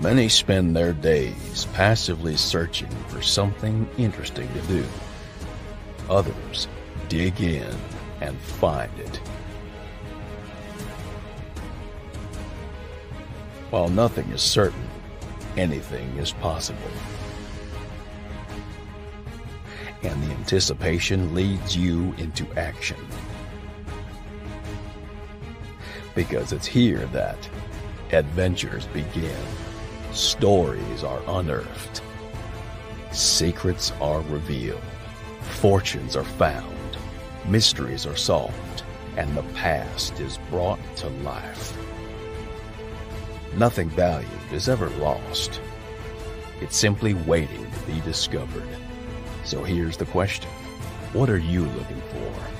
Many 0.00 0.28
spend 0.28 0.76
their 0.76 0.92
days 0.92 1.66
passively 1.72 2.36
searching 2.36 2.90
for 3.08 3.20
something 3.20 3.88
interesting 3.98 4.48
to 4.52 4.60
do. 4.68 4.84
Others 6.08 6.68
dig 7.08 7.40
in 7.40 7.74
and 8.20 8.38
find 8.38 8.96
it. 9.00 9.16
While 13.70 13.88
nothing 13.88 14.28
is 14.30 14.40
certain, 14.40 14.88
anything 15.56 16.16
is 16.16 16.30
possible. 16.30 16.78
And 20.04 20.22
the 20.22 20.30
anticipation 20.30 21.34
leads 21.34 21.76
you 21.76 22.14
into 22.18 22.46
action. 22.56 23.04
Because 26.14 26.52
it's 26.52 26.66
here 26.66 27.04
that 27.06 27.48
adventures 28.12 28.86
begin, 28.86 29.36
stories 30.12 31.04
are 31.04 31.22
unearthed, 31.26 32.02
secrets 33.12 33.92
are 34.00 34.20
revealed, 34.22 34.80
fortunes 35.40 36.16
are 36.16 36.24
found, 36.24 36.96
mysteries 37.46 38.06
are 38.06 38.16
solved, 38.16 38.82
and 39.16 39.36
the 39.36 39.42
past 39.54 40.18
is 40.20 40.38
brought 40.50 40.78
to 40.96 41.08
life. 41.22 41.76
Nothing 43.56 43.88
valued 43.90 44.30
is 44.52 44.68
ever 44.68 44.88
lost. 44.90 45.60
It's 46.60 46.76
simply 46.76 47.14
waiting 47.14 47.70
to 47.70 47.80
be 47.80 48.00
discovered. 48.00 48.68
So 49.44 49.62
here's 49.62 49.96
the 49.96 50.06
question 50.06 50.50
What 51.12 51.30
are 51.30 51.38
you 51.38 51.64
looking 51.64 52.00
for? 52.02 52.57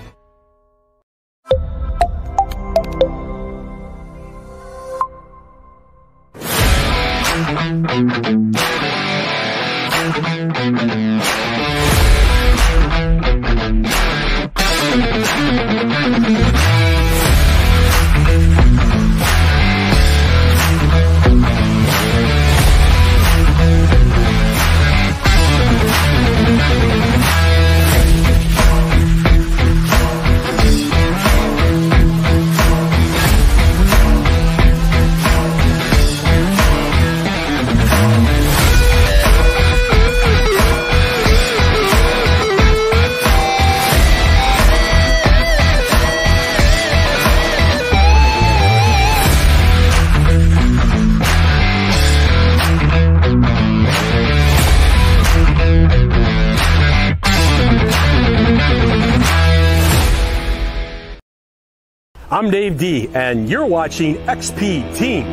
D, 62.79 63.09
and 63.13 63.51
you're 63.51 63.67
watching 63.67 64.15
XP 64.27 64.97
Team 64.97 65.27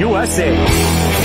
USA. 0.00 1.15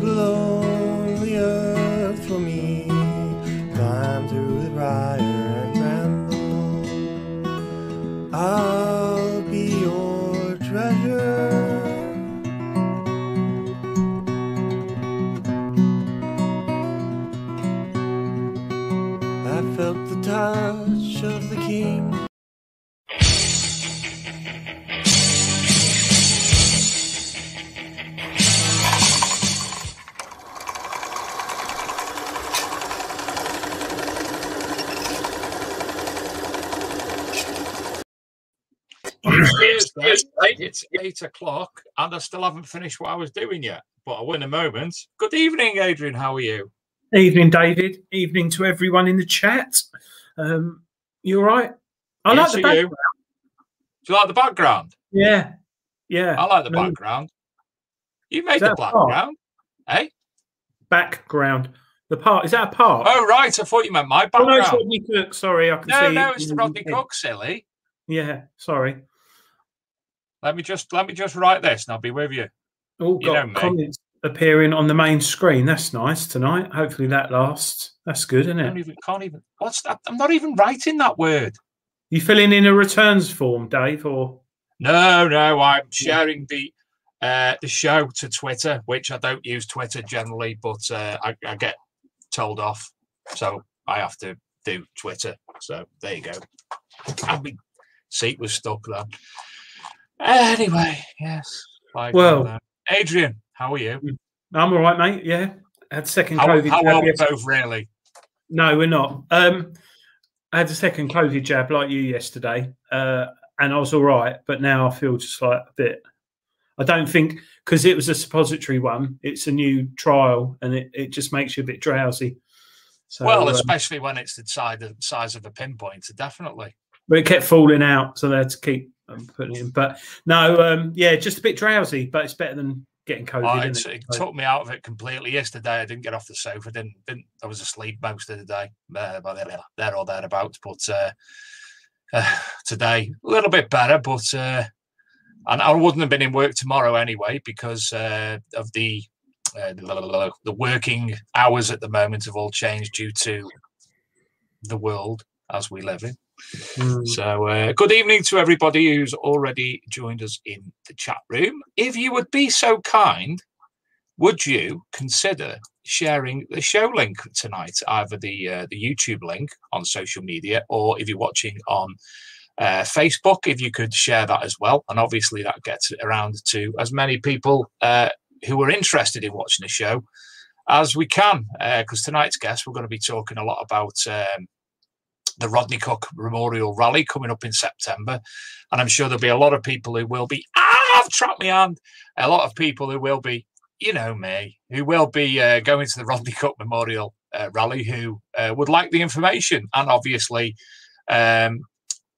Search 0.00 0.37
eight 41.22 41.26
o'clock, 41.26 41.82
and 41.96 42.14
I 42.14 42.18
still 42.18 42.42
haven't 42.42 42.64
finished 42.64 43.00
what 43.00 43.10
I 43.10 43.14
was 43.14 43.30
doing 43.30 43.62
yet. 43.62 43.82
But 44.04 44.14
I 44.14 44.22
will 44.22 44.34
in 44.34 44.42
a 44.42 44.48
moment. 44.48 44.96
Good 45.18 45.34
evening, 45.34 45.78
Adrian. 45.78 46.14
How 46.14 46.34
are 46.36 46.40
you? 46.40 46.70
Evening, 47.14 47.50
David. 47.50 47.98
Evening 48.12 48.50
to 48.50 48.64
everyone 48.66 49.08
in 49.08 49.16
the 49.16 49.24
chat. 49.24 49.74
Um, 50.36 50.82
you 51.22 51.38
all 51.40 51.44
right? 51.46 51.72
I 52.24 52.34
Yes, 52.34 52.54
like 52.54 52.62
the 52.62 52.68
are 52.68 52.74
you? 52.74 52.82
background. 52.82 52.98
Do 54.04 54.12
you 54.12 54.18
like 54.18 54.28
the 54.28 54.34
background? 54.34 54.96
Yeah, 55.12 55.52
yeah. 56.08 56.36
I 56.38 56.44
like 56.46 56.64
the 56.70 56.78
Um, 56.78 56.86
background. 56.86 57.30
You 58.30 58.44
made 58.44 58.60
the 58.60 58.66
that 58.66 58.72
a 58.72 58.76
park? 58.76 58.94
background, 59.08 59.36
eh? 59.88 60.08
Background. 60.90 61.70
The 62.10 62.16
part 62.16 62.44
is 62.46 62.52
that 62.52 62.68
a 62.72 62.76
part? 62.76 63.06
Oh 63.08 63.26
right, 63.26 63.58
I 63.58 63.62
thought 63.64 63.84
you 63.84 63.92
meant 63.92 64.08
my 64.08 64.28
Oh, 64.32 64.44
no, 64.44 64.56
it's 64.56 64.64
background. 64.70 64.82
Rodney 64.84 65.00
Cook. 65.00 65.34
Sorry, 65.34 65.70
I 65.70 65.76
can 65.76 65.88
No, 65.88 66.08
see. 66.08 66.14
no, 66.14 66.30
it 66.30 66.36
it's 66.36 66.48
the 66.48 66.54
Rodney. 66.54 66.84
Cook, 66.84 67.12
silly. 67.12 67.66
Yeah, 68.06 68.42
sorry. 68.56 69.02
Let 70.42 70.56
me 70.56 70.62
just 70.62 70.92
let 70.92 71.06
me 71.06 71.14
just 71.14 71.34
write 71.34 71.62
this, 71.62 71.86
and 71.86 71.94
I'll 71.94 72.00
be 72.00 72.10
with 72.10 72.32
you. 72.32 72.48
All 73.00 73.18
You 73.20 73.26
got 73.28 73.48
me. 73.48 73.54
comments 73.54 73.98
appearing 74.24 74.72
on 74.72 74.86
the 74.88 74.94
main 74.94 75.20
screen. 75.20 75.64
That's 75.64 75.92
nice 75.92 76.26
tonight. 76.26 76.72
Hopefully 76.72 77.08
that 77.08 77.30
lasts. 77.30 77.92
That's 78.06 78.24
good, 78.24 78.46
isn't 78.46 78.60
I 78.60 78.68
it? 78.70 78.78
even 78.78 78.96
can't 79.04 79.22
even. 79.22 79.42
What's 79.58 79.82
that? 79.82 80.00
I'm 80.08 80.16
not 80.16 80.30
even 80.32 80.54
writing 80.54 80.98
that 80.98 81.18
word. 81.18 81.54
You 82.10 82.20
filling 82.20 82.52
in 82.52 82.66
a 82.66 82.72
returns 82.72 83.30
form, 83.30 83.68
Dave, 83.68 84.06
or 84.06 84.40
No, 84.80 85.28
no, 85.28 85.60
I'm 85.60 85.90
sharing 85.90 86.46
the 86.48 86.72
uh, 87.20 87.56
the 87.60 87.68
show 87.68 88.08
to 88.16 88.28
Twitter, 88.28 88.80
which 88.86 89.10
I 89.10 89.18
don't 89.18 89.44
use 89.44 89.66
Twitter 89.66 90.02
generally, 90.02 90.58
but 90.62 90.80
uh, 90.90 91.18
I, 91.22 91.36
I 91.44 91.56
get 91.56 91.74
told 92.30 92.60
off, 92.60 92.90
so 93.34 93.62
I 93.86 93.98
have 93.98 94.16
to 94.18 94.36
do 94.64 94.84
Twitter. 94.96 95.34
So 95.60 95.84
there 96.00 96.14
you 96.14 96.22
go. 96.22 96.32
And 97.28 97.42
my 97.44 97.56
seat 98.08 98.38
was 98.38 98.52
stuck 98.52 98.84
then. 98.86 99.04
Anyway, 100.20 100.98
yes. 101.20 101.62
bye 101.94 102.10
Well- 102.12 102.44
now. 102.44 102.58
Adrian, 102.90 103.40
how 103.52 103.74
are 103.74 103.78
you? 103.78 104.00
I'm 104.54 104.72
all 104.72 104.78
right, 104.78 104.98
mate. 104.98 105.24
Yeah, 105.24 105.52
had 105.90 106.08
second 106.08 106.38
How, 106.38 106.46
COVID. 106.48 106.68
how 106.70 106.82
jab 106.82 106.94
are 106.94 107.02
we 107.02 107.12
both 107.12 107.44
really? 107.44 107.88
No, 108.48 108.76
we're 108.78 108.86
not. 108.86 109.24
Um, 109.30 109.74
I 110.52 110.58
had 110.58 110.70
a 110.70 110.74
second 110.74 111.10
COVID 111.10 111.42
jab 111.44 111.70
like 111.70 111.90
you 111.90 112.00
yesterday, 112.00 112.72
uh, 112.90 113.26
and 113.60 113.72
I 113.72 113.78
was 113.78 113.92
all 113.92 114.02
right. 114.02 114.36
But 114.46 114.62
now 114.62 114.88
I 114.88 114.90
feel 114.90 115.18
just 115.18 115.40
like 115.42 115.60
a 115.60 115.72
bit. 115.76 116.02
I 116.78 116.84
don't 116.84 117.08
think 117.08 117.40
because 117.64 117.84
it 117.84 117.96
was 117.96 118.08
a 118.08 118.14
suppository 118.14 118.78
one. 118.78 119.18
It's 119.22 119.46
a 119.48 119.52
new 119.52 119.88
trial, 119.96 120.56
and 120.62 120.72
it, 120.72 120.90
it 120.94 121.12
just 121.12 121.32
makes 121.32 121.56
you 121.56 121.62
a 121.62 121.66
bit 121.66 121.80
drowsy. 121.80 122.38
So, 123.08 123.26
well, 123.26 123.48
um, 123.48 123.54
especially 123.54 123.98
when 123.98 124.16
it's 124.16 124.36
the 124.36 124.46
size 124.46 124.78
the 124.78 124.96
size 125.00 125.34
of 125.34 125.44
a 125.44 125.50
pinpoint, 125.50 126.06
definitely. 126.16 126.74
but 127.08 127.18
it 127.18 127.26
kept 127.26 127.44
falling 127.44 127.82
out, 127.82 128.18
so 128.18 128.28
they 128.28 128.36
had 128.36 128.50
to 128.50 128.60
keep 128.60 128.90
um, 129.08 129.26
putting 129.36 129.56
it 129.56 129.60
in. 129.60 129.70
But 129.70 129.98
no, 130.26 130.56
um, 130.56 130.92
yeah, 130.94 131.16
just 131.16 131.38
a 131.38 131.42
bit 131.42 131.56
drowsy, 131.56 132.06
but 132.06 132.24
it's 132.24 132.34
better 132.34 132.54
than 132.54 132.86
getting 133.06 133.26
COVID. 133.26 133.64
Oh, 133.64 133.66
it? 133.66 133.86
it 133.86 134.04
took 134.12 134.34
me 134.34 134.44
out 134.44 134.62
of 134.62 134.70
it 134.70 134.82
completely 134.82 135.32
yesterday. 135.32 135.80
I 135.80 135.86
didn't 135.86 136.04
get 136.04 136.14
off 136.14 136.26
the 136.26 136.34
sofa. 136.34 136.70
Didn't, 136.70 136.94
didn't 137.06 137.24
I 137.42 137.46
was 137.46 137.60
asleep 137.60 137.98
most 138.02 138.30
of 138.30 138.38
the 138.38 138.44
day. 138.44 138.70
Uh, 138.94 139.20
but 139.20 139.34
there, 139.34 139.58
there 139.76 139.96
or 139.96 140.04
thereabouts. 140.04 140.58
But 140.62 140.78
uh, 140.88 141.10
uh, 142.12 142.38
today 142.66 143.12
a 143.24 143.28
little 143.28 143.50
bit 143.50 143.70
better. 143.70 143.98
But 143.98 144.32
uh, 144.34 144.64
and 145.46 145.62
I 145.62 145.72
wouldn't 145.72 146.00
have 146.00 146.10
been 146.10 146.22
in 146.22 146.32
work 146.32 146.54
tomorrow 146.54 146.94
anyway 146.94 147.40
because 147.44 147.92
uh, 147.92 148.38
of 148.54 148.70
the 148.72 149.02
uh, 149.56 149.72
the 149.72 150.32
the 150.44 150.52
working 150.52 151.14
hours 151.34 151.70
at 151.70 151.80
the 151.80 151.88
moment 151.88 152.26
have 152.26 152.36
all 152.36 152.50
changed 152.50 152.94
due 152.94 153.10
to 153.12 153.48
the 154.62 154.76
world 154.76 155.24
as 155.50 155.70
we 155.70 155.80
live 155.80 156.02
in. 156.02 156.14
Mm. 156.76 157.06
So, 157.06 157.46
uh, 157.46 157.72
good 157.72 157.92
evening 157.92 158.22
to 158.24 158.38
everybody 158.38 158.94
who's 158.94 159.14
already 159.14 159.82
joined 159.90 160.22
us 160.22 160.40
in 160.44 160.72
the 160.86 160.94
chat 160.94 161.18
room. 161.28 161.62
If 161.76 161.96
you 161.96 162.12
would 162.12 162.30
be 162.30 162.50
so 162.50 162.80
kind, 162.80 163.42
would 164.18 164.46
you 164.46 164.82
consider 164.92 165.58
sharing 165.84 166.46
the 166.50 166.60
show 166.60 166.90
link 166.94 167.16
tonight, 167.34 167.78
either 167.88 168.16
the 168.16 168.48
uh, 168.48 168.66
the 168.70 168.82
YouTube 168.82 169.22
link 169.22 169.50
on 169.72 169.84
social 169.84 170.22
media, 170.22 170.64
or 170.68 171.00
if 171.00 171.08
you're 171.08 171.18
watching 171.18 171.58
on 171.68 171.94
uh, 172.58 172.82
Facebook, 172.82 173.46
if 173.46 173.60
you 173.60 173.70
could 173.70 173.92
share 173.92 174.26
that 174.26 174.44
as 174.44 174.56
well, 174.60 174.84
and 174.88 174.98
obviously 174.98 175.42
that 175.42 175.62
gets 175.64 175.92
around 176.02 176.36
to 176.46 176.72
as 176.78 176.92
many 176.92 177.18
people 177.18 177.70
uh, 177.82 178.08
who 178.46 178.62
are 178.62 178.70
interested 178.70 179.24
in 179.24 179.32
watching 179.32 179.64
the 179.64 179.68
show 179.68 180.02
as 180.68 180.94
we 180.94 181.06
can. 181.06 181.46
Because 181.58 182.02
tonight's 182.02 182.36
guest, 182.36 182.66
we're 182.66 182.74
going 182.74 182.84
to 182.84 182.88
be 182.88 182.98
talking 182.98 183.38
a 183.38 183.44
lot 183.44 183.62
about. 183.62 183.94
Um, 184.08 184.46
the 185.38 185.48
Rodney 185.48 185.78
Cook 185.78 186.06
Memorial 186.14 186.74
Rally 186.76 187.04
coming 187.04 187.30
up 187.30 187.44
in 187.44 187.52
September. 187.52 188.20
And 188.70 188.80
I'm 188.80 188.88
sure 188.88 189.08
there'll 189.08 189.20
be 189.20 189.28
a 189.28 189.36
lot 189.36 189.54
of 189.54 189.62
people 189.62 189.96
who 189.96 190.06
will 190.06 190.26
be, 190.26 190.44
ah, 190.56 191.00
I've 191.00 191.08
trapped 191.10 191.40
my 191.40 191.46
hand. 191.46 191.78
A 192.16 192.28
lot 192.28 192.44
of 192.44 192.54
people 192.54 192.90
who 192.90 192.98
will 192.98 193.20
be, 193.20 193.46
you 193.78 193.92
know 193.92 194.14
me, 194.14 194.58
who 194.70 194.84
will 194.84 195.06
be 195.06 195.40
uh, 195.40 195.60
going 195.60 195.86
to 195.86 195.98
the 195.98 196.04
Rodney 196.04 196.32
Cook 196.32 196.56
Memorial 196.58 197.14
uh, 197.34 197.50
Rally 197.52 197.84
who 197.84 198.20
uh, 198.36 198.54
would 198.56 198.68
like 198.68 198.90
the 198.90 199.02
information. 199.02 199.68
And 199.74 199.88
obviously, 199.88 200.54
um, 201.10 201.60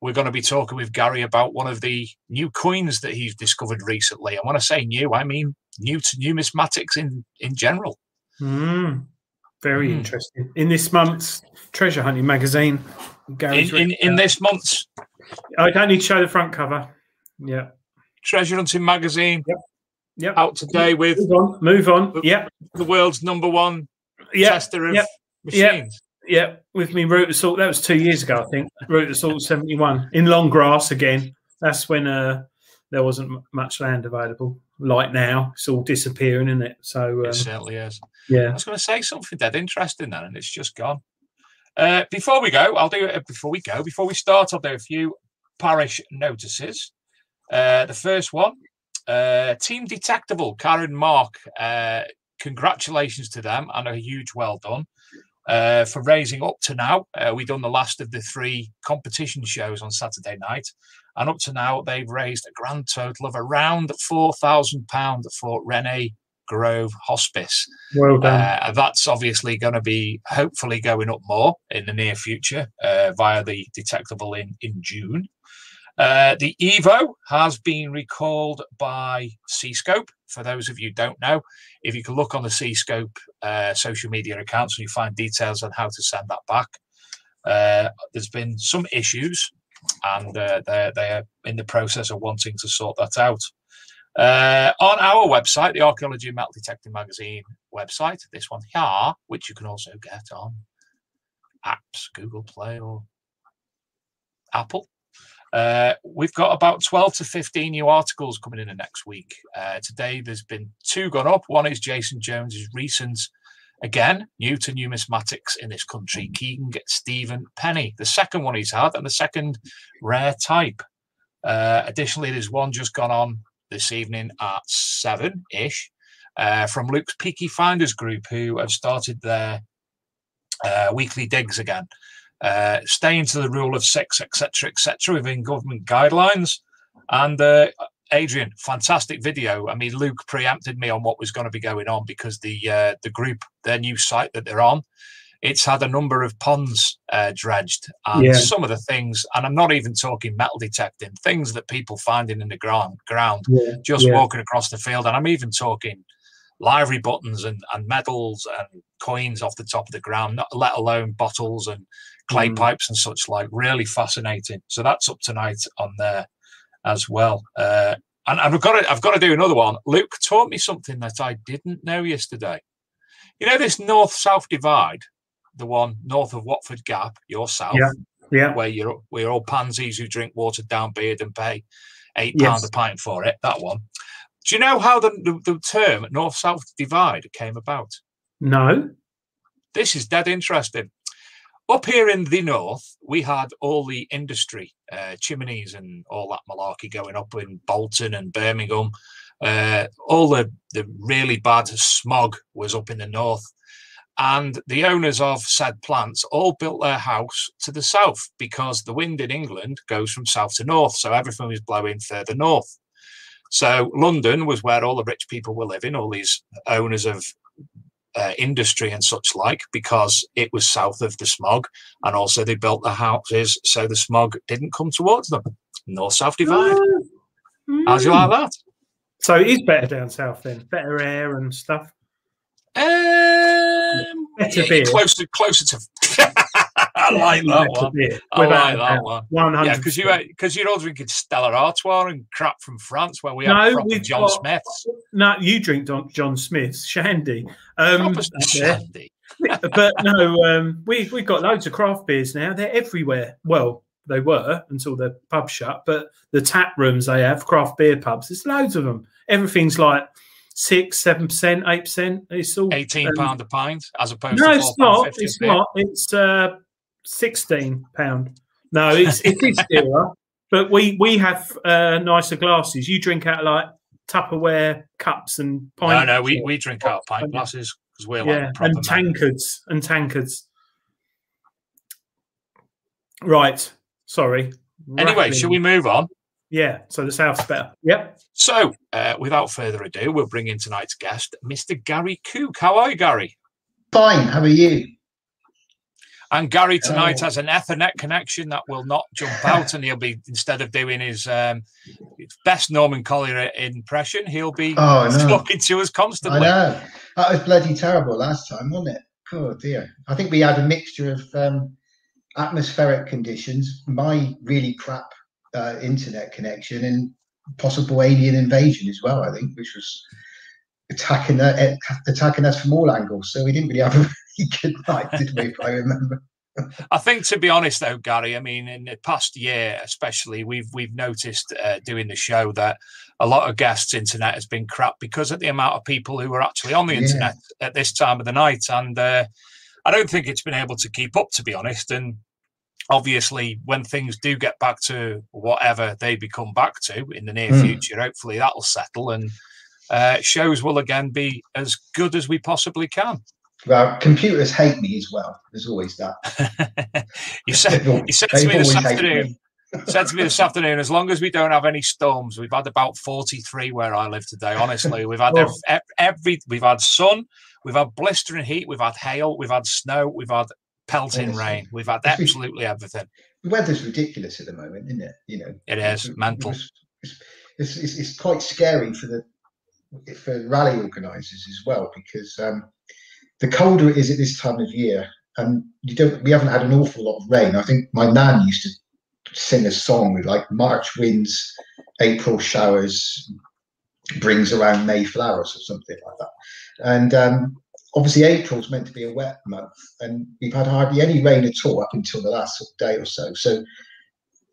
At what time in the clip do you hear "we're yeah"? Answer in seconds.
278.09-278.47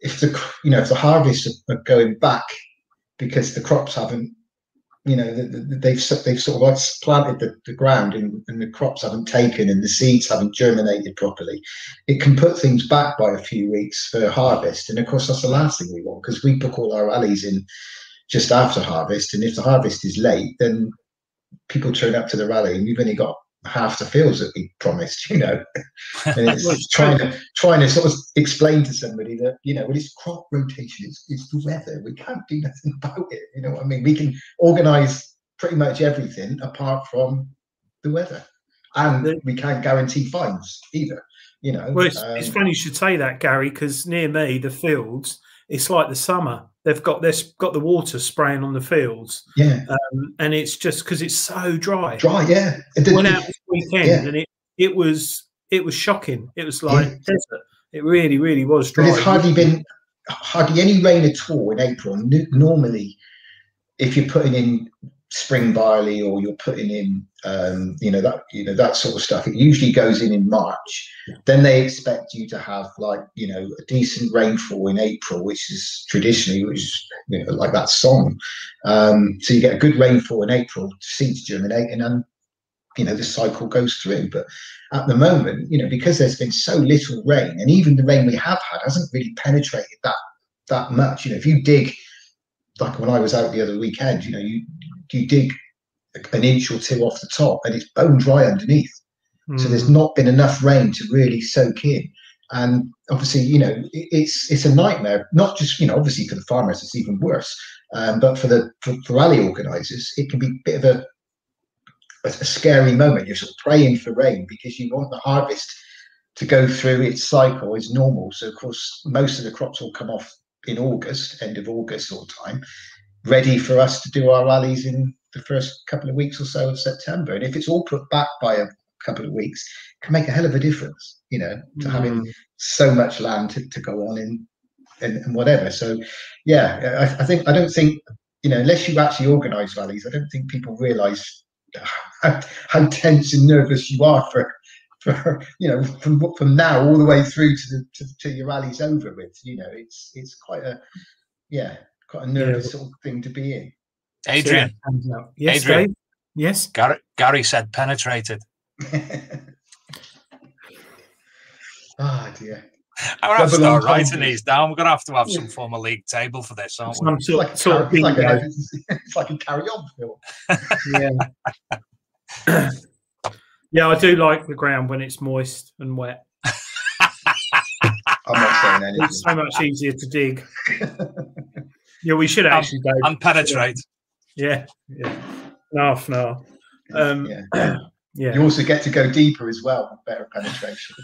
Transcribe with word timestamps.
if 0.02 0.20
the 0.20 0.28
you 0.64 0.72
know 0.72 0.80
if 0.80 0.90
the 0.90 0.96
harvests 0.96 1.64
are 1.70 1.82
going 1.86 2.18
back 2.20 2.46
because 3.18 3.56
the 3.56 3.62
crops 3.62 3.96
haven't 3.96 4.34
you 5.06 5.16
know 5.16 5.34
the, 5.34 5.44
the, 5.44 5.76
they've 5.76 6.24
they've 6.26 6.42
sort 6.42 6.56
of 6.56 6.62
like 6.62 6.78
planted 7.02 7.40
the, 7.40 7.56
the 7.66 7.74
ground 7.74 8.14
and, 8.14 8.44
and 8.48 8.62
the 8.62 8.70
crops 8.70 9.02
haven't 9.02 9.26
taken 9.26 9.70
and 9.70 9.84
the 9.84 9.88
seeds 9.88 10.30
haven't 10.30 10.54
germinated 10.54 11.16
properly 11.16 11.62
it 12.08 12.22
can 12.22 12.36
put 12.36 12.60
things 12.60 12.88
back 12.88 13.18
by 13.18 13.32
a 13.32 13.44
few 13.44 13.72
weeks 13.72 14.10
for 14.10 14.30
harvest 14.30 14.90
and 14.90 15.00
of 15.00 15.08
course 15.08 15.28
that's 15.28 15.42
the 15.42 15.48
last 15.48 15.80
thing 15.80 15.90
we 15.94 16.04
want 16.04 16.22
because 16.22 16.44
we 16.44 16.56
book 16.56 16.78
all 16.78 16.94
our 16.94 17.08
rallies 17.08 17.44
in 17.44 17.66
just 18.30 18.52
after 18.52 18.82
harvest 18.82 19.34
and 19.34 19.44
if 19.44 19.56
the 19.56 19.62
harvest 19.62 20.06
is 20.06 20.18
late 20.18 20.56
then 20.60 20.92
people 21.70 21.92
turn 21.92 22.16
up 22.16 22.28
to 22.30 22.38
the 22.38 22.48
rally 22.48 22.76
and 22.76 22.86
we've 22.86 23.00
only 23.00 23.14
got 23.14 23.36
half 23.66 24.00
the 24.00 24.06
fields 24.06 24.40
that 24.40 24.52
we 24.56 24.72
promised 24.80 25.30
you 25.30 25.38
know. 25.38 25.64
And 26.26 26.50
it's 26.50 26.66
Well, 26.66 26.78
trying 26.92 27.18
to 27.20 27.38
trying 27.56 27.82
to 27.82 27.90
sort 27.90 28.06
of 28.06 28.14
explain 28.36 28.84
to 28.84 28.94
somebody 28.94 29.36
that 29.38 29.58
you 29.64 29.74
know 29.74 29.86
well 29.86 29.98
it's 29.98 30.14
crop 30.14 30.48
rotation 30.52 31.06
it's, 31.08 31.26
it's 31.30 31.50
the 31.50 31.62
weather 31.66 32.02
we 32.04 32.14
can't 32.14 32.42
do 32.48 32.62
nothing 32.62 32.94
about 33.04 33.28
it 33.32 33.44
you 33.56 33.62
know 33.62 33.72
what 33.72 33.84
i 33.84 33.86
mean? 33.86 34.04
We 34.04 34.16
can 34.16 34.34
organize 34.60 35.36
pretty 35.58 35.76
much 35.76 36.02
everything 36.02 36.60
apart 36.62 37.08
from 37.08 37.50
the 38.04 38.12
weather. 38.12 38.44
And 38.96 39.42
we 39.44 39.54
can't 39.54 39.84
guarantee 39.84 40.30
fines 40.30 40.80
either 40.94 41.22
you 41.62 41.72
know 41.72 41.92
Well, 41.92 42.08
it's, 42.08 42.22
it's 42.22 42.48
um, 42.48 42.54
funny 42.54 42.70
you 42.70 42.76
should 42.76 42.96
say 42.96 43.18
that, 43.18 43.40
Gary, 43.40 43.70
because 43.70 44.08
near 44.08 44.28
me, 44.28 44.58
the 44.58 44.70
fields, 44.70 45.40
it's 45.70 45.90
like 45.90 46.10
the 46.10 46.16
summer. 46.16 46.68
They've 46.88 47.04
got 47.04 47.22
this 47.22 47.54
got 47.60 47.74
the 47.74 47.82
water 47.82 48.18
spraying 48.18 48.64
on 48.64 48.72
the 48.72 48.80
fields, 48.80 49.44
yeah 49.58 49.84
um, 49.90 50.34
and 50.40 50.54
it's 50.54 50.78
just 50.78 51.04
because 51.04 51.22
it's 51.22 51.36
so 51.36 51.76
dry. 51.78 52.16
dry 52.16 52.48
yeah 52.48 52.78
It 52.96 53.14
Went 53.14 53.28
out 53.28 53.46
this 53.46 53.60
weekend, 53.68 54.08
Yeah. 54.08 54.26
and 54.26 54.38
it 54.38 54.48
it 54.78 54.96
was 54.96 55.44
it 55.70 55.84
was 55.84 55.94
shocking. 55.94 56.50
It 56.56 56.64
was 56.64 56.84
like 56.84 57.08
desert. 57.26 57.64
It 57.92 58.06
really, 58.06 58.38
really 58.38 58.64
was 58.64 58.94
but 58.94 59.02
dry. 59.02 59.10
it's 59.10 59.20
hardly 59.20 59.52
been 59.54 59.84
hardly 60.30 60.82
any 60.82 61.02
rain 61.04 61.26
at 61.26 61.50
all 61.50 61.72
in 61.72 61.80
april 61.82 62.16
normally 62.52 63.18
if 64.00 64.16
you're 64.16 64.30
putting 64.30 64.54
in 64.54 64.90
spring 65.30 65.74
barley 65.74 66.22
or 66.22 66.42
you're 66.42 66.54
putting 66.54 66.90
in 66.90 67.26
um, 67.44 67.98
you 68.00 68.10
know 68.10 68.22
that 68.22 68.44
you 68.54 68.64
know 68.64 68.74
that 68.74 68.96
sort 68.96 69.16
of 69.16 69.22
stuff 69.22 69.46
it 69.48 69.56
usually 69.56 69.92
goes 69.92 70.22
in 70.22 70.34
in 70.34 70.50
march. 70.50 71.14
Then 71.46 71.64
they 71.64 71.82
expect 71.82 72.34
you 72.34 72.48
to 72.48 72.58
have 72.58 72.88
like 72.98 73.20
you 73.36 73.48
know 73.48 73.70
a 73.80 73.86
decent 73.86 74.34
rainfall 74.34 74.88
in 74.88 74.98
april 74.98 75.44
which 75.44 75.70
is 75.70 76.06
traditionally 76.10 76.66
which 76.66 76.80
is 76.80 77.08
you 77.28 77.44
know 77.44 77.54
like 77.54 77.74
that 77.74 77.90
song. 77.90 78.40
Um, 78.86 79.38
so 79.42 79.54
you 79.54 79.62
get 79.62 79.76
a 79.76 79.80
good 79.80 79.98
rainfall 79.98 80.44
in 80.44 80.50
april 80.50 80.90
seeds 81.02 81.44
germinate 81.44 81.92
and 81.92 82.02
then 82.02 82.26
you 82.98 83.04
know 83.04 83.16
the 83.16 83.24
cycle 83.24 83.68
goes 83.68 83.96
through. 83.96 84.30
But 84.30 84.46
at 84.94 85.08
the 85.08 85.16
moment 85.16 85.70
you 85.70 85.78
know 85.78 85.90
because 85.90 86.18
there's 86.18 86.40
been 86.40 86.54
so 86.54 86.78
little 86.78 87.22
rain 87.26 87.60
and 87.60 87.70
even 87.70 87.98
the 87.98 88.06
rain 88.06 88.28
we 88.28 88.36
have 88.36 88.62
had 88.72 88.80
hasn't 88.84 89.12
really 89.14 89.34
penetrated 89.36 90.00
that 90.04 90.16
that 90.70 90.92
much. 90.94 91.26
You 91.26 91.32
know 91.32 91.38
if 91.38 91.46
you 91.46 91.62
dig 91.62 91.94
like 92.80 93.00
when 93.00 93.10
i 93.10 93.20
was 93.20 93.34
out 93.34 93.52
the 93.52 93.60
other 93.60 93.80
weekend 93.80 94.24
you 94.24 94.32
know 94.32 94.38
you 94.38 94.64
you 95.14 95.28
dig 95.28 95.54
an 96.34 96.44
inch 96.44 96.72
or 96.72 96.80
two 96.80 97.02
off 97.04 97.22
the 97.22 97.28
top 97.36 97.60
and 97.66 97.76
it's 97.76 97.90
bone 97.90 98.18
dry 98.18 98.46
underneath 98.46 98.92
So 99.58 99.70
there's 99.70 99.86
Mm. 99.90 99.92
not 99.92 100.14
been 100.16 100.28
enough 100.28 100.62
rain 100.62 100.92
to 100.92 101.08
really 101.10 101.40
soak 101.40 101.86
in. 101.86 102.12
And 102.52 102.92
obviously, 103.10 103.42
you 103.44 103.58
know, 103.60 103.70
it- 103.94 104.10
it's 104.12 104.52
it's 104.52 104.66
a 104.66 104.76
nightmare. 104.76 105.30
Not 105.32 105.58
just 105.58 105.80
you 105.80 105.88
know, 105.88 105.96
obviously 105.96 106.28
for 106.28 106.36
the 106.36 106.42
farmers, 106.42 106.84
it's 106.84 106.96
even 106.96 107.18
worse. 107.20 107.56
Um, 107.94 108.20
but 108.20 108.38
for 108.38 108.48
the 108.48 108.72
for, 108.82 108.98
for 109.06 109.14
rally 109.14 109.40
organisers, 109.40 110.12
it 110.18 110.30
can 110.30 110.40
be 110.40 110.48
a 110.48 110.62
bit 110.66 110.76
of 110.76 110.84
a, 110.84 111.06
a 112.26 112.28
a 112.28 112.46
scary 112.46 112.94
moment. 112.94 113.28
You're 113.28 113.38
sort 113.38 113.52
of 113.52 113.58
praying 113.58 113.98
for 114.00 114.12
rain 114.14 114.46
because 114.50 114.78
you 114.80 114.94
want 114.94 115.12
the 115.12 115.18
harvest 115.20 115.70
to 116.36 116.46
go 116.46 116.68
through 116.68 117.02
its 117.04 117.24
cycle 117.24 117.76
as 117.76 117.92
normal. 117.92 118.32
So 118.34 118.50
of 118.50 118.56
course, 118.56 119.02
most 119.06 119.40
of 119.40 119.46
the 119.46 119.52
crops 119.52 119.80
will 119.82 119.94
come 119.94 120.10
off 120.10 120.30
in 120.68 120.78
August, 120.78 121.42
end 121.42 121.58
of 121.58 121.70
August 121.70 122.12
of 122.12 122.28
time, 122.46 122.62
ready 123.26 123.58
for 123.58 123.80
us 123.80 124.02
to 124.02 124.12
do 124.12 124.30
our 124.30 124.46
rallies 124.46 124.86
in 124.86 125.14
the 125.34 125.42
first 125.42 125.86
couple 125.88 126.10
of 126.10 126.16
weeks 126.16 126.40
or 126.40 126.46
so 126.46 126.70
of 126.70 126.80
September. 126.80 127.34
And 127.36 127.44
if 127.44 127.56
it's 127.56 127.68
all 127.68 127.84
put 127.84 128.10
back 128.10 128.28
by 128.42 128.56
a 128.56 128.68
couple 129.06 129.26
of 129.26 129.34
weeks, 129.34 129.64
it 130.02 130.06
can 130.06 130.14
make 130.14 130.28
a 130.28 130.32
hell 130.32 130.46
of 130.46 130.56
a 130.56 130.60
difference, 130.60 131.22
you 131.30 131.40
know, 131.40 131.62
to 131.82 131.90
having 131.90 132.22
Mm. 132.22 132.32
so 132.58 132.94
much 132.94 133.20
land 133.20 133.50
to, 133.52 133.68
to 133.70 133.82
go 133.82 134.08
on 134.08 134.18
in 134.18 134.48
and, 135.02 135.18
and 135.18 135.36
whatever. 135.36 135.70
So 135.70 136.00
yeah, 136.46 137.16
I, 137.20 137.24
I 137.24 137.26
think 137.26 137.48
I 137.48 137.52
don't 137.54 137.70
think 137.70 138.02
you 138.44 138.50
know 138.50 138.60
unless 138.60 138.88
you 138.88 138.98
actually 139.00 139.28
organise 139.28 139.78
rallies, 139.78 140.06
I 140.08 140.12
don't 140.12 140.30
think 140.32 140.50
people 140.50 140.76
realise 140.78 141.44
how, 142.24 142.40
how 142.70 142.88
tense 142.88 143.34
and 143.34 143.46
nervous 143.48 143.92
you 143.92 144.04
are 144.04 144.28
for 144.32 144.52
for 145.02 145.42
you 145.60 145.68
know 145.68 145.84
from 145.84 146.34
from 146.38 146.56
now 146.56 146.84
all 146.84 146.98
the 146.98 147.06
way 147.06 147.24
through 147.24 147.56
to 147.56 147.64
the 147.72 147.86
to, 147.96 148.18
to 148.22 148.30
your 148.30 148.48
rallies 148.48 148.82
over 148.82 149.14
with. 149.14 149.38
You 149.44 149.58
know, 149.58 149.70
it's 149.72 150.12
it's 150.16 150.36
quite 150.36 150.64
a 150.64 150.80
yeah 151.50 151.78
quite 152.10 152.24
a 152.24 152.28
nervous 152.32 152.72
sort 152.72 152.88
of 152.88 152.94
thing 153.04 153.22
to 153.22 153.30
be 153.30 153.54
in. 153.54 153.72
Adrian, 154.30 154.74
Hands. 154.84 155.08
Yes, 155.38 155.64
Adrian. 155.64 155.88
Dave? 155.88 155.96
Yes. 156.36 156.68
Gary, 156.68 156.98
Gary 157.18 157.44
said 157.44 157.72
penetrated. 157.72 158.42
Ah 162.00 162.32
dear. 162.38 162.64
I'm 163.22 163.30
gonna 163.30 163.38
have 163.40 163.50
to 163.52 163.58
Double 163.58 163.80
start 163.80 163.84
writing 163.84 164.20
these 164.20 164.42
down. 164.42 164.70
We're 164.70 164.76
gonna 164.76 164.90
have 164.92 165.04
to 165.06 165.14
have 165.14 165.30
some 165.30 165.48
form 165.48 165.74
of 165.74 165.82
league 165.82 166.06
table 166.06 166.42
for 166.44 166.56
this, 166.56 166.80
aren't 166.80 166.98
we? 167.02 167.06
Some 167.06 167.16
It's 167.16 167.26
sort, 167.28 167.38
like, 167.40 167.54
a 167.54 167.58
sort 167.58 167.78
car- 167.78 167.86
of 167.88 167.94
it's, 167.94 168.02
like 168.04 168.16
bingo. 168.16 168.40
it's 168.90 169.16
like 169.16 169.30
a 169.30 169.38
carry 169.38 169.64
on 169.64 169.86
film. 169.98 170.16
Yeah. 172.48 172.70
yeah, 173.72 173.88
I 173.88 173.98
do 174.00 174.16
like 174.16 174.48
the 174.48 174.56
ground 174.56 174.90
when 174.90 175.02
it's 175.02 175.22
moist 175.22 175.74
and 175.80 175.98
wet. 175.98 176.24
I'm 176.44 176.54
not 178.34 178.62
saying 178.62 178.84
anything. 178.84 179.04
It's 179.06 179.22
so 179.22 179.36
much 179.36 179.62
easier 179.62 179.92
to 179.94 180.08
dig. 180.08 180.46
Yeah, 182.04 182.14
we 182.16 182.28
should 182.28 182.46
Um, 182.46 182.54
actually, 182.54 182.80
Dave. 182.80 182.94
And 183.04 183.20
penetrate. 183.20 183.80
Yeah, 184.36 184.66
yeah. 184.88 185.16
No, 185.74 186.00
no. 186.08 186.46
Um, 186.94 187.26
Yeah. 187.26 187.42
yeah. 188.14 188.34
You 188.36 188.44
also 188.44 188.64
get 188.64 188.82
to 188.84 188.90
go 188.90 189.12
deeper 189.12 189.50
as 189.50 189.62
well, 189.64 189.90
with 189.92 190.06
better 190.06 190.28
penetration. 190.32 190.96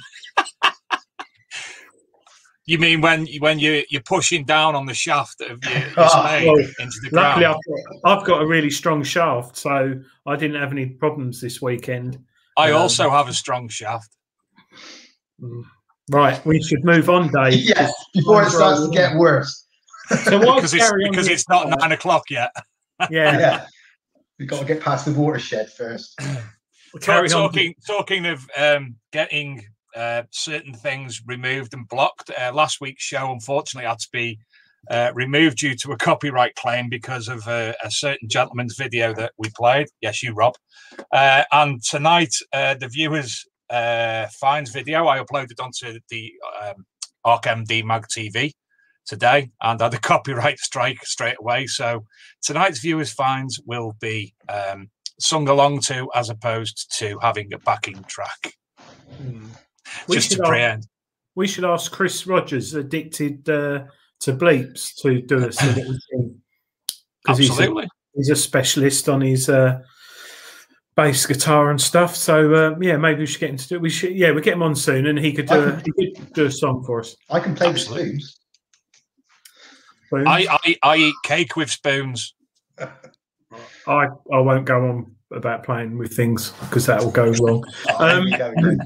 You 2.66 2.80
mean 2.80 3.02
when 3.02 3.26
you- 3.26 3.42
when 3.42 3.60
you 3.60 3.84
you're 3.90 4.02
pushing 4.04 4.46
down 4.46 4.74
on 4.74 4.86
the 4.86 4.94
shaft 4.94 5.42
of 5.42 5.62
your, 5.66 5.74
your 5.74 6.10
spade 6.10 6.48
well, 6.48 6.58
into 6.80 6.98
the 7.02 7.10
Luckily, 7.12 7.44
ground? 7.44 7.58
I've 7.68 8.02
got, 8.04 8.20
I've 8.20 8.26
got 8.26 8.42
a 8.42 8.46
really 8.46 8.70
strong 8.70 9.04
shaft, 9.04 9.58
so 9.58 10.00
I 10.26 10.36
didn't 10.38 10.62
have 10.62 10.72
any 10.72 10.86
problems 10.86 11.42
this 11.42 11.62
weekend. 11.62 12.18
I 12.56 12.72
um, 12.72 12.82
also 12.84 13.10
have 13.10 13.28
a 13.28 13.34
strong 13.34 13.68
shaft. 13.68 14.16
Mm. 15.42 15.64
Right, 16.10 16.46
we 16.46 16.62
should 16.64 16.86
move 16.86 17.10
on, 17.10 17.30
Dave. 17.34 17.54
yes, 17.76 17.92
before 18.14 18.44
it 18.44 18.50
starts 18.52 18.86
to 18.86 18.92
get 18.92 19.18
worse. 19.18 19.63
So 20.10 20.40
why 20.40 20.56
because 20.56 20.74
it's 20.74 20.92
because 21.10 21.28
it's 21.28 21.50
not 21.50 21.70
nine 21.80 21.92
o'clock 21.92 22.30
yet. 22.30 22.52
Yeah, 23.10 23.38
Yeah. 23.40 23.66
We've 24.40 24.48
got 24.48 24.60
to 24.62 24.66
get 24.66 24.82
past 24.82 25.06
the 25.06 25.12
watershed 25.12 25.70
first. 25.72 26.18
we'll 26.94 27.02
carry 27.02 27.28
So 27.28 27.38
on. 27.44 27.50
talking 27.50 27.76
talking 27.86 28.26
of 28.26 28.48
um, 28.58 28.96
getting 29.12 29.66
uh, 29.96 30.24
certain 30.32 30.74
things 30.74 31.22
removed 31.26 31.74
and 31.74 31.88
blocked. 31.88 32.30
Uh, 32.30 32.52
last 32.54 32.80
week's 32.82 33.04
show, 33.04 33.32
unfortunately, 33.32 33.88
had 33.88 34.00
to 34.00 34.08
be 34.14 34.40
uh, 34.90 35.12
removed 35.14 35.58
due 35.58 35.76
to 35.76 35.92
a 35.92 35.98
copyright 35.98 36.56
claim 36.56 36.90
because 36.90 37.28
of 37.28 37.48
a, 37.48 37.76
a 37.84 37.92
certain 37.92 38.28
gentleman's 38.30 38.76
video 38.78 39.14
that 39.14 39.34
we 39.38 39.50
played. 39.56 39.88
Yes, 40.02 40.24
you, 40.24 40.34
Rob. 40.34 40.56
Uh, 41.12 41.44
and 41.52 41.82
tonight, 41.84 42.34
uh, 42.54 42.76
the 42.76 42.88
viewers 42.88 43.46
uh, 43.70 44.28
finds 44.40 44.72
video 44.72 45.08
I 45.08 45.20
uploaded 45.20 45.62
onto 45.62 46.00
the 46.10 46.34
um, 46.62 46.86
ArcMD 47.26 47.84
Mag 47.84 48.06
TV 48.08 48.52
today 49.06 49.52
and 49.62 49.82
had 49.82 49.94
a 49.94 50.00
copyright 50.12 50.60
strike 50.60 51.04
straight 51.06 51.38
away. 51.40 51.68
So 51.68 52.06
tonight's 52.42 52.80
viewers 52.80 53.12
finds 53.12 53.60
will 53.66 53.96
be 54.00 54.34
um, 54.50 54.90
sung 55.20 55.48
along 55.48 55.82
to 55.82 56.10
as 56.16 56.30
opposed 56.30 56.94
to 57.00 57.18
having 57.22 57.54
a 57.54 57.60
backing 57.60 58.04
track 58.06 58.54
Mm. 59.22 59.48
Just 60.10 60.30
to 60.32 60.36
should, 60.36 60.42
ask, 60.42 60.50
preempt. 60.50 60.88
we 61.36 61.48
should 61.48 61.66
ask 61.66 61.92
Chris 61.92 62.26
Rogers, 62.26 62.74
addicted 62.74 63.48
uh, 63.50 63.86
to 64.22 64.34
bleeps, 64.34 64.96
to 65.02 65.22
do 65.22 65.46
us 65.46 65.62
a 65.62 65.68
little 65.68 65.98
thing. 66.12 66.42
Because 67.24 67.38
he's 67.38 67.50
a, 67.50 67.54
Absolutely. 67.54 67.88
he's 68.16 68.30
a 68.30 68.36
specialist 68.36 69.08
on 69.08 69.22
his 69.22 69.50
uh, 69.50 69.80
bass 70.96 71.26
guitar 71.26 71.70
and 71.70 71.80
stuff. 71.80 72.16
So 72.16 72.54
uh, 72.54 72.76
yeah, 72.82 72.98
maybe 72.98 73.20
we 73.20 73.26
should 73.26 73.40
get 73.40 73.50
him 73.52 73.58
to 73.58 73.68
do. 73.68 73.80
We 73.80 73.90
should, 73.90 74.16
yeah, 74.16 74.32
we 74.32 74.42
get 74.42 74.54
him 74.54 74.64
on 74.64 74.76
soon, 74.76 75.08
and 75.08 75.18
he 75.18 75.32
could 75.32 75.48
do 75.48 75.64
a, 75.64 75.82
he 75.86 76.14
could 76.14 76.34
do 76.34 76.46
a 76.46 76.52
song 76.52 76.84
for 76.86 77.00
us. 77.00 77.16
I 77.30 77.40
can 77.40 77.56
play 77.56 77.68
Absolutely. 77.68 78.18
the 78.18 78.24
spoons. 80.22 80.28
I, 80.28 80.58
I 80.64 80.76
I 80.84 80.96
eat 80.98 81.16
cake 81.24 81.56
with 81.56 81.70
spoons. 81.72 82.34
I 82.80 82.88
I 83.88 84.08
won't 84.40 84.66
go 84.66 84.88
on 84.90 85.16
about 85.32 85.64
playing 85.64 85.98
with 85.98 86.16
things 86.16 86.52
because 86.62 86.86
that 86.86 87.02
will 87.02 87.12
go 87.12 87.32
wrong. 87.32 87.64
Um, 88.00 88.26
we 88.26 88.38
go 88.38 88.52
again. 88.52 88.80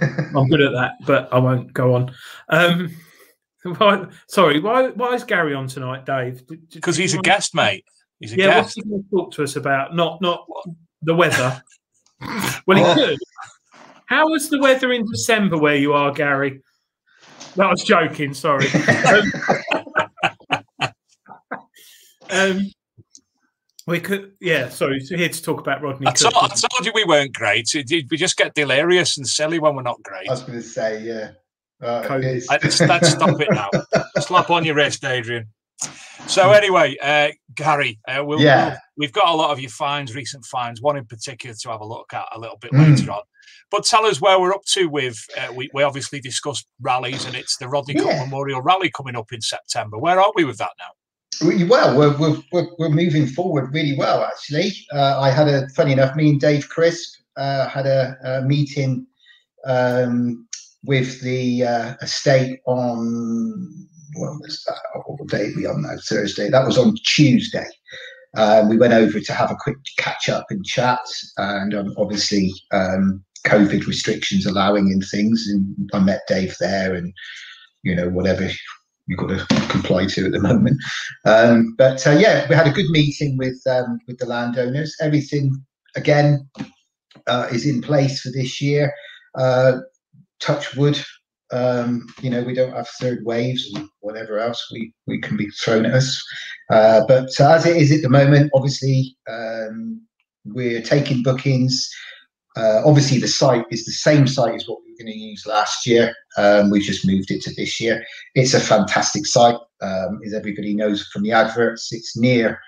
I'm 0.36 0.48
good 0.48 0.60
at 0.62 0.72
that, 0.72 0.92
but 1.06 1.28
I 1.32 1.38
won't 1.38 1.72
go 1.72 1.94
on. 1.94 2.12
Um, 2.48 2.94
why, 3.78 4.06
sorry, 4.28 4.60
why 4.60 4.88
why 4.90 5.14
is 5.14 5.24
Gary 5.24 5.54
on 5.54 5.66
tonight, 5.68 6.06
Dave? 6.06 6.46
Did- 6.46 6.68
did- 6.68 6.70
Because 6.74 6.96
he's 6.96 7.14
a 7.14 7.16
want- 7.18 7.24
guest, 7.26 7.54
mate. 7.54 7.84
He's 8.20 8.32
a 8.32 8.36
Yeah, 8.36 8.56
what's 8.58 8.74
guest. 8.74 8.84
he 8.86 8.90
going 8.90 9.02
to 9.04 9.10
talk 9.10 9.32
to 9.34 9.42
us 9.42 9.56
about? 9.56 9.94
Not 9.94 10.20
not 10.22 10.46
the 11.02 11.14
weather. 11.14 11.62
well, 12.66 12.76
he 12.78 12.82
Oh. 12.84 12.94
could. 12.94 13.18
How 14.06 14.28
was 14.28 14.48
the 14.50 14.58
weather 14.60 14.92
in 14.92 15.04
December 15.10 15.56
where 15.58 15.76
you 15.76 15.92
are, 15.94 16.12
Gary? 16.12 16.60
That 17.56 17.70
was 17.70 17.82
joking. 17.82 18.34
Sorry. 18.34 18.66
Um, 18.70 19.83
um, 22.34 22.70
we 23.86 24.00
could, 24.00 24.32
yeah. 24.40 24.68
Sorry, 24.70 25.00
so 25.00 25.16
here 25.16 25.28
to 25.28 25.42
talk 25.42 25.60
about 25.60 25.82
Rodney. 25.82 26.06
I 26.06 26.12
told, 26.12 26.34
I 26.34 26.48
told 26.48 26.86
you 26.86 26.92
we 26.94 27.04
weren't 27.04 27.34
great. 27.34 27.74
It- 27.74 27.90
it- 27.90 28.06
We 28.10 28.16
just 28.16 28.36
get 28.36 28.54
delirious 28.54 29.16
and 29.18 29.26
silly 29.28 29.58
when 29.58 29.76
we're 29.76 29.82
not 29.82 30.02
great. 30.02 30.28
I 30.28 30.32
was 30.32 30.42
going 30.42 30.58
to 30.58 30.64
say, 30.64 31.02
yeah. 31.02 31.32
Uh, 31.82 32.02
COVID. 32.04 32.44
Let's, 32.48 32.80
let's 32.80 33.10
stop 33.10 33.40
it 33.40 33.48
now. 33.50 33.68
Slap 34.20 34.48
on 34.50 34.64
your 34.64 34.74
wrist, 34.76 35.04
Adrian. 35.04 35.48
So 36.26 36.52
anyway, 36.52 36.96
uh, 37.02 37.28
Gary, 37.54 37.98
uh, 38.08 38.22
we'll, 38.24 38.40
Yeah. 38.40 38.68
we'll- 38.68 38.78
we've 38.96 39.12
got 39.12 39.28
a 39.28 39.34
lot 39.34 39.50
of 39.50 39.60
your 39.60 39.70
finds, 39.70 40.14
recent 40.14 40.46
finds, 40.46 40.80
one 40.80 40.96
in 40.96 41.04
particular 41.04 41.54
to 41.60 41.68
have 41.70 41.80
a 41.82 41.86
look 41.86 42.14
at 42.14 42.26
a 42.34 42.38
little 42.38 42.56
bit 42.56 42.72
Mm. 42.72 42.96
later 42.96 43.10
on. 43.10 43.22
But 43.70 43.84
tell 43.84 44.06
us 44.06 44.18
where 44.20 44.38
we're 44.40 44.54
up 44.54 44.64
to 44.66 44.86
with. 44.88 45.18
Uh, 45.36 45.52
we, 45.52 45.68
we 45.74 45.82
obviously 45.82 46.20
discussed 46.20 46.66
rallies, 46.80 47.26
and 47.26 47.34
it's 47.34 47.58
the 47.58 47.68
Rodney 47.68 47.94
Cook 47.94 48.06
Yeah. 48.06 48.24
Memorial 48.24 48.62
Rally 48.62 48.90
coming 48.90 49.16
up 49.16 49.32
in 49.32 49.42
September. 49.42 49.98
Where 49.98 50.20
are 50.20 50.32
we 50.34 50.44
with 50.44 50.58
that 50.58 50.70
now? 50.78 50.92
We- 51.42 51.64
Well, 51.64 51.96
we're, 51.96 52.16
we're, 52.52 52.68
we're, 52.78 52.88
moving 52.88 53.26
forward 53.26 53.72
really 53.72 53.96
well, 53.96 54.22
actually. 54.24 54.72
Uh, 54.92 55.20
I 55.20 55.30
had 55.30 55.48
a, 55.48 55.68
funny 55.70 55.92
enough, 55.92 56.14
me 56.16 56.30
and 56.30 56.40
Dave 56.40 56.68
Crisp 56.68 57.20
uh, 57.36 57.68
had 57.68 57.86
a, 57.86 58.16
a 58.24 58.42
meeting 58.42 59.06
um, 59.66 60.46
with 60.84 61.20
the 61.22 61.64
uh, 61.64 61.94
estate 62.02 62.60
on, 62.66 63.86
what 64.16 64.40
was 64.40 64.62
that? 64.66 64.78
What 65.06 65.28
day 65.28 65.52
we 65.56 65.66
on 65.66 65.82
now? 65.82 65.96
Thursday. 66.06 66.50
That 66.50 66.66
was 66.66 66.78
on 66.78 66.94
Tuesday. 67.04 67.66
Um, 68.36 68.68
we 68.68 68.76
went 68.76 68.92
over 68.92 69.20
to 69.20 69.32
have 69.32 69.50
a 69.50 69.56
quick 69.56 69.76
catch 69.98 70.28
up 70.28 70.46
and 70.50 70.64
chat, 70.64 71.00
and 71.36 71.74
um, 71.74 71.94
obviously, 71.96 72.52
um, 72.72 73.24
COVID 73.46 73.86
restrictions 73.86 74.46
allowing 74.46 74.90
in 74.90 75.00
things. 75.02 75.46
And 75.48 75.90
I 75.92 76.00
met 76.00 76.22
Dave 76.26 76.56
there, 76.58 76.94
and 76.94 77.12
you 77.82 77.94
know, 77.94 78.08
whatever 78.08 78.48
you've 79.06 79.18
got 79.18 79.28
to 79.28 79.46
comply 79.68 80.06
to 80.06 80.26
at 80.26 80.32
the 80.32 80.40
moment. 80.40 80.80
Um, 81.24 81.74
but 81.76 82.06
uh, 82.06 82.16
yeah, 82.18 82.46
we 82.48 82.54
had 82.54 82.66
a 82.66 82.72
good 82.72 82.90
meeting 82.90 83.36
with 83.36 83.60
um, 83.70 83.98
with 84.06 84.18
the 84.18 84.26
landowners. 84.26 84.96
Everything 85.00 85.54
again 85.96 86.48
uh, 87.26 87.48
is 87.50 87.66
in 87.66 87.80
place 87.80 88.20
for 88.20 88.30
this 88.30 88.60
year. 88.60 88.92
Uh, 89.34 89.78
touch 90.40 90.76
wood. 90.76 90.98
Um, 91.52 92.06
you 92.20 92.30
know, 92.30 92.42
we 92.42 92.54
don't 92.54 92.72
have 92.74 92.88
third 93.00 93.24
waves 93.24 93.70
and 93.74 93.88
whatever 94.00 94.38
else 94.38 94.66
we, 94.72 94.92
we 95.06 95.20
can 95.20 95.36
be 95.36 95.48
thrown 95.50 95.86
at 95.86 95.94
us. 95.94 96.22
Uh, 96.70 97.02
but 97.06 97.28
as 97.38 97.66
it 97.66 97.76
is 97.76 97.92
at 97.92 98.02
the 98.02 98.08
moment, 98.08 98.50
obviously, 98.54 99.16
um, 99.30 100.00
we're 100.44 100.82
taking 100.82 101.22
bookings. 101.22 101.88
Uh, 102.56 102.82
obviously, 102.84 103.18
the 103.18 103.28
site 103.28 103.64
is 103.70 103.84
the 103.84 103.92
same 103.92 104.26
site 104.26 104.54
as 104.54 104.68
what 104.68 104.78
we 104.84 104.92
were 104.92 104.98
going 104.98 105.12
to 105.12 105.18
use 105.18 105.44
last 105.46 105.86
year. 105.86 106.14
Um, 106.36 106.70
we've 106.70 106.82
just 106.82 107.06
moved 107.06 107.30
it 107.30 107.42
to 107.42 107.54
this 107.54 107.80
year. 107.80 108.04
It's 108.34 108.54
a 108.54 108.60
fantastic 108.60 109.26
site, 109.26 109.58
um, 109.80 110.20
as 110.24 110.34
everybody 110.34 110.74
knows 110.74 111.06
from 111.08 111.22
the 111.22 111.32
adverts. 111.32 111.92
It's 111.92 112.16
near 112.16 112.60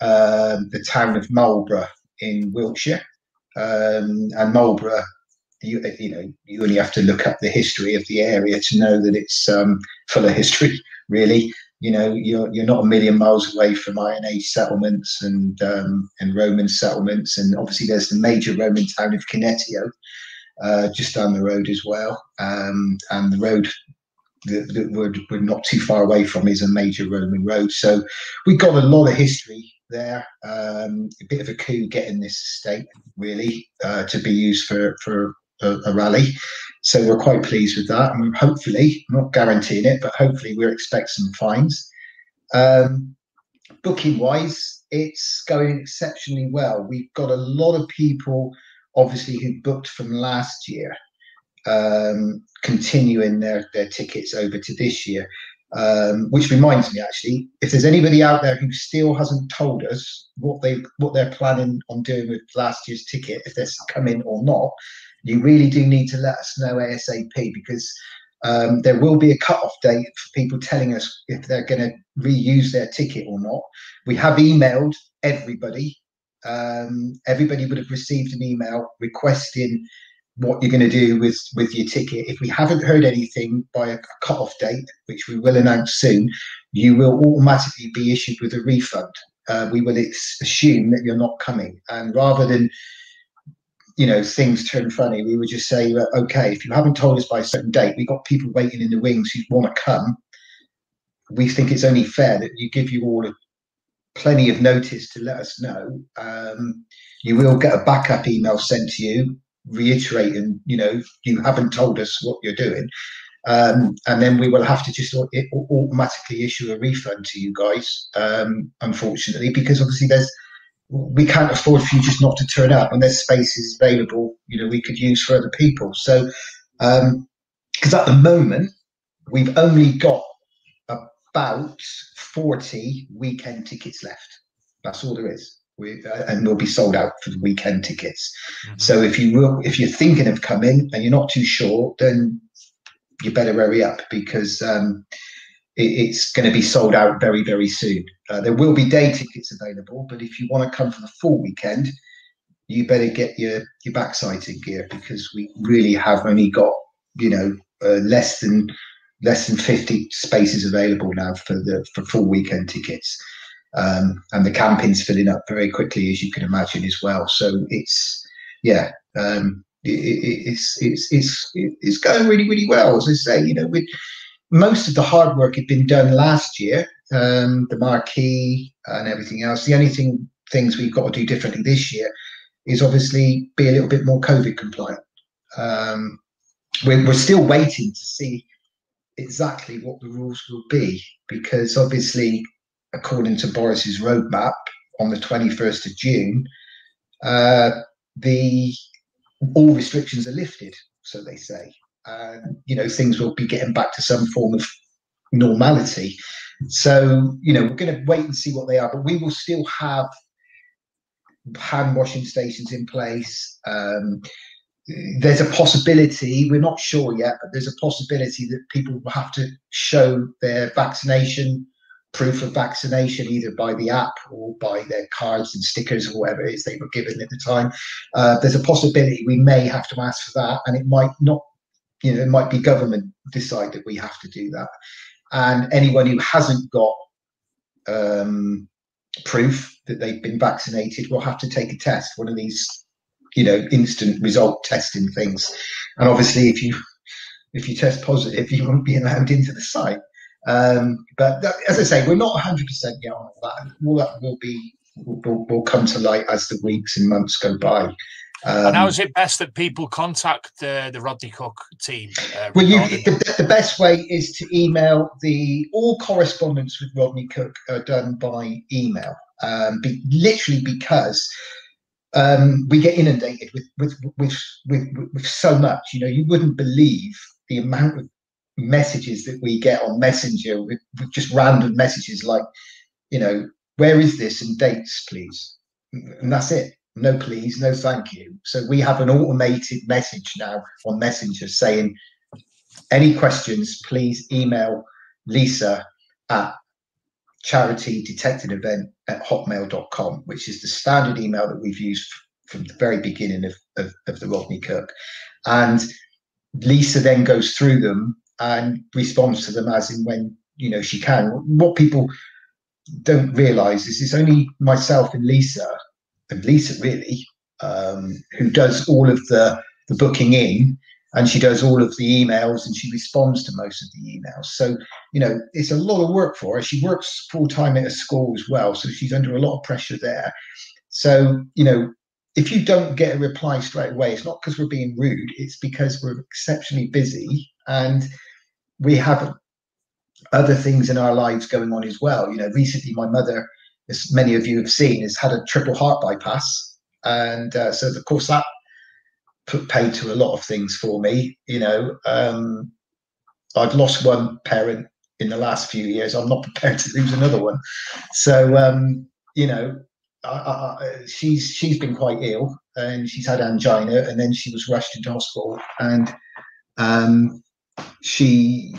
um, 0.00 0.68
the 0.70 0.84
town 0.88 1.16
of 1.16 1.30
Marlborough 1.30 1.86
in 2.20 2.52
Wiltshire, 2.52 3.02
um, 3.56 4.28
and 4.36 4.52
Marlborough 4.52 5.04
you, 5.62 5.82
you 5.98 6.10
know 6.10 6.32
you 6.44 6.62
only 6.62 6.76
have 6.76 6.92
to 6.92 7.02
look 7.02 7.26
up 7.26 7.38
the 7.40 7.48
history 7.48 7.94
of 7.94 8.06
the 8.06 8.20
area 8.20 8.60
to 8.60 8.78
know 8.78 9.00
that 9.02 9.16
it's 9.16 9.48
um, 9.48 9.80
full 10.08 10.24
of 10.24 10.32
history. 10.32 10.80
Really, 11.08 11.52
you 11.80 11.90
know, 11.90 12.12
you're 12.12 12.52
you're 12.52 12.66
not 12.66 12.82
a 12.82 12.86
million 12.86 13.18
miles 13.18 13.54
away 13.54 13.74
from 13.74 13.98
Iron 13.98 14.24
Age 14.24 14.48
settlements 14.48 15.22
and 15.22 15.60
um, 15.62 16.10
and 16.20 16.34
Roman 16.34 16.68
settlements, 16.68 17.38
and 17.38 17.56
obviously 17.56 17.86
there's 17.86 18.08
the 18.08 18.16
major 18.16 18.54
Roman 18.54 18.86
town 18.86 19.14
of 19.14 19.24
Cunetio, 19.32 19.90
uh, 20.62 20.88
just 20.92 21.14
down 21.14 21.34
the 21.34 21.42
road 21.42 21.68
as 21.68 21.82
well, 21.84 22.22
um, 22.40 22.98
and 23.10 23.32
the 23.32 23.38
road 23.38 23.68
that, 24.46 24.72
that 24.74 24.90
we're, 24.92 25.12
we're 25.30 25.40
not 25.40 25.64
too 25.64 25.80
far 25.80 26.02
away 26.02 26.24
from 26.24 26.48
is 26.48 26.62
a 26.62 26.68
major 26.68 27.08
Roman 27.08 27.44
road. 27.44 27.70
So 27.70 28.02
we've 28.46 28.58
got 28.58 28.82
a 28.82 28.86
lot 28.86 29.08
of 29.08 29.14
history 29.14 29.72
there. 29.90 30.26
Um, 30.44 31.08
a 31.22 31.26
bit 31.28 31.40
of 31.40 31.48
a 31.48 31.54
coup 31.54 31.86
getting 31.86 32.20
this 32.20 32.36
estate 32.36 32.86
really 33.16 33.68
uh, 33.84 34.04
to 34.06 34.18
be 34.18 34.30
used 34.30 34.66
for 34.66 34.96
for 35.02 35.34
a, 35.62 35.78
a, 35.86 35.94
rally. 35.94 36.34
So 36.82 37.06
we're 37.06 37.18
quite 37.18 37.42
pleased 37.42 37.76
with 37.76 37.88
that, 37.88 38.12
and 38.12 38.36
hopefully, 38.36 39.04
I'm 39.10 39.16
not 39.16 39.32
guaranteeing 39.32 39.84
it, 39.84 40.00
but 40.00 40.14
hopefully 40.14 40.54
we're 40.56 40.72
expecting 40.72 41.24
some 41.24 41.32
fines. 41.34 41.90
Um, 42.54 43.14
booking 43.82 44.18
wise, 44.18 44.84
it's 44.90 45.42
going 45.48 45.78
exceptionally 45.80 46.48
well. 46.50 46.86
We've 46.88 47.12
got 47.14 47.30
a 47.30 47.36
lot 47.36 47.74
of 47.74 47.88
people, 47.88 48.52
obviously, 48.96 49.38
who 49.38 49.60
booked 49.62 49.88
from 49.88 50.12
last 50.12 50.68
year, 50.68 50.96
um, 51.66 52.42
continuing 52.62 53.40
their 53.40 53.68
their 53.74 53.88
tickets 53.88 54.34
over 54.34 54.58
to 54.58 54.74
this 54.76 55.06
year. 55.06 55.28
Um, 55.76 56.28
which 56.30 56.50
reminds 56.50 56.94
me, 56.94 57.00
actually, 57.00 57.46
if 57.60 57.72
there's 57.72 57.84
anybody 57.84 58.22
out 58.22 58.40
there 58.40 58.56
who 58.56 58.72
still 58.72 59.12
hasn't 59.12 59.52
told 59.52 59.84
us 59.84 60.30
what 60.38 60.62
they 60.62 60.82
what 60.96 61.12
they're 61.12 61.30
planning 61.30 61.82
on 61.90 62.02
doing 62.02 62.30
with 62.30 62.40
last 62.56 62.88
year's 62.88 63.04
ticket, 63.04 63.42
if 63.44 63.54
they're 63.54 63.66
coming 63.90 64.22
or 64.22 64.42
not, 64.42 64.70
you 65.28 65.40
really 65.40 65.68
do 65.68 65.86
need 65.86 66.08
to 66.08 66.16
let 66.16 66.38
us 66.38 66.58
know 66.58 66.76
ASAP 66.76 67.52
because 67.54 67.92
um, 68.44 68.80
there 68.80 69.00
will 69.00 69.16
be 69.16 69.32
a 69.32 69.38
cut-off 69.38 69.74
date 69.82 70.06
for 70.16 70.30
people 70.34 70.58
telling 70.58 70.94
us 70.94 71.22
if 71.28 71.46
they're 71.46 71.66
going 71.66 71.80
to 71.80 71.92
reuse 72.20 72.72
their 72.72 72.86
ticket 72.86 73.26
or 73.28 73.40
not. 73.40 73.62
We 74.06 74.14
have 74.16 74.38
emailed 74.38 74.94
everybody. 75.22 75.96
Um, 76.46 77.20
everybody 77.26 77.66
would 77.66 77.78
have 77.78 77.90
received 77.90 78.32
an 78.32 78.42
email 78.42 78.88
requesting 79.00 79.84
what 80.36 80.62
you're 80.62 80.70
going 80.70 80.88
to 80.88 80.88
do 80.88 81.18
with 81.18 81.36
with 81.56 81.74
your 81.74 81.86
ticket. 81.86 82.28
If 82.28 82.40
we 82.40 82.48
haven't 82.48 82.84
heard 82.84 83.04
anything 83.04 83.66
by 83.74 83.88
a 83.88 83.98
cut-off 84.22 84.54
date, 84.60 84.88
which 85.06 85.26
we 85.28 85.38
will 85.38 85.56
announce 85.56 85.94
soon, 85.94 86.30
you 86.72 86.94
will 86.94 87.18
automatically 87.24 87.90
be 87.92 88.12
issued 88.12 88.36
with 88.40 88.54
a 88.54 88.60
refund. 88.60 89.12
Uh, 89.48 89.68
we 89.72 89.80
will 89.80 89.96
assume 89.96 90.90
that 90.90 91.02
you're 91.04 91.16
not 91.16 91.40
coming, 91.40 91.80
and 91.88 92.14
rather 92.14 92.46
than 92.46 92.70
you 93.98 94.06
know 94.06 94.22
things 94.22 94.68
turn 94.68 94.90
funny, 94.90 95.22
we 95.24 95.36
would 95.36 95.48
just 95.48 95.68
say, 95.68 95.94
okay, 96.14 96.52
if 96.52 96.64
you 96.64 96.72
haven't 96.72 96.96
told 96.96 97.18
us 97.18 97.26
by 97.26 97.40
a 97.40 97.44
certain 97.44 97.70
date, 97.70 97.94
we've 97.96 98.08
got 98.08 98.24
people 98.24 98.50
waiting 98.52 98.80
in 98.80 98.90
the 98.90 99.00
wings 99.00 99.30
who 99.32 99.40
want 99.54 99.74
to 99.74 99.82
come. 99.82 100.16
We 101.30 101.48
think 101.48 101.70
it's 101.70 101.84
only 101.84 102.04
fair 102.04 102.38
that 102.38 102.52
you 102.56 102.70
give 102.70 102.90
you 102.90 103.04
all 103.04 103.26
a, 103.26 103.34
plenty 104.14 104.48
of 104.50 104.62
notice 104.62 105.10
to 105.10 105.22
let 105.22 105.38
us 105.38 105.60
know. 105.60 106.00
Um, 106.16 106.84
you 107.22 107.36
will 107.36 107.58
get 107.58 107.74
a 107.74 107.84
backup 107.84 108.26
email 108.26 108.56
sent 108.56 108.88
to 108.90 109.02
you 109.04 109.36
reiterating, 109.70 110.60
you 110.66 110.76
know, 110.76 111.02
you 111.24 111.40
haven't 111.42 111.72
told 111.72 111.98
us 111.98 112.18
what 112.22 112.38
you're 112.42 112.54
doing. 112.54 112.88
Um, 113.46 113.94
and 114.06 114.20
then 114.20 114.38
we 114.38 114.48
will 114.48 114.62
have 114.62 114.84
to 114.84 114.92
just 114.92 115.14
automatically 115.14 116.44
issue 116.44 116.72
a 116.72 116.78
refund 116.78 117.24
to 117.26 117.40
you 117.40 117.52
guys, 117.56 118.08
um, 118.14 118.70
unfortunately, 118.80 119.50
because 119.50 119.80
obviously 119.80 120.08
there's 120.08 120.30
we 120.88 121.26
can't 121.26 121.52
afford 121.52 121.82
for 121.82 121.96
you 121.96 122.02
just 122.02 122.22
not 122.22 122.36
to 122.38 122.46
turn 122.46 122.72
up, 122.72 122.92
and 122.92 123.02
there's 123.02 123.20
spaces 123.20 123.78
available, 123.80 124.36
you 124.46 124.60
know, 124.60 124.68
we 124.68 124.82
could 124.82 124.98
use 124.98 125.22
for 125.22 125.36
other 125.36 125.50
people. 125.50 125.90
So, 125.94 126.30
because 126.78 127.94
um, 127.94 128.00
at 128.00 128.06
the 128.06 128.14
moment 128.14 128.70
we've 129.30 129.56
only 129.58 129.92
got 129.92 130.22
about 130.88 131.80
40 132.16 133.08
weekend 133.14 133.66
tickets 133.66 134.02
left. 134.02 134.40
That's 134.82 135.04
all 135.04 135.14
there 135.14 135.30
is 135.30 135.58
we, 135.78 136.04
uh, 136.04 136.24
and 136.26 136.46
will 136.46 136.56
be 136.56 136.66
sold 136.66 136.94
out 136.94 137.12
for 137.22 137.30
the 137.30 137.38
weekend 137.40 137.84
tickets. 137.84 138.34
Mm-hmm. 138.66 138.78
So 138.78 139.00
if 139.02 139.18
you 139.18 139.38
will, 139.38 139.60
if 139.64 139.78
you're 139.78 139.88
thinking 139.88 140.26
of 140.26 140.42
coming 140.42 140.90
and 140.92 141.02
you're 141.02 141.12
not 141.12 141.30
too 141.30 141.44
sure, 141.44 141.94
then 141.98 142.40
you 143.22 143.30
better 143.32 143.52
hurry 143.52 143.82
up 143.82 144.00
because 144.10 144.60
um, 144.60 145.06
it, 145.76 145.84
it's 145.84 146.32
going 146.32 146.46
to 146.46 146.52
be 146.52 146.62
sold 146.62 146.94
out 146.94 147.20
very 147.20 147.42
very 147.42 147.68
soon. 147.68 148.04
Uh, 148.30 148.40
there 148.40 148.54
will 148.54 148.74
be 148.74 148.88
day 148.88 149.12
tickets 149.12 149.52
available, 149.52 150.06
but 150.08 150.22
if 150.22 150.38
you 150.38 150.46
want 150.50 150.70
to 150.70 150.76
come 150.76 150.90
for 150.90 151.00
the 151.00 151.12
full 151.20 151.40
weekend, 151.40 151.88
you 152.68 152.86
better 152.86 153.08
get 153.08 153.38
your 153.38 153.62
your 153.84 153.94
backside 153.94 154.46
in 154.48 154.60
gear 154.60 154.86
because 154.90 155.30
we 155.34 155.50
really 155.62 155.94
have 155.94 156.26
only 156.26 156.50
got 156.50 156.72
you 157.16 157.30
know 157.30 157.56
uh, 157.82 158.00
less 158.02 158.40
than 158.40 158.68
less 159.22 159.48
than 159.48 159.56
50 159.56 160.08
spaces 160.10 160.64
available 160.64 161.12
now 161.14 161.34
for 161.34 161.54
the 161.54 161.84
for 161.94 162.04
full 162.04 162.28
weekend 162.28 162.68
tickets 162.68 163.18
um, 163.76 164.22
and 164.32 164.46
the 164.46 164.50
camping's 164.50 165.02
filling 165.02 165.28
up 165.28 165.42
very 165.48 165.70
quickly, 165.70 166.10
as 166.10 166.22
you 166.22 166.30
can 166.32 166.42
imagine 166.42 166.84
as 166.84 166.98
well. 167.02 167.28
So 167.28 167.66
it's 167.68 168.26
yeah, 168.62 168.92
um, 169.16 169.64
it, 169.84 169.90
it, 169.90 170.50
it's 170.50 170.80
it's 170.80 171.12
it's 171.12 171.50
it's 171.54 171.98
going 171.98 172.26
really 172.26 172.48
really 172.48 172.66
well. 172.66 172.96
As 172.96 173.08
I 173.08 173.12
say, 173.12 173.44
you 173.44 173.54
know, 173.54 173.66
with 173.66 173.84
most 174.50 174.88
of 174.88 174.94
the 174.94 175.02
hard 175.02 175.36
work 175.36 175.56
had 175.56 175.66
been 175.66 175.86
done 175.86 176.12
last 176.12 176.58
year, 176.58 176.88
um, 177.12 177.66
the 177.70 177.78
marquee 177.78 178.74
and 178.86 179.08
everything 179.08 179.42
else. 179.42 179.64
The 179.64 179.74
only 179.74 179.88
thing 179.88 180.28
things 180.50 180.76
we've 180.76 180.94
got 180.94 181.12
to 181.12 181.20
do 181.20 181.26
differently 181.26 181.62
this 181.62 181.92
year 181.92 182.10
is 182.66 182.82
obviously 182.82 183.50
be 183.56 183.68
a 183.68 183.72
little 183.72 183.88
bit 183.88 184.04
more 184.04 184.20
COVID 184.20 184.56
compliant. 184.56 185.00
Um, 185.56 186.18
we're, 186.86 187.04
we're 187.06 187.14
still 187.14 187.44
waiting 187.44 187.92
to 187.92 188.00
see 188.00 188.46
exactly 189.16 189.78
what 189.80 190.00
the 190.00 190.08
rules 190.08 190.42
will 190.48 190.64
be 190.70 191.02
because 191.28 191.76
obviously 191.76 192.44
according 192.94 193.36
to 193.38 193.46
Boris's 193.48 194.00
roadmap 194.00 194.52
on 195.00 195.10
the 195.10 195.16
21st 195.16 195.86
of 195.86 195.96
June, 195.96 196.46
uh, 197.22 197.70
the 198.16 198.72
all 199.54 199.74
restrictions 199.74 200.26
are 200.26 200.32
lifted, 200.32 200.74
so 201.02 201.22
they 201.22 201.36
say. 201.36 201.72
And 202.06 202.56
you 202.66 202.74
know, 202.76 202.88
things 202.88 203.20
will 203.20 203.34
be 203.34 203.46
getting 203.46 203.72
back 203.72 203.94
to 203.94 204.02
some 204.02 204.26
form 204.26 204.54
of 204.54 204.66
normality. 205.32 206.16
So, 206.66 207.36
you 207.40 207.52
know, 207.52 207.62
we're 207.62 207.74
going 207.74 207.94
to 207.94 208.04
wait 208.06 208.24
and 208.24 208.34
see 208.34 208.52
what 208.52 208.68
they 208.68 208.78
are, 208.78 208.90
but 208.92 209.04
we 209.04 209.16
will 209.16 209.30
still 209.30 209.64
have 209.66 210.06
hand 211.56 211.96
washing 211.96 212.24
stations 212.24 212.72
in 212.72 212.86
place. 212.86 213.58
Um, 213.66 214.20
there's 215.20 215.40
a 215.40 215.50
possibility, 215.50 216.50
we're 216.50 216.60
not 216.60 216.80
sure 216.80 217.16
yet, 217.16 217.34
but 217.42 217.50
there's 217.52 217.68
a 217.68 217.76
possibility 217.80 218.46
that 218.46 218.64
people 218.70 218.98
will 218.98 219.10
have 219.10 219.32
to 219.32 219.48
show 219.70 220.26
their 220.40 220.70
vaccination 220.74 221.66
proof 222.12 222.42
of 222.42 222.52
vaccination 222.52 223.28
either 223.28 223.50
by 223.52 223.74
the 223.74 223.90
app 223.90 224.14
or 224.30 224.54
by 224.60 224.82
their 224.88 225.06
cards 225.16 225.54
and 225.54 225.62
stickers 225.62 226.10
or 226.10 226.20
whatever 226.20 226.44
it 226.44 226.54
is 226.54 226.64
they 226.64 226.78
were 226.78 226.88
given 226.92 227.20
at 227.20 227.28
the 227.28 227.40
time. 227.44 227.70
Uh, 228.14 228.38
there's 228.40 228.54
a 228.54 228.60
possibility 228.60 229.24
we 229.26 229.36
may 229.36 229.66
have 229.66 229.86
to 229.88 230.00
ask 230.00 230.24
for 230.24 230.40
that, 230.40 230.60
and 230.66 230.76
it 230.76 230.86
might 230.86 231.10
not, 231.20 231.42
you 232.02 232.14
know, 232.14 232.22
it 232.22 232.28
might 232.28 232.50
be 232.50 232.58
government 232.58 233.12
decide 233.32 233.72
that 233.72 233.84
we 233.86 233.94
have 233.94 234.18
to 234.20 234.28
do 234.28 234.50
that. 234.50 234.68
And 235.32 235.72
anyone 235.72 236.06
who 236.06 236.18
hasn't 236.18 236.70
got 236.70 236.94
um, 237.86 238.68
proof 239.24 239.78
that 239.86 240.00
they've 240.00 240.22
been 240.22 240.38
vaccinated 240.38 241.10
will 241.10 241.20
have 241.20 241.38
to 241.38 241.48
take 241.48 241.72
a 241.72 241.78
test, 241.78 242.12
one 242.16 242.28
of 242.28 242.36
these, 242.36 242.66
you 243.34 243.44
know, 243.44 243.66
instant 243.70 244.22
result 244.22 244.64
testing 244.64 245.08
things. 245.12 245.54
And 245.96 246.08
obviously, 246.08 246.48
if 246.48 246.62
you 246.62 246.78
if 247.54 247.68
you 247.68 247.74
test 247.74 248.02
positive, 248.02 248.50
you 248.52 248.66
won't 248.66 248.84
be 248.84 248.96
allowed 248.96 249.30
into 249.30 249.52
the 249.52 249.60
site. 249.60 250.00
Um, 250.46 251.04
but 251.16 251.42
that, 251.42 251.56
as 251.68 251.78
I 251.78 251.82
say, 251.82 252.06
we're 252.06 252.14
not 252.14 252.40
100% 252.40 252.60
yet 253.02 253.12
on 253.12 253.28
that. 253.42 253.72
All 253.84 253.96
that 253.96 254.22
will 254.22 254.38
be 254.40 254.74
will, 254.96 255.46
will 255.46 255.62
come 255.62 255.86
to 255.86 255.98
light 255.98 256.24
as 256.28 256.48
the 256.48 256.58
weeks 256.62 256.96
and 256.96 257.08
months 257.08 257.36
go 257.36 257.58
by. 257.58 257.92
Um, 258.44 258.66
and 258.66 258.76
how 258.76 258.86
is 258.86 258.98
it 258.98 259.12
best 259.14 259.38
that 259.40 259.54
people 259.54 259.88
contact 259.88 260.62
uh, 260.62 260.90
the 260.90 261.00
Rodney 261.00 261.30
Cook 261.30 261.60
team? 261.82 262.10
Uh, 262.38 262.50
well, 262.54 262.64
you, 262.64 262.78
the, 263.02 263.34
the, 263.38 263.44
best 263.44 263.80
way 263.80 264.06
is 264.08 264.32
to 264.36 264.46
email 264.56 265.10
the 265.22 265.66
all 265.72 265.98
correspondence 265.98 266.80
with 266.80 266.90
Rodney 266.96 267.26
Cook 267.26 267.56
are 267.68 267.82
done 267.82 268.14
by 268.14 268.62
email. 268.72 269.14
Um, 269.42 269.80
be, 269.82 270.02
literally 270.08 270.62
because 270.62 271.28
um, 272.14 272.66
we 272.68 272.80
get 272.80 272.98
inundated 272.98 273.50
with 273.54 273.68
with, 273.78 273.94
with 274.18 274.36
with 274.68 274.88
with 275.12 275.26
so 275.26 275.58
much. 275.58 275.80
You 275.92 276.00
know, 276.00 276.06
you 276.06 276.24
wouldn't 276.28 276.56
believe 276.56 277.18
the 277.48 277.58
amount 277.58 277.98
of 277.98 278.08
messages 278.58 279.24
that 279.24 279.38
we 279.42 279.58
get 279.60 279.82
on 279.82 279.98
Messenger 279.98 280.62
with, 280.62 280.80
with 280.98 281.10
just 281.12 281.32
random 281.32 281.76
messages 281.76 282.24
like, 282.24 282.42
you 283.10 283.18
know, 283.18 283.48
where 283.76 284.00
is 284.00 284.18
this 284.18 284.42
and 284.42 284.58
dates, 284.58 285.06
please? 285.08 285.56
And 285.92 286.30
that's 286.30 286.50
it. 286.50 286.74
No, 287.00 287.16
please, 287.18 287.60
no, 287.60 287.74
thank 287.74 288.12
you. 288.12 288.34
So 288.44 288.62
we 288.68 288.80
have 288.80 289.00
an 289.00 289.10
automated 289.10 289.80
message 289.86 290.32
now 290.38 290.62
on 290.86 290.98
Messenger 290.98 291.48
saying, 291.48 291.96
any 292.90 293.14
questions, 293.14 293.80
please 293.86 294.26
email 294.32 294.84
Lisa 295.26 295.84
at 296.30 296.54
charity 297.42 298.02
detected 298.02 298.52
event 298.52 298.90
at 299.08 299.24
hotmail.com, 299.24 300.22
which 300.26 300.48
is 300.48 300.60
the 300.60 300.68
standard 300.68 301.18
email 301.18 301.48
that 301.48 301.60
we've 301.60 301.78
used 301.78 302.10
from 302.46 302.64
the 302.64 302.74
very 302.74 303.00
beginning 303.00 303.44
of, 303.44 303.54
of, 303.76 303.94
of 304.06 304.20
the 304.20 304.26
Rodney 304.26 304.60
Cook. 304.60 304.92
and 305.46 305.82
Lisa 306.54 307.00
then 307.00 307.24
goes 307.24 307.52
through 307.52 307.80
them 307.80 308.16
and 308.40 308.82
responds 308.94 309.44
to 309.44 309.52
them 309.52 309.68
as 309.68 309.90
in 309.90 310.04
when 310.04 310.36
you 310.56 310.70
know 310.70 310.82
she 310.82 311.00
can. 311.00 311.28
What 311.46 311.76
people 311.76 312.08
don't 313.02 313.32
realise 313.34 313.86
is 313.86 314.00
it's 314.00 314.14
only 314.14 314.48
myself 314.60 315.12
and 315.14 315.24
Lisa, 315.24 315.66
and 316.30 316.44
Lisa 316.44 316.80
really, 316.82 317.26
um, 317.60 318.12
who 318.38 318.50
does 318.50 318.88
all 318.88 319.08
of 319.08 319.24
the 319.26 319.60
the 319.88 319.94
booking 319.94 320.34
in, 320.34 320.78
and 321.14 321.28
she 321.28 321.38
does 321.38 321.62
all 321.62 321.82
of 321.82 321.96
the 321.96 322.24
emails 322.24 322.66
and 322.66 322.76
she 322.76 322.92
responds 322.92 323.42
to 323.44 323.52
most 323.54 323.82
of 323.82 323.88
the 323.92 324.18
emails. 324.18 324.46
So 324.46 324.76
you 325.12 325.20
know 325.20 325.40
it's 325.52 325.70
a 325.70 325.76
lot 325.76 326.04
of 326.04 326.14
work 326.14 326.36
for 326.36 326.56
her. 326.56 326.62
She 326.62 326.84
works 326.84 327.26
full 327.30 327.48
time 327.48 327.76
at 327.76 327.86
a 327.86 327.90
school 327.90 328.34
as 328.36 328.48
well, 328.48 328.74
so 328.74 328.88
she's 328.88 329.12
under 329.12 329.34
a 329.34 329.40
lot 329.40 329.58
of 329.58 329.64
pressure 329.64 329.98
there. 330.00 330.32
So 330.90 331.42
you 331.54 331.64
know 331.64 331.92
if 332.36 332.52
you 332.52 332.64
don't 332.64 332.94
get 332.94 333.16
a 333.16 333.18
reply 333.18 333.58
straight 333.58 333.92
away, 333.92 334.12
it's 334.12 334.24
not 334.24 334.40
because 334.40 334.58
we're 334.58 334.66
being 334.66 334.96
rude, 334.96 335.30
it's 335.38 335.58
because 335.58 336.00
we're 336.00 336.20
exceptionally 336.20 336.86
busy 336.86 337.50
and 337.66 338.04
we 338.78 338.94
have 338.94 339.34
other 340.32 340.54
things 340.54 340.88
in 340.88 340.96
our 340.96 341.14
lives 341.14 341.46
going 341.46 341.72
on 341.72 341.82
as 341.84 342.00
well. 342.00 342.30
You 342.30 342.36
know, 342.36 342.48
recently 342.54 342.92
my 342.94 343.08
mother, 343.08 343.48
as 343.88 344.12
many 344.12 344.34
of 344.34 344.46
you 344.46 344.58
have 344.58 344.70
seen, 344.70 345.02
has 345.02 345.16
had 345.16 345.32
a 345.32 345.44
triple 345.46 345.74
heart 345.74 346.02
bypass. 346.02 346.76
And 347.04 347.54
uh, 347.56 347.72
so, 347.72 347.88
of 347.88 348.04
course, 348.04 348.26
that 348.26 348.44
put 349.46 349.68
paid 349.68 349.94
to 349.94 350.12
a 350.12 350.16
lot 350.16 350.34
of 350.34 350.44
things 350.44 350.76
for 350.76 351.00
me. 351.00 351.38
You 351.46 351.60
know, 351.60 351.96
um, 352.06 352.70
I've 353.56 353.74
lost 353.74 354.04
one 354.04 354.38
parent 354.44 354.86
in 355.20 355.30
the 355.30 355.36
last 355.36 355.70
few 355.70 355.84
years. 355.84 356.14
I'm 356.14 356.28
not 356.28 356.42
prepared 356.52 356.78
to 356.80 356.90
lose 356.94 357.12
another 357.12 357.42
one. 357.42 357.58
So, 358.12 358.56
um, 358.56 359.06
you 359.34 359.46
know, 359.46 359.80
she's 361.06 361.50
she's 361.50 361.78
been 361.78 361.94
quite 361.94 362.18
ill 362.20 362.58
and 362.76 363.08
she's 363.08 363.26
had 363.26 363.40
angina 363.40 364.02
and 364.08 364.18
then 364.18 364.32
she 364.32 364.52
was 364.52 364.68
rushed 364.68 364.96
into 364.96 365.12
hospital 365.12 365.58
and 365.80 366.14
um, 366.76 367.42
she 368.02 368.74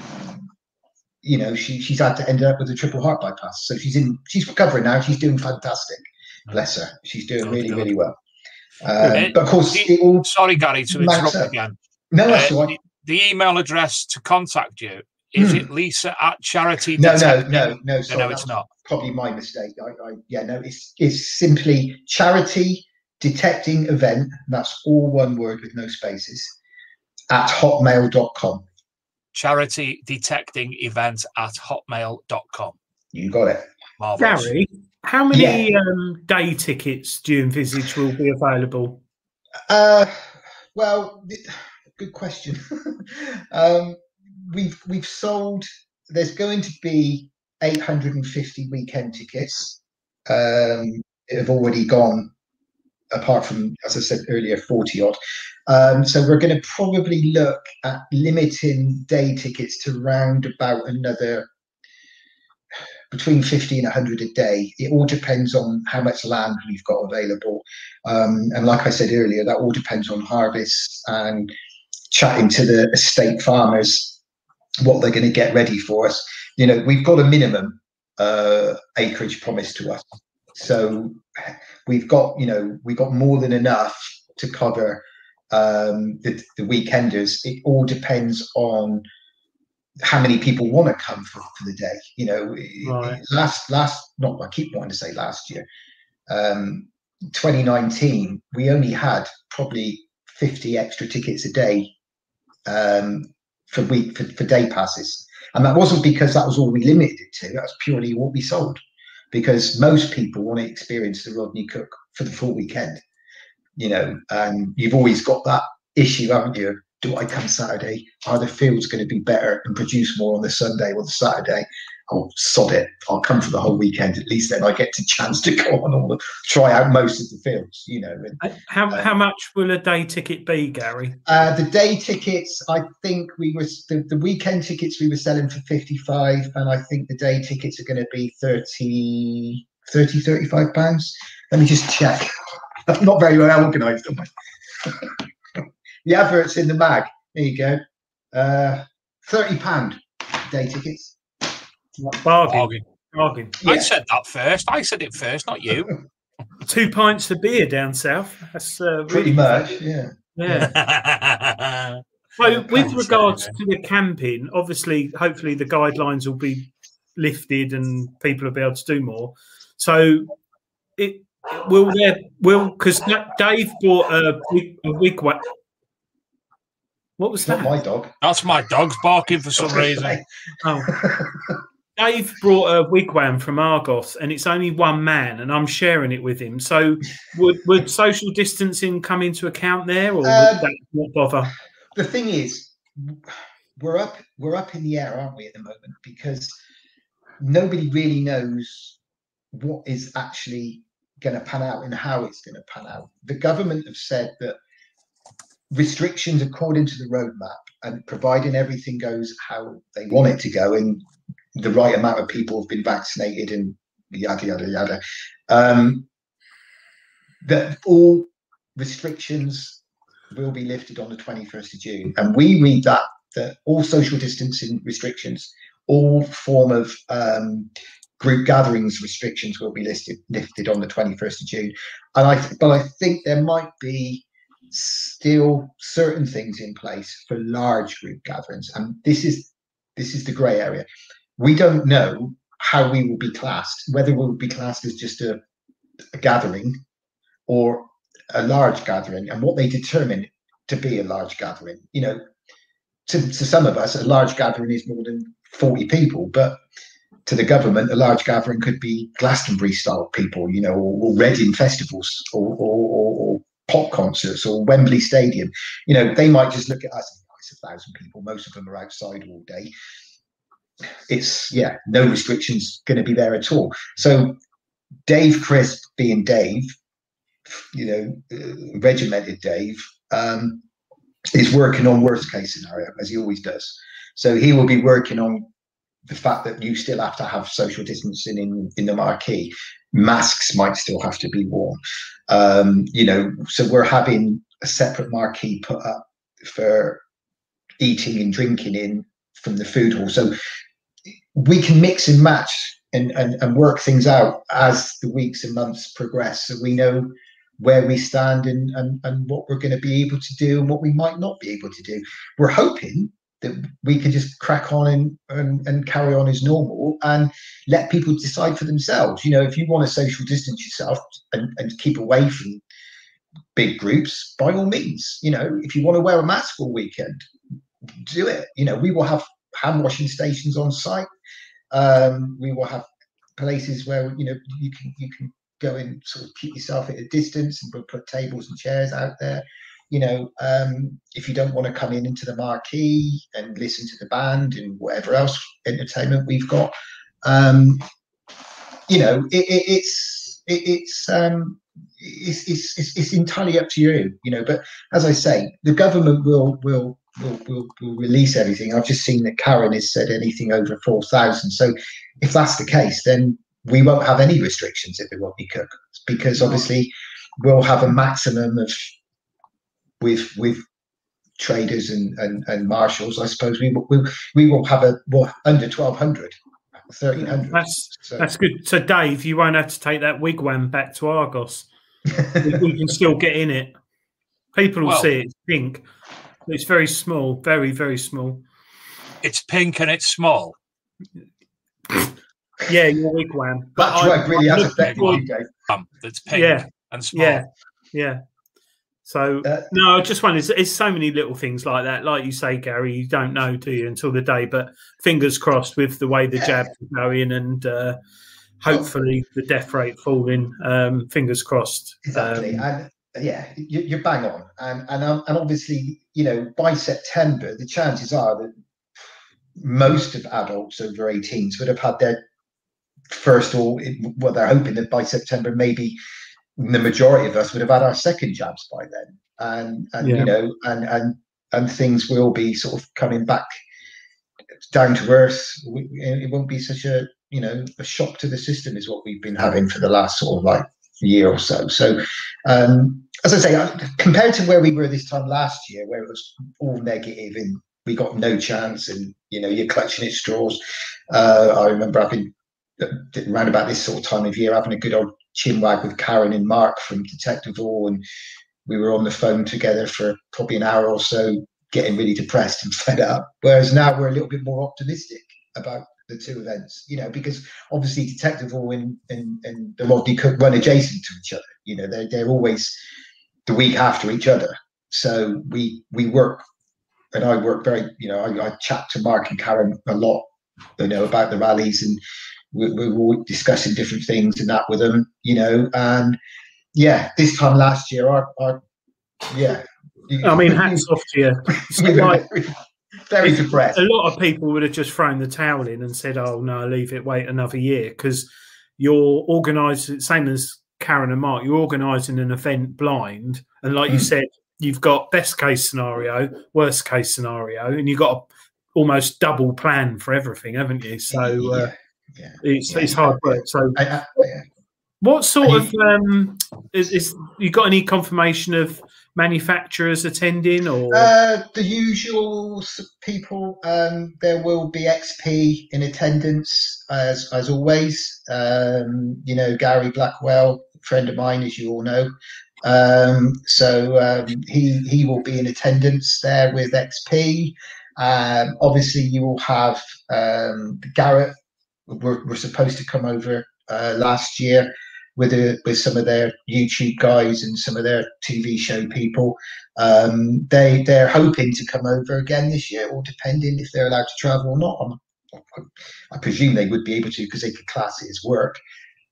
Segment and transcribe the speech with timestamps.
[1.22, 3.96] you know she she's had to end up with a triple heart bypass so she's
[3.96, 6.00] in she's recovering now she's doing fantastic
[6.48, 7.78] bless her she's doing really good.
[7.78, 8.18] really well
[8.86, 11.50] um, but of course the, all sorry gary to interrupt up.
[11.50, 11.78] again
[12.12, 15.02] no that's uh, the, the email address to contact you
[15.34, 16.98] is it Lisa at charity?
[16.98, 18.02] No, no, no, no.
[18.02, 18.68] Sorry, no, it's not.
[18.86, 19.74] Probably my mistake.
[19.80, 22.84] I, I, yeah, no, it's it's simply charity
[23.20, 24.32] detecting event.
[24.48, 26.44] That's all one word with no spaces
[27.30, 28.64] at hotmail.com.
[29.39, 32.73] Charity detecting event at hotmail.com.
[33.13, 33.62] You got it.
[33.97, 34.45] Marvelous.
[34.45, 34.67] Gary,
[35.06, 35.80] how many yeah.
[35.80, 39.02] um, day tickets do you envisage will be available?
[39.69, 40.08] Uh,
[40.75, 41.25] well,
[41.97, 42.60] good question.
[43.54, 43.95] um,
[44.54, 45.63] we've we've sold.
[46.10, 47.30] There's going to be
[47.63, 49.82] 850 weekend tickets.
[50.30, 52.30] Um, have already gone.
[53.13, 55.17] Apart from, as I said earlier, 40 odd.
[55.67, 61.48] Um, so we're going to probably look at limiting day tickets to round about another
[63.12, 64.74] between 50 and 100 a day.
[64.78, 67.63] It all depends on how much land we've got available.
[68.06, 71.52] Um, and like I said earlier, that all depends on harvests and
[72.12, 74.22] chatting to the estate farmers
[74.84, 76.24] what they're going to get ready for us.
[76.58, 77.80] You know, we've got a minimum
[78.19, 80.04] uh, acreage promised to us,
[80.60, 81.13] so
[81.88, 83.98] we've got you know we've got more than enough
[84.38, 85.04] to cover
[85.52, 87.39] um, the, the weekenders.
[87.43, 89.04] It all depends on
[90.02, 92.00] how many people want to come for, for the day.
[92.17, 92.56] You know,
[92.88, 93.22] right.
[93.32, 95.65] last last not I keep wanting to say last year,
[96.30, 96.88] um,
[97.34, 101.89] 2019, we only had probably 50 extra tickets a day
[102.65, 103.34] um,
[103.67, 105.26] for week for, for day passes.
[105.56, 107.54] And that wasn't because that was all we limited it to.
[107.54, 108.80] That's purely what we sold.
[109.32, 113.00] Because most people want to experience the Rodney Cook for the full weekend.
[113.76, 115.63] You know, and you've always got that
[115.96, 116.80] issue, haven't you?
[117.02, 118.06] Do I come Saturday?
[118.28, 121.10] Are the fields going to be better and produce more on the Sunday or the
[121.10, 121.65] Saturday?
[122.12, 122.89] Oh sod it.
[123.10, 125.84] I'll come for the whole weekend at least then i get a chance to go
[125.84, 129.13] on all the try out most of the fields you know and, how, um, how
[129.13, 131.15] much will a day ticket be gary?
[131.28, 135.50] Uh, the day tickets i think we were the, the weekend tickets we were selling
[135.50, 140.74] for 55 and i think the day tickets are going to be 30 30 35
[140.74, 141.15] pounds.
[141.52, 142.30] Let me just check.
[142.88, 145.02] I'm not very well organized am I?
[146.06, 147.04] the adverts in the mag
[147.36, 147.78] there you go.
[148.34, 148.86] Uh
[149.28, 150.00] 30 pound
[150.52, 151.09] day tickets
[152.24, 152.58] Bargain.
[152.58, 152.86] Bargain.
[153.14, 153.52] Bargain.
[153.62, 153.72] Yeah.
[153.72, 154.66] I said that first.
[154.70, 156.10] I said it first, not you.
[156.68, 158.36] Two pints of beer down south.
[158.54, 159.82] That's uh, pretty much.
[159.82, 160.10] Yeah.
[160.36, 162.02] Yeah.
[162.32, 166.72] so, with regards to the camping, obviously, hopefully, the guidelines will be
[167.18, 169.34] lifted and people will be able to do more.
[169.78, 170.26] So,
[170.98, 171.22] it
[171.68, 173.02] will there will because
[173.38, 174.40] Dave bought a,
[174.86, 175.40] a wigwam.
[177.18, 177.62] What was that?
[177.62, 178.08] Not my dog.
[178.22, 180.24] That's my dog's barking for some reason.
[180.64, 180.82] oh.
[182.00, 186.24] Dave brought a wigwam from Argos, and it's only one man, and I'm sharing it
[186.24, 186.60] with him.
[186.60, 186.98] So,
[187.38, 191.52] would, would social distancing come into account there, or would um, that not bother?
[191.96, 192.70] The thing is,
[193.82, 195.94] we're up we're up in the air, aren't we, at the moment?
[196.04, 196.50] Because
[197.42, 199.00] nobody really knows
[199.52, 200.82] what is actually
[201.20, 203.10] going to pan out and how it's going to pan out.
[203.26, 204.56] The government have said that
[205.72, 210.74] restrictions according to the roadmap and providing everything goes how they want it to go
[210.74, 211.02] and
[211.56, 213.76] the right amount of people have been vaccinated and
[214.12, 215.02] yada yada yada.
[215.50, 216.08] Um,
[217.48, 218.26] that all
[218.78, 219.82] restrictions
[220.36, 223.04] will be lifted on the 21st of June, and we read that
[223.36, 225.54] that all social distancing restrictions,
[225.88, 227.70] all form of um,
[228.20, 231.74] group gatherings restrictions will be listed lifted on the 21st of June.
[232.16, 234.26] And I, but I think there might be
[234.72, 239.52] still certain things in place for large group gatherings, and this is
[239.98, 240.86] this is the grey area.
[241.39, 245.21] We don't know how we will be classed, whether we will be classed as just
[245.21, 245.39] a,
[246.13, 246.75] a gathering
[247.47, 247.86] or
[248.34, 250.28] a large gathering, and what they determine
[250.67, 251.80] to be a large gathering.
[251.93, 252.19] You know,
[253.08, 255.21] to, to some of us, a large gathering is more than
[255.54, 256.58] 40 people, but
[257.25, 261.15] to the government, a large gathering could be Glastonbury style people, you know, or, or
[261.15, 265.52] Reading festivals or, or, or, pop concerts or Wembley Stadium.
[265.86, 268.21] You know, they might just look at us it's a thousand people.
[268.21, 269.71] Most of them are outside all day.
[271.10, 273.74] It's yeah, no restrictions going to be there at all.
[273.98, 274.36] So
[275.06, 276.63] Dave Crisp being Dave,
[277.74, 279.78] you know, uh, regimented Dave,
[280.12, 280.62] um,
[281.34, 283.80] is working on worst case scenario as he always does.
[284.15, 285.46] So he will be working on
[286.06, 289.54] the fact that you still have to have social distancing in, in the marquee.
[289.94, 291.78] Masks might still have to be worn.
[292.30, 296.06] Um, you know, so we're having a separate marquee put up
[296.46, 297.02] for
[297.80, 300.10] eating and drinking in from the food hall.
[300.10, 300.34] So
[301.47, 302.52] we can mix and match
[302.93, 306.47] and, and, and work things out as the weeks and months progress.
[306.47, 307.10] So we know
[307.60, 310.69] where we stand and, and, and what we're going to be able to do and
[310.69, 312.02] what we might not be able to do.
[312.38, 316.97] We're hoping that we can just crack on and, and, and carry on as normal
[317.04, 317.32] and
[317.67, 319.23] let people decide for themselves.
[319.23, 320.99] You know, if you want to social distance yourself
[321.34, 322.62] and, and keep away from
[323.56, 326.73] big groups, by all means, you know, if you want to wear a mask all
[326.73, 327.23] weekend,
[328.06, 328.47] do it.
[328.58, 329.23] You know, we will have
[329.56, 331.08] hand washing stations on site.
[331.72, 332.86] Um, we will have
[333.38, 336.98] places where you know you can you can go and sort of keep yourself at
[336.98, 339.44] a distance and we'll put tables and chairs out there.
[339.90, 343.88] You know, um, if you don't want to come in into the marquee and listen
[343.88, 346.72] to the band and whatever else entertainment we've got,
[347.26, 347.80] um,
[348.88, 351.60] you know, it, it, it's it, it's um,
[352.00, 354.44] it's, it's, it's, it's entirely up to you, you know.
[354.44, 354.63] But
[354.94, 358.74] as I say, the government will will will will, will release everything.
[358.74, 361.52] I've just seen that Karen has said anything over four thousand.
[361.52, 361.74] So
[362.22, 365.70] if that's the case, then we won't have any restrictions at the Rodney Cook
[366.08, 366.92] because obviously
[367.44, 368.72] we'll have a maximum of
[370.02, 370.58] with with
[371.38, 373.20] traders and, and, and marshals.
[373.20, 374.00] I suppose we will we,
[374.36, 376.34] we will have a well, under 1200
[377.02, 378.18] 1300 that's so.
[378.18, 381.69] that's good so dave you won't have to take that wigwam back to argos
[382.06, 383.76] we, we, can still get in it
[384.56, 385.26] people will well, see it.
[385.26, 385.84] it's pink
[386.48, 388.42] it's very small very very small
[389.24, 390.54] it's pink and it's small
[392.70, 393.70] yeah, your wigwam.
[393.76, 395.80] But I, really has affected you, Dave.
[396.02, 396.66] That's pink yeah.
[396.92, 397.26] and small.
[397.26, 397.46] Yeah,
[397.94, 398.20] yeah.
[399.04, 400.42] So uh, no, I just wonder.
[400.56, 402.06] It's, so many little things like that.
[402.06, 404.46] Like you say, Gary, you don't know, do you, until the day?
[404.46, 404.70] But
[405.02, 406.46] fingers crossed with the way the yeah.
[406.48, 407.98] jabs are going, and uh,
[408.62, 410.54] hopefully the death rate falling.
[410.63, 411.98] Um, fingers crossed.
[412.06, 416.52] Exactly, um, and yeah, you, are bang on, and and um, and obviously, you know,
[416.58, 418.54] by September, the chances are that
[419.62, 422.30] most of adults over 18s would have had their
[423.10, 423.80] first or
[424.17, 425.95] what they're hoping that by September, maybe
[426.58, 429.17] the majority of us would have had our second jabs by then.
[429.39, 430.15] And, and yeah.
[430.17, 431.15] you know, and, and,
[431.52, 433.45] and things will be sort of coming back
[434.72, 435.43] down to earth.
[435.65, 439.22] It won't be such a, you know, a shock to the system is what we've
[439.22, 440.65] been having for the last sort of like
[441.02, 441.68] year or so.
[441.68, 442.02] So,
[442.48, 446.04] um, as I say, uh, compared to where we were this time last year, where
[446.04, 450.13] it was all negative and we got no chance, and you know you're clutching at
[450.13, 450.60] straws.
[451.13, 452.34] Uh, I remember having
[453.28, 456.34] around about this sort of time of year, having a good old chinwag with Karen
[456.34, 458.04] and Mark from Detectival, and
[458.68, 462.63] we were on the phone together for probably an hour or so, getting really depressed
[462.63, 463.30] and fed up.
[463.42, 465.22] Whereas now we're a little bit more optimistic
[465.56, 470.41] about the two events, you know, because obviously Detectival and, and, and the Rodney Cook
[470.41, 471.43] run adjacent to each other.
[471.63, 472.76] You know, they're they're always
[473.45, 474.54] the week after each other.
[474.90, 476.44] So we we work
[477.13, 480.23] and I work very, you know, I, I chat to Mark and Karen a lot,
[480.79, 482.00] you know, about the rallies and
[482.52, 486.17] we, we were discussing different things and that with them, you know, and
[486.73, 488.54] yeah, this time last year, I, I
[489.36, 489.63] yeah.
[490.25, 491.34] I mean, hats off to you.
[493.10, 493.78] Very depressed.
[493.78, 496.68] A lot of people would have just thrown the towel in and said, "Oh no,
[496.68, 498.30] leave it, wait another year," because
[498.78, 501.44] you're organised, same as Karen and Mark.
[501.44, 503.94] You're organising an event blind, and like mm.
[503.94, 504.26] you said,
[504.60, 508.34] you've got best case scenario, worst case scenario, and you've got a
[508.76, 511.00] almost double plan for everything, haven't you?
[511.00, 511.54] So.
[511.54, 511.72] Uh,
[512.18, 513.48] yeah, it's yeah, it's hard work.
[513.48, 514.06] So, I, I,
[515.02, 516.38] what sort of um,
[516.74, 518.82] is, is, you got any confirmation of
[519.16, 522.64] manufacturers attending or uh, the usual
[523.02, 523.60] people?
[523.64, 528.22] Um, there will be XP in attendance as as always.
[528.30, 532.10] Um, you know, Gary Blackwell, friend of mine, as you all know,
[532.64, 537.54] Um, so um, he he will be in attendance there with XP.
[537.98, 541.34] Um, obviously, you will have um, Garrett.
[541.88, 544.72] We're, we're supposed to come over uh, last year
[545.20, 549.36] with a, with some of their YouTube guys and some of their TV show people.
[549.78, 554.08] Um, they they're hoping to come over again this year, or depending if they're allowed
[554.08, 554.80] to travel or not.
[554.82, 555.00] I'm,
[556.13, 558.58] I presume they would be able to because they could class it as work.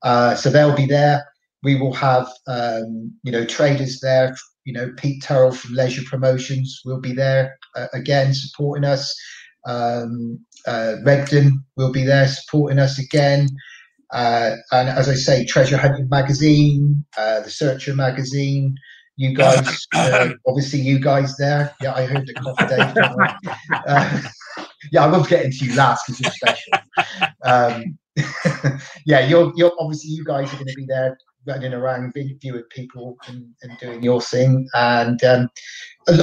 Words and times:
Uh, 0.02 0.34
so 0.34 0.50
they'll 0.50 0.76
be 0.76 0.86
there. 0.86 1.26
We 1.62 1.76
will 1.76 1.94
have 1.94 2.28
um, 2.48 3.14
you 3.24 3.32
know 3.34 3.46
traders 3.46 4.00
there. 4.00 4.34
You 4.64 4.74
know 4.74 4.94
Pete 4.96 5.22
Terrell 5.22 5.52
from 5.52 5.76
Leisure 5.76 6.04
Promotions 6.10 6.82
will 6.86 7.02
be 7.02 7.12
there 7.12 7.58
uh, 7.76 7.88
again 7.94 8.34
supporting 8.34 8.86
us. 8.86 9.14
Um, 9.68 10.40
uh, 10.66 10.96
Regton 11.04 11.52
will 11.76 11.92
be 11.92 12.06
there 12.06 12.30
supporting 12.30 12.80
us 12.80 12.98
again. 12.98 13.50
Uh, 14.12 14.56
and 14.72 14.90
as 14.90 15.10
I 15.10 15.16
say, 15.16 15.46
Treasure 15.46 15.78
Hunting 15.78 16.08
Magazine, 16.10 17.06
uh, 17.18 17.42
the 17.42 17.50
Searcher 17.50 17.96
Magazine, 17.96 18.76
you 19.18 19.34
guys, 19.34 19.88
uh, 19.96 20.30
obviously 20.48 20.80
you 20.80 21.00
guys 21.00 21.36
there. 21.38 21.76
Yeah, 21.82 21.94
I 21.94 22.06
heard 22.06 22.28
the 22.28 22.34
coffee 22.34 22.68
day. 22.68 22.94
Uh, 23.88 24.22
yeah, 24.92 25.06
I 25.06 25.08
was 25.08 25.28
getting 25.28 25.52
to 25.52 25.66
you 25.66 25.76
last 25.76 26.04
because 26.08 26.22
you're 26.22 26.32
special. 26.32 26.74
Um, 27.44 27.98
yeah, 29.06 29.26
you're, 29.28 29.52
you're 29.56 29.72
obviously 29.80 30.12
you 30.12 30.24
guys 30.24 30.52
are 30.52 30.58
going 30.58 30.68
to 30.68 30.74
be 30.76 30.86
there 30.86 31.18
running 31.46 31.74
around 31.74 32.14
viewing 32.14 32.64
people 32.70 33.18
and, 33.28 33.46
and, 33.62 33.78
doing 33.80 34.04
your 34.04 34.22
thing, 34.22 34.68
and 34.74 35.24
um, 35.24 35.50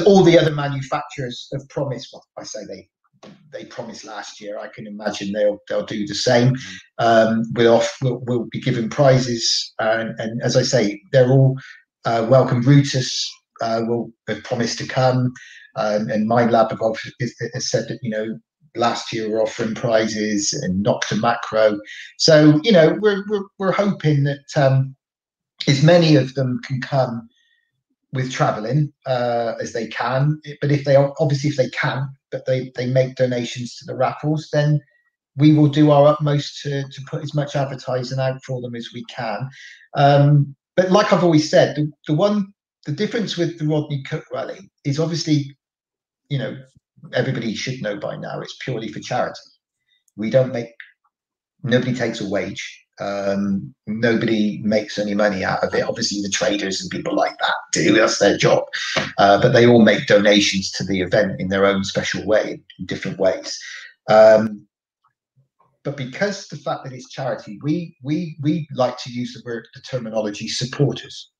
all 0.06 0.22
the 0.22 0.38
other 0.38 0.52
manufacturers 0.52 1.48
have 1.52 1.66
promised. 1.70 2.10
Well, 2.12 2.24
I 2.38 2.44
say 2.44 2.60
they 2.68 2.88
they 3.52 3.64
promised 3.64 4.04
last 4.04 4.40
year. 4.40 4.58
I 4.58 4.68
can 4.68 4.86
imagine 4.86 5.32
they'll 5.32 5.58
they'll 5.68 5.86
do 5.86 6.06
the 6.06 6.14
same. 6.14 6.54
Um, 6.98 7.42
we'll, 7.54 7.74
off, 7.74 7.96
we'll, 8.02 8.20
we'll 8.26 8.46
be 8.50 8.60
giving 8.60 8.88
prizes, 8.88 9.74
and, 9.78 10.18
and 10.18 10.42
as 10.42 10.56
I 10.56 10.62
say, 10.62 11.00
they're 11.12 11.30
all 11.30 11.56
uh, 12.04 12.26
welcome. 12.28 12.60
Brutus 12.60 13.30
uh, 13.60 13.82
will 13.86 14.10
have 14.28 14.42
promised 14.44 14.78
to 14.78 14.86
come, 14.86 15.32
um, 15.76 16.08
and 16.10 16.28
Minelab 16.28 16.70
have 16.70 16.80
has 17.20 17.70
said 17.70 17.88
that 17.88 17.98
you 18.02 18.10
know 18.10 18.38
last 18.76 19.12
year 19.12 19.30
we're 19.30 19.42
offering 19.42 19.74
prizes 19.74 20.52
and 20.52 20.84
Nokta 20.84 21.18
Makro. 21.20 21.78
So 22.18 22.60
you 22.62 22.72
know 22.72 22.98
we're 23.00 23.24
we're, 23.28 23.44
we're 23.58 23.72
hoping 23.72 24.24
that 24.24 24.44
um, 24.56 24.94
as 25.68 25.82
many 25.82 26.16
of 26.16 26.34
them 26.34 26.60
can 26.64 26.80
come 26.80 27.28
with 28.14 28.32
traveling 28.32 28.92
uh, 29.06 29.54
as 29.60 29.72
they 29.72 29.88
can. 29.88 30.40
But 30.60 30.72
if 30.72 30.84
they 30.84 30.96
obviously 30.96 31.50
if 31.50 31.56
they 31.56 31.68
can, 31.70 32.08
but 32.30 32.46
they 32.46 32.72
they 32.76 32.86
make 32.86 33.16
donations 33.16 33.76
to 33.76 33.84
the 33.84 33.96
raffles, 33.96 34.48
then 34.52 34.80
we 35.36 35.52
will 35.52 35.68
do 35.68 35.90
our 35.90 36.06
utmost 36.06 36.62
to 36.62 36.84
to 36.84 37.02
put 37.10 37.22
as 37.22 37.34
much 37.34 37.56
advertising 37.56 38.20
out 38.20 38.42
for 38.44 38.60
them 38.62 38.74
as 38.74 38.88
we 38.94 39.04
can. 39.04 39.48
Um, 39.94 40.54
but 40.76 40.90
like 40.90 41.12
I've 41.12 41.24
always 41.24 41.50
said, 41.50 41.76
the, 41.76 41.90
the 42.08 42.14
one 42.14 42.52
the 42.86 42.92
difference 42.92 43.36
with 43.36 43.58
the 43.58 43.66
Rodney 43.66 44.02
Cook 44.02 44.24
rally 44.32 44.70
is 44.84 45.00
obviously, 45.00 45.56
you 46.28 46.38
know, 46.38 46.56
everybody 47.12 47.54
should 47.54 47.82
know 47.82 47.96
by 47.96 48.16
now 48.16 48.40
it's 48.40 48.56
purely 48.60 48.88
for 48.88 49.00
charity. 49.00 49.40
We 50.16 50.30
don't 50.30 50.52
make 50.52 50.68
nobody 51.62 51.94
takes 51.94 52.20
a 52.20 52.28
wage 52.28 52.83
um, 53.00 53.74
nobody 53.86 54.60
makes 54.62 54.98
any 54.98 55.14
money 55.14 55.44
out 55.44 55.64
of 55.64 55.74
it. 55.74 55.82
Obviously, 55.82 56.22
the 56.22 56.28
traders 56.28 56.80
and 56.80 56.90
people 56.90 57.14
like 57.14 57.36
that 57.38 57.54
do. 57.72 57.94
That's 57.94 58.18
their 58.18 58.36
job. 58.36 58.64
Uh, 59.18 59.40
but 59.40 59.52
they 59.52 59.66
all 59.66 59.82
make 59.82 60.06
donations 60.06 60.70
to 60.72 60.84
the 60.84 61.00
event 61.00 61.40
in 61.40 61.48
their 61.48 61.66
own 61.66 61.84
special 61.84 62.24
way, 62.24 62.60
in 62.78 62.86
different 62.86 63.18
ways. 63.18 63.58
Um, 64.08 64.66
but 65.82 65.96
because 65.96 66.48
the 66.48 66.56
fact 66.56 66.84
that 66.84 66.92
it's 66.92 67.10
charity, 67.10 67.58
we 67.62 67.96
we 68.02 68.36
we 68.40 68.66
like 68.74 68.96
to 68.98 69.12
use 69.12 69.34
the 69.34 69.42
word, 69.44 69.66
the 69.74 69.80
terminology 69.80 70.48
supporters. 70.48 71.30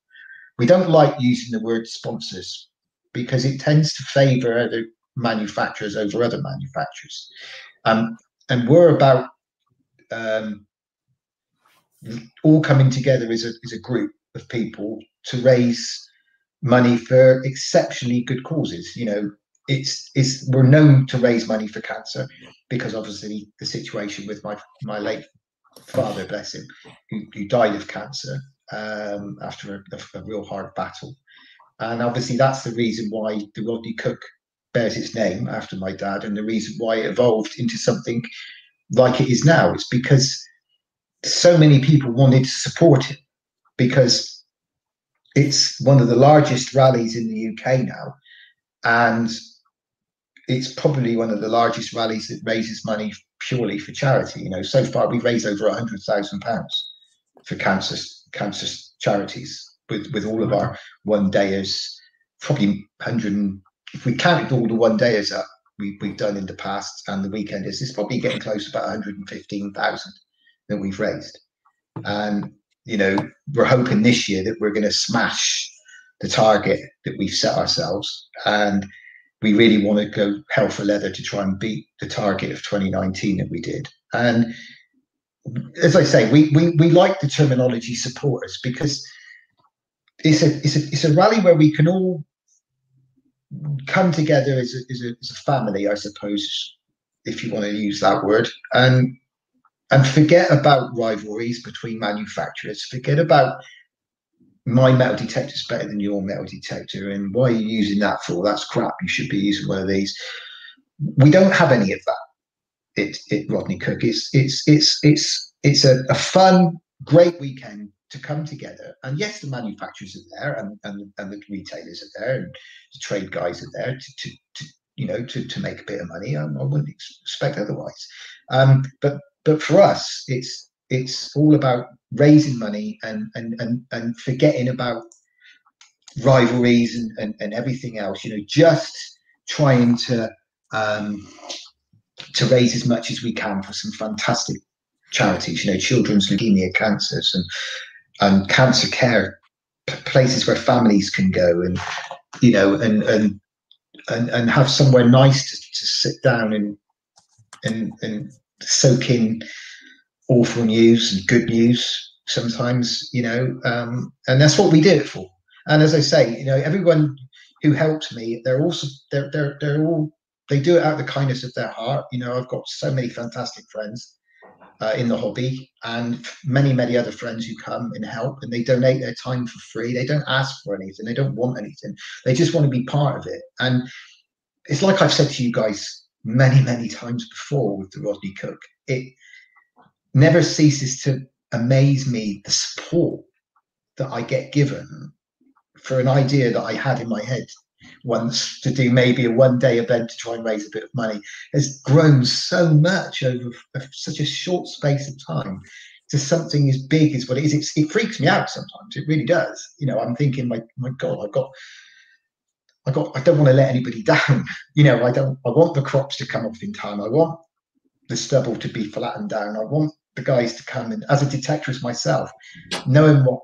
We 0.57 0.65
don't 0.65 0.89
like 0.89 1.15
using 1.19 1.57
the 1.57 1.65
word 1.65 1.87
sponsors 1.87 2.69
because 3.11 3.43
it 3.45 3.59
tends 3.59 3.93
to 3.95 4.03
favour 4.03 4.57
other 4.57 4.85
manufacturers 5.15 5.95
over 5.95 6.23
other 6.23 6.41
manufacturers. 6.41 7.29
Um, 7.85 8.17
and 8.49 8.67
we're 8.67 8.95
about 8.95 9.29
um, 10.11 10.64
all 12.43 12.61
coming 12.61 12.89
together 12.89 13.31
as 13.31 13.43
a, 13.45 13.51
as 13.63 13.73
a 13.73 13.79
group 13.79 14.11
of 14.35 14.47
people 14.49 14.99
to 15.25 15.41
raise 15.41 16.07
money 16.61 16.97
for 16.97 17.41
exceptionally 17.43 18.21
good 18.21 18.43
causes. 18.43 18.95
You 18.95 19.05
know, 19.05 19.31
it's 19.67 20.11
it's 20.15 20.47
we're 20.49 20.63
known 20.63 21.07
to 21.07 21.17
raise 21.17 21.47
money 21.47 21.67
for 21.67 21.81
cancer 21.81 22.27
because 22.69 22.95
obviously 22.95 23.47
the 23.59 23.65
situation 23.65 24.27
with 24.27 24.43
my 24.43 24.57
my 24.83 24.99
late 24.99 25.25
father, 25.87 26.25
bless 26.25 26.53
him, 26.55 26.65
who, 27.09 27.23
who 27.33 27.47
died 27.47 27.75
of 27.75 27.87
cancer 27.87 28.39
um, 28.71 29.37
after 29.41 29.75
a, 29.75 29.95
a, 29.95 30.19
a, 30.19 30.23
real 30.23 30.45
hard 30.45 30.73
battle, 30.75 31.15
and 31.79 32.01
obviously 32.01 32.37
that's 32.37 32.63
the 32.63 32.71
reason 32.71 33.09
why 33.09 33.41
the 33.55 33.65
Rodney 33.65 33.93
Cook 33.93 34.21
bears 34.73 34.97
its 34.97 35.15
name 35.15 35.47
after 35.47 35.75
my 35.75 35.91
dad, 35.91 36.23
and 36.23 36.35
the 36.35 36.43
reason 36.43 36.75
why 36.77 36.97
it 36.97 37.05
evolved 37.07 37.59
into 37.59 37.77
something 37.77 38.23
like 38.91 39.19
it 39.19 39.29
is 39.29 39.43
now. 39.43 39.73
It's 39.73 39.87
because 39.87 40.41
so 41.25 41.57
many 41.57 41.79
people 41.79 42.11
wanted 42.11 42.43
to 42.43 42.49
support 42.49 43.09
it 43.09 43.17
because 43.77 44.43
it's 45.35 45.81
one 45.81 45.99
of 45.99 46.07
the 46.07 46.15
largest 46.15 46.73
rallies 46.73 47.15
in 47.15 47.27
the 47.27 47.49
UK 47.49 47.81
now, 47.81 48.13
and 48.83 49.29
it's 50.47 50.73
probably 50.73 51.17
one 51.17 51.31
of 51.31 51.41
the 51.41 51.49
largest 51.49 51.93
rallies 51.93 52.27
that 52.27 52.39
raises 52.45 52.85
money 52.85 53.11
purely 53.39 53.79
for 53.79 53.91
charity. 53.91 54.41
You 54.41 54.49
know, 54.49 54.61
so 54.61 54.85
far 54.85 55.09
we've 55.09 55.23
raised 55.23 55.45
over 55.45 55.69
hundred 55.69 55.99
thousand 56.07 56.39
pounds 56.41 56.93
for 57.45 57.55
cancer 57.55 57.97
cancer 58.31 58.67
charities 58.99 59.77
with 59.89 60.11
with 60.13 60.25
all 60.25 60.43
of 60.43 60.53
our 60.53 60.77
one 61.03 61.31
dayers. 61.31 61.91
Probably 62.41 62.85
hundred. 63.01 63.59
If 63.93 64.05
we 64.05 64.13
count 64.13 64.51
all 64.51 64.67
the 64.67 64.75
one 64.75 64.97
dayers 64.97 65.35
up 65.35 65.47
we, 65.79 65.97
we've 66.01 66.17
done 66.17 66.37
in 66.37 66.45
the 66.45 66.53
past 66.53 67.03
and 67.07 67.23
the 67.23 67.29
weekenders, 67.29 67.81
it's 67.81 67.93
probably 67.93 68.19
getting 68.19 68.39
close 68.39 68.65
to 68.65 68.77
about 68.77 68.87
one 68.87 69.01
hundred 69.01 69.17
and 69.17 69.27
fifteen 69.27 69.73
thousand 69.73 70.13
that 70.69 70.77
we've 70.77 70.99
raised. 70.99 71.37
And, 72.03 72.51
you 72.85 72.97
know, 72.97 73.17
we're 73.53 73.65
hoping 73.65 74.03
this 74.03 74.27
year 74.27 74.43
that 74.43 74.57
we're 74.59 74.71
going 74.71 74.83
to 74.83 74.91
smash 74.91 75.71
the 76.21 76.29
target 76.29 76.79
that 77.05 77.15
we've 77.17 77.33
set 77.33 77.57
ourselves. 77.57 78.29
And 78.45 78.85
we 79.41 79.53
really 79.53 79.85
want 79.85 79.99
to 79.99 80.09
go 80.09 80.41
hell 80.51 80.69
for 80.69 80.83
leather 80.83 81.11
to 81.11 81.23
try 81.23 81.43
and 81.43 81.59
beat 81.59 81.87
the 81.99 82.07
target 82.07 82.51
of 82.51 82.63
2019 82.63 83.37
that 83.37 83.51
we 83.51 83.61
did. 83.61 83.87
And 84.13 84.53
as 85.81 85.95
I 85.95 86.03
say, 86.03 86.31
we, 86.31 86.49
we, 86.49 86.71
we 86.71 86.89
like 86.89 87.19
the 87.19 87.27
terminology 87.27 87.95
supporters 87.95 88.59
because 88.63 89.05
it's 90.23 90.41
a, 90.41 90.57
it's, 90.57 90.75
a, 90.75 90.79
it's 90.79 91.03
a 91.03 91.13
rally 91.13 91.39
where 91.41 91.55
we 91.55 91.71
can 91.71 91.87
all 91.87 92.23
come 93.87 94.11
together 94.11 94.53
as 94.53 94.73
a, 94.73 94.91
as 94.91 95.01
a, 95.03 95.09
as 95.21 95.31
a 95.31 95.41
family, 95.41 95.87
I 95.87 95.93
suppose, 95.93 96.75
if 97.25 97.43
you 97.43 97.53
want 97.53 97.65
to 97.65 97.71
use 97.71 97.99
that 97.99 98.23
word, 98.23 98.47
and 98.73 99.15
and 99.91 100.05
forget 100.07 100.51
about 100.51 100.97
rivalries 100.97 101.63
between 101.63 101.99
manufacturers. 101.99 102.83
Forget 102.85 103.19
about 103.19 103.61
my 104.65 104.91
metal 104.91 105.15
detector 105.15 105.53
is 105.53 105.65
better 105.69 105.87
than 105.87 105.99
your 105.99 106.21
metal 106.21 106.45
detector, 106.45 107.11
and 107.11 107.33
why 107.33 107.49
are 107.49 107.51
you 107.51 107.67
using 107.67 107.99
that 107.99 108.23
for? 108.23 108.43
That's 108.43 108.65
crap. 108.65 108.93
You 109.01 109.07
should 109.07 109.29
be 109.29 109.37
using 109.37 109.67
one 109.67 109.81
of 109.81 109.87
these. 109.87 110.17
We 111.17 111.29
don't 111.29 111.53
have 111.53 111.71
any 111.71 111.91
of 111.93 111.99
that. 112.05 112.15
It, 112.95 113.17
it 113.27 113.51
Rodney 113.51 113.77
Cook. 113.77 114.03
It's 114.03 114.29
it's 114.33 114.67
it's 114.67 114.99
it's 115.03 115.53
it's 115.61 115.85
a, 115.85 116.03
a 116.09 116.15
fun, 116.15 116.77
great 117.03 117.39
weekend 117.39 117.89
to 118.09 118.19
come 118.19 118.45
together. 118.45 118.95
And 119.03 119.19
yes, 119.19 119.39
the 119.39 119.47
manufacturers 119.47 120.15
are 120.15 120.39
there, 120.39 120.53
and 120.53 120.79
and, 120.83 121.13
and 121.19 121.31
the 121.31 121.41
retailers 121.49 122.01
are 122.01 122.19
there, 122.19 122.35
and 122.37 122.45
the 122.45 122.99
trade 123.01 123.31
guys 123.31 123.61
are 123.61 123.71
there 123.73 123.97
to, 123.99 124.13
to, 124.17 124.35
to 124.55 124.65
you 124.95 125.05
know 125.05 125.23
to, 125.23 125.47
to 125.47 125.59
make 125.59 125.81
a 125.81 125.85
bit 125.85 126.01
of 126.01 126.07
money. 126.09 126.35
I, 126.35 126.43
I 126.43 126.63
wouldn't 126.63 126.89
expect 126.89 127.59
otherwise. 127.59 128.07
Um, 128.49 128.83
but 129.01 129.19
but 129.45 129.61
for 129.61 129.79
us, 129.79 130.23
it's 130.27 130.69
it's 130.89 131.35
all 131.35 131.55
about 131.55 131.87
raising 132.13 132.59
money 132.59 132.99
and 133.03 133.27
and 133.35 133.55
and, 133.59 133.85
and 133.91 134.17
forgetting 134.19 134.67
about 134.67 135.03
rivalries 136.23 136.95
and, 136.95 137.11
and, 137.17 137.35
and 137.39 137.53
everything 137.53 137.97
else. 137.99 138.23
You 138.23 138.35
know, 138.35 138.43
just 138.47 138.97
trying 139.47 139.97
to 139.97 140.29
um, 140.73 141.25
to 142.33 142.45
raise 142.47 142.75
as 142.75 142.87
much 142.87 143.11
as 143.11 143.23
we 143.23 143.33
can 143.33 143.61
for 143.61 143.73
some 143.73 143.91
fantastic 143.91 144.57
charities. 145.11 145.63
You 145.63 145.73
know, 145.73 145.79
children's 145.79 146.29
leukemia, 146.29 146.73
cancers, 146.73 147.31
and 147.33 147.45
and 148.21 148.49
cancer 148.49 148.89
care 148.89 149.39
places 149.87 150.47
where 150.47 150.55
families 150.55 151.11
can 151.11 151.29
go 151.29 151.61
and 151.61 151.79
you 152.41 152.51
know 152.51 152.73
and 152.75 153.03
and 153.03 153.39
and, 154.09 154.29
and 154.29 154.49
have 154.49 154.69
somewhere 154.69 155.07
nice 155.07 155.49
to, 155.49 155.57
to 155.79 155.85
sit 155.85 156.15
down 156.23 156.53
and 156.53 156.77
and 157.63 157.91
and 158.01 158.31
soak 158.65 159.09
in 159.09 159.41
awful 160.29 160.65
news 160.65 161.13
and 161.13 161.27
good 161.27 161.49
news 161.49 162.11
sometimes, 162.27 163.09
you 163.13 163.21
know, 163.21 163.59
um, 163.65 164.11
and 164.27 164.41
that's 164.41 164.57
what 164.57 164.71
we 164.71 164.81
do 164.81 164.89
it 164.89 165.07
for. 165.07 165.27
And 165.67 165.81
as 165.81 165.93
I 165.93 165.99
say, 165.99 166.37
you 166.37 166.45
know, 166.45 166.55
everyone 166.57 167.15
who 167.61 167.71
helps 167.71 168.15
me, 168.15 168.41
they're 168.43 168.61
also 168.61 168.87
they're 169.11 169.29
they're 169.31 169.57
they're 169.59 169.85
all 169.85 170.11
they 170.49 170.59
do 170.59 170.77
it 170.77 170.83
out 170.83 170.93
of 170.93 171.05
the 171.05 171.11
kindness 171.11 171.43
of 171.43 171.53
their 171.53 171.69
heart. 171.69 172.05
You 172.11 172.19
know, 172.19 172.37
I've 172.37 172.47
got 172.47 172.67
so 172.67 172.91
many 172.91 173.09
fantastic 173.09 173.65
friends 173.71 174.15
uh, 174.81 174.93
in 174.95 175.07
the 175.07 175.17
hobby 175.17 175.71
and 175.83 176.25
many 176.43 176.73
many 176.73 176.97
other 176.97 177.11
friends 177.11 177.45
who 177.45 177.55
come 177.63 177.91
and 177.95 178.05
help 178.05 178.37
and 178.41 178.51
they 178.51 178.63
donate 178.63 179.01
their 179.01 179.15
time 179.23 179.47
for 179.47 179.59
free. 179.71 179.93
They 179.93 180.05
don't 180.05 180.23
ask 180.27 180.63
for 180.63 180.75
anything. 180.75 181.05
They 181.05 181.13
don't 181.13 181.35
want 181.35 181.57
anything. 181.57 181.95
They 182.25 182.33
just 182.33 182.53
want 182.53 182.65
to 182.65 182.69
be 182.69 182.85
part 182.85 183.17
of 183.17 183.25
it. 183.25 183.41
And 183.59 183.83
it's 184.65 184.83
like 184.83 185.01
I've 185.01 185.13
said 185.13 185.29
to 185.29 185.43
you 185.43 185.51
guys 185.51 186.04
many 186.25 186.61
many 186.61 186.89
times 186.89 187.29
before 187.29 187.77
with 187.77 187.91
the 187.91 188.01
Rodney 188.01 188.33
Cook. 188.33 188.59
It 188.87 189.13
never 190.13 190.43
ceases 190.43 191.01
to 191.03 191.25
amaze 191.53 192.09
me 192.09 192.41
the 192.43 192.51
support 192.51 193.23
that 193.97 194.11
I 194.11 194.21
get 194.21 194.51
given 194.51 195.13
for 195.77 195.99
an 195.99 196.07
idea 196.07 196.51
that 196.51 196.63
I 196.63 196.73
had 196.73 196.99
in 196.99 197.07
my 197.07 197.23
head 197.23 197.45
once 198.03 198.59
to 198.61 198.71
do 198.71 198.91
maybe 198.91 199.25
a 199.25 199.31
one 199.31 199.59
day 199.59 199.77
event 199.77 200.09
to 200.09 200.17
try 200.17 200.33
and 200.33 200.43
raise 200.43 200.65
a 200.65 200.71
bit 200.71 200.83
of 200.83 200.89
money 200.93 201.21
has 201.53 201.79
grown 201.81 202.25
so 202.25 202.73
much 202.73 203.23
over 203.23 203.51
such 203.91 204.19
a 204.19 204.25
short 204.25 204.67
space 204.67 205.07
of 205.07 205.15
time 205.25 205.61
to 206.09 206.17
something 206.17 206.69
as 206.69 206.81
big 206.81 207.15
as 207.15 207.27
what 207.27 207.37
it 207.37 207.43
is. 207.43 207.71
It 207.75 207.91
freaks 207.91 208.19
me 208.19 208.27
out 208.27 208.49
sometimes. 208.49 208.95
It 208.95 209.07
really 209.07 209.25
does. 209.25 209.73
You 209.79 209.87
know, 209.87 209.99
I'm 209.99 210.15
thinking, 210.15 210.47
my 210.47 210.61
my 210.77 210.89
God, 210.97 211.23
I've 211.23 211.31
got. 211.31 211.49
I 212.87 212.91
got. 212.91 213.15
I 213.15 213.21
don't 213.21 213.37
want 213.37 213.49
to 213.49 213.53
let 213.53 213.69
anybody 213.69 214.03
down. 214.13 214.45
You 214.75 214.83
know, 214.83 215.05
I 215.05 215.11
don't. 215.11 215.37
I 215.45 215.49
want 215.49 215.73
the 215.73 215.81
crops 215.81 216.17
to 216.17 216.27
come 216.27 216.45
off 216.45 216.61
in 216.61 216.73
time. 216.73 217.01
I 217.01 217.07
want 217.07 217.39
the 218.07 218.17
stubble 218.17 218.55
to 218.57 218.67
be 218.67 218.85
flattened 218.85 219.29
down. 219.29 219.57
I 219.57 219.63
want 219.63 219.91
the 220.15 220.21
guys 220.21 220.55
to 220.55 220.65
come 220.65 220.91
in 220.91 221.03
as 221.09 221.21
a 221.21 221.25
detectorist 221.25 221.83
myself, 221.83 222.29
knowing 222.85 223.23
what 223.25 223.41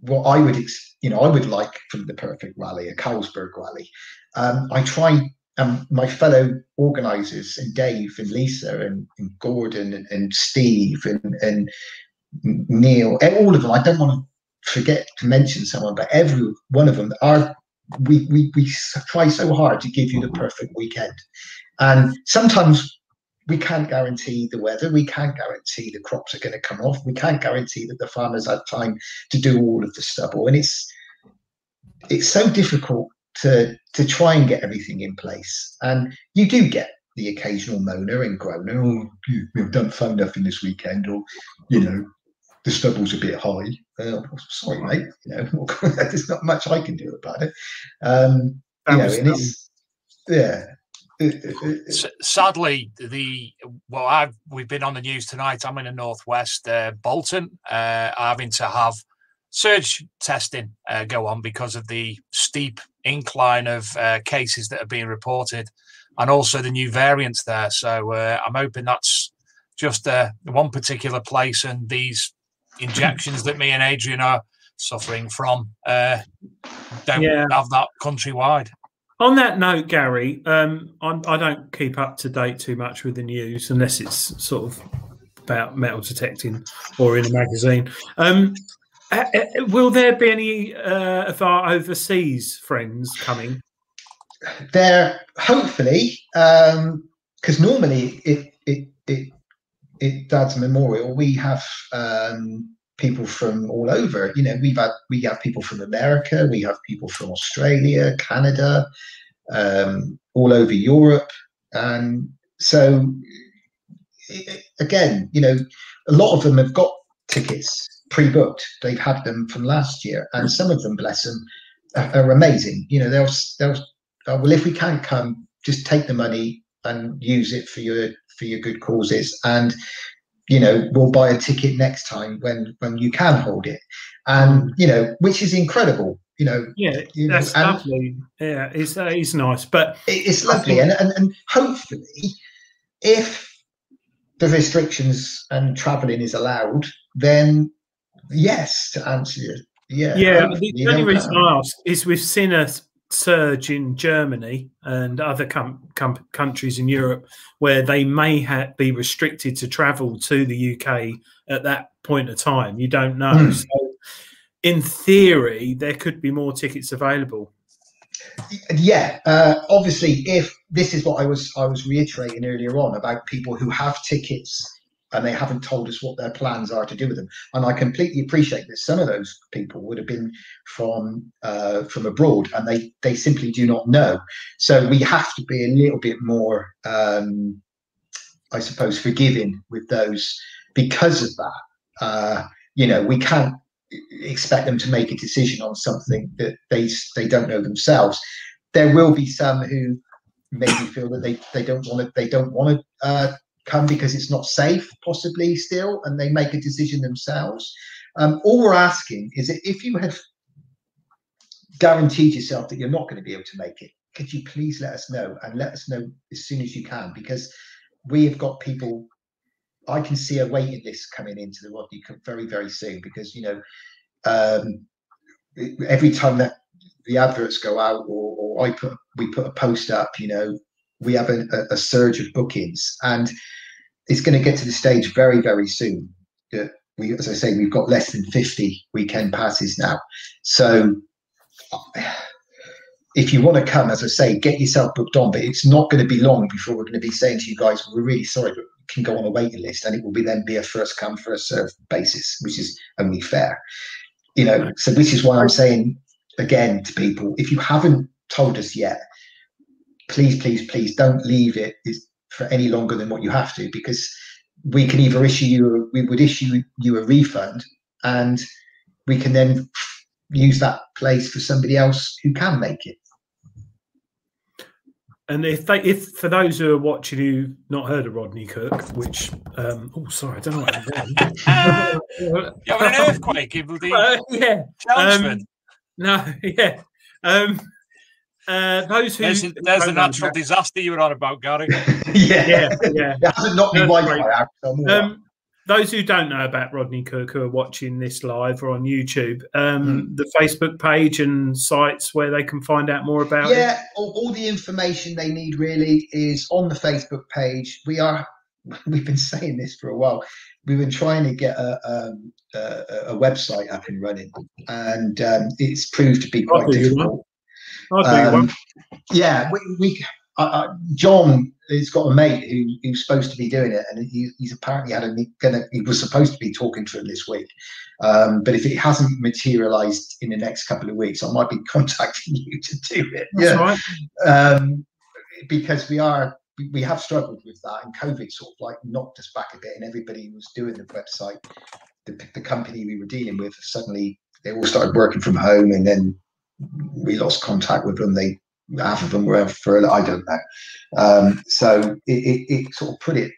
what 0.00 0.24
I 0.24 0.40
would, 0.40 0.56
you 1.02 1.10
know, 1.10 1.20
I 1.20 1.28
would 1.28 1.46
like 1.46 1.72
from 1.90 2.06
the 2.06 2.14
perfect 2.14 2.54
rally, 2.56 2.88
a 2.88 2.94
Carlsberg 2.94 3.50
rally. 3.56 3.90
Um, 4.36 4.68
I 4.72 4.82
try, 4.82 5.20
um, 5.58 5.86
my 5.90 6.06
fellow 6.06 6.50
organisers 6.76 7.58
and 7.58 7.74
Dave 7.74 8.14
and 8.18 8.30
Lisa 8.30 8.80
and, 8.80 9.06
and 9.18 9.30
Gordon 9.38 9.92
and, 9.92 10.06
and, 10.10 10.32
Steve 10.32 11.04
and, 11.04 11.34
and 11.42 11.68
Neil, 12.42 13.18
all 13.22 13.54
of 13.54 13.62
them. 13.62 13.70
I 13.70 13.82
don't 13.82 13.98
want 13.98 14.24
to 14.64 14.70
forget 14.70 15.06
to 15.18 15.26
mention 15.26 15.64
someone, 15.66 15.94
but 15.94 16.08
every 16.12 16.52
one 16.70 16.88
of 16.88 16.96
them 16.96 17.12
are. 17.22 17.54
We, 18.00 18.26
we 18.30 18.52
we 18.54 18.70
try 19.06 19.28
so 19.28 19.54
hard 19.54 19.80
to 19.80 19.90
give 19.90 20.12
you 20.12 20.20
the 20.20 20.28
perfect 20.30 20.72
weekend, 20.76 21.14
and 21.80 22.14
sometimes 22.26 22.98
we 23.48 23.56
can't 23.56 23.88
guarantee 23.88 24.46
the 24.50 24.60
weather. 24.60 24.92
We 24.92 25.06
can't 25.06 25.36
guarantee 25.36 25.90
the 25.90 26.00
crops 26.00 26.34
are 26.34 26.38
going 26.38 26.52
to 26.52 26.60
come 26.60 26.80
off. 26.80 26.98
We 27.06 27.14
can't 27.14 27.40
guarantee 27.40 27.86
that 27.86 27.98
the 27.98 28.06
farmers 28.06 28.46
have 28.46 28.66
time 28.66 28.98
to 29.30 29.40
do 29.40 29.60
all 29.60 29.82
of 29.82 29.94
the 29.94 30.02
stubble. 30.02 30.46
And 30.46 30.56
it's 30.56 30.86
it's 32.10 32.28
so 32.28 32.48
difficult 32.50 33.08
to 33.42 33.76
to 33.94 34.06
try 34.06 34.34
and 34.34 34.48
get 34.48 34.62
everything 34.62 35.00
in 35.00 35.16
place. 35.16 35.76
And 35.82 36.14
you 36.34 36.46
do 36.46 36.68
get 36.68 36.90
the 37.16 37.28
occasional 37.28 37.80
moaner 37.80 38.24
and 38.24 38.38
groaner, 38.38 38.84
oh, 38.84 39.10
we've 39.54 39.72
done 39.72 39.90
fun 39.90 40.16
nothing 40.16 40.44
this 40.44 40.62
weekend, 40.62 41.08
or 41.08 41.22
you 41.68 41.80
know, 41.80 42.06
the 42.68 42.74
stubble's 42.74 43.14
a 43.14 43.18
bit 43.18 43.38
high. 43.38 43.70
Uh, 43.98 44.20
sorry, 44.48 44.82
mate. 44.82 45.06
You 45.24 45.36
know, 45.36 45.66
there's 45.82 46.28
not 46.28 46.44
much 46.44 46.68
I 46.68 46.82
can 46.82 46.96
do 46.96 47.18
about 47.22 47.42
it. 47.42 47.52
Um, 48.02 48.62
you 48.88 48.96
know, 48.96 49.04
and 49.04 49.28
it's 49.28 49.70
yeah, 50.28 50.66
sadly, 52.20 52.90
the 52.98 53.52
well, 53.88 54.06
I've 54.06 54.34
we've 54.50 54.68
been 54.68 54.82
on 54.82 54.94
the 54.94 55.00
news 55.00 55.26
tonight. 55.26 55.64
I'm 55.64 55.78
in 55.78 55.86
the 55.86 55.92
northwest, 55.92 56.68
uh, 56.68 56.92
Bolton, 57.02 57.58
uh, 57.70 58.10
having 58.16 58.50
to 58.52 58.66
have 58.66 58.94
surge 59.50 60.04
testing 60.20 60.72
uh, 60.90 61.06
go 61.06 61.26
on 61.26 61.40
because 61.40 61.74
of 61.74 61.88
the 61.88 62.18
steep 62.32 62.80
incline 63.04 63.66
of 63.66 63.96
uh, 63.96 64.20
cases 64.26 64.68
that 64.68 64.82
are 64.82 64.86
being 64.86 65.06
reported, 65.06 65.68
and 66.18 66.28
also 66.28 66.60
the 66.60 66.70
new 66.70 66.90
variants 66.90 67.44
there. 67.44 67.70
So 67.70 68.12
uh, 68.12 68.40
I'm 68.46 68.54
hoping 68.54 68.84
that's 68.84 69.32
just 69.78 70.06
uh, 70.06 70.30
one 70.42 70.68
particular 70.68 71.20
place, 71.20 71.64
and 71.64 71.88
these 71.88 72.34
injections 72.80 73.42
that 73.44 73.58
me 73.58 73.70
and 73.70 73.82
Adrian 73.82 74.20
are 74.20 74.42
suffering 74.76 75.28
from 75.28 75.68
don't 77.04 77.22
yeah. 77.22 77.46
have 77.50 77.68
that 77.70 77.88
countrywide. 78.00 78.70
On 79.20 79.34
that 79.34 79.58
note, 79.58 79.88
Gary, 79.88 80.42
um, 80.46 80.94
I'm, 81.02 81.22
I 81.26 81.36
do 81.36 81.44
not 81.44 81.72
keep 81.72 81.98
up 81.98 82.16
to 82.18 82.28
date 82.28 82.60
too 82.60 82.76
much 82.76 83.02
with 83.02 83.16
the 83.16 83.22
news 83.22 83.70
unless 83.70 84.00
it's 84.00 84.42
sort 84.42 84.64
of 84.64 84.82
about 85.42 85.76
metal 85.76 86.00
detecting 86.00 86.64
or 86.98 87.18
in 87.18 87.26
a 87.26 87.30
magazine. 87.30 87.90
Um, 88.16 88.54
uh, 89.10 89.24
uh 89.34 89.64
will 89.68 89.90
there 89.90 90.14
be 90.14 90.30
any 90.30 90.74
uh, 90.74 91.24
of 91.24 91.42
our 91.42 91.70
overseas 91.70 92.58
friends 92.58 93.10
coming? 93.18 93.60
There, 94.72 95.20
hopefully, 95.36 96.16
because 96.32 96.76
um, 96.76 97.08
normally 97.58 98.20
it, 98.24 98.54
it 98.66 98.88
it 99.08 99.32
it 100.00 100.28
Dad's 100.28 100.56
Memorial, 100.56 101.14
we 101.14 101.34
have 101.34 101.64
um, 101.92 102.74
people 102.96 103.26
from 103.26 103.70
all 103.70 103.90
over. 103.90 104.32
You 104.36 104.42
know, 104.42 104.56
we've 104.60 104.76
had 104.76 104.90
we 105.10 105.20
have 105.22 105.40
people 105.40 105.62
from 105.62 105.80
America, 105.80 106.48
we 106.50 106.62
have 106.62 106.76
people 106.86 107.08
from 107.08 107.30
Australia, 107.30 108.16
Canada, 108.18 108.86
um, 109.52 110.18
all 110.34 110.52
over 110.52 110.72
Europe, 110.72 111.30
and 111.72 112.28
so 112.58 113.12
again, 114.80 115.28
you 115.32 115.40
know, 115.40 115.56
a 116.08 116.12
lot 116.12 116.36
of 116.36 116.42
them 116.42 116.58
have 116.58 116.74
got 116.74 116.92
tickets 117.28 117.86
pre-booked. 118.10 118.66
They've 118.82 118.98
had 118.98 119.24
them 119.24 119.48
from 119.48 119.64
last 119.64 120.04
year, 120.04 120.28
and 120.32 120.50
some 120.50 120.70
of 120.70 120.82
them, 120.82 120.96
bless 120.96 121.22
them, 121.22 121.44
are, 121.96 122.10
are 122.14 122.30
amazing. 122.30 122.86
You 122.88 123.00
know, 123.00 123.10
they'll 123.10 123.28
they'll 123.58 123.84
oh, 124.26 124.36
well, 124.36 124.52
if 124.52 124.64
we 124.64 124.72
can't 124.72 125.02
come, 125.02 125.46
just 125.64 125.86
take 125.86 126.06
the 126.06 126.14
money 126.14 126.62
and 126.84 127.22
use 127.22 127.52
it 127.52 127.68
for 127.68 127.80
your 127.80 128.10
for 128.38 128.44
your 128.44 128.60
good 128.60 128.80
causes. 128.80 129.38
And 129.44 129.74
you 130.48 130.60
know 130.60 130.88
we'll 130.92 131.10
buy 131.10 131.30
a 131.30 131.38
ticket 131.38 131.76
next 131.76 132.08
time 132.08 132.38
when 132.40 132.74
when 132.78 132.98
you 132.98 133.10
can 133.10 133.40
hold 133.40 133.66
it. 133.66 133.80
And 134.26 134.72
you 134.78 134.86
know 134.86 135.14
which 135.20 135.42
is 135.42 135.54
incredible 135.54 136.18
you 136.38 136.46
know. 136.46 136.66
Yeah 136.76 137.00
you 137.14 137.28
that's 137.28 137.54
know, 137.54 137.62
lovely. 137.62 138.16
Yeah 138.40 138.70
it's 138.72 138.96
uh, 138.96 139.06
it's 139.06 139.34
nice. 139.34 139.64
But 139.64 139.98
it's 140.06 140.44
lovely. 140.44 140.78
And, 140.78 140.92
and 140.92 141.12
and 141.16 141.34
hopefully 141.48 142.32
if 143.02 143.48
the 144.38 144.48
restrictions 144.48 145.44
and 145.50 145.76
traveling 145.76 146.20
is 146.20 146.34
allowed 146.34 146.86
then 147.14 147.70
yes 148.30 148.90
to 148.92 149.06
answer 149.08 149.40
you 149.40 149.56
yeah 149.88 150.16
yeah 150.16 150.46
the 150.60 150.86
only 150.88 151.04
reason 151.04 151.34
i 151.36 151.58
ask 151.58 151.76
is 151.86 152.04
we've 152.04 152.20
seen 152.20 152.52
a 152.52 152.68
surge 153.10 153.70
in 153.70 153.96
Germany 153.96 154.70
and 154.82 155.20
other 155.20 155.46
com- 155.46 155.88
com- 155.94 156.26
countries 156.32 156.78
in 156.78 156.88
Europe 156.88 157.26
where 157.58 157.82
they 157.82 158.04
may 158.04 158.42
ha- 158.42 158.68
be 158.76 158.92
restricted 158.92 159.56
to 159.56 159.68
travel 159.68 160.18
to 160.20 160.44
the 160.44 160.74
UK 160.74 161.18
at 161.48 161.62
that 161.62 161.92
point 162.02 162.28
of 162.28 162.36
time. 162.36 162.78
You 162.78 162.88
don't 162.88 163.18
know. 163.18 163.34
Mm. 163.34 163.54
So, 163.54 163.92
in 164.62 164.82
theory, 164.82 165.74
there 165.74 165.94
could 165.94 166.20
be 166.20 166.30
more 166.30 166.52
tickets 166.52 166.92
available. 166.92 167.52
Yeah, 168.74 169.20
uh, 169.24 169.54
obviously, 169.68 170.24
if 170.26 170.54
this 170.70 170.92
is 170.92 171.04
what 171.04 171.20
I 171.20 171.26
was 171.26 171.52
I 171.56 171.64
was 171.64 171.86
reiterating 171.86 172.44
earlier 172.44 172.76
on 172.76 172.96
about 172.96 173.26
people 173.26 173.54
who 173.54 173.70
have 173.70 174.02
tickets 174.04 174.77
and 175.12 175.24
they 175.24 175.32
haven't 175.32 175.62
told 175.62 175.88
us 175.88 176.02
what 176.02 176.16
their 176.18 176.30
plans 176.30 176.70
are 176.70 176.84
to 176.84 176.94
do 176.94 177.08
with 177.08 177.16
them. 177.16 177.28
And 177.54 177.64
I 177.64 177.72
completely 177.72 178.20
appreciate 178.20 178.66
that 178.68 178.76
some 178.76 178.98
of 178.98 179.06
those 179.06 179.38
people 179.52 179.82
would 179.82 179.98
have 179.98 180.06
been 180.06 180.32
from 180.66 181.32
uh, 181.42 181.84
from 181.84 182.06
abroad, 182.06 182.50
and 182.54 182.66
they 182.66 182.92
they 183.02 183.14
simply 183.14 183.50
do 183.50 183.66
not 183.66 183.88
know. 183.88 184.20
So 184.58 184.88
we 184.88 184.98
have 185.00 185.34
to 185.34 185.44
be 185.44 185.64
a 185.64 185.74
little 185.74 185.98
bit 185.98 186.18
more, 186.20 186.68
um, 186.84 187.60
I 188.52 188.58
suppose, 188.58 189.00
forgiving 189.00 189.62
with 189.70 189.88
those 189.88 190.38
because 190.74 191.22
of 191.22 191.34
that. 191.36 191.60
Uh, 192.00 192.46
you 192.74 192.86
know, 192.86 193.02
we 193.02 193.18
can't 193.18 193.54
expect 194.12 194.66
them 194.66 194.78
to 194.78 194.90
make 194.90 195.10
a 195.10 195.16
decision 195.16 195.62
on 195.62 195.74
something 195.74 196.30
that 196.36 196.56
they 196.70 196.88
they 197.16 197.26
don't 197.26 197.48
know 197.48 197.62
themselves. 197.62 198.20
There 198.74 198.94
will 198.94 199.14
be 199.14 199.26
some 199.26 199.62
who 199.62 199.98
maybe 200.52 200.72
feel 200.72 201.08
that 201.10 201.22
they, 201.22 201.38
they 201.52 201.64
don't 201.64 201.86
want 201.86 202.06
to 202.06 202.12
they 202.14 202.28
don't 202.28 202.52
want 202.52 202.80
to 202.80 203.06
uh, 203.08 203.32
come 203.68 203.86
because 203.86 204.14
it's 204.14 204.30
not 204.30 204.46
safe, 204.46 204.90
possibly 205.04 205.54
still, 205.56 206.00
and 206.04 206.18
they 206.18 206.30
make 206.30 206.54
a 206.54 206.60
decision 206.60 207.00
themselves. 207.00 207.72
Um, 208.16 208.40
all 208.44 208.62
we're 208.62 208.74
asking 208.74 209.30
is 209.34 209.48
that 209.48 209.60
if 209.62 209.84
you 209.84 209.96
have 209.98 210.18
guaranteed 211.78 212.34
yourself 212.34 212.68
that 212.68 212.78
you're 212.78 212.88
not 212.88 213.08
going 213.08 213.16
to 213.16 213.22
be 213.22 213.32
able 213.32 213.44
to 213.44 213.58
make 213.58 213.80
it, 213.82 213.90
could 214.14 214.32
you 214.32 214.42
please 214.44 214.80
let 214.80 214.94
us 214.94 215.10
know 215.10 215.36
and 215.42 215.56
let 215.56 215.72
us 215.72 215.88
know 215.88 216.10
as 216.32 216.46
soon 216.46 216.60
as 216.60 216.74
you 216.74 216.84
can 216.84 217.12
because 217.14 217.52
we 218.06 218.24
have 218.24 218.38
got 218.38 218.60
people. 218.60 219.06
I 219.86 220.02
can 220.02 220.16
see 220.16 220.40
a 220.40 220.46
waiting 220.46 220.82
list 220.84 221.14
coming 221.16 221.38
into 221.38 221.60
the 221.62 221.70
Rodney 221.70 222.02
very, 222.24 222.46
very 222.46 222.68
soon 222.68 223.00
because 223.02 223.34
you 223.34 223.42
know 223.42 223.62
um, 224.24 224.84
every 225.86 226.10
time 226.10 226.36
that 226.38 226.54
the 227.06 227.16
adverts 227.16 227.58
go 227.58 227.78
out 227.78 228.04
or, 228.06 228.36
or 228.38 228.66
I 228.66 228.72
put 228.72 228.96
we 229.16 229.28
put 229.28 229.46
a 229.46 229.52
post 229.52 229.90
up, 229.90 230.18
you 230.18 230.28
know, 230.28 230.58
we 231.00 231.14
have 231.14 231.30
a, 231.30 231.46
a, 231.70 231.76
surge 231.76 232.20
of 232.20 232.32
bookings 232.32 232.96
and 233.02 233.30
it's 234.08 234.20
going 234.20 234.36
to 234.36 234.44
get 234.44 234.58
to 234.58 234.64
the 234.64 234.72
stage 234.72 235.14
very 235.14 235.40
very 235.40 235.66
soon 235.66 236.08
that 236.52 236.72
we 236.96 237.12
as 237.14 237.28
i 237.28 237.32
say 237.32 237.56
we've 237.56 237.70
got 237.70 237.88
less 237.88 238.12
than 238.12 238.24
50 238.24 238.84
weekend 238.92 239.32
passes 239.32 239.78
now 239.78 240.00
so 240.42 240.94
if 243.18 243.32
you 243.32 243.42
want 243.42 243.56
to 243.56 243.70
come, 243.70 243.90
as 243.90 244.04
I 244.04 244.06
say, 244.06 244.38
get 244.38 244.60
yourself 244.60 244.94
booked 244.94 245.16
on. 245.16 245.32
But 245.32 245.42
it's 245.42 245.66
not 245.66 245.90
going 245.90 246.02
to 246.02 246.08
be 246.08 246.20
long 246.20 246.46
before 246.48 246.76
we're 246.76 246.84
going 246.84 246.94
to 246.94 247.00
be 247.00 247.10
saying 247.10 247.40
to 247.40 247.50
you 247.50 247.56
guys, 247.56 247.86
"We're 247.92 248.02
really 248.02 248.24
sorry, 248.24 248.50
but 248.50 248.58
you 248.58 248.86
can 248.88 249.02
go 249.02 249.18
on 249.18 249.24
a 249.24 249.30
waiting 249.30 249.60
list," 249.60 249.84
and 249.84 249.94
it 249.94 250.04
will 250.04 250.12
be 250.12 250.22
then 250.22 250.44
be 250.46 250.56
a 250.56 250.62
first 250.62 250.96
come 250.96 251.16
first 251.16 251.48
serve 251.48 251.70
basis, 251.90 252.38
which 252.42 252.58
is 252.58 252.78
only 252.98 253.20
fair. 253.20 253.60
You 254.36 254.44
know, 254.44 254.72
so 254.76 254.92
this 254.92 255.12
is 255.12 255.24
why 255.24 255.38
I'm 255.38 255.48
saying 255.48 255.98
again 256.38 256.84
to 256.84 256.92
people: 256.92 257.34
if 257.38 257.50
you 257.50 257.58
haven't 257.58 258.08
told 258.28 258.56
us 258.56 258.76
yet, 258.76 259.00
please, 260.08 260.40
please, 260.40 260.70
please 260.70 260.94
don't 260.94 261.24
leave 261.24 261.56
it 261.56 261.76
for 262.30 262.44
any 262.46 262.68
longer 262.68 262.94
than 262.94 263.08
what 263.08 263.22
you 263.22 263.30
have 263.30 263.54
to, 263.56 263.68
because 263.72 264.10
we 264.64 264.86
can 264.86 265.00
either 265.00 265.24
issue 265.24 265.46
you, 265.46 265.90
we 265.92 266.02
would 266.02 266.20
issue 266.20 266.62
you 266.78 266.98
a 266.98 267.04
refund, 267.04 267.64
and 268.04 268.40
we 269.06 269.18
can 269.18 269.32
then 269.32 269.68
use 270.30 270.58
that 270.60 270.80
place 270.96 271.30
for 271.30 271.40
somebody 271.40 271.76
else 271.76 272.16
who 272.22 272.32
can 272.32 272.60
make 272.60 272.84
it. 272.86 272.96
And 275.30 275.44
if 275.44 275.66
they, 275.66 275.82
if 275.82 276.12
for 276.12 276.30
those 276.30 276.58
who 276.58 276.74
are 276.74 276.78
watching 276.78 277.18
who 277.18 277.40
have 277.42 277.50
not 277.68 277.86
heard 277.86 278.06
of 278.06 278.14
Rodney 278.14 278.46
Cook, 278.46 278.96
which 278.96 279.30
um, 279.56 279.92
oh 279.94 280.08
sorry, 280.08 280.38
I 280.38 280.40
don't 280.40 280.54
know 280.54 280.60
what 280.60 280.74
i 280.74 280.78
happened. 280.78 282.00
you 282.18 282.72
having 282.72 282.94
an 282.94 283.10
earthquake 283.10 283.54
in 283.54 283.66
the 283.78 283.92
uh, 283.92 284.16
yeah, 284.30 284.62
um, 284.96 285.40
no, 285.98 286.24
yeah. 286.42 286.80
Um, 287.24 287.60
uh, 288.48 288.86
those 288.86 289.16
who 289.16 289.24
there's, 289.24 289.42
there's 289.42 289.84
a 289.84 289.92
natural 289.92 290.30
disaster 290.32 290.80
you 290.80 290.92
were 290.92 291.00
on 291.00 291.12
about, 291.12 291.42
Gary. 291.42 291.68
yeah, 292.14 292.46
yeah, 292.46 292.68
yeah. 292.92 293.16
That 293.20 293.34
hasn't 293.36 293.56
knocked 293.56 293.74
me 293.74 293.80
Wi-Fi 293.82 294.46
Um, 294.88 295.22
those 295.66 295.90
who 295.90 296.02
don't 296.02 296.30
know 296.30 296.46
about 296.46 296.72
Rodney 296.72 297.02
Cook 297.02 297.30
who 297.30 297.42
are 297.42 297.48
watching 297.48 297.98
this 297.98 298.24
live 298.24 298.62
or 298.62 298.70
on 298.70 298.84
YouTube, 298.84 299.42
um, 299.54 300.08
mm. 300.08 300.16
the 300.16 300.30
Facebook 300.40 300.80
page 300.80 301.20
and 301.20 301.56
sites 301.56 302.14
where 302.14 302.30
they 302.30 302.42
can 302.42 302.62
find 302.62 302.88
out 302.88 303.04
more 303.04 303.22
about 303.22 303.50
yeah, 303.50 303.54
it. 303.54 303.58
Yeah, 303.58 303.82
all, 303.96 304.12
all, 304.16 304.32
the 304.32 304.48
information 304.48 305.14
they 305.14 305.28
need 305.28 305.58
really 305.58 306.08
is 306.12 306.46
on 306.50 306.70
the 306.70 306.74
Facebook 306.74 307.28
page. 307.28 307.82
We 307.86 308.00
are 308.00 308.26
we've 308.86 309.04
been 309.04 309.18
saying 309.18 309.58
this 309.58 309.76
for 309.76 309.90
a 309.90 309.96
while. 309.96 310.24
We've 310.66 310.78
been 310.78 310.90
trying 310.90 311.24
to 311.24 311.34
get 311.34 311.56
a, 311.56 311.78
um, 311.86 312.32
a, 312.54 312.84
a 313.08 313.14
website 313.14 313.70
up 313.70 313.88
and 313.88 314.00
running, 314.02 314.30
and 314.68 315.20
um, 315.20 315.48
it's 315.58 315.90
proved 315.90 316.22
to 316.22 316.30
be 316.30 316.44
quite 316.44 316.68
difficult. 316.68 317.26
Um, 317.92 318.50
yeah, 319.12 319.50
we, 319.52 319.60
we 319.78 320.04
uh, 320.38 320.68
John 320.94 321.52
has 321.68 321.90
got 321.90 322.06
a 322.06 322.14
mate 322.14 322.48
who, 322.48 322.64
who's 322.82 323.04
supposed 323.04 323.30
to 323.32 323.36
be 323.36 323.48
doing 323.48 323.72
it, 323.72 323.84
and 323.90 324.06
he, 324.06 324.30
he's 324.38 324.52
apparently 324.52 324.94
had 324.94 325.04
a 325.04 325.14
gonna. 325.40 325.62
He 325.72 325.80
was 325.82 326.00
supposed 326.00 326.32
to 326.32 326.38
be 326.38 326.52
talking 326.52 326.86
to 326.86 327.00
him 327.00 327.06
this 327.06 327.26
week, 327.26 327.48
um, 328.02 328.42
but 328.44 328.54
if 328.54 328.64
it 328.64 328.76
hasn't 328.76 329.20
materialised 329.20 330.16
in 330.20 330.30
the 330.30 330.36
next 330.36 330.66
couple 330.66 330.88
of 330.88 330.96
weeks, 330.96 331.22
I 331.22 331.32
might 331.32 331.50
be 331.50 331.58
contacting 331.68 332.36
you 332.36 332.60
to 332.60 332.76
do 332.88 333.10
it. 333.14 333.28
That's 333.32 333.50
yeah, 333.50 333.76
right. 334.24 334.54
um, 334.54 334.86
because 335.48 335.88
we 335.88 335.98
are 335.98 336.38
we 336.72 336.82
have 336.82 337.00
struggled 337.00 337.42
with 337.44 337.60
that, 337.62 337.84
and 337.84 337.96
COVID 337.96 338.30
sort 338.30 338.52
of 338.52 338.60
like 338.60 338.76
knocked 338.84 339.18
us 339.18 339.30
back 339.34 339.48
a 339.54 339.58
bit, 339.58 339.72
and 339.74 339.84
everybody 339.84 340.30
was 340.30 340.46
doing 340.54 340.74
the 340.74 340.84
website. 340.84 341.44
The, 342.06 342.18
the 342.34 342.40
company 342.40 342.86
we 342.86 342.98
were 342.98 343.06
dealing 343.06 343.36
with 343.36 343.54
suddenly 343.60 344.18
they 344.44 344.52
all 344.52 344.64
started 344.64 344.94
working 344.94 345.20
from 345.20 345.34
home, 345.34 345.72
and 345.72 345.86
then 345.86 346.16
we 346.94 347.16
lost 347.16 347.42
contact 347.42 347.86
with 347.86 347.98
them. 347.98 348.14
They 348.14 348.38
half 348.78 349.02
of 349.02 349.10
them 349.10 349.24
were 349.24 349.48
for 349.48 349.88
I 349.90 350.04
don't 350.04 350.24
know. 350.26 350.38
Um, 350.96 351.42
so 351.46 351.96
it, 352.06 352.12
it, 352.12 352.52
it, 352.52 352.74
sort 352.74 352.92
of 352.92 353.00
put 353.00 353.16
it 353.16 353.32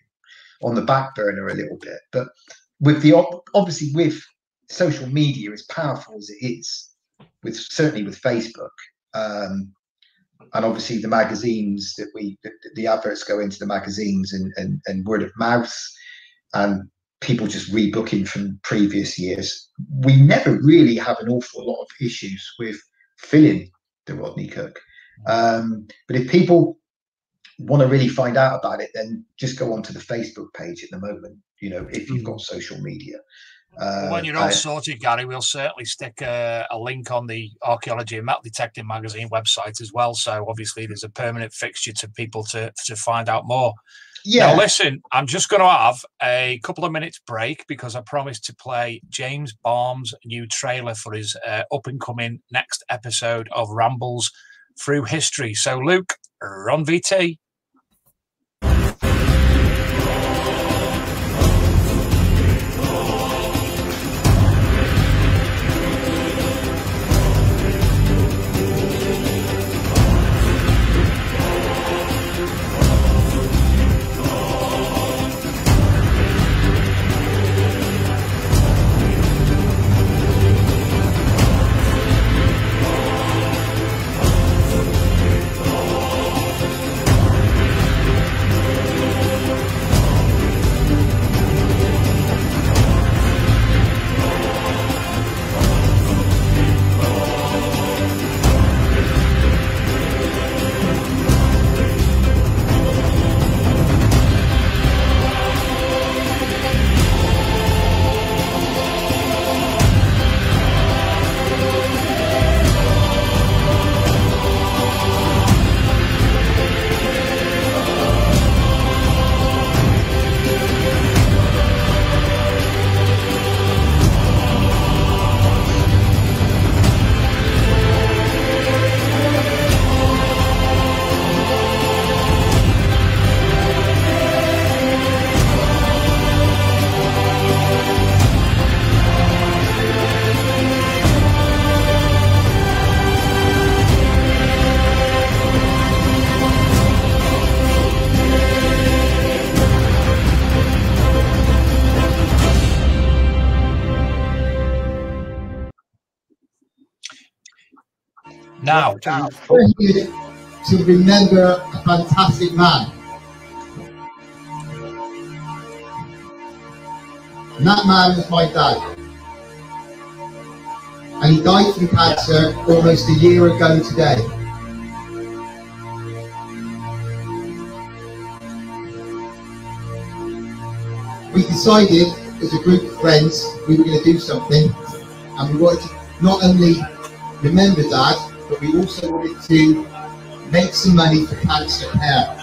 on 0.62 0.74
the 0.74 0.82
back 0.82 1.14
burner 1.14 1.46
a 1.46 1.54
little 1.54 1.78
bit. 1.78 1.98
But 2.12 2.28
with 2.80 3.02
the 3.02 3.14
obviously 3.54 3.90
with 3.94 4.20
social 4.68 5.08
media 5.08 5.50
as 5.52 5.62
powerful 5.64 6.16
as 6.16 6.30
it 6.30 6.44
is, 6.44 6.90
with 7.42 7.56
certainly 7.56 8.02
with 8.02 8.20
Facebook, 8.20 8.70
um, 9.14 9.72
and 10.54 10.64
obviously 10.64 10.98
the 10.98 11.08
magazines 11.08 11.94
that 11.98 12.08
we 12.14 12.38
the, 12.74 12.86
adverts 12.86 13.24
go 13.24 13.38
into 13.38 13.58
the 13.58 13.66
magazines 13.66 14.32
and, 14.32 14.52
and 14.56 14.80
and 14.86 15.06
word 15.06 15.22
of 15.22 15.30
mouth 15.38 15.74
and 16.54 16.88
people 17.20 17.46
just 17.46 17.72
rebooking 17.72 18.26
from 18.26 18.58
previous 18.62 19.18
years. 19.18 19.68
We 20.04 20.16
never 20.16 20.58
really 20.62 20.96
have 20.96 21.18
an 21.20 21.28
awful 21.28 21.66
lot 21.66 21.82
of 21.82 21.88
issues 22.00 22.50
with 22.58 22.80
filling 23.20 23.70
the 24.06 24.14
Rodney 24.14 24.48
Cook. 24.48 24.80
Um, 25.26 25.86
but 26.08 26.16
if 26.16 26.30
people 26.30 26.78
want 27.58 27.82
to 27.82 27.88
really 27.88 28.08
find 28.08 28.36
out 28.36 28.58
about 28.58 28.80
it, 28.80 28.90
then 28.94 29.24
just 29.38 29.58
go 29.58 29.72
onto 29.72 29.92
the 29.92 29.98
Facebook 29.98 30.52
page 30.54 30.82
at 30.82 30.90
the 30.90 30.98
moment. 30.98 31.38
You 31.60 31.70
know, 31.70 31.86
if 31.90 32.08
you've 32.08 32.24
got 32.24 32.36
mm. 32.36 32.40
social 32.40 32.80
media. 32.80 33.18
Uh, 33.78 34.08
when 34.08 34.24
you're 34.24 34.36
all 34.36 34.44
I, 34.44 34.50
sorted, 34.50 34.98
Gary, 34.98 35.24
we'll 35.24 35.42
certainly 35.42 35.84
stick 35.84 36.20
a, 36.22 36.66
a, 36.72 36.78
link 36.78 37.12
on 37.12 37.28
the 37.28 37.50
Archaeology 37.62 38.16
and 38.16 38.26
Metal 38.26 38.40
Detecting 38.42 38.86
magazine 38.86 39.28
website 39.28 39.80
as 39.80 39.92
well. 39.92 40.12
So 40.14 40.44
obviously, 40.48 40.86
there's 40.86 41.04
a 41.04 41.08
permanent 41.08 41.52
fixture 41.52 41.92
to 41.92 42.08
people 42.08 42.42
to 42.44 42.72
to 42.86 42.96
find 42.96 43.28
out 43.28 43.46
more. 43.46 43.74
Yeah. 44.24 44.52
Now, 44.52 44.58
listen, 44.58 45.02
I'm 45.12 45.26
just 45.26 45.48
going 45.48 45.60
to 45.60 45.68
have 45.68 46.04
a 46.22 46.60
couple 46.62 46.84
of 46.84 46.92
minutes 46.92 47.20
break 47.26 47.64
because 47.66 47.96
I 47.96 48.02
promised 48.02 48.44
to 48.44 48.54
play 48.54 49.00
James 49.08 49.54
Baum's 49.54 50.14
new 50.24 50.46
trailer 50.46 50.94
for 50.94 51.12
his 51.12 51.36
uh, 51.46 51.62
up 51.72 51.86
and 51.86 52.00
coming 52.00 52.40
next 52.50 52.84
episode 52.88 53.48
of 53.52 53.70
Rambles 53.70 54.30
through 54.80 55.04
history. 55.04 55.54
So, 55.54 55.78
Luke, 55.78 56.14
run 56.42 56.84
VT. 56.84 57.38
To 159.10 160.84
remember 160.84 161.60
a 161.74 161.82
fantastic 161.82 162.52
man. 162.52 162.92
And 167.56 167.66
that 167.66 167.86
man 167.86 168.16
was 168.16 168.30
my 168.30 168.44
dad. 168.52 168.76
And 171.24 171.34
he 171.34 171.42
died 171.42 171.74
from 171.74 171.88
cancer 171.88 172.54
almost 172.68 173.08
a 173.08 173.14
year 173.14 173.46
ago 173.48 173.82
today. 173.82 174.14
We 181.34 181.42
decided 181.42 182.06
as 182.40 182.54
a 182.54 182.62
group 182.62 182.84
of 182.84 183.00
friends 183.00 183.44
we 183.66 183.76
were 183.76 183.82
going 183.82 183.98
to 183.98 184.04
do 184.04 184.20
something 184.20 184.72
and 185.36 185.52
we 185.52 185.60
wanted 185.60 185.82
to 185.82 185.88
not 186.22 186.44
only 186.44 186.76
remember 187.42 187.82
Dad, 187.82 188.29
but 188.50 188.60
we 188.60 188.76
also 188.76 189.12
wanted 189.12 189.40
to 189.42 189.86
make 190.50 190.74
some 190.74 190.96
money 190.96 191.24
for 191.24 191.36
cancer 191.36 191.88
care. 191.92 192.39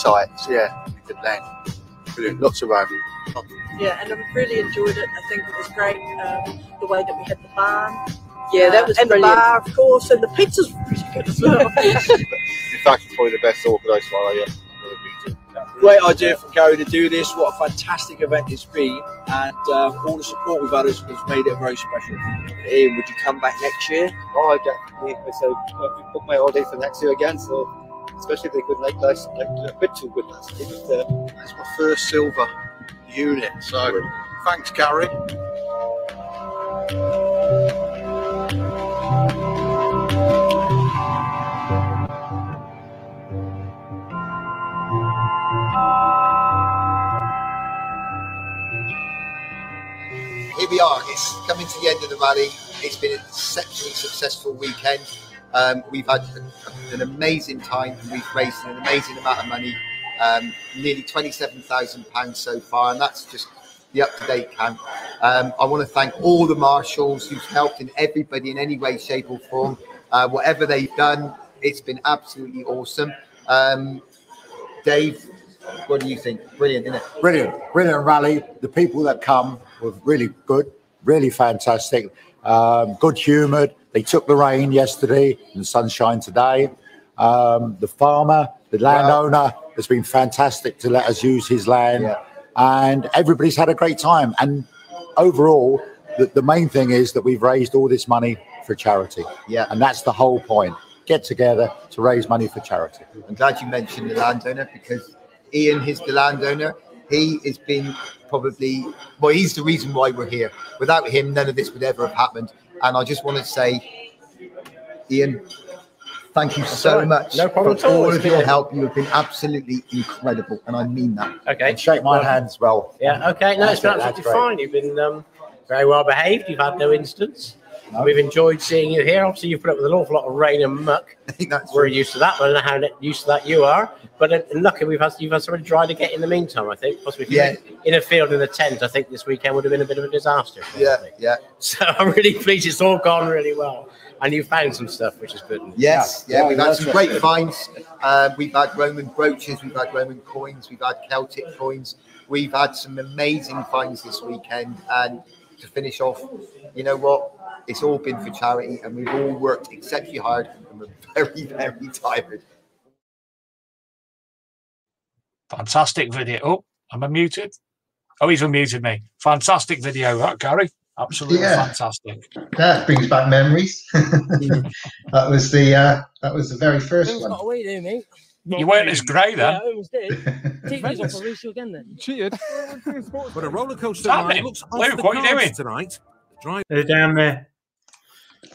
Sites. 0.00 0.46
Yeah, 0.48 0.86
good 1.06 1.16
land. 1.22 1.44
Brilliant. 2.14 2.40
Lots 2.40 2.62
of 2.62 2.70
room. 2.70 2.86
Yeah, 3.78 3.98
and 4.02 4.12
I 4.12 4.16
really 4.34 4.60
enjoyed 4.60 4.96
it. 4.96 5.08
I 5.08 5.28
think 5.28 5.42
it 5.42 5.54
was 5.56 5.68
great 5.74 5.96
um, 5.96 6.60
the 6.80 6.86
way 6.86 7.02
that 7.02 7.16
we 7.16 7.24
had 7.24 7.42
the 7.42 7.48
barn. 7.54 7.94
Yeah, 8.52 8.70
that 8.70 8.86
was 8.88 8.98
and 8.98 9.08
brilliant. 9.08 9.32
the 9.32 9.40
bar, 9.40 9.58
of 9.58 9.74
course, 9.74 10.10
and 10.10 10.22
the 10.22 10.28
pizza's 10.28 10.72
pretty 10.88 11.04
good 11.14 11.28
as 11.28 11.40
well. 11.40 11.60
In 11.60 12.84
fact, 12.84 13.04
it's 13.06 13.14
probably 13.14 13.32
the 13.32 13.38
best 13.42 13.64
organised 13.66 14.12
one 14.12 14.22
I 14.22 14.44
ever 14.46 14.56
been 15.26 15.34
to 15.34 15.38
that. 15.54 15.68
Great 15.78 16.02
idea 16.02 16.36
from 16.36 16.50
Gary 16.52 16.76
to 16.76 16.84
do 16.84 17.08
this. 17.08 17.32
What 17.36 17.54
a 17.54 17.68
fantastic 17.68 18.20
event 18.22 18.50
it's 18.50 18.64
been, 18.64 19.00
and 19.28 19.56
um, 19.72 19.98
all 20.06 20.16
the 20.16 20.24
support 20.24 20.62
we've 20.62 20.70
had 20.72 20.86
has, 20.86 20.98
has 21.00 21.18
made 21.28 21.46
it 21.46 21.58
very 21.58 21.76
special. 21.76 22.16
Ian, 22.68 22.96
would 22.96 23.08
you 23.08 23.14
come 23.22 23.38
back 23.40 23.54
next 23.62 23.88
year? 23.88 24.10
Oh, 24.34 24.58
definitely. 24.64 25.14
So 25.40 25.54
I 25.54 26.10
booked 26.12 26.26
my 26.26 26.36
holiday 26.36 26.64
for 26.64 26.76
next 26.76 27.02
year 27.02 27.12
again. 27.12 27.38
So 27.38 27.79
especially 28.20 28.48
if 28.48 28.52
they 28.54 28.62
could 28.62 28.78
like 28.78 28.96
last, 28.96 29.28
like 29.36 29.48
a 29.48 29.74
bit 29.80 29.90
too 29.96 30.10
good 30.14 30.26
last 30.26 30.52
year. 30.58 30.68
But, 30.86 31.10
uh, 31.10 31.26
It's 31.42 31.52
my 31.52 31.64
first 31.76 32.08
silver 32.08 32.48
unit. 33.08 33.52
So 33.60 34.00
thanks, 34.46 34.70
Gary. 34.70 35.08
here 50.58 50.68
we 50.70 50.80
are. 50.80 51.00
It's 51.06 51.34
coming 51.46 51.66
to 51.66 51.80
the 51.80 51.88
end 51.88 52.04
of 52.04 52.10
the 52.10 52.16
rally. 52.16 52.48
It's 52.82 52.96
been 52.96 53.12
an 53.12 53.18
exceptionally 53.26 53.92
successful 53.92 54.52
weekend. 54.52 55.00
Um, 55.52 55.82
we've 55.90 56.06
had 56.06 56.22
an 56.92 57.02
amazing 57.02 57.60
time. 57.60 57.96
and 58.00 58.10
We've 58.10 58.34
raised 58.34 58.56
an 58.66 58.78
amazing 58.78 59.18
amount 59.18 59.40
of 59.40 59.48
money, 59.48 59.74
um, 60.20 60.52
nearly 60.76 61.02
twenty-seven 61.02 61.62
thousand 61.62 62.08
pounds 62.10 62.38
so 62.38 62.60
far, 62.60 62.92
and 62.92 63.00
that's 63.00 63.24
just 63.24 63.48
the 63.92 64.02
up-to-date 64.02 64.52
count. 64.52 64.78
Um, 65.20 65.52
I 65.58 65.64
want 65.64 65.80
to 65.86 65.92
thank 65.92 66.14
all 66.22 66.46
the 66.46 66.54
marshals 66.54 67.28
who've 67.28 67.44
helped 67.46 67.80
in 67.80 67.90
everybody 67.96 68.52
in 68.52 68.58
any 68.58 68.78
way, 68.78 68.98
shape, 68.98 69.28
or 69.30 69.40
form. 69.40 69.76
Uh, 70.12 70.28
whatever 70.28 70.64
they've 70.66 70.94
done, 70.96 71.34
it's 71.60 71.80
been 71.80 72.00
absolutely 72.04 72.62
awesome. 72.64 73.12
Um, 73.48 74.00
Dave, 74.84 75.24
what 75.88 76.00
do 76.00 76.08
you 76.08 76.16
think? 76.16 76.40
Brilliant, 76.56 76.86
isn't 76.86 76.96
it? 76.96 77.02
Brilliant, 77.20 77.54
brilliant 77.72 78.04
rally. 78.04 78.42
The 78.60 78.68
people 78.68 79.02
that 79.02 79.20
come 79.20 79.58
were 79.82 79.90
really 80.04 80.28
good, 80.46 80.70
really 81.02 81.30
fantastic, 81.30 82.14
um, 82.44 82.94
good 83.00 83.18
humoured. 83.18 83.74
They 83.92 84.02
took 84.02 84.26
the 84.26 84.36
rain 84.36 84.72
yesterday 84.72 85.36
and 85.52 85.62
the 85.62 85.64
sunshine 85.64 86.20
today. 86.20 86.70
Um, 87.18 87.76
the 87.80 87.88
farmer, 87.88 88.48
the 88.70 88.78
landowner, 88.78 89.52
has 89.76 89.86
been 89.86 90.04
fantastic 90.04 90.78
to 90.78 90.90
let 90.90 91.06
us 91.06 91.22
use 91.22 91.46
his 91.48 91.66
land, 91.68 92.16
and 92.56 93.10
everybody's 93.14 93.56
had 93.56 93.68
a 93.68 93.74
great 93.74 93.98
time. 93.98 94.34
And 94.38 94.64
overall, 95.16 95.82
the, 96.18 96.26
the 96.26 96.42
main 96.42 96.68
thing 96.68 96.90
is 96.90 97.12
that 97.12 97.22
we've 97.22 97.42
raised 97.42 97.74
all 97.74 97.88
this 97.88 98.08
money 98.08 98.36
for 98.66 98.74
charity. 98.74 99.24
Yeah, 99.48 99.66
and 99.70 99.80
that's 99.80 100.02
the 100.02 100.12
whole 100.12 100.40
point. 100.40 100.74
Get 101.06 101.24
together 101.24 101.72
to 101.90 102.02
raise 102.02 102.28
money 102.28 102.46
for 102.46 102.60
charity. 102.60 103.04
I'm 103.28 103.34
glad 103.34 103.60
you 103.60 103.66
mentioned 103.66 104.10
the 104.10 104.14
landowner 104.14 104.70
because 104.72 105.16
Ian 105.52 105.86
is 105.88 106.00
the 106.00 106.12
landowner. 106.12 106.74
He 107.10 107.40
has 107.44 107.58
been 107.58 107.94
probably, 108.28 108.86
well, 109.18 109.34
he's 109.34 109.54
the 109.56 109.64
reason 109.64 109.92
why 109.92 110.12
we're 110.12 110.30
here. 110.30 110.52
Without 110.78 111.08
him, 111.08 111.34
none 111.34 111.48
of 111.48 111.56
this 111.56 111.72
would 111.72 111.82
ever 111.82 112.06
have 112.06 112.16
happened. 112.16 112.52
And 112.82 112.96
I 112.96 113.04
just 113.04 113.24
want 113.24 113.38
to 113.38 113.44
say, 113.44 114.12
Ian, 115.10 115.42
thank 116.32 116.56
you 116.56 116.64
so 116.64 116.98
right. 116.98 117.08
much 117.08 117.36
No 117.36 117.48
problem 117.48 117.76
for 117.76 117.86
at 117.86 117.92
all. 117.92 118.04
all 118.04 118.12
of 118.14 118.24
your 118.24 118.44
help. 118.44 118.74
You 118.74 118.82
have 118.84 118.94
been 118.94 119.06
absolutely 119.08 119.84
incredible, 119.92 120.62
and 120.66 120.76
I 120.76 120.84
mean 120.86 121.14
that. 121.16 121.40
Okay. 121.48 121.76
shake 121.76 122.02
my 122.02 122.22
hand 122.22 122.46
as 122.46 122.60
well. 122.60 122.96
Yeah, 123.00 123.30
okay. 123.30 123.56
No, 123.56 123.70
it's 123.70 123.80
been 123.80 124.00
absolutely 124.00 124.32
fine. 124.32 124.58
You've 124.58 124.72
been 124.72 124.98
um, 124.98 125.24
very 125.68 125.84
well 125.86 126.04
behaved. 126.04 126.44
You've 126.48 126.60
had 126.60 126.78
no 126.78 126.92
incidents. 126.92 127.56
We've 128.04 128.18
enjoyed 128.18 128.60
seeing 128.62 128.90
you 128.92 129.02
here. 129.02 129.24
Obviously, 129.24 129.48
you've 129.50 129.60
put 129.62 129.70
up 129.70 129.76
with 129.76 129.86
an 129.86 129.92
awful 129.92 130.14
lot 130.14 130.24
of 130.26 130.34
rain 130.34 130.62
and 130.62 130.74
muck. 130.84 131.16
I 131.28 131.32
think 131.32 131.50
that's 131.50 131.72
We're 131.74 131.86
used 131.86 132.12
to 132.12 132.18
that. 132.20 132.34
I 132.40 132.50
don't 132.50 132.54
know 132.54 132.60
how 132.60 132.80
used 133.00 133.22
to 133.22 133.26
that 133.28 133.46
you 133.46 133.64
are. 133.64 133.92
But 134.18 134.32
uh, 134.32 134.42
lucky 134.54 134.84
we've 134.84 135.00
had 135.00 135.12
you've 135.18 135.32
had 135.32 135.42
somebody 135.42 135.64
dry 135.64 135.86
to 135.86 135.94
get 135.94 136.12
in 136.12 136.20
the 136.20 136.26
meantime. 136.26 136.68
I 136.70 136.76
think 136.76 137.02
possibly 137.02 137.24
if 137.26 137.30
Yeah. 137.32 137.52
were 137.52 137.80
in 137.84 137.94
a 137.94 138.00
field 138.00 138.32
in 138.32 138.40
a 138.42 138.46
tent. 138.46 138.82
I 138.82 138.88
think 138.88 139.08
this 139.08 139.26
weekend 139.26 139.54
would 139.54 139.64
have 139.64 139.70
been 139.70 139.80
a 139.82 139.86
bit 139.86 139.98
of 139.98 140.04
a 140.04 140.10
disaster. 140.10 140.60
Yeah, 140.76 140.96
yeah. 141.18 141.36
So 141.58 141.84
I'm 141.86 142.10
really 142.10 142.34
pleased 142.34 142.66
it's 142.66 142.80
all 142.80 142.98
gone 142.98 143.28
really 143.28 143.54
well, 143.54 143.88
and 144.22 144.32
you 144.32 144.42
found 144.44 144.74
some 144.74 144.88
stuff 144.88 145.20
which 145.20 145.34
is 145.34 145.42
good. 145.42 145.60
Yes, 145.76 146.24
yeah, 146.28 146.46
we've 146.46 146.58
had 146.58 146.74
some 146.76 146.90
great 146.92 147.20
finds. 147.20 147.68
Um, 148.02 148.32
we've 148.38 148.52
had 148.52 148.76
Roman 148.76 149.06
brooches, 149.06 149.62
we've 149.62 149.74
had 149.76 149.92
Roman 149.92 150.20
coins, 150.20 150.70
we've 150.70 150.80
had 150.80 150.96
Celtic 151.08 151.44
coins. 151.58 151.96
We've 152.28 152.52
had 152.52 152.76
some 152.76 152.98
amazing 153.00 153.64
finds 153.72 154.02
this 154.04 154.22
weekend. 154.22 154.76
And 154.90 155.20
to 155.58 155.66
finish 155.66 156.00
off, 156.00 156.22
you 156.76 156.84
know 156.84 156.96
what? 156.96 157.32
It's 157.66 157.82
all 157.82 157.98
been 157.98 158.18
for 158.20 158.30
charity, 158.30 158.80
and 158.82 158.96
we've 158.96 159.08
all 159.08 159.32
worked 159.34 159.72
exceptionally 159.72 160.18
hard, 160.18 160.48
and 160.70 160.80
we're 160.80 160.86
very, 161.14 161.44
very 161.46 161.88
tired. 161.88 162.42
Fantastic 165.50 166.12
video. 166.12 166.40
Oh, 166.44 166.64
am 166.92 167.02
I 167.04 167.08
muted? 167.08 167.52
Oh, 168.20 168.28
he's 168.28 168.42
unmuted 168.42 168.82
me. 168.82 169.02
Fantastic 169.18 169.82
video, 169.82 170.18
that 170.18 170.38
Gary. 170.38 170.68
Absolutely 170.98 171.40
Yeah. 171.40 171.64
fantastic. 171.66 172.30
That 172.58 172.86
brings 172.86 173.08
back 173.08 173.28
memories. 173.28 173.84
that 173.92 175.26
was 175.30 175.50
the 175.50 175.74
uh, 175.74 176.02
that 176.22 176.34
was 176.34 176.50
the 176.50 176.56
very 176.58 176.78
first 176.80 177.08
Almost 177.10 177.22
one. 177.22 177.30
got 177.38 177.42
away 177.44 177.64
there, 177.64 177.80
mate. 177.80 178.04
You 178.44 178.66
weren't 178.66 178.88
as 178.88 179.00
grey 179.00 179.30
Yeah, 179.30 179.36
then. 179.36 179.54
I 179.54 179.58
almost 179.60 179.92
did. 179.92 180.10
Take 180.68 180.82
these 180.82 181.00
off, 181.00 181.14
I'll 181.14 181.22
race 181.22 181.42
you 181.44 181.50
again 181.50 181.72
then. 181.72 181.96
Cheated. 181.98 182.34
but 183.34 183.44
a 183.44 183.48
roller 183.48 183.76
coaster 183.76 184.08
ride 184.08 184.36
it. 184.38 184.44
looks 184.44 184.62
off 184.62 184.68
Luke, 184.72 184.96
the 184.96 185.02
what 185.02 185.16
are 185.16 185.22
you 185.26 185.30
doing? 185.38 185.54
tonight. 185.54 185.98
Drive. 186.42 186.64
They're 186.68 186.84
down 186.84 187.14
there. 187.14 187.48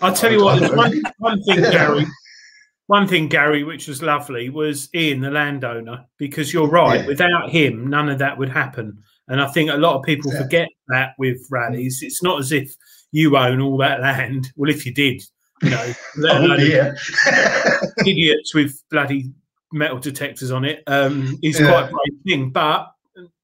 I'll 0.02 0.14
tell 0.16 0.32
you 0.32 0.44
what. 0.44 0.62
One, 0.76 1.02
one 1.20 1.44
thing, 1.44 1.62
Gary. 1.62 2.06
One 2.88 3.08
thing, 3.08 3.28
Gary, 3.28 3.64
which 3.64 3.88
was 3.88 4.04
lovely, 4.04 4.50
was 4.50 4.90
Ian, 4.94 5.22
the 5.22 5.32
landowner, 5.32 6.06
because 6.18 6.54
you're 6.54 6.68
right. 6.68 7.02
Yeah. 7.02 7.08
Without 7.08 7.50
him, 7.50 7.88
none 7.88 8.10
of 8.10 8.20
that 8.20 8.38
would 8.38 8.50
happen. 8.50 9.02
And 9.28 9.42
I 9.42 9.48
think 9.48 9.72
a 9.72 9.76
lot 9.78 9.96
of 9.98 10.04
people 10.04 10.32
Yeah. 10.32 10.44
forget 10.44 10.70
that 10.90 11.14
with 11.18 11.40
rallies. 11.50 12.00
It's 12.04 12.22
not 12.22 12.40
as 12.40 12.52
if 12.52 12.72
you 13.12 13.36
own 13.38 13.60
all 13.60 13.78
that 13.78 14.02
land. 14.02 14.52
Well, 14.56 14.70
if 14.70 14.86
you 14.86 14.94
did, 14.94 15.24
you 15.64 15.72
know, 15.72 15.94
Oh, 16.20 16.56
idiots 18.06 18.54
with 18.54 18.80
bloody 18.92 19.32
metal 19.74 19.98
detectors 19.98 20.52
on 20.52 20.64
it 20.64 20.84
um, 20.86 21.40
is 21.42 21.60
Yeah. 21.60 21.68
quite 21.72 21.84
a 21.86 21.92
brave 21.92 22.20
thing. 22.24 22.50
But 22.52 22.92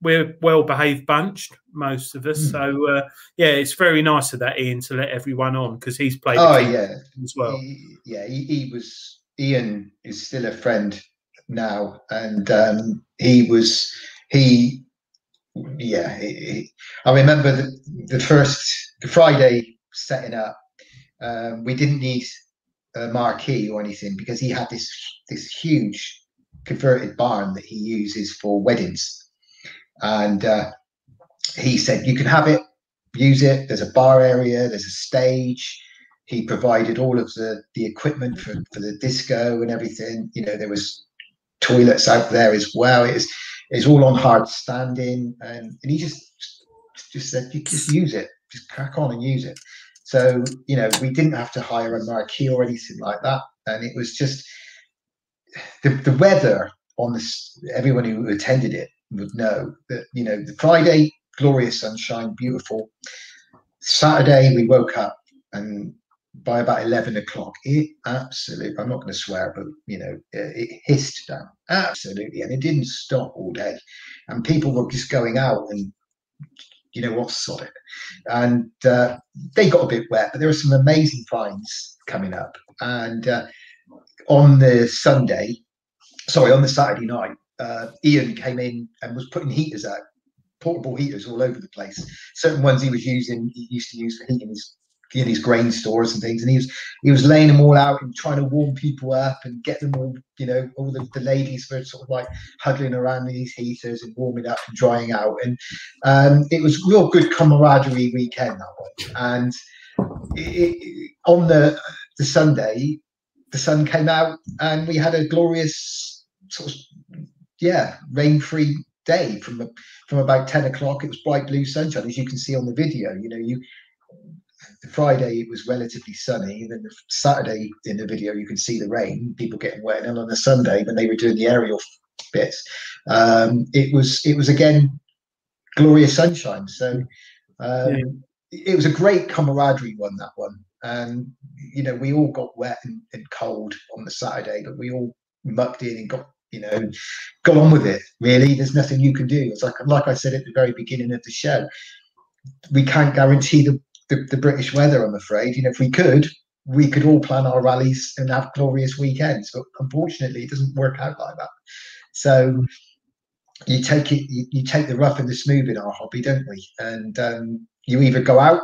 we're 0.04 0.38
well 0.42 0.62
behaved 0.64 1.08
bunch, 1.08 1.50
most 1.74 2.16
of 2.16 2.26
us. 2.26 2.44
Hmm. 2.46 2.52
So 2.52 2.90
uh, 2.98 3.10
yeah, 3.38 3.48
it's 3.48 3.74
very 3.74 4.02
nice 4.02 4.34
of 4.34 4.40
that 4.40 4.60
Ian 4.60 4.82
to 4.82 4.96
let 4.96 5.10
everyone 5.10 5.56
on 5.56 5.78
because 5.80 5.98
he's 5.98 6.18
played. 6.18 6.38
Oh 6.40 6.58
yeah, 6.58 6.96
as 7.24 7.34
well. 7.36 7.58
He- 7.58 7.98
yeah, 8.06 8.28
he, 8.28 8.44
he 8.44 8.70
was. 8.72 9.20
Ian 9.40 9.92
is 10.04 10.28
still 10.28 10.46
a 10.46 10.52
friend 10.52 11.02
now, 11.48 12.02
and 12.10 12.50
um, 12.52 13.04
he 13.18 13.50
was 13.50 13.92
he. 14.30 14.84
Yeah, 15.78 16.18
he- 16.18 16.72
I 17.06 17.14
remember 17.14 17.52
the, 17.52 17.78
the 18.08 18.20
first 18.20 18.94
the 19.02 19.08
Friday 19.08 19.78
setting 19.94 20.34
up. 20.34 20.58
Um, 21.22 21.64
we 21.64 21.76
didn't 21.76 22.00
need 22.00 22.26
a 22.96 23.08
marquee 23.08 23.70
or 23.70 23.80
anything 23.82 24.16
because 24.18 24.40
he 24.40 24.50
had 24.50 24.70
this 24.70 24.90
this 25.30 25.48
huge 25.48 26.20
converted 26.66 27.16
barn 27.18 27.54
that 27.54 27.66
he 27.66 27.76
uses 27.76 28.36
for 28.38 28.62
weddings, 28.62 29.30
and 30.02 30.46
uh, 30.46 30.72
he 31.56 31.78
said 31.78 32.06
you 32.06 32.16
can 32.16 32.26
have 32.26 32.48
it, 32.48 32.62
use 33.16 33.42
it. 33.42 33.68
There's 33.68 33.82
a 33.82 33.92
bar 33.92 34.22
area, 34.22 34.68
there's 34.70 34.86
a 34.86 34.90
stage. 34.90 35.84
He 36.26 36.46
provided 36.46 36.98
all 36.98 37.20
of 37.20 37.34
the 37.34 37.64
the 37.76 37.86
equipment 37.86 38.40
for 38.40 38.54
for 38.74 38.80
the 38.80 38.98
disco 39.00 39.62
and 39.62 39.72
everything. 39.72 40.30
You 40.34 40.46
know, 40.46 40.58
there 40.58 40.70
was 40.70 41.06
toilets 41.60 42.08
out 42.08 42.32
there 42.32 42.54
as 42.54 42.74
well. 42.76 43.04
It's 43.04 43.28
it's 43.70 43.88
all 43.88 44.04
on 44.04 44.16
hard 44.16 44.48
standing, 44.48 45.36
and, 45.42 45.78
and 45.82 45.92
he 45.92 45.98
just 45.98 46.22
just 47.12 47.32
said 47.32 47.54
you 47.54 47.64
just 47.64 47.92
use 47.92 48.14
it, 48.14 48.30
just 48.52 48.70
crack 48.70 48.98
on 48.98 49.12
and 49.12 49.24
use 49.24 49.46
it. 49.46 49.60
So 50.04 50.44
you 50.68 50.76
know, 50.76 50.90
we 51.02 51.10
didn't 51.10 51.34
have 51.34 51.52
to 51.54 51.62
hire 51.62 51.96
a 51.96 52.06
marquee 52.06 52.50
or 52.50 52.64
anything 52.64 53.00
like 53.00 53.22
that, 53.24 53.42
and 53.68 53.84
it 53.84 53.94
was 53.96 54.16
just 54.16 54.46
the 55.84 55.90
the 55.90 56.18
weather 56.18 56.72
on 56.98 57.14
this. 57.14 57.60
Everyone 57.74 58.06
who 58.06 58.28
attended 58.30 58.74
it 58.74 58.90
would 59.12 59.34
know 59.36 59.74
that 59.90 60.06
you 60.14 60.24
know 60.24 60.44
the 60.44 60.56
Friday 60.60 61.12
glorious 61.38 61.82
sunshine, 61.82 62.34
beautiful. 62.38 62.90
Saturday 63.80 64.54
we 64.56 64.68
woke 64.68 64.98
up 64.98 65.18
and 65.54 65.94
by 66.44 66.60
about 66.60 66.84
11 66.84 67.18
o'clock 67.18 67.54
it 67.66 67.90
absolutely 68.06 68.74
i'm 68.78 68.88
not 68.88 69.02
going 69.02 69.12
to 69.12 69.14
swear 69.14 69.52
but 69.54 69.66
you 69.86 69.98
know 69.98 70.18
it 70.32 70.70
it 70.70 70.82
hissed 70.86 71.28
down 71.28 71.50
absolutely 71.70 72.42
and 72.42 72.52
it 72.52 72.60
didn't 72.60 72.86
stop 72.86 73.34
all 73.36 73.52
day. 73.52 73.78
And 74.28 74.44
people 74.44 74.74
were 74.74 74.90
just 74.92 75.10
going 75.10 75.38
out 75.38 75.68
and 75.70 75.92
you 76.94 77.02
know 77.02 77.14
what 77.14 77.32
sod 77.32 77.62
it. 77.62 77.72
And 78.28 78.70
uh, 78.86 79.18
they 79.56 79.70
got 79.70 79.86
a 79.86 79.88
bit 79.88 80.08
wet 80.12 80.30
but 80.32 80.40
there 80.40 80.50
were 80.50 80.54
some 80.54 80.74
amazing 80.74 81.24
finds 81.30 81.98
coming 82.08 82.34
up. 82.34 82.56
And 82.82 83.28
uh, 83.28 83.46
on 84.28 84.60
the 84.60 84.88
sunday 84.88 85.56
sorry 86.30 86.52
on 86.52 86.62
the 86.62 86.68
saturday 86.68 87.06
night 87.06 87.32
uh, 87.60 87.88
ian 88.06 88.36
came 88.36 88.60
in 88.60 88.88
and 89.02 89.16
was 89.16 89.28
putting 89.32 89.50
heaters 89.50 89.84
out 89.84 90.02
portable 90.62 90.96
heaters 90.96 91.28
all 91.28 91.42
over 91.42 91.60
the 91.60 91.68
place. 91.70 92.04
Certain 92.36 92.64
ones 92.64 92.82
he 92.82 92.90
was 92.90 93.06
using 93.06 93.52
he 93.54 93.68
used 93.70 93.90
to 93.92 93.98
use 93.98 94.18
for 94.18 94.26
heating 94.32 94.50
his 94.50 94.76
in 95.14 95.28
his 95.28 95.40
grain 95.40 95.72
stores 95.72 96.14
and 96.14 96.22
things. 96.22 96.42
And 96.42 96.52
he 96.52 96.58
was 96.58 96.72
he 97.04 97.12
was 97.12 97.26
laying 97.26 97.48
them 97.48 97.60
all 97.60 97.78
out 97.78 98.02
and 98.02 98.16
trying 98.16 98.38
to 98.38 98.46
warm 98.46 98.76
people 98.76 99.14
up 99.14 99.40
and 99.44 99.64
get 99.64 99.80
them 99.80 99.94
all 99.98 100.14
you 100.38 100.46
know 100.46 100.70
all 100.78 100.92
the, 100.92 101.08
the 101.14 101.22
ladies 101.22 101.68
were 101.70 101.84
sort 101.84 102.04
of 102.04 102.10
like 102.10 102.28
huddling 102.60 102.94
around 102.94 103.26
these 103.26 103.54
heaters 103.54 104.04
and 104.04 104.16
warming 104.16 104.48
up 104.48 104.60
and 104.68 104.78
drying 104.78 105.12
out. 105.12 105.38
And 105.44 105.58
um, 106.06 106.46
it 106.52 106.62
was 106.62 106.84
real 106.88 107.10
good 107.10 107.32
camaraderie 107.32 108.12
weekend 108.14 108.60
that 108.60 108.68
one. 108.78 109.16
And 109.16 109.54
it, 110.36 110.78
it, 110.82 111.12
on 111.26 111.48
the 111.48 111.80
the 112.18 112.26
sunday 112.26 113.00
the 113.52 113.58
sun 113.58 113.86
came 113.86 114.10
out 114.10 114.40
and 114.60 114.88
we 114.88 114.96
had 114.96 115.14
a 115.14 115.28
glorious 115.28 116.26
sort 116.50 116.72
of 116.72 116.76
yeah 117.60 117.98
rain 118.12 118.40
free 118.40 118.76
day 119.06 119.40
from 119.40 119.70
from 120.08 120.20
about 120.20 120.48
10 120.48 120.66
o'clock 120.66 121.04
it 121.04 121.08
was 121.08 121.22
bright 121.22 121.48
blue 121.48 121.66
sunshine 121.66 122.08
as 122.08 122.18
you 122.18 122.26
can 122.26 122.38
see 122.38 122.56
on 122.56 122.66
the 122.66 122.74
video 122.74 123.14
you 123.14 123.30
know 123.30 123.38
you 123.38 123.60
the 124.82 124.88
Friday 124.88 125.40
it 125.40 125.50
was 125.50 125.68
relatively 125.68 126.14
sunny, 126.14 126.64
and 126.64 126.72
then 126.72 126.84
the 126.84 126.94
Saturday 127.10 127.70
in 127.86 127.98
the 127.98 128.06
video 128.06 128.34
you 128.34 128.48
can 128.48 128.58
see 128.58 128.80
the 128.80 128.90
rain, 128.90 129.34
people 129.38 129.60
getting 129.60 129.84
wet, 129.84 130.06
and 130.06 130.18
on 130.18 130.28
the 130.28 130.36
Sunday 130.36 130.84
when 130.84 130.96
they 130.96 131.08
were 131.08 131.16
doing 131.16 131.36
the 131.36 131.48
aerial 131.48 131.80
bits, 132.34 132.64
um, 133.10 133.66
it 133.74 133.94
was 133.94 134.22
it 134.26 134.36
was 134.36 134.50
again 134.50 135.00
glorious 135.76 136.16
sunshine. 136.16 136.68
So 136.68 137.04
um, 137.60 138.24
it 138.52 138.76
was 138.76 138.86
a 138.86 138.92
great 138.92 139.30
camaraderie 139.30 139.96
one 139.98 140.16
that 140.18 140.32
one, 140.36 140.60
and 140.84 141.28
you 141.74 141.84
know 141.84 141.96
we 141.96 142.14
all 142.14 142.32
got 142.32 142.58
wet 142.58 142.80
and, 142.84 143.02
and 143.14 143.30
cold 143.30 143.76
on 143.98 144.06
the 144.06 144.12
Saturday, 144.12 144.64
but 144.64 144.78
we 144.78 144.92
all 144.92 145.16
mucked 145.44 145.84
in 145.84 145.98
and 145.98 146.10
got 146.10 146.30
you 146.52 146.60
know 146.60 146.90
go 147.44 147.60
on 147.60 147.72
with 147.72 147.86
it. 147.86 148.02
Really, 148.20 148.54
there's 148.54 148.76
nothing 148.76 149.00
you 149.00 149.14
can 149.14 149.28
do. 149.28 149.42
It's 149.42 149.64
like 149.64 149.76
like 149.86 150.08
I 150.08 150.14
said 150.14 150.34
at 150.34 150.46
the 150.46 150.54
very 150.54 150.74
beginning 150.74 151.14
of 151.14 151.22
the 151.24 151.32
show, 151.32 151.68
we 152.72 152.84
can't 152.84 153.16
guarantee 153.16 153.66
the 153.66 153.80
the, 154.12 154.28
the 154.30 154.38
British 154.38 154.74
weather, 154.74 155.04
I'm 155.04 155.16
afraid. 155.16 155.56
You 155.56 155.64
know, 155.64 155.70
if 155.70 155.80
we 155.80 155.90
could, 155.90 156.28
we 156.66 156.90
could 156.90 157.06
all 157.06 157.22
plan 157.22 157.48
our 157.48 157.64
rallies 157.64 158.14
and 158.18 158.30
have 158.30 158.52
glorious 158.54 159.00
weekends. 159.00 159.52
But 159.52 159.64
unfortunately, 159.80 160.44
it 160.44 160.50
doesn't 160.50 160.76
work 160.76 161.00
out 161.00 161.18
like 161.18 161.38
that. 161.38 161.50
So 162.12 162.66
you 163.68 163.82
take 163.82 164.12
it, 164.12 164.26
you, 164.30 164.46
you 164.52 164.64
take 164.64 164.88
the 164.88 164.98
rough 164.98 165.18
and 165.18 165.30
the 165.30 165.36
smooth 165.36 165.70
in 165.70 165.78
our 165.78 165.92
hobby, 165.92 166.22
don't 166.22 166.46
we? 166.48 166.68
And 166.80 167.18
um, 167.20 167.68
you 167.88 168.02
either 168.02 168.22
go 168.22 168.40
out 168.40 168.62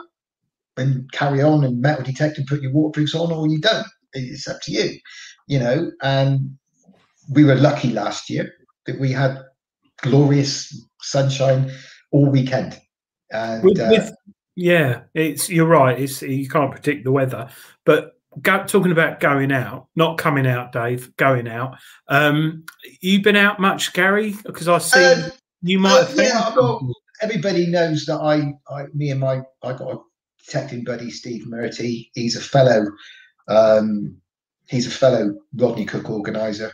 and 0.76 1.10
carry 1.14 1.42
on 1.42 1.64
and 1.64 1.82
metal 1.82 2.04
detect 2.04 2.38
and 2.38 2.46
put 2.46 2.62
your 2.62 2.74
waterproofs 2.74 3.16
on, 3.16 3.32
or 3.32 3.48
you 3.48 3.60
don't. 3.60 3.88
It's 4.14 4.48
up 4.50 4.60
to 4.64 4.72
you, 4.72 5.00
you 5.48 5.60
know. 5.60 5.92
And 6.02 6.58
we 7.30 7.44
were 7.44 7.56
lucky 7.56 7.90
last 7.90 8.30
year 8.30 8.54
that 8.86 9.00
we 9.00 9.12
had 9.12 9.38
glorious 10.02 10.88
sunshine 11.02 11.72
all 12.12 12.30
weekend. 12.30 12.80
And 13.32 13.64
With, 13.64 13.80
uh, 13.80 13.88
with, 13.90 14.12
yeah, 14.56 15.02
it's 15.14 15.50
you're 15.50 15.68
right. 15.68 16.00
It's 16.00 16.22
you 16.22 16.48
can't 16.48 16.72
predict 16.72 17.04
the 17.04 17.12
weather, 17.12 17.50
but 17.86 18.18
go, 18.42 18.64
talking 18.64 18.92
about 18.92 19.20
going 19.20 19.52
out, 19.52 19.88
not 19.96 20.18
coming 20.18 20.48
out, 20.48 20.72
Dave, 20.72 21.16
going 21.18 21.48
out. 21.48 21.78
Um, 22.08 22.66
you 23.02 23.22
been 23.22 23.36
out 23.36 23.60
much, 23.60 23.94
Gary? 23.94 24.36
Because 24.46 24.68
I 24.68 24.78
see 24.80 25.04
Um, 25.04 25.32
you 25.62 25.80
might. 25.80 25.92
Uh, 25.92 26.06
have 26.06 26.16
yeah, 26.16 26.52
got, 26.56 26.84
everybody 27.22 27.68
knows 27.68 28.06
that 28.06 28.20
I, 28.20 28.54
I, 28.74 28.86
me 28.94 29.12
and 29.12 29.20
my, 29.20 29.42
I 29.64 29.74
got 29.74 29.94
a 29.94 29.98
detecting 30.46 30.84
buddy, 30.84 31.10
Steve 31.10 31.48
Murty. 31.48 32.12
He's 32.14 32.36
a 32.36 32.42
fellow, 32.42 32.86
um, 33.48 34.16
he's 34.70 34.88
a 34.88 34.92
fellow 34.92 35.36
Rodney 35.56 35.86
Cook 35.86 36.10
organizer, 36.10 36.72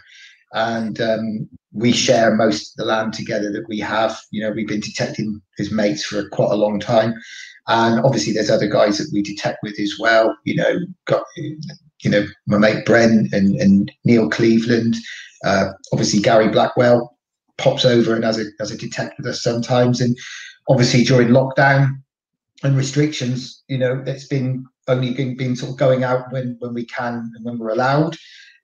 and 0.53 1.01
um, 1.01 1.49
we 1.73 1.91
share 1.91 2.35
most 2.35 2.71
of 2.71 2.77
the 2.77 2.85
land 2.85 3.13
together 3.13 3.51
that 3.51 3.67
we 3.67 3.79
have. 3.79 4.19
You 4.31 4.43
know, 4.43 4.51
we've 4.51 4.67
been 4.67 4.79
detecting 4.79 5.41
his 5.57 5.71
mates 5.71 6.05
for 6.05 6.29
quite 6.29 6.51
a 6.51 6.55
long 6.55 6.79
time, 6.79 7.13
And 7.67 7.99
obviously, 8.05 8.33
there's 8.33 8.51
other 8.51 8.67
guys 8.67 8.97
that 8.99 9.09
we 9.11 9.21
detect 9.21 9.59
with 9.63 9.79
as 9.79 9.95
well. 9.99 10.37
You 10.45 10.55
know, 10.55 10.79
got 11.05 11.23
you 11.35 12.09
know 12.09 12.25
my 12.47 12.57
mate 12.57 12.85
Bren 12.85 13.31
and, 13.33 13.55
and 13.55 13.91
Neil 14.05 14.29
Cleveland. 14.29 14.95
Uh, 15.43 15.69
obviously, 15.91 16.21
Gary 16.21 16.49
Blackwell 16.49 17.17
pops 17.57 17.85
over 17.85 18.13
and 18.13 18.23
has 18.23 18.39
a 18.39 18.45
as 18.59 18.71
a 18.71 18.77
detect 18.77 19.17
with 19.17 19.27
us 19.27 19.41
sometimes. 19.41 19.99
And 19.99 20.15
obviously, 20.69 21.03
during 21.03 21.29
lockdown 21.29 21.97
and 22.61 22.77
restrictions, 22.77 23.63
you 23.67 23.79
know, 23.79 24.03
it's 24.05 24.27
been 24.27 24.65
only 24.87 25.13
been, 25.13 25.35
been 25.35 25.55
sort 25.55 25.71
of 25.71 25.77
going 25.77 26.03
out 26.03 26.31
when 26.31 26.57
when 26.59 26.73
we 26.73 26.85
can 26.85 27.31
and 27.35 27.43
when 27.43 27.57
we're 27.57 27.69
allowed. 27.69 28.15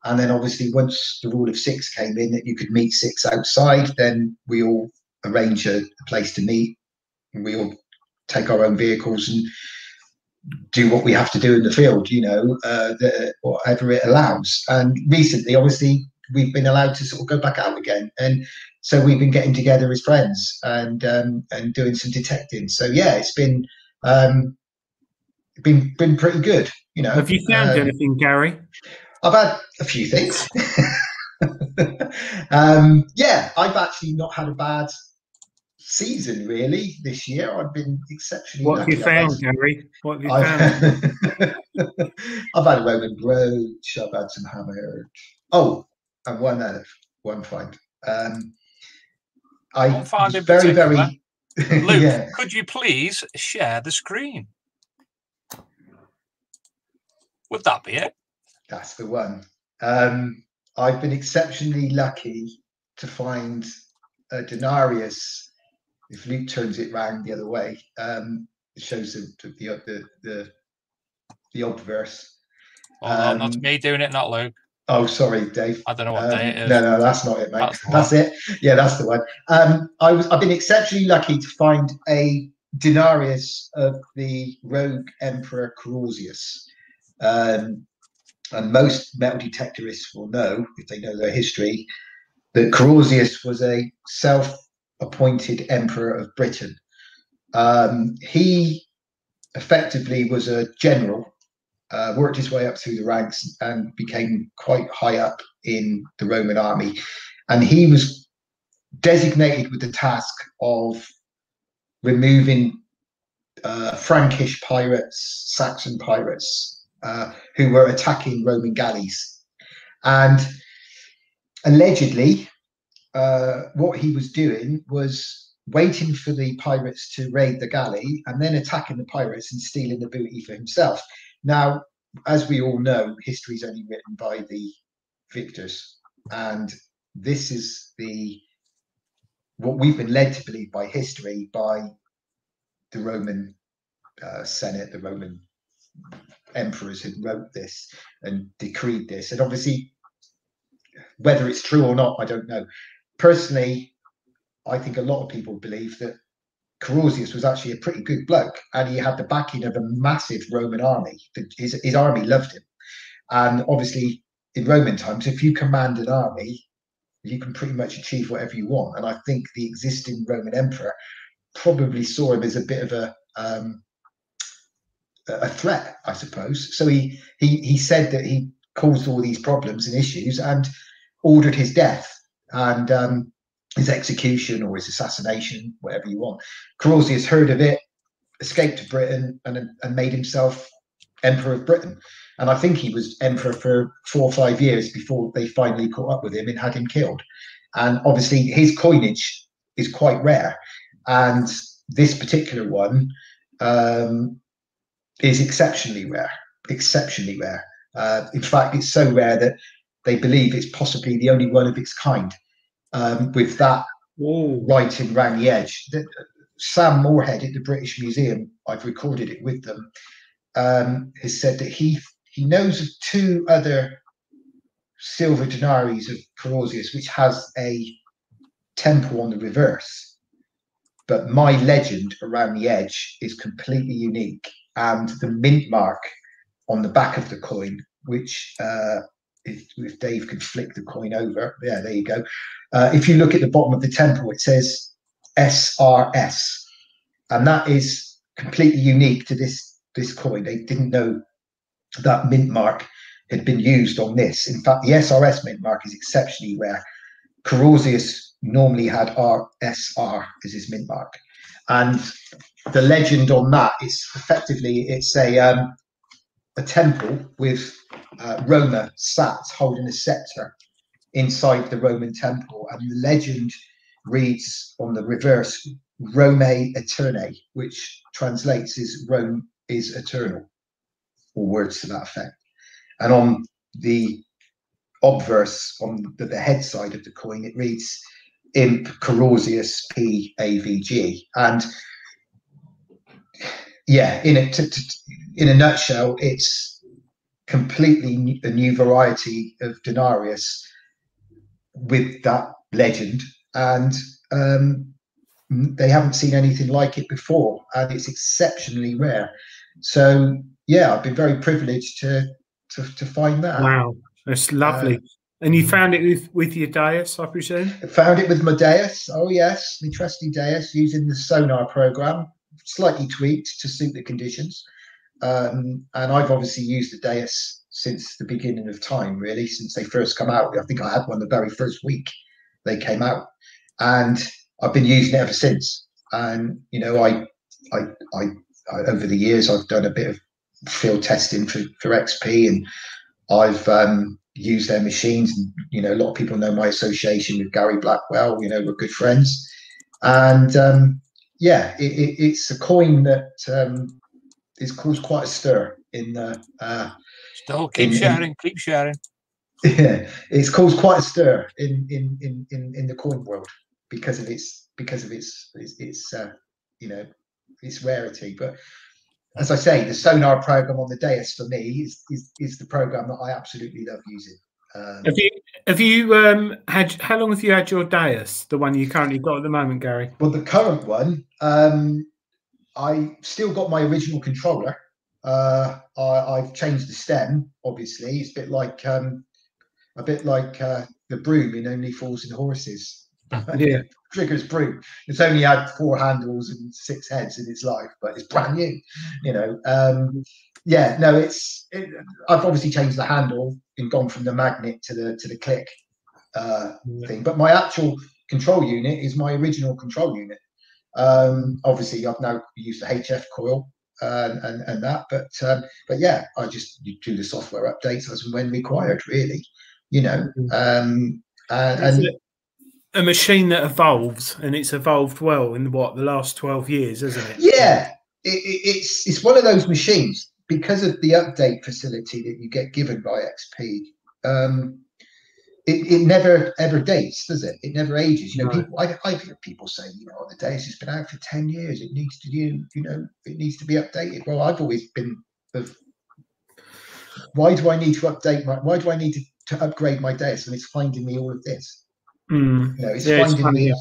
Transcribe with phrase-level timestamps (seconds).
[0.06, 3.26] And then obviously, once the rule of six came in that you could meet six
[3.26, 4.90] outside, then we all
[5.26, 6.78] arrange a, place to meet.
[7.34, 7.76] And we all
[8.28, 9.46] take our own vehicles and
[10.72, 14.06] do what we have to do in the field, you know, uh, the, whatever it
[14.06, 14.64] allows.
[14.70, 18.46] And recently, obviously, we've been allowed to sort of go back out again, and
[18.82, 22.68] so we've been getting together as friends and um, and doing some detecting.
[22.68, 23.66] So yeah, it's been
[24.04, 24.58] um,
[25.62, 26.70] been been pretty good.
[26.96, 28.60] You know, Have you found Um, anything, Gary?
[29.24, 30.48] I've had a few things.
[32.52, 34.88] um, yeah, I've actually not had a bad
[35.78, 37.52] season really this year.
[37.52, 38.66] I've been exceptionally.
[38.66, 39.10] What have you lucky.
[39.10, 39.90] I've found, had- Gary?
[40.04, 41.54] What have you found?
[41.80, 42.12] I've,
[42.56, 43.98] I've had a Roman brooch.
[43.98, 45.10] I've had some hammer.
[45.52, 45.88] Oh,
[46.26, 46.84] and one uh,
[47.24, 47.78] one find.
[48.08, 48.54] Um,
[49.76, 50.96] I One find in very very
[51.58, 52.30] Luke, yeah.
[52.36, 54.48] could you please share the screen?
[57.52, 58.16] Would that be it?
[58.70, 59.44] That's the one.
[59.82, 60.44] Um,
[60.78, 62.62] I've been exceptionally lucky
[62.98, 63.66] to find
[64.32, 65.52] a denarius.
[66.10, 70.52] If Luke turns it round the other way, um, it shows the the the the,
[71.54, 72.38] the obverse.
[73.02, 74.54] That's Um, me doing it, not Luke.
[74.88, 75.84] Oh, sorry, Dave.
[75.86, 76.70] I don't know what Um, day it is.
[76.70, 77.60] No, no, that's not it, mate.
[77.60, 78.34] That's That's, it.
[78.62, 79.22] Yeah, that's the one.
[79.48, 85.76] Um, I was I've been exceptionally lucky to find a denarius of the rogue emperor
[85.82, 86.66] Carausius.
[87.22, 87.86] Um,
[88.52, 91.86] and most metal detectorists will know, if they know their history,
[92.54, 96.76] that Carausius was a self-appointed emperor of Britain.
[97.54, 98.84] Um, he
[99.56, 101.34] effectively was a general
[101.92, 106.26] uh, worked his way up through the ranks and became quite high up in the
[106.26, 107.00] Roman army.
[107.50, 108.28] And he was
[109.00, 111.06] designated with the task of
[112.04, 112.80] removing
[113.64, 119.44] uh, Frankish pirates, Saxon pirates, uh, who were attacking Roman galleys.
[120.04, 120.40] And
[121.66, 122.50] allegedly,
[123.14, 128.42] uh, what he was doing was waiting for the pirates to raid the galley and
[128.42, 131.02] then attacking the pirates and stealing the booty for himself.
[131.44, 131.82] Now,
[132.26, 134.74] as we all know, history is only written by the
[135.32, 135.98] victors,
[136.32, 136.74] and
[137.16, 138.42] this is the
[139.58, 141.90] what we've been led to believe by history, by
[142.92, 143.54] the Roman
[144.24, 145.40] uh, Senate, the Roman
[146.56, 147.94] emperors who wrote this
[148.24, 149.92] and decreed this, and obviously,
[151.18, 152.66] whether it's true or not, I don't know.
[153.18, 153.94] Personally,
[154.68, 156.16] I think a lot of people believe that
[156.82, 160.42] Carausius was actually a pretty good bloke, and he had the backing of a massive
[160.52, 161.20] Roman army.
[161.58, 162.64] His, his army loved him,
[163.32, 164.24] and obviously,
[164.56, 166.66] in Roman times, if you command an army,
[167.24, 168.98] you can pretty much achieve whatever you want.
[168.98, 170.94] And I think the existing Roman emperor
[171.56, 173.84] probably saw him as a bit of a um,
[175.30, 176.76] a threat, I suppose.
[176.78, 180.68] So he he he said that he caused all these problems and issues and
[181.24, 182.14] ordered his death
[182.52, 183.32] and um,
[183.76, 186.42] his execution or his assassination, whatever you want.
[186.82, 187.80] Carausius heard of it,
[188.40, 190.70] escaped to Britain, and and made himself
[191.24, 192.00] emperor of Britain.
[192.38, 196.14] And I think he was emperor for four or five years before they finally caught
[196.14, 197.22] up with him and had him killed.
[197.76, 199.46] And obviously, his coinage
[199.78, 200.58] is quite rare,
[201.08, 201.48] and
[201.90, 203.10] this particular one
[203.60, 204.40] um,
[205.22, 206.32] is exceptionally rare.
[206.70, 207.66] Exceptionally rare.
[207.96, 209.56] Uh, in fact, it's so rare that
[210.06, 212.34] they believe it's possibly the only one of its kind.
[212.94, 213.86] Um, with that
[214.18, 216.06] writing around the edge, The-
[216.58, 219.92] Sam Moorhead at the British Museum, I've recorded it with them,
[220.56, 222.00] um, has said that he
[222.32, 223.98] he knows of two other
[225.00, 227.96] silver denaries of Carausius, which has a
[228.76, 230.18] temple on the reverse.
[231.08, 234.48] But my legend around the edge is completely unique,
[234.80, 236.02] and the mint mark
[236.70, 239.02] on the back of the coin, which uh,
[239.44, 242.24] if, if Dave can flick the coin over, yeah, there you go.
[242.72, 244.92] Uh, if you look at the bottom of the temple, it says
[245.38, 246.40] SRS,
[247.30, 250.44] and that is completely unique to this this coin.
[250.44, 251.22] They didn't know
[252.04, 252.88] that mint mark
[253.32, 254.48] had been used on this.
[254.48, 256.84] In fact, the SRS mint mark is exceptionally rare.
[257.44, 261.14] Carausius normally had RSR as his mint mark,
[261.70, 262.00] and
[262.74, 265.74] the legend on that is effectively it's a um,
[266.58, 267.76] a temple with
[268.20, 270.56] uh, Roma sat holding a scepter
[271.14, 273.52] inside the Roman temple, and the legend
[274.06, 275.68] reads on the reverse
[276.14, 280.50] Rome Eterne, which translates as Rome is eternal,
[281.36, 282.34] or words to that effect.
[283.00, 283.46] And on
[283.76, 284.22] the
[285.04, 288.02] obverse, on the, the head side of the coin, it reads
[288.56, 291.28] Imp Carausius P A V G.
[291.36, 291.64] And
[293.88, 296.84] yeah, in a, t- t- in a nutshell, it's
[297.48, 300.66] completely a new variety of denarius
[301.74, 303.22] with that legend,
[303.56, 303.94] and
[304.32, 304.94] um,
[305.50, 309.32] they haven't seen anything like it before, and it's exceptionally rare.
[309.82, 310.38] So
[310.68, 312.28] yeah, I've been very privileged to
[312.72, 313.62] to, to find that.
[313.62, 313.96] Wow,
[314.26, 315.00] that's lovely.
[315.42, 317.74] And you found it with, with your Deus, I presume?
[317.82, 319.10] I found it with my Deus.
[319.14, 322.28] Oh yes, my trusty Deus using the sonar program,
[322.66, 324.64] slightly tweaked to suit the conditions.
[325.22, 329.84] Um, and I've obviously used the Deus since the beginning of time, really, since they
[329.84, 330.58] first come out.
[330.58, 332.10] I think I had one the very first week
[332.66, 333.28] they came out,
[333.80, 334.22] and
[334.62, 335.88] I've been using it ever since.
[336.12, 337.26] And you know, I,
[337.72, 337.80] I,
[338.14, 338.24] I,
[338.74, 340.20] I over the years I've done a bit of
[340.68, 342.68] field testing for, for XP, and
[343.30, 345.38] I've um, used their machines.
[345.38, 348.42] And, you know, a lot of people know my association with Gary Blackwell.
[348.42, 349.48] You know, we're good friends,
[350.02, 351.02] and um,
[351.40, 353.88] yeah, it, it, it's a coin that um,
[354.60, 356.42] has caused quite a stir in the.
[356.60, 356.90] Uh,
[357.44, 358.96] Still keep in- in- sharing, keep sharing.
[359.64, 363.48] yeah, it's caused quite a stir in in in in, in the coin world
[363.90, 366.32] because of its because of its its, its uh,
[366.80, 367.06] you know
[367.62, 368.36] its rarity.
[368.38, 368.56] But
[369.40, 372.66] as I say, the sonar program on the Deus for me is is, is the
[372.66, 374.38] program that I absolutely love using.
[374.76, 375.30] Um, Have you
[375.66, 379.18] have you um had how long have you had your Deus, the one you currently
[379.18, 380.12] got at the moment, Gary?
[380.20, 382.06] Well, the current one, um,
[382.76, 384.78] I still got my original controller.
[385.24, 387.50] Uh, I, I've changed the stem.
[387.66, 389.24] Obviously, it's a bit like um,
[389.98, 393.08] a bit like uh, the broom in Only Fools and Horses.
[393.58, 393.82] Yeah.
[394.14, 394.84] Trigger's brute.
[395.08, 398.80] It's only had four handles and six heads in its life, but it's brand new.
[399.24, 399.60] You know.
[399.66, 400.24] Um,
[400.66, 400.98] yeah.
[401.00, 401.68] No, it's.
[401.72, 401.90] It,
[402.28, 405.68] I've obviously changed the handle and gone from the magnet to the to the click
[406.36, 406.74] uh,
[407.08, 407.24] thing.
[407.24, 407.98] But my actual
[408.30, 410.40] control unit is my original control unit.
[410.96, 413.70] Um, obviously, I've now used the HF coil
[414.02, 418.24] and, and, and that, but um, but yeah, I just do the software updates as
[418.26, 419.46] and when required, really.
[419.92, 422.10] You know, um, and, and
[422.94, 427.30] a, machine that evolves, and it's evolved well in what the last twelve years, isn't
[427.32, 427.38] it?
[427.40, 427.92] yeah,
[428.24, 432.50] it, it, it's it's one of those machines because of the update facility that you
[432.50, 433.80] get given by XP.
[434.26, 434.80] Um,
[435.68, 437.58] it, it never ever dates, does it?
[437.62, 438.36] It never ages.
[438.36, 438.62] You know, No.
[438.64, 441.48] people, I, I hear people say, you know, the days it's been out for ten
[441.48, 441.82] years.
[441.82, 444.26] It needs to, you, you know, it needs to be updated.
[444.26, 445.16] Well, I've always been
[445.54, 445.76] of
[447.34, 448.56] why do I need to update my?
[448.56, 449.22] Why do I need to,
[449.56, 450.48] to upgrade my Deus?
[450.48, 451.86] And it's finding me all of this.
[452.32, 452.78] Mm.
[452.78, 453.74] You know, it's Yeah, finding.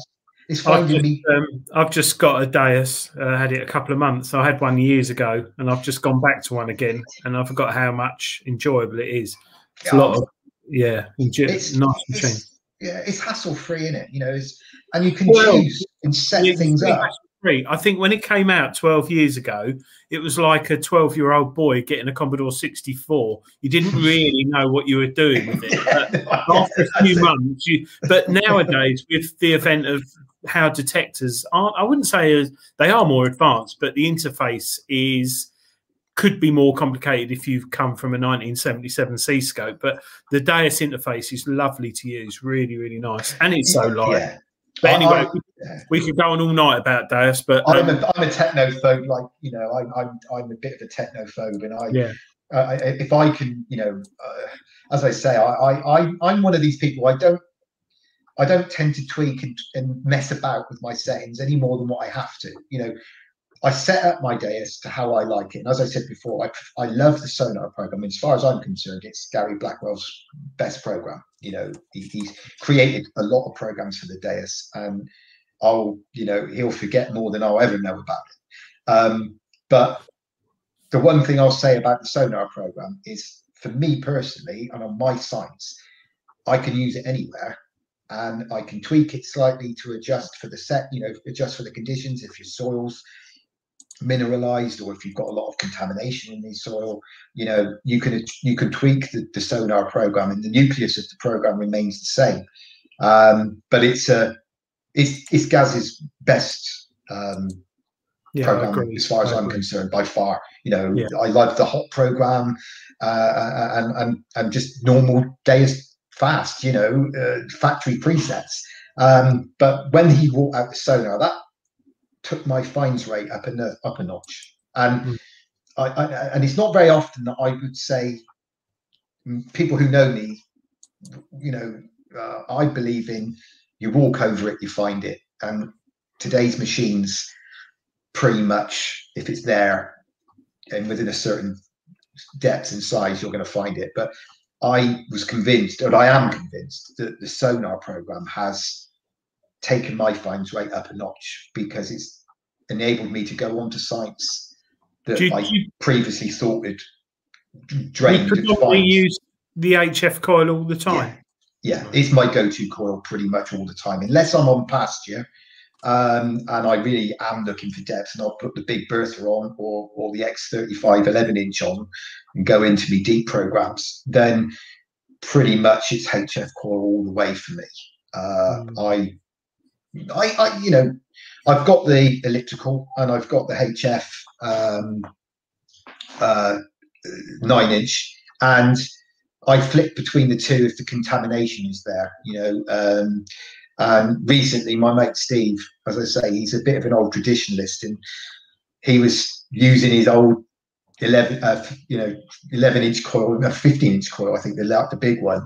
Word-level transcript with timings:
It's 0.47 0.65
I've 0.65 0.79
finding 0.87 0.95
just, 0.95 1.03
me. 1.03 1.23
um, 1.31 1.65
I've 1.75 1.91
just 1.91 2.17
got 2.17 2.41
a 2.41 2.45
Deus. 2.47 3.11
Uh, 3.19 3.37
had 3.37 3.51
it 3.51 3.61
a 3.61 3.65
couple 3.65 3.93
of 3.93 3.99
months. 3.99 4.33
I 4.33 4.43
had 4.43 4.59
one 4.59 4.79
years 4.79 5.11
ago, 5.11 5.45
and 5.59 5.69
I've 5.69 5.83
just 5.83 6.01
gone 6.01 6.19
back 6.19 6.41
to 6.45 6.55
one 6.55 6.69
again, 6.71 7.03
and 7.25 7.37
I 7.37 7.43
forgot 7.45 7.73
how 7.73 7.91
much 7.91 8.41
enjoyable 8.47 8.99
it 8.99 9.09
is. 9.09 9.37
It's 9.81 9.93
a 9.93 9.97
lot 9.97 10.17
of 10.17 10.27
yeah, 10.67 11.05
It's- 11.19 11.73
nice 11.73 12.03
machine. 12.09 12.37
Yeah, 12.81 12.99
it's 13.05 13.19
hassle 13.19 13.55
free 13.55 13.87
in 13.87 13.93
it. 13.95 14.07
You 14.11 14.21
know, 14.21 14.33
it's, 14.33 14.59
and 14.93 15.03
you 15.03 15.11
can 15.11 15.27
Well, 15.27 15.61
choose 15.61 15.85
and 16.03 16.15
set 16.15 16.45
Yeah, 16.45 16.55
things 16.55 16.81
up. 16.81 17.09
Free. 17.41 17.65
I 17.69 17.77
think 17.77 17.99
when 17.99 18.11
it 18.11 18.21
came 18.21 18.49
out 18.49 18.75
12 18.75 19.09
years 19.09 19.37
ago, 19.37 19.73
it 20.09 20.19
was 20.19 20.37
like 20.37 20.71
a 20.71 20.77
12 20.77 21.15
year 21.15 21.31
old 21.31 21.55
boy 21.55 21.81
getting 21.81 22.09
a 22.09 22.11
Commodore 22.11 22.51
64. 22.51 23.41
You 23.61 23.69
didn't 23.69 23.95
really 24.03 24.43
know 24.45 24.69
what 24.69 24.87
you 24.89 24.97
were 24.97 25.07
doing 25.07 25.47
with 25.47 25.63
it. 25.63 25.85
But 26.11 26.43
after 26.49 26.81
a 26.81 27.03
few 27.03 27.21
months, 27.21 27.65
you, 27.65 27.87
but 28.09 28.27
nowadays, 28.27 29.05
with 29.09 29.39
the 29.39 29.53
event 29.53 29.85
of 29.85 30.03
how 30.47 30.67
detectors 30.67 31.45
aren't, 31.53 31.77
I 31.77 31.83
wouldn't 31.83 32.07
say 32.07 32.45
they 32.77 32.89
are 32.89 33.05
more 33.05 33.25
advanced, 33.25 33.77
but 33.79 33.95
the 33.95 34.05
interface 34.05 34.79
is 34.89 35.51
could 36.15 36.41
be 36.41 36.51
more 36.51 36.73
complicated 36.73 37.31
if 37.31 37.47
you've 37.47 37.71
come 37.71 37.95
from 37.95 38.09
a 38.09 38.19
1977 38.19 39.17
C.Scope. 39.17 39.79
But 39.81 40.03
the 40.31 40.41
Deus 40.41 40.81
interface 40.81 41.31
is 41.31 41.47
lovely 41.47 41.93
to 41.93 42.09
use, 42.09 42.43
really, 42.43 42.75
really 42.75 42.99
nice, 42.99 43.35
and 43.39 43.53
it's 43.53 43.71
so 43.71 43.87
light. 43.87 44.19
Yeah. 44.19 44.37
But 44.81 44.91
anyway, 44.91 45.25
I- 45.25 45.79
we- 45.89 46.05
could 46.05 46.17
go 46.17 46.31
on 46.31 46.41
all 46.41 46.53
night 46.53 46.77
about 46.77 47.09
Deus, 47.09 47.41
but 47.41 47.63
I'm 47.67 47.89
um, 47.89 48.03
a 48.03 48.11
I'm 48.15 48.23
a 48.23 48.31
technophobe, 48.31 49.07
like 49.07 49.25
you 49.41 49.51
know, 49.51 49.71
I'm 49.73 49.91
I'm 49.95 50.19
I'm 50.33 50.51
a 50.51 50.55
bit 50.55 50.73
of 50.73 50.81
a 50.81 50.87
technophobe, 50.87 51.63
and 51.63 51.73
I 51.73 51.87
Yeah. 51.91 52.13
uh, 52.53 52.57
I, 52.59 52.73
if 52.75 53.11
I 53.11 53.29
can, 53.31 53.65
you 53.69 53.77
know, 53.77 54.01
uh, 54.23 54.47
as 54.91 55.03
I 55.03 55.11
say, 55.11 55.35
I, 55.35 55.51
I 55.53 55.99
I 55.99 56.11
I'm 56.21 56.41
one 56.41 56.55
of 56.55 56.61
these 56.61 56.77
people. 56.77 57.07
I 57.07 57.17
don't 57.17 57.41
I 58.37 58.45
don't 58.45 58.71
tend 58.71 58.95
to 58.95 59.05
tweak 59.05 59.43
and, 59.43 59.57
and 59.75 60.05
mess 60.05 60.31
about 60.31 60.65
with 60.69 60.81
my 60.81 60.93
settings 60.93 61.41
any 61.41 61.57
more 61.57 61.77
than 61.77 61.87
what 61.87 62.07
I 62.07 62.09
have 62.09 62.37
to. 62.39 62.51
You 62.69 62.79
know, 62.79 62.93
I 63.61 63.71
set 63.71 64.05
up 64.05 64.21
my 64.21 64.37
Deus 64.37 64.79
to 64.81 64.89
how 64.89 65.15
I 65.15 65.23
like 65.23 65.55
it, 65.55 65.59
and 65.59 65.67
as 65.67 65.81
I 65.81 65.85
said 65.85 66.03
before, 66.07 66.45
I 66.45 66.81
I 66.81 66.85
love 66.87 67.19
the 67.19 67.27
Sonar 67.27 67.71
program. 67.71 68.05
As 68.05 68.17
far 68.17 68.35
as 68.35 68.45
I'm 68.45 68.61
concerned, 68.61 69.01
it's 69.03 69.29
Gary 69.29 69.55
Blackwell's 69.55 70.09
best 70.55 70.83
program. 70.83 71.21
You 71.41 71.51
know, 71.51 71.71
he, 71.91 72.01
he's 72.01 72.39
created 72.61 73.07
a 73.17 73.23
lot 73.23 73.49
of 73.49 73.55
programs 73.55 73.97
for 73.97 74.07
the 74.07 74.19
Deus, 74.19 74.69
and 74.75 75.09
I'll, 75.61 75.97
you 76.13 76.25
know, 76.25 76.45
he'll 76.47 76.71
forget 76.71 77.13
more 77.13 77.31
than 77.31 77.43
I'll 77.43 77.59
ever 77.59 77.77
know 77.77 77.99
about 77.99 78.23
it. 78.29 78.91
Um, 78.91 79.39
but 79.69 80.03
the 80.91 80.99
one 80.99 81.23
thing 81.23 81.39
I'll 81.39 81.51
say 81.51 81.77
about 81.77 82.01
the 82.01 82.07
Sonar 82.07 82.47
program 82.49 83.01
is, 83.05 83.43
for 83.55 83.69
me 83.69 83.99
personally, 84.01 84.69
and 84.73 84.81
on 84.81 84.97
my 84.97 85.17
sites, 85.17 85.77
I 86.47 86.57
can 86.57 86.75
use 86.77 86.95
it 86.95 87.05
anywhere, 87.05 87.57
and 88.09 88.51
I 88.53 88.61
can 88.61 88.79
tweak 88.81 89.13
it 89.13 89.25
slightly 89.25 89.75
to 89.83 89.91
adjust 89.93 90.37
for 90.37 90.47
the 90.47 90.57
set, 90.57 90.87
you 90.93 91.01
know, 91.01 91.13
adjust 91.27 91.57
for 91.57 91.63
the 91.63 91.71
conditions. 91.71 92.23
If 92.23 92.39
your 92.39 92.45
soil's 92.45 93.03
mineralized 94.01 94.81
or 94.81 94.93
if 94.93 95.05
you've 95.05 95.15
got 95.15 95.27
a 95.27 95.31
lot 95.31 95.47
of 95.49 95.57
contamination 95.57 96.33
in 96.33 96.41
the 96.41 96.53
soil, 96.53 97.01
you 97.33 97.45
know, 97.45 97.77
you 97.83 97.99
can 97.99 98.23
you 98.43 98.55
can 98.55 98.71
tweak 98.71 99.11
the, 99.11 99.27
the 99.33 99.41
Sonar 99.41 99.89
program, 99.89 100.31
and 100.31 100.43
the 100.43 100.49
nucleus 100.49 100.97
of 100.97 101.05
the 101.09 101.15
program 101.19 101.57
remains 101.57 101.99
the 101.99 102.05
same. 102.05 102.45
Um, 103.01 103.61
but 103.69 103.83
it's 103.83 104.09
a 104.09 104.35
it's 104.93 105.31
it's 105.31 105.45
Gaz's 105.45 106.01
best 106.21 106.87
um, 107.09 107.49
Yeah, 108.33 108.45
program 108.45 108.91
as 108.95 109.07
far 109.07 109.23
as 109.23 109.31
I'm 109.31 109.49
concerned 109.49 109.91
by 109.91 110.03
far. 110.03 110.41
You 110.63 110.71
know, 110.71 110.93
Yeah. 110.95 111.07
I 111.21 111.27
love 111.27 111.57
the 111.57 111.65
hot 111.65 111.85
program 111.91 112.57
uh, 113.01 113.69
and 113.73 113.95
and 113.97 114.23
and 114.35 114.51
just 114.51 114.85
normal 114.85 115.39
Deus 115.45 115.97
fast. 116.11 116.63
You 116.63 116.73
know, 116.73 117.09
uh, 117.19 117.47
factory 117.59 117.97
presets. 117.97 118.61
Um, 118.97 119.51
but 119.59 119.91
when 119.93 120.09
he 120.09 120.29
brought 120.29 120.55
out 120.55 120.69
the 120.69 120.75
Sonar, 120.75 121.17
that 121.19 121.31
took 122.29 122.45
my 122.45 122.61
fines 122.61 123.07
rate 123.07 123.31
up 123.31 123.47
a 123.47 123.75
up 123.83 123.99
a 123.99 124.03
notch, 124.03 124.55
and 124.75 125.19
I, 125.77 125.87
I 125.87 126.27
and 126.33 126.43
it's 126.43 126.57
not 126.57 126.73
very 126.73 126.89
often 126.89 127.23
that 127.23 127.37
I 127.39 127.49
would 127.49 127.75
say 127.75 128.19
mm, 129.27 129.51
people 129.53 129.77
who 129.77 129.89
know 129.89 130.11
me, 130.11 130.39
you 131.39 131.51
know, 131.51 131.81
uh, 132.17 132.43
I 132.49 132.65
believe 132.65 133.09
in 133.09 133.35
you 133.79 133.89
walk 133.89 134.21
over 134.21 134.49
it, 134.49 134.59
you 134.61 134.69
find 134.69 135.03
it, 135.03 135.19
and 135.41 135.73
today's 136.19 136.59
machines 136.59 137.27
pretty 138.13 138.41
much 138.41 139.09
if 139.15 139.29
it's 139.29 139.43
there 139.43 139.95
and 140.71 140.87
within 140.87 141.07
a 141.07 141.13
certain 141.13 141.57
depth 142.37 142.71
and 142.73 142.83
size, 142.83 143.21
you're 143.21 143.31
going 143.31 143.43
to 143.43 143.49
find 143.49 143.77
it. 143.77 143.91
But 143.95 144.11
I 144.61 145.05
was 145.09 145.23
convinced, 145.23 145.81
and 145.81 145.95
I 145.95 146.07
am 146.07 146.29
convinced, 146.31 146.93
that 146.97 147.19
the 147.19 147.27
sonar 147.27 147.77
program 147.77 148.25
has 148.27 148.89
taken 149.61 149.95
my 149.95 150.13
finds 150.13 150.53
rate 150.53 150.71
up 150.73 150.89
a 150.89 150.95
notch 150.95 151.49
because 151.53 151.91
it's 151.91 152.18
enabled 152.69 153.11
me 153.11 153.23
to 153.25 153.33
go 153.35 153.59
onto 153.59 153.77
sites 153.77 154.55
that 155.05 155.19
you- 155.19 155.33
I 155.33 155.39
you- 155.39 155.69
previously 155.79 156.29
thought 156.29 156.61
would 156.61 156.81
You 157.71 157.83
drain 157.89 158.23
the 158.23 158.27
predominantly 158.35 158.83
use 158.83 159.17
the 159.55 159.73
HF 159.75 160.21
coil 160.21 160.49
all 160.49 160.63
the 160.63 160.75
time. 160.75 161.17
Yeah, 161.63 161.89
it's 161.93 162.11
my 162.11 162.31
go-to 162.31 162.69
coil 162.69 163.01
pretty 163.01 163.27
much 163.27 163.51
all 163.53 163.65
the 163.65 163.73
time, 163.73 164.01
unless 164.01 164.33
I'm 164.33 164.47
on 164.47 164.65
pasture. 164.67 165.27
Um, 165.83 166.41
and 166.49 166.67
I 166.67 166.75
really 166.75 167.15
am 167.21 167.43
looking 167.45 167.71
for 167.71 167.81
depth, 167.81 168.11
and 168.13 168.21
I'll 168.21 168.35
put 168.35 168.53
the 168.53 168.61
big 168.61 168.87
Bertha 168.89 169.23
on 169.23 169.55
or 169.57 169.89
or 169.95 170.11
the 170.13 170.23
X35 170.23 171.07
11 171.07 171.37
inch 171.37 171.61
on 171.61 171.87
and 172.35 172.45
go 172.45 172.63
into 172.63 172.91
me 172.91 173.01
deep 173.01 173.27
programs. 173.27 174.03
Then 174.05 174.51
pretty 175.21 175.55
much 175.55 175.91
it's 175.91 176.07
HF 176.07 176.49
coil 176.61 176.81
all 176.81 177.03
the 177.05 177.11
way 177.11 177.33
for 177.33 177.53
me. 177.53 177.63
Uh, 178.13 178.65
I, 178.77 179.17
I, 180.15 180.29
I, 180.37 180.59
you 180.61 180.71
know, 180.71 180.91
I've 181.47 181.65
got 181.65 181.85
the 181.85 182.21
elliptical 182.23 182.87
and 182.97 183.11
I've 183.11 183.29
got 183.29 183.47
the 183.47 183.55
HF 183.55 184.05
um, 184.41 185.01
uh, 186.19 186.59
nine 187.41 187.71
inch, 187.71 188.15
and 188.41 188.77
I 189.47 189.61
flip 189.61 189.95
between 189.95 190.29
the 190.29 190.37
two 190.37 190.65
if 190.65 190.77
the 190.77 190.85
contamination 190.85 191.65
is 191.65 191.83
there. 191.85 192.11
You 192.25 192.39
know, 192.39 192.63
um, 192.69 193.25
and 193.79 194.29
recently 194.29 194.75
my 194.75 194.93
mate 194.93 195.15
Steve, 195.15 195.57
as 195.87 195.97
I 195.97 196.03
say, 196.03 196.31
he's 196.31 196.53
a 196.53 196.63
bit 196.63 196.75
of 196.75 196.85
an 196.85 196.93
old 196.93 197.13
traditionalist, 197.13 197.83
and 197.83 197.97
he 198.83 198.99
was 198.99 199.45
using 199.51 199.91
his 199.91 200.07
old 200.07 200.43
11, 201.01 201.43
uh, 201.43 201.65
you 201.87 201.97
know, 201.97 202.13
11 202.51 202.83
inch 202.83 203.03
coil, 203.03 203.43
a 203.43 203.51
15 203.51 203.93
inch 203.93 204.11
coil, 204.11 204.35
I 204.37 204.41
think 204.41 204.57
the 204.57 204.63
the 204.63 204.97
big 204.97 205.21
one. 205.21 205.45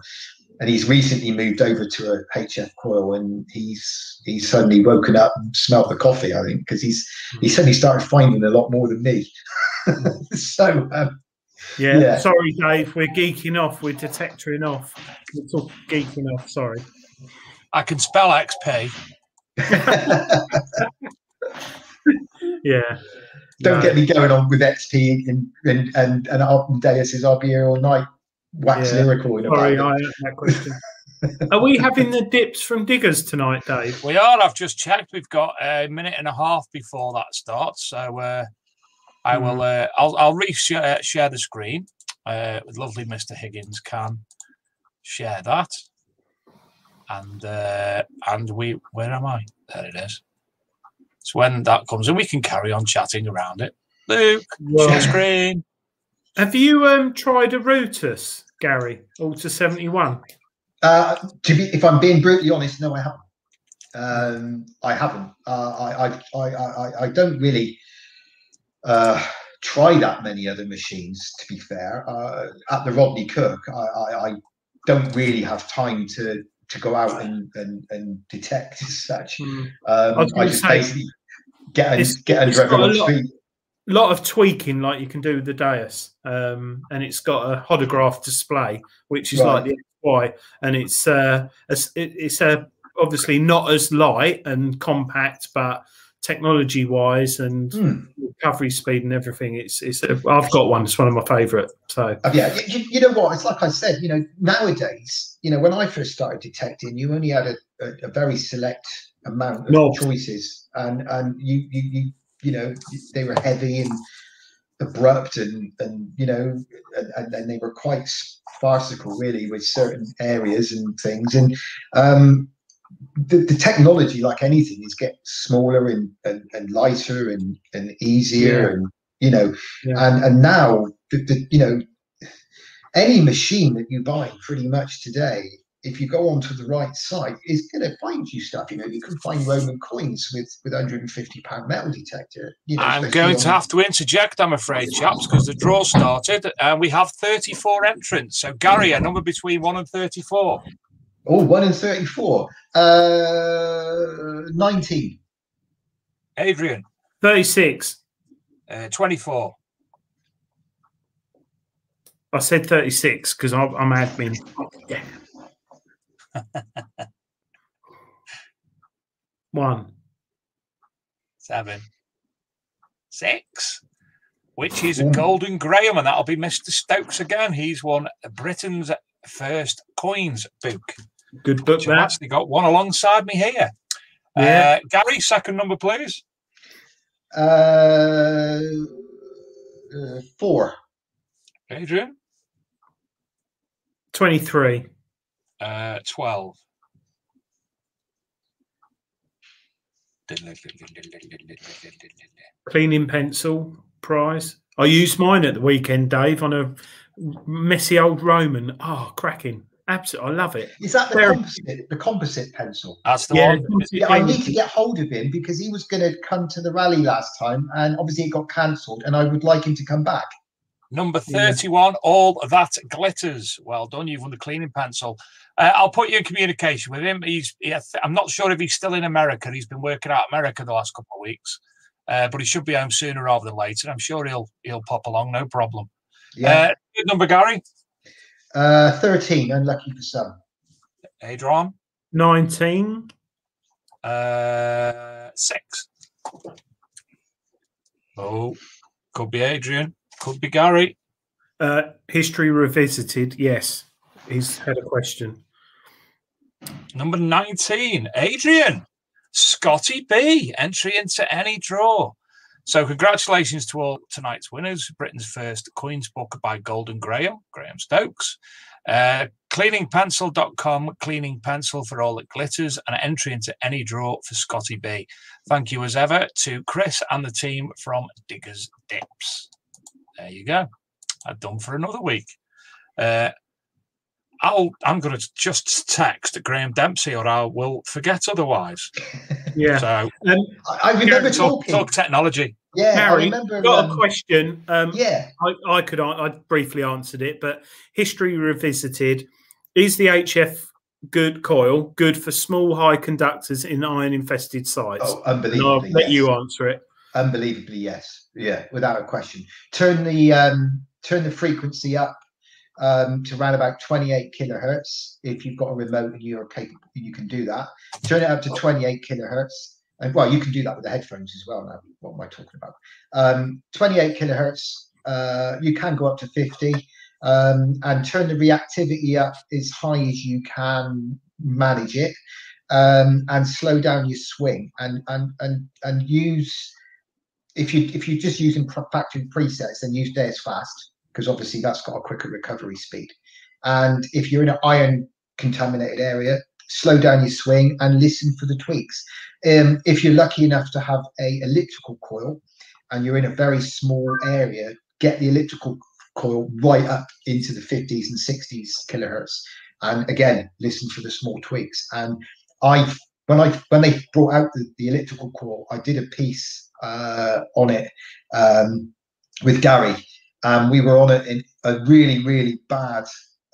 And 0.64 0.70
he's 0.70 0.88
recently 0.88 1.32
moved 1.32 1.62
over 1.62 1.86
to 1.86 2.14
a 2.14 2.40
HF 2.40 2.70
coil, 2.82 3.16
and 3.16 3.46
he's 3.52 4.22
he's 4.24 4.48
suddenly 4.48 4.82
woken 4.86 5.18
up 5.18 5.34
and 5.36 5.54
smelled 5.54 5.90
the 5.92 5.98
coffee. 5.98 6.34
I 6.34 6.42
think 6.44 6.60
because 6.62 6.82
he's 6.82 7.06
he 7.42 7.50
suddenly 7.50 7.74
started 7.74 8.08
finding 8.08 8.42
a 8.46 8.50
lot 8.50 8.72
more 8.72 8.88
than 8.88 9.04
me. 9.04 9.30
so 10.32 10.88
um, 10.94 11.20
Yeah. 11.78 12.00
Yeah. 12.00 12.18
Sorry, 12.18 12.54
Dave. 12.54 12.96
We're 12.96 13.08
geeking 13.08 13.62
off. 13.62 13.82
We're 13.84 13.92
detectoring 13.92 14.64
off. 14.64 14.94
We're 15.36 15.48
talk- 15.48 15.72
geeking 15.90 16.28
off. 16.34 16.48
Sorry. 16.48 16.80
I 17.74 17.82
can 17.82 18.00
spell 18.00 18.30
XP. 18.30 18.90
Yeah. 22.64 22.82
Don't 23.62 23.80
No. 23.80 23.82
get 23.82 23.96
me 23.96 24.06
going 24.06 24.32
on 24.32 24.48
with 24.50 24.62
XP 24.62 25.28
and 25.28 25.46
and 25.66 25.92
and, 25.96 26.28
and 26.28 26.42
Alton 26.42 26.80
Deus 26.80 27.12
says 27.12 27.26
I'll 27.26 27.38
be 27.40 27.48
here 27.48 27.66
all 27.68 27.76
night, 27.76 28.08
wax 28.54 28.92
Yeah. 28.94 29.04
lyrical 29.04 29.38
in 29.38 29.46
Sorry, 29.46 29.76
about 29.76 29.94
I 29.94 29.96
it. 29.96 30.02
had 30.04 30.12
that 30.22 30.36
question. 30.36 30.74
Are 31.52 31.62
we 31.62 31.78
having 31.78 32.12
the 32.12 32.26
dips 32.26 32.62
from 32.62 32.86
diggers 32.86 33.24
tonight, 33.24 33.64
Dave? 33.66 34.04
We 34.04 34.18
are. 34.18 34.42
I've 34.42 34.54
just 34.56 34.78
checked. 34.78 35.14
We've 35.14 35.30
got 35.30 35.56
a 35.62 35.88
minute 35.88 36.16
and 36.18 36.28
a 36.28 36.34
half 36.36 36.66
before 36.74 37.14
that 37.14 37.28
starts. 37.34 37.86
So 37.88 38.20
uh, 38.20 38.44
I 39.24 39.38
will. 39.38 39.62
Uh, 39.62 39.88
I'll. 39.98 40.18
I'll 40.18 40.34
re-share 40.34 41.02
share 41.02 41.30
the 41.30 41.40
screen. 41.40 41.86
Uh, 42.26 42.60
with 42.66 42.78
lovely 42.78 43.06
Mr. 43.06 43.36
Higgins 43.36 43.80
can 43.80 44.20
share 45.02 45.42
that, 45.46 45.70
and 47.10 47.44
uh, 47.46 48.04
and 48.28 48.50
we. 48.50 48.76
Where 48.92 49.12
am 49.14 49.26
I? 49.26 49.46
There 49.74 49.86
it 49.86 49.96
is. 49.96 50.22
So 51.20 51.40
when 51.40 51.64
that 51.64 51.88
comes 51.88 52.10
in, 52.10 52.16
we 52.16 52.26
can 52.26 52.42
carry 52.42 52.74
on 52.74 52.84
chatting 52.86 53.30
around 53.30 53.62
it. 53.62 53.74
Luke, 54.10 54.44
Well- 54.60 54.90
share 54.90 55.02
screen. 55.02 55.64
Have 56.36 56.56
you 56.56 56.86
um 56.88 57.14
tried 57.14 57.54
a 57.54 57.60
Rutus, 57.60 58.44
Gary? 58.60 59.02
Seventy 59.36 59.90
one. 59.90 60.22
Uh, 60.82 61.16
to 61.44 61.56
be, 61.56 61.64
if 61.66 61.84
I'm 61.84 62.00
being 62.00 62.22
brutally 62.22 62.50
honest, 62.50 62.82
no, 62.82 62.94
I 62.94 63.02
haven't. 63.02 63.22
Um, 63.96 64.66
I 64.84 64.94
haven't. 64.94 65.32
Uh, 65.48 66.20
I, 66.34 66.38
I, 66.38 66.50
I, 66.50 67.04
I, 67.04 67.10
don't 67.10 67.40
really 67.40 67.80
uh, 68.84 69.24
try 69.62 69.98
that 70.00 70.24
many 70.24 70.48
other 70.48 70.66
machines. 70.66 71.32
To 71.40 71.46
be 71.48 71.60
fair, 71.60 72.04
uh, 72.10 72.48
at 72.72 72.84
the 72.84 72.92
Rodney 72.92 73.28
Cook, 73.28 73.62
I, 73.70 74.14
I, 74.14 74.34
don't 74.88 75.16
really 75.16 75.42
have 75.42 75.70
time 75.70 76.06
to 76.16 76.44
to 76.68 76.80
go 76.80 76.96
out 76.96 77.22
and 77.22 77.50
and, 77.56 77.86
and 77.92 78.28
detect 78.28 78.82
as 78.82 79.06
such. 79.06 79.40
Um, 79.40 79.70
I 79.88 80.28
I, 80.36 80.48
just 80.48 80.62
say, 80.64 80.80
basically 80.80 81.06
get 81.74 81.94
It's- 81.94 82.16
get 82.16 82.48
it's 82.50 82.60
under 82.60 82.70
got 82.70 82.80
a 82.82 82.84
everyone's 82.86 83.32
lot- 83.88 84.12
of 84.12 84.24
tweaking 84.24 84.82
like 84.82 85.00
you 85.00 85.08
can 85.08 85.22
do 85.22 85.36
with 85.36 85.46
the 85.46 85.54
Deus, 85.54 86.12
um, 86.26 86.82
and 86.92 87.04
it's 87.04 87.20
got 87.20 87.52
a 87.52 87.62
hodograph 87.62 88.24
display, 88.24 88.82
which 89.10 89.34
is 89.34 89.40
like 89.40 89.66
Right. 89.66 89.76
the 90.04 90.10
XY, 90.10 90.34
and 90.62 90.76
it's 90.76 91.08
uh, 91.08 91.48
it's, 91.70 91.92
it- 91.96 92.14
it's 92.18 92.42
uh, 92.42 92.64
obviously 93.00 93.40
not 93.40 93.72
as 93.72 93.92
light 93.92 94.42
and 94.46 94.80
compact, 94.80 95.50
but 95.54 95.84
technology 96.22 96.86
wise 96.86 97.40
and 97.40 97.74
Hmm. 97.74 98.00
recovery 98.18 98.70
speed 98.70 99.04
and 99.04 99.12
everything, 99.12 99.56
it's 99.56 99.82
it's. 99.82 100.04
A, 100.04 100.12
I've 100.30 100.50
got 100.52 100.68
one. 100.70 100.84
It's 100.84 100.98
one 100.98 101.08
of 101.10 101.14
my 101.14 101.26
favourite. 101.26 101.70
So 101.90 102.16
Uh, 102.24 102.32
yeah, 102.34 102.56
you, 102.68 102.80
you- 102.90 103.00
know 103.02 103.12
what? 103.12 103.34
It's 103.34 103.44
like 103.44 103.62
I 103.62 103.68
said. 103.70 104.02
You 104.02 104.08
know, 104.10 104.26
nowadays, 104.40 105.38
you 105.42 105.52
know, 105.52 105.60
when 105.60 105.74
I 105.74 105.86
first 105.88 106.14
started 106.14 106.40
detecting, 106.42 106.98
you 106.98 107.14
only 107.14 107.30
had 107.30 107.48
a, 107.48 107.56
a, 107.82 107.88
a 108.04 108.08
very 108.08 108.38
select 108.38 108.88
amount 109.26 109.68
of 109.76 109.96
choices, 109.96 110.70
and 110.76 111.02
and 111.10 111.36
you 111.40 111.68
you 111.72 111.82
you 111.92 112.12
you 112.44 112.52
know 112.52 112.74
they 113.14 113.24
were 113.24 113.40
heavy 113.44 113.82
and 113.82 113.92
abrupt, 114.82 115.38
and 115.38 115.72
and 115.80 116.12
you 116.18 116.26
know, 116.26 116.58
and, 117.16 117.34
and, 117.34 117.50
they 117.50 117.58
were 117.62 117.74
quite 117.74 118.10
farcical, 118.60 119.18
really, 119.18 119.50
with 119.50 119.64
certain 119.64 120.06
areas 120.20 120.72
and 120.72 120.98
things, 121.02 121.36
and 121.36 121.56
um. 121.96 122.50
The, 123.16 123.38
the 123.38 123.56
technology, 123.56 124.22
like 124.22 124.44
anything, 124.44 124.84
is 124.84 124.94
get 124.94 125.16
smaller 125.24 125.88
and, 125.88 126.12
and, 126.26 126.44
and 126.54 126.70
lighter 126.70 127.32
and, 127.32 127.58
and 127.74 127.96
easier, 128.02 128.62
Yeah. 128.62 128.74
and 128.74 128.88
you 129.20 129.32
know, 129.32 129.56
Yeah. 129.84 129.96
and 129.98 130.24
and 130.24 130.42
now 130.44 130.86
the, 131.10 131.24
the 131.26 131.48
you 131.50 131.58
know 131.58 131.82
any 132.96 133.22
machine 133.22 133.74
that 133.76 133.88
you 133.90 134.04
buy 134.04 134.32
pretty 134.46 134.68
much 134.68 135.02
today, 135.02 135.44
if 135.84 136.00
you 136.02 136.08
go 136.08 136.30
onto 136.30 136.54
the 136.54 136.66
right 136.66 136.96
site, 136.96 137.36
is 137.46 137.68
going 137.72 137.82
to 137.90 137.96
find 137.98 138.28
you 138.32 138.40
stuff. 138.42 138.72
You 138.72 138.78
know, 138.78 138.86
you 138.86 139.02
can 139.02 139.18
find 139.20 139.46
Roman 139.46 139.80
coins 139.80 140.30
with 140.34 140.50
with 140.64 140.74
150 140.74 141.42
pound 141.42 141.68
metal 141.68 141.92
detector. 141.92 142.56
You 142.66 142.78
know, 142.78 142.84
I'm 142.84 143.04
especially 143.04 143.12
going 143.12 143.38
to 143.38 143.48
have 143.50 143.68
to 143.70 143.80
interject, 143.82 144.40
I'm 144.42 144.54
afraid, 144.54 144.90
chaps, 144.92 145.28
because 145.28 145.46
the 145.46 145.54
draw 145.54 145.84
started 145.84 146.52
and 146.60 146.80
we 146.80 146.90
have 146.90 147.12
34 147.12 147.86
entrants. 147.86 148.40
So, 148.40 148.54
Gary, 148.54 148.92
a 148.94 149.00
number 149.00 149.22
between 149.22 149.62
1 149.62 149.76
and 149.78 149.88
34. 149.88 150.64
Oh, 151.26 151.44
one 151.44 151.64
in 151.64 151.72
34. 151.74 152.50
Uh, 152.76 154.42
19. 154.54 155.20
Adrian, 156.38 156.84
thirty 157.22 157.44
six. 157.44 157.98
uh, 158.70 158.90
24. 158.90 159.56
I 162.34 162.40
said 162.40 162.66
thirty 162.66 162.90
six 162.90 163.36
because 163.36 163.54
I'm, 163.54 163.76
I'm 163.76 163.92
admin. 163.92 164.36
Yeah. 164.90 165.04
One. 169.52 169.94
Seven. 171.38 171.82
Six. 173.10 173.82
Which 174.56 174.84
is 174.84 175.02
Golden 175.12 175.58
Graham, 175.58 175.98
and 175.98 176.06
that'll 176.06 176.24
be 176.24 176.36
Mr. 176.36 176.70
Stokes 176.70 177.20
again. 177.20 177.54
He's 177.54 177.84
won 177.84 178.08
Britain's 178.34 178.92
first 179.28 179.82
coins 179.98 180.46
book. 180.62 180.94
Good 181.44 181.66
book, 181.66 181.80
Which 181.80 181.88
I've 181.88 181.98
actually 181.98 182.28
got 182.28 182.50
one 182.50 182.66
alongside 182.66 183.26
me 183.26 183.34
here. 183.36 183.72
Yeah. 184.38 184.80
Uh, 184.84 184.88
Gary, 184.90 185.20
second 185.20 185.58
number, 185.58 185.76
please. 185.76 186.24
Uh, 187.36 188.60
uh, 189.96 190.22
four. 190.38 190.74
Adrian, 191.72 192.18
Twenty 194.12 194.38
three. 194.38 194.86
Uh, 195.64 196.00
12. 196.08 196.56
cleaning 202.66 203.08
pencil 203.08 203.76
prize. 204.02 204.58
I 204.78 204.86
used 204.86 205.20
mine 205.20 205.46
at 205.46 205.54
the 205.56 205.62
weekend, 205.62 206.10
Dave, 206.10 206.42
on 206.44 206.54
a 206.54 206.74
messy 207.46 208.00
old 208.00 208.22
Roman. 208.22 208.76
Oh, 208.80 209.12
cracking! 209.16 209.64
absolutely. 209.90 210.32
I 210.32 210.36
love 210.36 210.56
it. 210.56 210.72
Is 210.82 210.94
that 210.94 211.10
the 211.10 211.16
They're- 211.18 211.34
composite, 211.34 211.90
the 211.90 211.96
composite 211.98 212.54
pencil? 212.54 213.00
That's 213.04 213.28
the 213.28 213.36
Yeah, 213.36 213.56
one. 213.68 213.82
Yeah, 213.92 214.08
I 214.08 214.24
need 214.24 214.44
to 214.46 214.52
get 214.54 214.70
hold 214.70 214.98
of 215.00 215.10
him 215.10 215.30
because 215.30 215.60
he 215.60 215.70
was 215.70 215.84
going 215.84 216.02
to 216.02 216.18
come 216.22 216.48
to 216.50 216.62
the 216.62 216.72
rally 216.72 216.98
last 216.98 217.38
time, 217.38 217.70
and 217.76 217.98
obviously 218.00 218.24
it 218.26 218.30
got 218.30 218.50
cancelled. 218.50 219.04
And 219.06 219.14
I 219.16 219.26
would 219.26 219.44
like 219.44 219.66
him 219.66 219.76
to 219.76 219.86
come 219.86 220.04
back. 220.04 220.26
Number 220.94 221.20
31, 221.20 221.96
all 222.04 222.40
that 222.50 222.72
glitters. 222.88 223.60
Well 223.64 223.88
done. 223.88 224.08
You've 224.08 224.22
won 224.22 224.30
the 224.30 224.38
cleaning 224.38 224.70
pencil. 224.70 225.18
Uh, 225.58 225.72
I'll 225.74 225.90
put 225.90 226.10
you 226.10 226.20
in 226.20 226.24
communication 226.24 226.92
with 226.92 227.02
him. 227.02 227.24
He's, 227.24 227.56
he, 227.60 227.74
I'm 228.04 228.14
not 228.14 228.30
sure 228.30 228.52
if 228.52 228.60
he's 228.60 228.76
still 228.76 228.94
in 228.94 229.04
America. 229.04 229.52
He's 229.52 229.66
been 229.66 229.82
working 229.82 230.12
out 230.12 230.26
America 230.32 230.64
the 230.64 230.72
last 230.72 230.92
couple 230.92 231.18
of 231.18 231.22
weeks, 231.22 231.60
uh, 232.08 232.28
but 232.28 232.42
he 232.42 232.46
should 232.46 232.64
be 232.64 232.76
home 232.76 232.92
sooner 232.92 233.24
rather 233.24 233.46
than 233.46 233.56
later. 233.56 233.90
I'm 233.90 233.98
sure 233.98 234.26
he'll 234.26 234.48
he'll 234.62 234.84
pop 234.88 235.08
along, 235.08 235.32
no 235.32 235.48
problem. 235.48 235.90
Yeah. 236.36 236.50
Uh, 236.50 236.74
good 236.96 237.08
number, 237.08 237.26
Gary. 237.26 237.64
Uh, 238.54 238.92
Thirteen, 239.00 239.52
unlucky 239.52 239.92
for 239.92 240.02
some. 240.04 240.40
Adrian. 241.24 241.74
19. 242.12 243.10
Uh, 244.04 245.30
six. 245.34 245.88
Oh, 248.16 248.56
could 249.14 249.32
be 249.32 249.42
Adrian. 249.42 249.96
Could 250.24 250.40
be 250.40 250.48
Gary. 250.48 250.98
Uh, 251.60 251.82
history 252.08 252.50
revisited. 252.50 253.38
Yes, 253.38 253.84
he's 254.30 254.58
had 254.58 254.78
a 254.78 254.82
question. 254.82 255.44
Number 256.96 257.18
19, 257.18 258.08
Adrian. 258.16 258.86
Scotty 259.34 260.06
B, 260.10 260.56
entry 260.58 260.96
into 260.96 261.30
any 261.30 261.60
draw. 261.60 262.14
So, 262.64 262.86
congratulations 262.86 263.66
to 263.66 263.82
all 263.82 264.00
tonight's 264.10 264.50
winners. 264.50 264.90
Britain's 264.98 265.26
first 265.26 265.70
coins 265.76 266.10
book 266.10 266.40
by 266.42 266.58
Golden 266.58 267.00
Graham, 267.00 267.40
Graham 267.52 267.78
Stokes. 267.78 268.38
Uh, 268.88 269.28
cleaningpencil.com, 269.52 270.92
cleaning 271.02 271.42
pencil 271.42 271.84
for 271.84 272.02
all 272.02 272.16
that 272.16 272.30
glitters, 272.30 272.80
and 272.88 272.98
entry 273.02 273.34
into 273.34 273.54
any 273.62 273.84
draw 273.84 274.16
for 274.26 274.36
Scotty 274.36 274.78
B. 274.78 275.06
Thank 275.50 275.74
you 275.74 275.84
as 275.84 275.98
ever 275.98 276.30
to 276.44 276.64
Chris 276.64 277.04
and 277.12 277.26
the 277.26 277.32
team 277.32 277.72
from 277.78 278.06
Diggers 278.30 278.70
Dips. 278.88 279.50
There 280.18 280.30
you 280.30 280.46
go. 280.46 280.68
I've 281.26 281.40
done 281.40 281.60
for 281.60 281.76
another 281.76 282.02
week. 282.02 282.26
Uh, 282.98 283.30
I'll, 284.42 284.72
I'm 284.84 285.00
going 285.00 285.18
to 285.18 285.30
just 285.36 285.90
text 285.90 286.42
Graham 286.44 286.74
Dempsey 286.74 287.16
or 287.16 287.26
I 287.26 287.46
will 287.46 287.82
forget 287.86 288.28
otherwise. 288.30 288.90
Yeah. 289.56 289.78
So 289.78 290.10
Um, 290.26 290.40
I, 290.68 290.80
I 290.90 290.92
remember 291.00 291.30
talk, 291.30 291.60
talking. 291.68 291.76
talk 291.76 291.92
technology. 291.92 292.56
Yeah, 292.76 292.90
I 292.90 292.92
Harry, 292.96 293.24
remember. 293.26 293.62
got 293.62 293.86
a 293.86 293.90
um, 293.92 293.96
question. 293.96 294.64
Um, 294.68 294.90
yeah, 294.96 295.30
I, 295.46 295.54
I 295.70 295.82
could. 295.84 296.00
an- 296.00 296.08
I 296.20 296.30
briefly 296.30 296.82
answered 296.82 297.22
it, 297.22 297.40
but 297.40 297.64
history 297.94 298.36
revisited. 298.36 299.28
Is 299.76 299.98
the 299.98 300.08
HF 300.08 300.66
good 301.12 301.44
coil 301.44 301.94
good 301.96 302.18
for 302.18 302.32
small 302.32 302.76
high 302.76 302.98
conductors 302.98 303.64
in 303.64 303.84
iron 303.84 304.12
infested 304.12 304.68
sites? 304.68 305.04
Oh, 305.06 305.22
And 305.28 305.46
I'll 305.62 305.82
let 305.82 306.06
yes. 306.06 306.10
you 306.10 306.32
answer 306.32 306.68
it. 306.68 306.82
Unbelievably, 307.16 307.78
yes. 307.78 308.30
Yeah, 308.36 308.66
without 308.72 309.00
a 309.02 309.06
question. 309.06 309.46
Turn 309.72 310.04
the 310.04 310.34
um, 310.34 310.82
turn 311.04 311.24
the 311.24 311.32
frequency 311.32 311.96
up 311.96 312.18
um, 312.80 313.24
to 313.26 313.38
around 313.38 313.56
about 313.56 313.80
28 313.82 314.34
kilohertz. 314.40 315.18
If 315.24 315.46
you've 315.46 315.58
got 315.58 315.70
a 315.70 315.76
remote 315.76 316.14
and 316.14 316.22
you're 316.22 316.46
capable, 316.46 316.80
you 316.96 317.14
can 317.14 317.28
do 317.28 317.46
that. 317.46 317.68
Turn 318.06 318.24
it 318.24 318.30
up 318.30 318.42
to 318.44 318.50
28 318.50 319.06
kilohertz. 319.08 319.76
And 320.00 320.14
well, 320.14 320.32
you 320.32 320.40
can 320.40 320.52
do 320.52 320.64
that 320.64 320.76
with 320.76 320.84
the 320.84 320.90
headphones 320.90 321.34
as 321.36 321.44
well. 321.48 321.66
Now, 321.66 321.80
what 322.00 322.14
am 322.14 322.22
I 322.22 322.28
talking 322.28 322.48
about? 322.56 322.74
Um, 323.14 323.62
28 323.74 324.18
kilohertz. 324.18 324.88
Uh, 325.06 325.58
you 325.62 325.74
can 325.74 325.96
go 325.96 326.08
up 326.08 326.18
to 326.20 326.28
50 326.28 326.74
um, 327.22 327.76
and 327.84 328.06
turn 328.06 328.28
the 328.28 328.36
reactivity 328.36 329.20
up 329.20 329.34
as 329.52 329.70
high 329.70 330.02
as 330.02 330.24
you 330.24 330.42
can 330.44 331.20
manage 331.40 331.96
it 331.96 332.14
um, 332.70 333.24
and 333.30 333.48
slow 333.48 333.80
down 333.80 334.08
your 334.08 334.18
swing 334.20 334.72
and 334.80 335.02
and 335.08 335.32
and 335.40 335.68
and 335.84 336.10
use 336.10 336.74
if 337.56 337.74
you 337.74 337.90
if 337.94 338.08
you're 338.08 338.20
just 338.20 338.40
using 338.40 338.70
factory 338.92 339.28
presets 339.36 339.82
then 339.82 339.94
use 339.94 340.14
theirs 340.14 340.42
fast 340.42 340.92
because 341.12 341.28
obviously 341.28 341.62
that's 341.62 341.82
got 341.84 341.98
a 341.98 342.02
quicker 342.02 342.30
recovery 342.30 342.76
speed. 342.76 343.10
And 343.64 344.06
if 344.14 344.32
you're 344.32 344.44
in 344.44 344.50
an 344.50 344.58
iron 344.64 345.08
contaminated 345.38 346.00
area 346.00 346.40
slow 346.70 346.98
down 346.98 347.20
your 347.20 347.30
swing 347.30 347.78
and 347.82 348.00
listen 348.00 348.36
for 348.40 348.46
the 348.46 348.58
tweaks. 348.58 349.04
Um, 349.46 349.80
if 349.86 350.04
you're 350.04 350.14
lucky 350.14 350.44
enough 350.44 350.72
to 350.72 350.80
have 350.80 351.02
a 351.20 351.40
elliptical 351.42 351.98
coil 351.98 352.42
and 352.92 353.06
you're 353.06 353.18
in 353.18 353.26
a 353.26 353.36
very 353.36 353.62
small 353.62 354.16
area 354.26 354.74
get 355.00 355.20
the 355.20 355.30
elliptical 355.30 355.78
coil 356.16 356.50
right 356.64 356.86
up 356.86 357.08
into 357.26 357.54
the 357.54 357.62
50s 357.62 358.06
and 358.10 358.18
60s 358.18 358.70
kilohertz. 358.90 359.42
And 359.82 360.10
again 360.10 360.50
listen 360.60 360.90
for 360.90 361.02
the 361.02 361.12
small 361.12 361.40
tweaks. 361.42 361.88
And 361.92 362.18
i 362.64 362.92
when 363.28 363.40
i 363.40 363.50
when 363.70 363.82
they 363.82 364.00
brought 364.14 364.34
out 364.34 364.50
the, 364.54 364.66
the 364.78 364.88
elliptical 364.88 365.32
coil 365.32 365.66
i 365.72 365.78
did 365.78 365.98
a 365.98 366.08
piece 366.16 366.70
uh, 366.84 367.42
on 367.56 367.70
it 367.70 367.90
um, 368.34 368.94
with 369.44 369.62
gary 369.62 369.96
and 370.44 370.70
we 370.70 370.82
were 370.82 370.98
on 370.98 371.10
a, 371.10 371.42
a 371.64 371.80
really 371.86 372.24
really 372.24 372.60
bad 372.70 373.06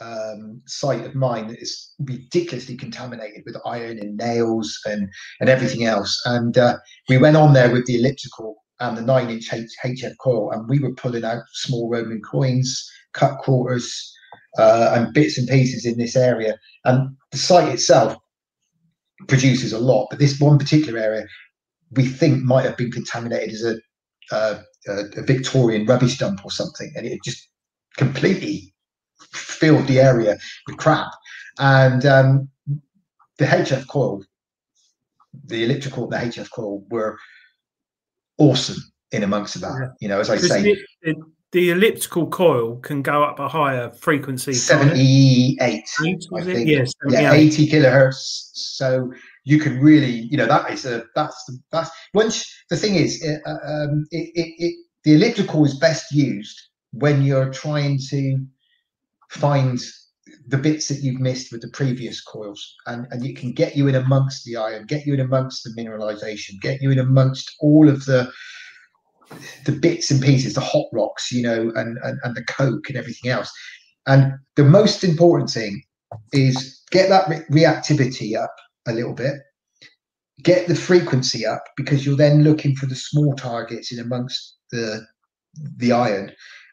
um, 0.01 0.61
site 0.65 1.05
of 1.05 1.15
mine 1.15 1.47
that 1.47 1.61
is 1.61 1.93
ridiculously 1.99 2.75
contaminated 2.75 3.43
with 3.45 3.55
iron 3.65 3.99
and 3.99 4.17
nails 4.17 4.79
and 4.85 5.09
and 5.39 5.49
everything 5.49 5.85
else 5.85 6.21
and 6.25 6.57
uh, 6.57 6.77
we 7.07 7.17
went 7.17 7.37
on 7.37 7.53
there 7.53 7.71
with 7.71 7.85
the 7.85 7.95
elliptical 7.95 8.57
and 8.79 8.97
the 8.97 9.01
nine 9.01 9.29
inch 9.29 9.53
H- 9.53 9.75
HF 9.83 10.13
coil, 10.21 10.51
and 10.51 10.67
we 10.69 10.79
were 10.79 10.93
pulling 10.93 11.25
out 11.25 11.43
small 11.53 11.89
Roman 11.89 12.21
coins, 12.21 12.89
cut 13.13 13.37
quarters, 13.39 14.13
uh, 14.57 14.93
and 14.95 15.13
bits 15.13 15.37
and 15.37 15.47
pieces 15.47 15.85
in 15.85 15.97
this 15.97 16.15
area. 16.15 16.57
And 16.85 17.15
the 17.31 17.37
site 17.37 17.69
itself 17.69 18.17
produces 19.27 19.73
a 19.73 19.79
lot, 19.79 20.07
but 20.09 20.19
this 20.19 20.39
one 20.39 20.57
particular 20.57 20.99
area 20.99 21.27
we 21.91 22.05
think 22.05 22.43
might 22.43 22.65
have 22.65 22.77
been 22.77 22.91
contaminated 22.91 23.53
as 23.53 23.63
a, 23.63 23.75
uh, 24.31 24.59
a, 24.87 25.23
Victorian 25.23 25.85
rubbish 25.85 26.17
dump 26.17 26.45
or 26.45 26.51
something, 26.51 26.91
and 26.95 27.05
it 27.05 27.19
just 27.23 27.49
completely 27.97 28.73
filled 29.33 29.87
the 29.87 29.99
area 29.99 30.37
with 30.67 30.77
crap. 30.77 31.11
And 31.59 32.05
um, 32.05 32.49
the 33.37 33.45
HF 33.45 33.87
coil, 33.87 34.23
the 35.45 35.63
elliptical, 35.63 36.11
and 36.11 36.13
the 36.13 36.39
HF 36.41 36.51
coil 36.51 36.83
were 36.89 37.17
awesome 38.37 38.77
in 39.11 39.23
amongst 39.23 39.59
that. 39.61 39.95
You 39.99 40.07
know, 40.07 40.19
as 40.19 40.29
I 40.29 40.37
say, 40.37 40.61
the, 40.61 40.77
the, 41.03 41.15
the 41.51 41.69
elliptical 41.71 42.27
coil 42.27 42.77
can 42.77 43.01
go 43.01 43.23
up 43.23 43.39
a 43.39 43.47
higher 43.47 43.89
frequency. 43.89 44.53
78, 44.53 45.59
I 45.61 45.83
think. 46.43 46.67
Yeah, 46.67 46.85
yeah, 47.09 47.33
80 47.33 47.67
kilohertz. 47.67 48.51
So 48.53 49.11
you 49.49 49.59
can 49.59 49.79
really, 49.79 50.27
you 50.29 50.37
know, 50.37 50.45
that 50.45 50.69
is 50.69 50.85
a 50.85 51.05
that's 51.15 51.43
the 51.45 51.57
that's 51.71 51.89
once 52.13 52.45
the 52.69 52.77
thing 52.77 52.95
is, 52.95 53.25
uh, 53.25 53.49
um, 53.49 54.05
it, 54.11 54.29
it, 54.35 54.53
it 54.57 54.75
the 55.03 55.15
elliptical 55.15 55.65
is 55.65 55.77
best 55.79 56.11
used 56.11 56.55
when 56.91 57.23
you're 57.23 57.49
trying 57.49 57.99
to 58.09 58.37
find 59.31 59.79
the 60.47 60.57
bits 60.57 60.87
that 60.87 61.01
you've 61.01 61.19
missed 61.19 61.51
with 61.51 61.61
the 61.61 61.69
previous 61.69 62.21
coils 62.21 62.75
and 62.85 63.07
and 63.09 63.25
it 63.25 63.35
can 63.37 63.51
get 63.51 63.75
you 63.75 63.87
in 63.87 63.95
amongst 63.95 64.45
the 64.45 64.55
iron 64.55 64.85
get 64.85 65.05
you 65.05 65.13
in 65.13 65.19
amongst 65.19 65.63
the 65.63 65.71
mineralization 65.79 66.59
get 66.61 66.79
you 66.81 66.91
in 66.91 66.99
amongst 66.99 67.51
all 67.59 67.89
of 67.89 68.05
the 68.05 68.31
the 69.65 69.71
bits 69.71 70.11
and 70.11 70.21
pieces 70.21 70.53
the 70.53 70.61
hot 70.61 70.85
rocks 70.93 71.31
you 71.31 71.41
know 71.41 71.71
and 71.75 71.97
and, 72.03 72.19
and 72.23 72.35
the 72.35 72.43
coke 72.43 72.89
and 72.89 72.97
everything 72.97 73.31
else. 73.31 73.51
And 74.05 74.33
the 74.55 74.63
most 74.63 75.03
important 75.03 75.49
thing 75.49 75.81
is 76.33 76.81
get 76.91 77.09
that 77.09 77.27
re- 77.29 77.45
reactivity 77.63 78.35
up 78.35 78.55
a 78.89 78.93
little 78.93 79.13
bit. 79.13 79.35
Get 80.43 80.67
the 80.67 80.75
frequency 80.75 81.45
up 81.45 81.63
because 81.75 82.05
you're 82.05 82.15
then 82.15 82.43
looking 82.43 82.75
for 82.75 82.85
the 82.85 82.95
small 82.95 83.35
targets 83.35 83.91
in 83.91 83.99
amongst 83.99 84.57
the 84.71 85.05
the 85.77 85.91
iron. 85.91 86.31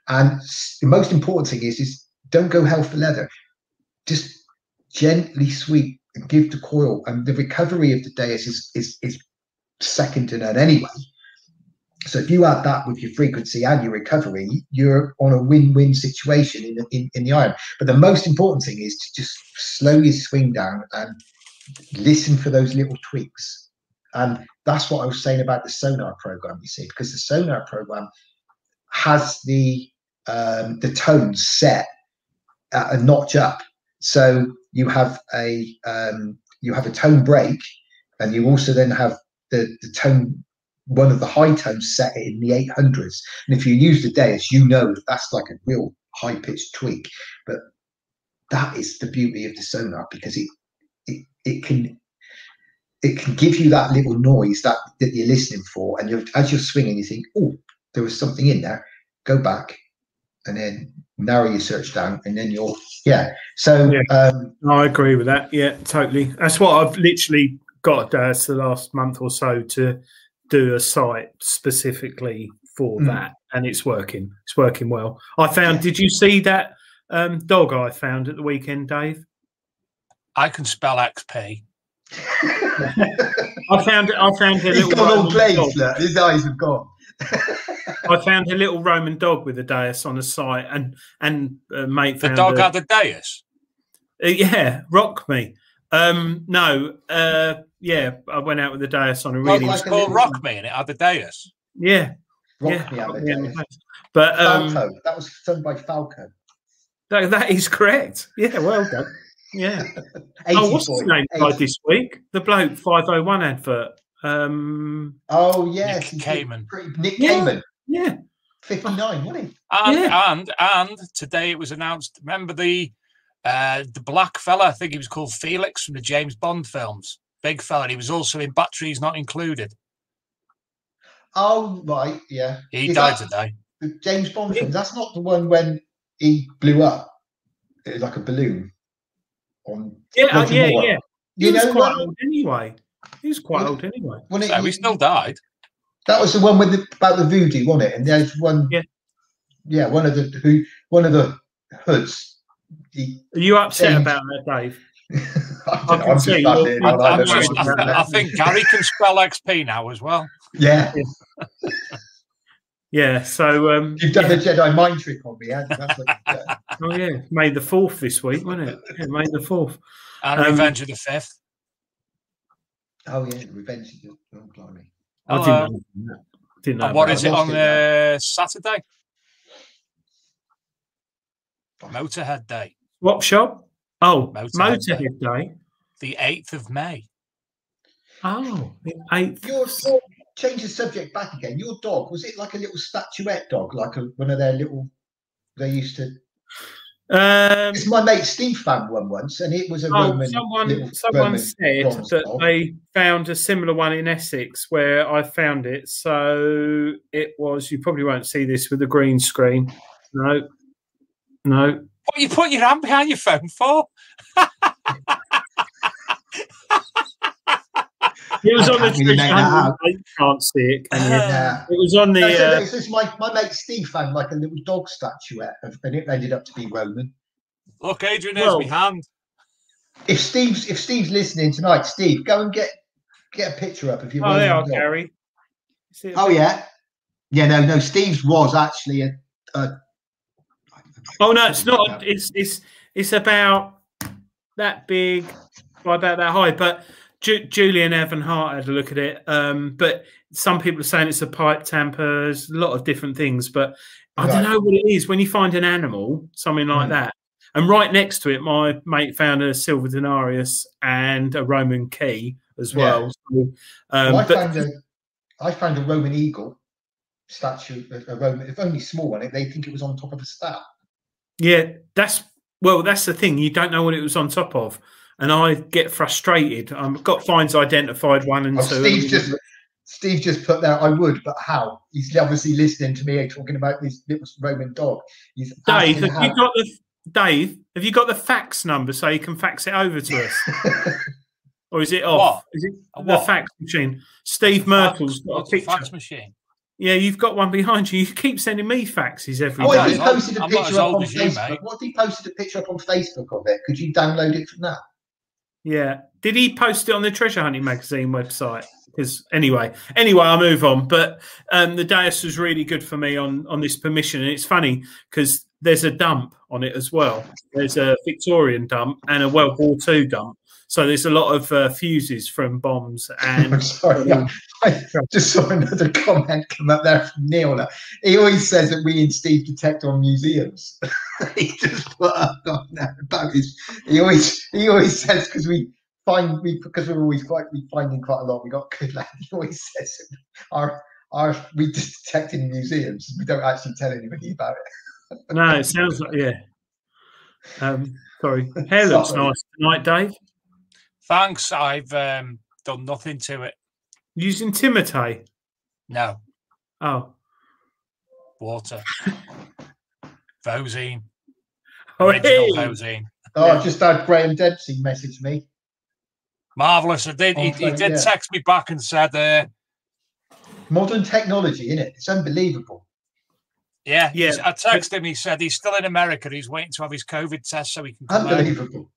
And 0.08 0.40
the 0.80 0.86
most 0.86 1.12
important 1.12 1.48
thing 1.48 1.62
is 1.62 1.80
is 1.80 2.04
don't 2.30 2.50
go 2.50 2.64
hell 2.64 2.82
for 2.82 2.96
leather. 2.96 3.28
Just 4.06 4.44
gently 4.92 5.50
sweep 5.50 6.00
and 6.14 6.28
give 6.28 6.50
the 6.50 6.58
coil. 6.58 7.02
And 7.06 7.26
the 7.26 7.34
recovery 7.34 7.92
of 7.92 8.02
the 8.04 8.10
Deus 8.10 8.46
is 8.46 8.70
is, 8.74 8.98
is 9.02 9.18
second 9.80 10.28
to 10.28 10.38
none 10.38 10.56
anyway. 10.56 10.88
So 12.06 12.20
if 12.20 12.30
you 12.30 12.44
add 12.44 12.62
that 12.64 12.86
with 12.86 12.98
your 12.98 13.10
frequency 13.12 13.64
and 13.64 13.82
your 13.82 13.92
recovery 13.92 14.48
you're 14.70 15.14
on 15.18 15.32
a 15.32 15.42
win-win 15.42 15.92
situation 15.92 16.64
in, 16.64 16.76
in, 16.92 17.10
in 17.14 17.24
the 17.24 17.32
iron. 17.32 17.54
But 17.78 17.88
the 17.88 17.94
most 17.94 18.26
important 18.26 18.62
thing 18.62 18.80
is 18.80 18.96
to 18.96 19.20
just 19.20 19.36
slow 19.56 19.98
your 19.98 20.12
swing 20.12 20.52
down 20.52 20.84
and 20.92 21.20
listen 21.94 22.36
for 22.36 22.50
those 22.50 22.74
little 22.74 22.96
tweaks 23.10 23.70
and 24.14 24.44
that's 24.64 24.90
what 24.90 25.02
i 25.02 25.06
was 25.06 25.22
saying 25.22 25.40
about 25.40 25.64
the 25.64 25.70
sonar 25.70 26.16
program 26.20 26.58
you 26.62 26.68
see 26.68 26.86
because 26.88 27.12
the 27.12 27.18
sonar 27.18 27.64
program 27.66 28.08
has 28.92 29.40
the 29.42 29.88
um, 30.28 30.80
the 30.80 30.92
tones 30.92 31.46
set 31.46 31.86
at 32.72 32.92
a 32.92 33.02
notch 33.02 33.36
up. 33.36 33.62
So 34.00 34.46
you 34.72 34.88
have 34.88 35.20
a 35.34 35.66
um, 35.86 36.38
you 36.60 36.74
have 36.74 36.86
a 36.86 36.90
tone 36.90 37.24
break, 37.24 37.60
and 38.20 38.34
you 38.34 38.46
also 38.46 38.72
then 38.72 38.90
have 38.90 39.16
the, 39.50 39.76
the 39.82 39.90
tone 39.92 40.42
one 40.88 41.10
of 41.10 41.20
the 41.20 41.26
high 41.26 41.54
tones 41.54 41.96
set 41.96 42.16
in 42.16 42.38
the 42.38 42.50
800s. 42.50 43.18
And 43.48 43.58
if 43.58 43.66
you 43.66 43.74
use 43.74 44.04
the 44.04 44.10
Deus, 44.10 44.52
you 44.52 44.66
know 44.66 44.94
that's 45.08 45.32
like 45.32 45.50
a 45.50 45.58
real 45.64 45.92
high 46.14 46.36
pitched 46.36 46.74
tweak. 46.74 47.08
But 47.46 47.56
that 48.52 48.76
is 48.76 48.98
the 48.98 49.08
beauty 49.08 49.46
of 49.46 49.56
the 49.56 49.62
sonar 49.62 50.06
because 50.12 50.36
it 50.36 50.48
it, 51.06 51.26
it 51.44 51.64
can 51.64 51.98
it 53.02 53.18
can 53.18 53.34
give 53.34 53.56
you 53.56 53.70
that 53.70 53.92
little 53.92 54.18
noise 54.18 54.62
that, 54.62 54.76
that 55.00 55.14
you're 55.14 55.28
listening 55.28 55.62
for, 55.62 56.00
and 56.00 56.10
you're, 56.10 56.24
as 56.34 56.50
you're 56.50 56.60
swinging, 56.60 56.98
you 56.98 57.04
think, 57.04 57.26
"Oh, 57.36 57.56
there 57.94 58.02
was 58.02 58.18
something 58.18 58.46
in 58.46 58.62
there." 58.62 58.84
Go 59.24 59.38
back, 59.38 59.76
and 60.46 60.56
then 60.56 60.92
narrow 61.18 61.50
your 61.50 61.60
search 61.60 61.94
down, 61.94 62.20
and 62.24 62.36
then 62.36 62.50
you're 62.50 62.74
yeah. 63.04 63.32
So 63.56 63.90
um, 64.10 64.56
I 64.68 64.86
agree 64.86 65.16
with 65.16 65.26
that. 65.26 65.52
Yeah, 65.52 65.76
totally. 65.84 66.24
That's 66.38 66.58
what 66.58 66.86
I've 66.86 66.96
literally 66.96 67.58
got 67.82 68.14
uh, 68.14 68.32
the 68.32 68.54
last 68.56 68.92
month 68.94 69.20
or 69.20 69.30
so 69.30 69.62
to 69.62 70.00
do 70.48 70.74
a 70.74 70.80
site 70.80 71.30
specifically 71.40 72.50
for 72.76 73.00
Mm. 73.00 73.06
that, 73.06 73.34
and 73.52 73.66
it's 73.66 73.86
working. 73.86 74.30
It's 74.44 74.56
working 74.56 74.88
well. 74.88 75.20
I 75.38 75.48
found. 75.48 75.80
Did 75.80 75.98
you 75.98 76.10
see 76.10 76.40
that 76.40 76.74
um, 77.10 77.38
dog 77.46 77.72
I 77.72 77.90
found 77.90 78.28
at 78.28 78.36
the 78.36 78.42
weekend, 78.42 78.88
Dave? 78.88 79.24
I 80.36 80.48
can 80.48 80.64
spell 80.64 80.96
XP. 80.96 81.62
I 82.12 83.82
found. 83.84 84.12
I 84.12 84.30
found 84.38 84.56
a 84.60 84.62
he's 84.62 84.86
little. 84.86 84.90
gone 84.90 85.08
all 85.08 85.16
Roman 85.16 85.32
glazed. 85.32 85.56
dog. 85.56 85.76
Look, 85.76 85.96
his 85.98 86.16
eyes 86.16 86.44
have 86.44 86.56
gone. 86.58 86.86
I 88.08 88.22
found 88.24 88.50
a 88.52 88.54
little 88.54 88.82
Roman 88.82 89.18
dog 89.18 89.44
with 89.46 89.58
a 89.58 89.62
Deus 89.62 90.04
on 90.06 90.16
the 90.16 90.22
site, 90.22 90.66
and 90.70 90.96
and 91.20 91.56
uh, 91.74 91.86
mate 91.86 92.14
The 92.20 92.28
found 92.28 92.36
dog 92.36 92.58
a- 92.58 92.62
had 92.62 92.76
a 92.76 92.80
Deus. 92.82 93.42
Uh, 94.24 94.28
yeah, 94.28 94.82
rock 94.90 95.28
me. 95.28 95.54
Um, 95.92 96.44
no, 96.48 96.96
uh, 97.08 97.54
yeah, 97.80 98.16
I 98.32 98.38
went 98.38 98.60
out 98.60 98.72
with 98.72 98.80
the 98.80 98.88
Deus 98.88 99.24
on 99.26 99.36
a 99.36 99.40
Well, 99.42 99.58
really. 99.58 99.72
it's 99.72 99.82
called 99.82 100.12
Rock 100.12 100.42
Me 100.42 100.56
and 100.56 100.66
it 100.66 100.72
had 100.72 100.88
a 100.90 100.94
Deus. 100.94 101.52
Yeah, 101.74 102.12
Rock 102.60 102.72
yeah, 102.72 102.90
me 102.92 102.98
out 103.00 103.08
rock 103.08 103.16
of 103.18 103.22
me 103.24 103.32
on 103.32 103.42
the 103.42 103.48
the 103.48 103.54
Deus. 103.54 103.56
Deus. 103.68 103.78
But 104.12 104.38
um, 104.40 104.70
Falco. 104.72 104.94
That 105.04 105.16
was 105.16 105.40
done 105.46 105.62
by 105.62 105.74
Falco. 105.76 106.28
that, 107.10 107.30
that 107.30 107.50
is 107.50 107.68
correct. 107.68 108.28
Yeah, 108.36 108.58
well 108.58 108.88
done. 108.90 109.14
Yeah. 109.54 109.82
oh, 110.48 110.70
what's 110.70 110.88
his 110.88 111.02
name 111.02 111.24
boy, 111.32 111.38
died 111.40 111.54
80. 111.54 111.58
this 111.64 111.76
week? 111.86 112.18
The 112.32 112.40
bloke 112.40 112.76
five 112.76 113.04
oh 113.08 113.22
one 113.22 113.42
advert. 113.42 113.92
Um, 114.22 115.20
Oh 115.28 115.70
yes, 115.72 116.12
Nick 116.12 116.22
he 116.24 116.44
Kamen. 116.44 116.66
pretty- 116.66 117.00
Nick 117.00 117.18
Yeah. 117.18 117.30
Kamen, 117.40 117.62
yeah, 117.86 118.16
fifty 118.62 118.94
nine, 118.96 119.24
wasn't 119.24 119.48
he? 119.50 119.56
And 119.70 120.00
Yeah. 120.00 120.32
and 120.32 120.52
and 120.58 120.98
today 121.14 121.50
it 121.50 121.58
was 121.58 121.70
announced. 121.72 122.18
Remember 122.24 122.52
the 122.52 122.92
uh 123.44 123.84
the 123.92 124.00
black 124.00 124.38
fella? 124.38 124.64
I 124.66 124.72
think 124.72 124.92
he 124.92 124.98
was 124.98 125.06
called 125.08 125.32
Felix 125.32 125.84
from 125.84 125.94
the 125.94 126.00
James 126.00 126.34
Bond 126.34 126.66
films. 126.66 127.18
Big 127.42 127.62
fella. 127.62 127.82
and 127.84 127.90
He 127.92 127.96
was 127.96 128.10
also 128.10 128.40
in 128.40 128.50
Batteries 128.50 129.00
Not 129.00 129.16
Included. 129.16 129.72
Oh 131.34 131.82
right, 131.84 132.20
yeah. 132.30 132.60
He 132.72 132.88
Is 132.88 132.94
died 132.96 133.16
today. 133.18 133.54
the 133.80 133.98
James 134.02 134.30
Bond 134.30 134.56
film. 134.56 134.70
That's 134.70 134.94
not 134.96 135.14
the 135.14 135.20
one 135.20 135.48
when 135.48 135.80
he 136.18 136.48
blew 136.60 136.82
up 136.82 137.12
It 137.84 137.92
was 137.94 138.02
like 138.02 138.16
a 138.16 138.20
balloon. 138.20 138.72
On 139.68 139.96
yeah, 140.16 140.26
uh, 140.26 140.46
yeah, 140.48 140.68
Moore. 140.70 140.84
yeah. 140.84 140.96
He 141.36 141.46
You 141.46 141.52
was 141.52 141.64
know 141.64 141.72
quite 141.72 141.90
what? 141.96 142.00
old 142.00 142.16
anyway. 142.22 142.74
He 143.22 143.28
was 143.28 143.38
quite 143.40 143.66
old 143.66 143.84
anyway. 143.84 144.18
When 144.28 144.42
it- 144.42 144.48
So 144.48 144.62
he 144.62 144.72
still 144.72 144.96
died. 144.96 145.36
That 146.06 146.20
was 146.20 146.32
the 146.34 146.40
one 146.40 146.58
with 146.58 146.70
the, 146.72 146.86
about 146.96 147.18
the 147.18 147.24
voodoo, 147.24 147.66
wasn't 147.66 147.82
it? 147.92 147.94
And 147.96 148.06
there's 148.06 148.36
one. 148.38 148.68
Yeah. 148.70 148.82
Yeah, 149.68 149.88
one 149.88 150.06
of 150.06 150.14
the 150.14 150.22
who 150.38 150.64
one 150.90 151.04
of 151.04 151.12
the 151.12 151.36
hoods. 151.84 152.38
He, 152.92 153.20
Are 153.34 153.40
you 153.40 153.56
upset 153.56 153.90
James- 153.90 154.02
about 154.02 154.22
that, 154.22 154.56
Dave? 154.60 154.80
I 155.12 155.18
I 155.66 155.86
don't 155.86 155.98
know, 155.98 156.04
can 156.04 156.10
I'm 156.12 156.18
see 156.20 156.30
just 156.30 156.42
you're- 156.42 156.80
fascinated 156.80 156.84
I'm- 156.84 157.00
I'm 157.00 157.26
just- 157.26 157.78
I, 157.80 158.00
I 158.00 158.02
think 158.12 158.34
Gary 158.36 158.62
can 158.70 158.82
spell 158.84 159.16
XP 159.16 159.66
now 159.66 159.88
as 159.88 160.00
well. 160.00 160.28
Yeah, 160.54 160.92
Yeah. 162.92 163.22
So 163.22 163.70
um, 163.76 163.96
you've 164.00 164.12
done 164.12 164.28
the 164.28 164.36
Jedi 164.36 164.74
mind 164.74 165.00
trick 165.00 165.18
on 165.24 165.36
me. 165.38 165.48
haven't 165.48 165.70
you? 165.70 165.76
That's 165.76 165.98
what 165.98 166.08
you've 166.08 166.46
done. 166.46 166.56
oh 166.82 166.96
yeah, 166.96 167.20
May 167.30 167.50
the 167.50 167.60
fourth 167.60 168.00
this 168.00 168.22
week, 168.22 168.44
wasn't 168.44 168.68
it? 168.70 168.78
Yeah, 168.98 169.06
May 169.06 169.24
the 169.30 169.40
fourth. 169.40 169.78
And 170.22 170.40
Um, 170.40 170.46
Revenge 170.46 170.80
of 170.82 170.86
the 170.88 170.94
Fifth. 170.94 171.38
Oh 173.08 173.24
yeah, 173.26 173.44
Revenge 173.52 173.94
of 173.94 174.02
the 174.02 174.16
oh, 174.36 174.40
blimey. 174.54 174.90
I 175.28 175.42
Hello. 175.42 175.66
didn't 175.66 175.84
know. 175.94 176.16
Didn't 176.62 176.78
know. 176.78 176.86
And 176.86 176.94
what 176.94 177.10
it 177.10 177.24
on 177.26 177.50
it 177.50 177.52
now. 177.52 178.14
uh, 178.14 178.18
Saturday? 178.18 178.82
Motorhead 181.82 182.46
Day, 182.46 182.74
What 183.00 183.22
shop. 183.22 183.68
Oh, 184.02 184.28
Motorhead 184.34 184.78
Motorhead 184.78 185.20
Day. 185.20 185.54
the 186.00 186.16
8th 186.18 186.52
of 186.52 186.70
May. 186.70 187.06
Oh, 188.24 188.72
the 188.82 188.94
eighth. 189.12 189.46
Your 189.46 189.66
your- 189.84 190.00
change 190.36 190.62
the 190.62 190.68
subject 190.68 191.12
back 191.14 191.32
again. 191.34 191.58
Your 191.58 191.76
dog 191.82 192.10
was 192.12 192.24
it 192.24 192.36
like 192.38 192.54
a 192.54 192.58
little 192.58 192.76
statuette 192.78 193.48
dog, 193.50 193.74
like 193.74 193.96
a, 193.96 194.02
one 194.16 194.30
of 194.30 194.38
their 194.38 194.52
little? 194.52 194.88
They 195.56 195.70
used 195.70 195.96
to. 195.96 196.10
Um, 197.08 197.72
It's 197.74 197.86
my 197.86 198.02
mate 198.02 198.24
Steve 198.24 198.58
found 198.58 198.90
one 198.90 199.08
once, 199.08 199.40
and 199.40 199.54
it 199.54 199.70
was 199.70 199.84
a 199.84 199.88
Oh, 199.88 200.10
Roman. 200.10 200.28
someone 200.28 200.68
little 200.68 200.90
someone 200.92 201.22
Roman 201.22 201.38
said 201.38 201.82
bronze 201.82 202.08
that 202.10 202.24
dog. 202.24 202.40
they 202.40 202.74
found 202.94 203.28
a 203.28 203.34
similar 203.36 203.72
one 203.74 203.92
in 203.92 204.08
Essex 204.08 204.66
where 204.70 205.08
I 205.10 205.22
found 205.22 205.66
it. 205.66 205.88
So 205.88 206.94
it 207.12 207.30
was. 207.38 207.70
You 207.70 207.78
probably 207.80 208.02
won't 208.04 208.26
see 208.26 208.44
this 208.44 208.70
with 208.70 208.80
the 208.80 208.86
green 208.88 209.18
screen. 209.20 209.72
No, 210.14 210.48
no. 211.44 211.84
What 212.06 212.18
you 212.20 212.28
put 212.28 212.50
your 212.50 212.64
hand 212.66 212.82
behind 212.82 213.08
your 213.08 213.18
phone 213.18 213.48
for? 213.48 213.86
It 218.48 218.56
was 218.56 218.68
I 218.68 218.72
on 218.74 218.80
the 218.80 218.86
can't 218.88 218.98
really 218.98 219.14
Trish 219.14 219.16
make 219.16 219.30
that 219.30 219.50
Hunter. 219.50 219.68
out. 219.68 219.78
You 219.84 219.98
can't 220.18 220.42
see 220.42 220.60
it, 220.60 220.90
can 220.90 221.02
you? 221.02 221.16
Yeah. 221.16 221.64
It 221.68 221.76
was 221.78 221.94
on 221.96 222.12
the. 222.12 222.20
No, 222.20 222.34
so 222.34 222.56
Uh, 222.56 222.60
it's 222.78 222.90
my, 222.90 223.12
my 223.18 223.32
mate 223.34 223.52
Steve 223.52 223.88
found 223.88 224.14
like 224.14 224.30
a 224.30 224.34
little 224.36 224.56
dog 224.64 224.88
statuette, 224.88 225.56
of, 225.64 225.78
and 225.84 225.94
it 225.94 226.08
ended 226.08 226.32
up 226.32 226.44
to 226.44 226.52
be 226.54 226.66
Roman. 226.66 227.12
Look, 227.80 228.04
Adrian, 228.04 228.36
here's 228.36 228.46
Well- 228.48 228.60
my 228.60 228.66
hand. 228.66 229.02
If 230.08 230.20
Steve's 230.20 230.68
if 230.68 230.78
Steve's 230.78 231.10
listening 231.10 231.52
tonight, 231.52 231.86
Steve, 231.86 232.24
go 232.24 232.42
and 232.42 232.52
get 232.52 232.68
get 233.32 233.54
a 233.56 233.58
picture 233.58 233.90
up 233.90 234.02
of 234.02 234.14
your. 234.14 234.26
oh, 234.26 234.34
they 234.34 234.48
Roman 234.48 234.64
are. 234.64 234.74
Gary. 234.78 235.12
Oh 236.14 236.28
yeah, 236.28 236.64
yeah. 237.30 237.46
No, 237.46 237.64
no. 237.64 237.78
Steve's 237.78 238.22
was 238.22 238.54
actually 238.54 239.00
a. 239.02 239.18
a 239.54 239.80
Oh 241.20 241.32
no, 241.32 241.46
it's 241.48 241.64
not. 241.64 242.02
It's 242.06 242.30
it's 242.34 242.60
it's 242.94 243.12
about 243.14 243.78
that 244.56 244.86
big, 244.86 245.24
by 245.82 245.94
about 245.94 246.18
that 246.18 246.30
high. 246.30 246.50
But 246.50 246.84
Ju- 247.26 247.44
Julian 247.46 247.92
Evan 247.92 248.20
Hart 248.20 248.54
had 248.54 248.68
a 248.68 248.72
look 248.72 248.92
at 248.92 248.98
it. 248.98 249.22
Um, 249.26 249.74
but 249.76 250.04
some 250.32 250.60
people 250.60 250.80
are 250.80 250.84
saying 250.84 251.08
it's 251.08 251.22
a 251.22 251.26
pipe 251.26 251.64
tamper. 251.64 252.24
There's 252.26 252.50
a 252.50 252.54
lot 252.54 252.72
of 252.72 252.84
different 252.84 253.16
things, 253.16 253.48
but 253.48 253.76
I 254.16 254.28
don't 254.28 254.44
know 254.44 254.60
what 254.60 254.74
it 254.74 254.88
is. 254.88 255.08
When 255.08 255.18
you 255.18 255.26
find 255.28 255.52
an 255.54 255.64
animal, 255.64 256.28
something 256.36 256.68
like 256.68 256.86
Mm. 256.86 256.90
that, 256.90 257.14
and 257.56 257.68
right 257.68 257.92
next 257.92 258.20
to 258.20 258.30
it, 258.30 258.42
my 258.42 258.80
mate 258.84 259.16
found 259.16 259.42
a 259.42 259.52
silver 259.52 259.88
denarius 259.88 260.66
and 260.82 261.34
a 261.34 261.42
Roman 261.42 261.88
key 261.90 262.36
as 262.60 262.72
Yeah. 262.72 262.78
well. 262.78 263.10
So, 263.10 263.40
um, 263.40 264.12
well, 264.12 264.16
I 264.18 264.24
but 264.28 264.34
found 264.34 264.56
a 264.56 264.66
I 265.40 265.50
found 265.50 265.78
a 265.78 265.82
Roman 265.82 266.14
eagle 266.14 266.58
statue, 267.28 267.84
a, 267.90 268.12
a 268.12 268.16
Roman, 268.16 268.46
if 268.46 268.58
only 268.60 268.78
small 268.78 269.10
one. 269.10 269.28
They 269.32 269.46
think 269.46 269.66
it 269.66 269.72
was 269.72 269.82
on 269.82 269.96
top 269.96 270.12
of 270.12 270.20
a 270.20 270.24
staff. 270.24 270.62
Yeah, 271.38 271.72
that's 271.96 272.22
well, 272.62 272.82
that's 272.84 273.04
the 273.04 273.14
thing. 273.14 273.36
You 273.36 273.50
don't 273.50 273.72
know 273.72 273.82
what 273.82 273.94
it 273.94 274.00
was 274.00 274.16
on 274.16 274.28
top 274.28 274.54
of, 274.54 274.78
and 275.18 275.32
I 275.32 275.54
get 275.54 275.90
frustrated. 275.90 276.72
I've 276.72 277.02
got 277.04 277.24
finds 277.24 277.54
identified 277.54 278.24
one 278.24 278.46
and 278.46 278.58
Oh, 278.58 278.66
two. 278.66 278.80
Steve 278.80 279.10
just 279.10 279.34
Steve 279.84 280.20
just 280.20 280.44
put 280.44 280.60
there. 280.60 280.80
I 280.80 280.88
would, 280.90 281.22
but 281.24 281.36
how? 281.40 281.80
He's 281.92 282.14
obviously 282.16 282.54
listening 282.54 282.94
to 282.96 283.04
me 283.04 283.18
eh, 283.18 283.28
talking 283.28 283.56
about 283.56 283.80
this 283.80 284.02
little 284.08 284.26
Roman 284.40 284.72
dog. 284.74 284.98
He's 285.36 285.54
Dave, 285.66 285.96
asking 286.02 286.12
have 286.12 286.22
you 286.24 286.34
got 286.34 286.52
the 286.54 286.70
Dave? 287.12 287.58
Have 287.76 287.84
you 287.84 287.92
got 287.92 288.08
the 288.08 288.14
fax 288.14 288.64
number 288.64 288.92
so 288.92 289.08
you 289.08 289.20
can 289.20 289.36
fax 289.36 289.66
it 289.68 289.74
over 289.74 290.00
to 290.00 290.24
us, 290.24 290.50
or 291.70 291.82
is 291.82 291.92
it 291.92 292.02
off? 292.04 292.18
What? 292.18 292.44
Is 292.52 292.64
it 292.64 292.74
A 292.96 293.02
the 293.04 293.08
what? 293.14 293.26
fax 293.26 293.50
machine? 293.60 294.02
Steve 294.24 294.66
Merkel's 294.66 295.20
got 295.20 295.46
a 295.46 295.50
picture. 295.50 295.66
fax 295.70 295.92
machine? 295.92 296.34
Yeah, 296.78 296.94
you've 296.94 297.16
got 297.16 297.36
one 297.36 297.50
behind 297.50 297.90
you. 297.90 298.00
You 298.00 298.06
keep 298.06 298.38
sending 298.38 298.66
me 298.68 298.84
faxes 298.84 299.40
every 299.40 299.64
Oh, 299.64 299.72
day. 299.72 299.86
if 299.86 299.92
he 299.92 299.98
posted 299.98 300.36
a 300.36 300.42
I'm 300.42 300.50
picture 300.50 300.80
up 300.80 300.94
on 300.94 301.00
you, 301.00 301.06
Facebook, 301.06 301.50
mate. 301.50 301.58
what 301.62 301.74
if 301.76 301.80
he 301.80 301.94
posted 301.94 302.26
a 302.26 302.34
picture 302.34 302.58
up 302.58 302.68
on 302.68 302.76
Facebook 302.78 303.26
of 303.32 303.44
it? 303.46 303.60
Could 303.66 303.78
you 303.78 303.92
download 303.94 304.34
it 304.34 304.46
from 304.48 304.60
that? 304.62 304.78
Yeah. 305.66 306.02
Did 306.22 306.36
he 306.36 306.54
post 306.54 306.88
it 306.88 306.94
on 306.94 307.02
the 307.02 307.10
Treasure 307.10 307.42
Hunting 307.42 307.64
magazine 307.64 308.10
website? 308.10 308.64
Because 308.86 309.26
anyway, 309.32 309.74
anyway, 309.96 310.24
I'll 310.24 310.38
move 310.38 310.64
on. 310.64 310.86
But 310.86 311.20
um, 311.50 311.74
the 311.74 311.82
Deus 311.82 312.22
was 312.22 312.38
really 312.38 312.62
good 312.62 312.84
for 312.84 312.96
me 312.96 313.16
on 313.16 313.44
on 313.48 313.60
this 313.60 313.76
permission, 313.76 314.22
and 314.22 314.30
it's 314.30 314.44
funny 314.44 314.84
because 315.10 315.44
there's 315.60 315.82
a 315.82 315.90
dump 315.90 316.36
on 316.52 316.62
it 316.62 316.76
as 316.76 316.92
well. 316.92 317.24
There's 317.52 317.76
a 317.76 317.96
Victorian 318.06 318.68
dump 318.68 319.00
and 319.08 319.24
a 319.24 319.28
World 319.28 319.58
War 319.58 319.76
II 319.88 320.06
dump. 320.06 320.38
So 320.68 320.86
there's 320.86 321.06
a 321.06 321.10
lot 321.10 321.32
of 321.32 321.52
uh, 321.52 321.68
fuses 321.68 322.28
from 322.28 322.58
bombs 322.58 323.10
and 323.22 323.54
I'm 323.54 323.60
sorry. 323.62 324.10
I, 324.12 324.28
I 324.64 324.80
just 325.12 325.32
saw 325.32 325.48
another 325.48 325.90
comment 325.90 326.48
come 326.48 326.70
up 326.70 326.82
there 326.82 327.06
from 327.06 327.26
Neil. 327.26 327.66
He 328.02 328.16
always 328.16 328.48
says 328.48 328.70
that 328.70 328.82
we 328.84 329.04
in 329.04 329.10
Steve 329.10 329.46
detect 329.46 329.84
on 329.84 330.00
museums. 330.00 330.78
he 331.36 331.56
just 331.58 331.96
put 331.98 332.16
up 332.16 332.42
on 332.46 332.66
there 332.72 332.96
about 333.00 333.32
his. 333.32 333.56
He 333.86 334.00
always 334.00 334.44
he 334.52 334.68
always 334.68 335.00
says 335.00 335.26
because 335.26 335.46
we 335.46 335.68
find 336.04 336.42
we 336.42 336.60
because 336.62 336.88
we're 336.88 337.02
always 337.02 337.22
quite 337.22 337.46
we 337.52 337.66
finding 337.70 338.02
quite 338.02 338.20
a 338.20 338.24
lot. 338.24 338.42
We 338.42 338.50
got 338.50 338.70
good 338.76 338.94
lad. 338.94 339.06
He 339.20 339.28
always 339.32 339.62
says 339.76 339.96
that 340.10 340.18
our 340.50 340.82
our 341.12 341.36
we 341.54 341.70
detect 341.70 342.34
in 342.34 342.50
museums. 342.50 343.14
We 343.18 343.24
don't 343.24 343.44
actually 343.44 343.74
tell 343.78 343.92
anybody 343.92 344.32
about 344.32 344.56
it. 345.10 345.18
no, 345.30 345.50
it 345.56 345.64
sounds 345.64 346.00
like 346.00 346.14
yeah. 346.14 346.32
Um, 347.60 347.94
sorry, 348.20 348.50
hair 348.68 348.86
looks 348.86 349.10
Sorry. 349.10 349.22
nice 349.22 349.44
tonight, 349.56 349.84
Dave. 349.84 350.14
Thanks. 351.08 351.52
I've 351.52 351.92
um, 351.92 352.38
done 352.64 352.84
nothing 352.84 353.18
to 353.18 353.42
it. 353.42 353.54
Using 354.14 354.50
Timotei. 354.52 355.26
No 355.88 356.16
Oh, 356.80 357.12
water. 358.40 358.82
Vosene. 360.46 361.02
Oh, 361.98 362.08
Original 362.08 362.54
hey. 362.54 362.68
Vosene. 362.68 363.02
Oh, 363.34 363.50
I've 363.50 363.64
just 363.64 363.80
had 363.80 364.04
Graham 364.06 364.34
Dempsey 364.34 364.80
message 364.80 365.20
me. 365.22 365.46
Marvelous. 366.56 367.06
I 367.06 367.12
did. 367.12 367.36
He, 367.38 367.50
he 367.50 367.70
did 367.72 367.92
yeah. 367.92 367.96
text 367.96 368.30
me 368.32 368.40
back 368.44 368.70
and 368.70 368.82
said, 368.82 369.14
uh, 369.14 369.46
Modern 370.68 371.04
technology, 371.04 371.66
isn't 371.68 371.78
it? 371.78 371.92
It's 371.96 372.08
unbelievable. 372.08 372.86
"Yeah, 373.84 374.10
Yeah. 374.14 374.32
I 374.44 374.50
texted 374.52 374.94
him. 374.94 375.04
He 375.04 375.14
said 375.14 375.40
he's 375.40 375.54
still 375.54 375.74
in 375.78 375.84
America. 375.84 376.28
He's 376.28 376.48
waiting 376.48 376.72
to 376.72 376.82
have 376.82 376.90
his 376.90 377.04
COVID 377.04 377.48
test 377.48 377.72
so 377.72 377.84
he 377.84 377.92
can 377.92 378.06
come 378.08 378.22
home." 378.22 378.32
Unbelievable. 378.32 378.90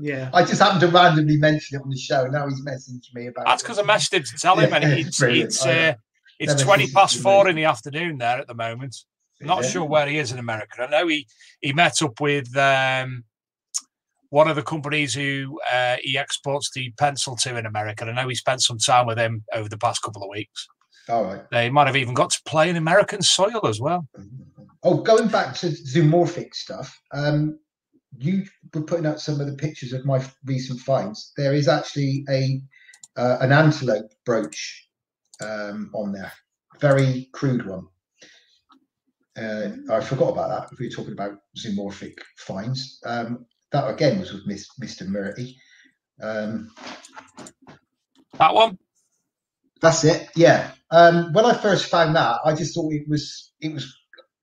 Yeah. 0.00 0.30
I 0.32 0.44
just 0.44 0.60
happened 0.60 0.80
to 0.80 0.88
randomly 0.88 1.36
mention 1.36 1.76
it 1.78 1.82
on 1.82 1.90
the 1.90 1.96
show. 1.98 2.26
Now 2.26 2.48
he's 2.48 2.62
messaged 2.64 3.14
me 3.14 3.26
about 3.28 3.46
That's 3.46 3.62
because 3.62 3.78
I 3.78 3.82
messaged 3.82 4.14
him 4.14 4.22
to 4.24 4.36
tell 4.38 4.58
him, 4.58 4.70
Yeah, 4.70 4.76
and 4.76 4.84
it's 5.00 5.18
brilliant. 5.18 5.46
it's 5.50 5.64
uh, 5.66 5.94
it's 6.38 6.52
Never 6.52 6.64
twenty 6.64 6.90
past 6.90 7.18
four 7.20 7.42
amaze 7.42 7.50
in 7.50 7.56
the 7.56 7.64
afternoon 7.64 8.18
there 8.18 8.38
at 8.38 8.46
the 8.46 8.54
moment. 8.54 8.96
Not 9.40 9.62
Yeah. 9.64 9.70
sure 9.70 9.84
where 9.84 10.06
he 10.06 10.18
is 10.18 10.32
in 10.32 10.38
America. 10.38 10.82
I 10.82 10.86
know 10.86 11.06
he 11.06 11.26
he 11.60 11.72
met 11.72 12.00
up 12.02 12.20
with 12.20 12.56
um, 12.56 13.24
one 14.30 14.48
of 14.48 14.56
the 14.56 14.62
companies 14.62 15.14
who 15.14 15.60
uh, 15.72 15.96
he 16.02 16.18
exports 16.18 16.70
the 16.74 16.92
pencil 16.98 17.36
to 17.36 17.56
in 17.56 17.66
America. 17.66 18.04
I 18.04 18.12
know 18.12 18.28
he 18.28 18.34
spent 18.34 18.62
some 18.62 18.78
time 18.78 19.06
with 19.06 19.18
him 19.18 19.44
over 19.52 19.68
the 19.68 19.78
past 19.78 20.02
couple 20.02 20.22
of 20.22 20.28
weeks. 20.30 20.66
All 21.08 21.24
right. 21.24 21.42
They 21.50 21.68
might 21.70 21.86
have 21.86 21.96
even 21.96 22.14
got 22.14 22.30
to 22.30 22.40
play 22.46 22.70
in 22.70 22.76
American 22.76 23.20
soil 23.22 23.66
as 23.66 23.80
well. 23.80 24.08
Oh, 24.82 25.02
going 25.02 25.28
back 25.28 25.54
to 25.56 25.68
zoomorphic 25.68 26.54
stuff, 26.54 26.98
um, 27.12 27.58
you 28.18 28.44
were 28.74 28.82
putting 28.82 29.06
out 29.06 29.20
some 29.20 29.40
of 29.40 29.46
the 29.46 29.56
pictures 29.56 29.92
of 29.92 30.06
my 30.06 30.24
recent 30.44 30.80
finds. 30.80 31.32
There 31.36 31.54
is 31.54 31.68
actually 31.68 32.24
a 32.30 32.62
uh, 33.16 33.38
an 33.40 33.52
antelope 33.52 34.12
brooch 34.26 34.88
um, 35.42 35.90
on 35.94 36.12
there, 36.12 36.32
very 36.80 37.28
crude 37.32 37.66
one. 37.66 37.86
Uh, 39.36 39.70
I 39.90 40.00
forgot 40.00 40.30
about 40.32 40.48
that. 40.50 40.72
If 40.72 40.78
we 40.78 40.86
were 40.88 40.92
talking 40.92 41.12
about 41.14 41.38
zoomorphic 41.58 42.14
finds, 42.38 43.00
um, 43.06 43.46
that 43.72 43.88
again 43.88 44.20
was 44.20 44.32
with 44.32 44.46
Miss, 44.46 44.68
Mr. 44.82 45.06
Murray. 45.08 45.56
Um, 46.22 46.70
That 48.38 48.54
one. 48.54 48.78
That's 49.80 50.04
it. 50.04 50.28
Yeah. 50.36 50.72
Um, 50.90 51.32
when 51.32 51.44
I 51.46 51.54
first 51.54 51.86
found 51.90 52.16
that, 52.16 52.38
I 52.44 52.54
just 52.54 52.74
thought 52.74 52.92
it 52.92 53.08
was 53.08 53.52
it 53.60 53.72
was 53.72 53.94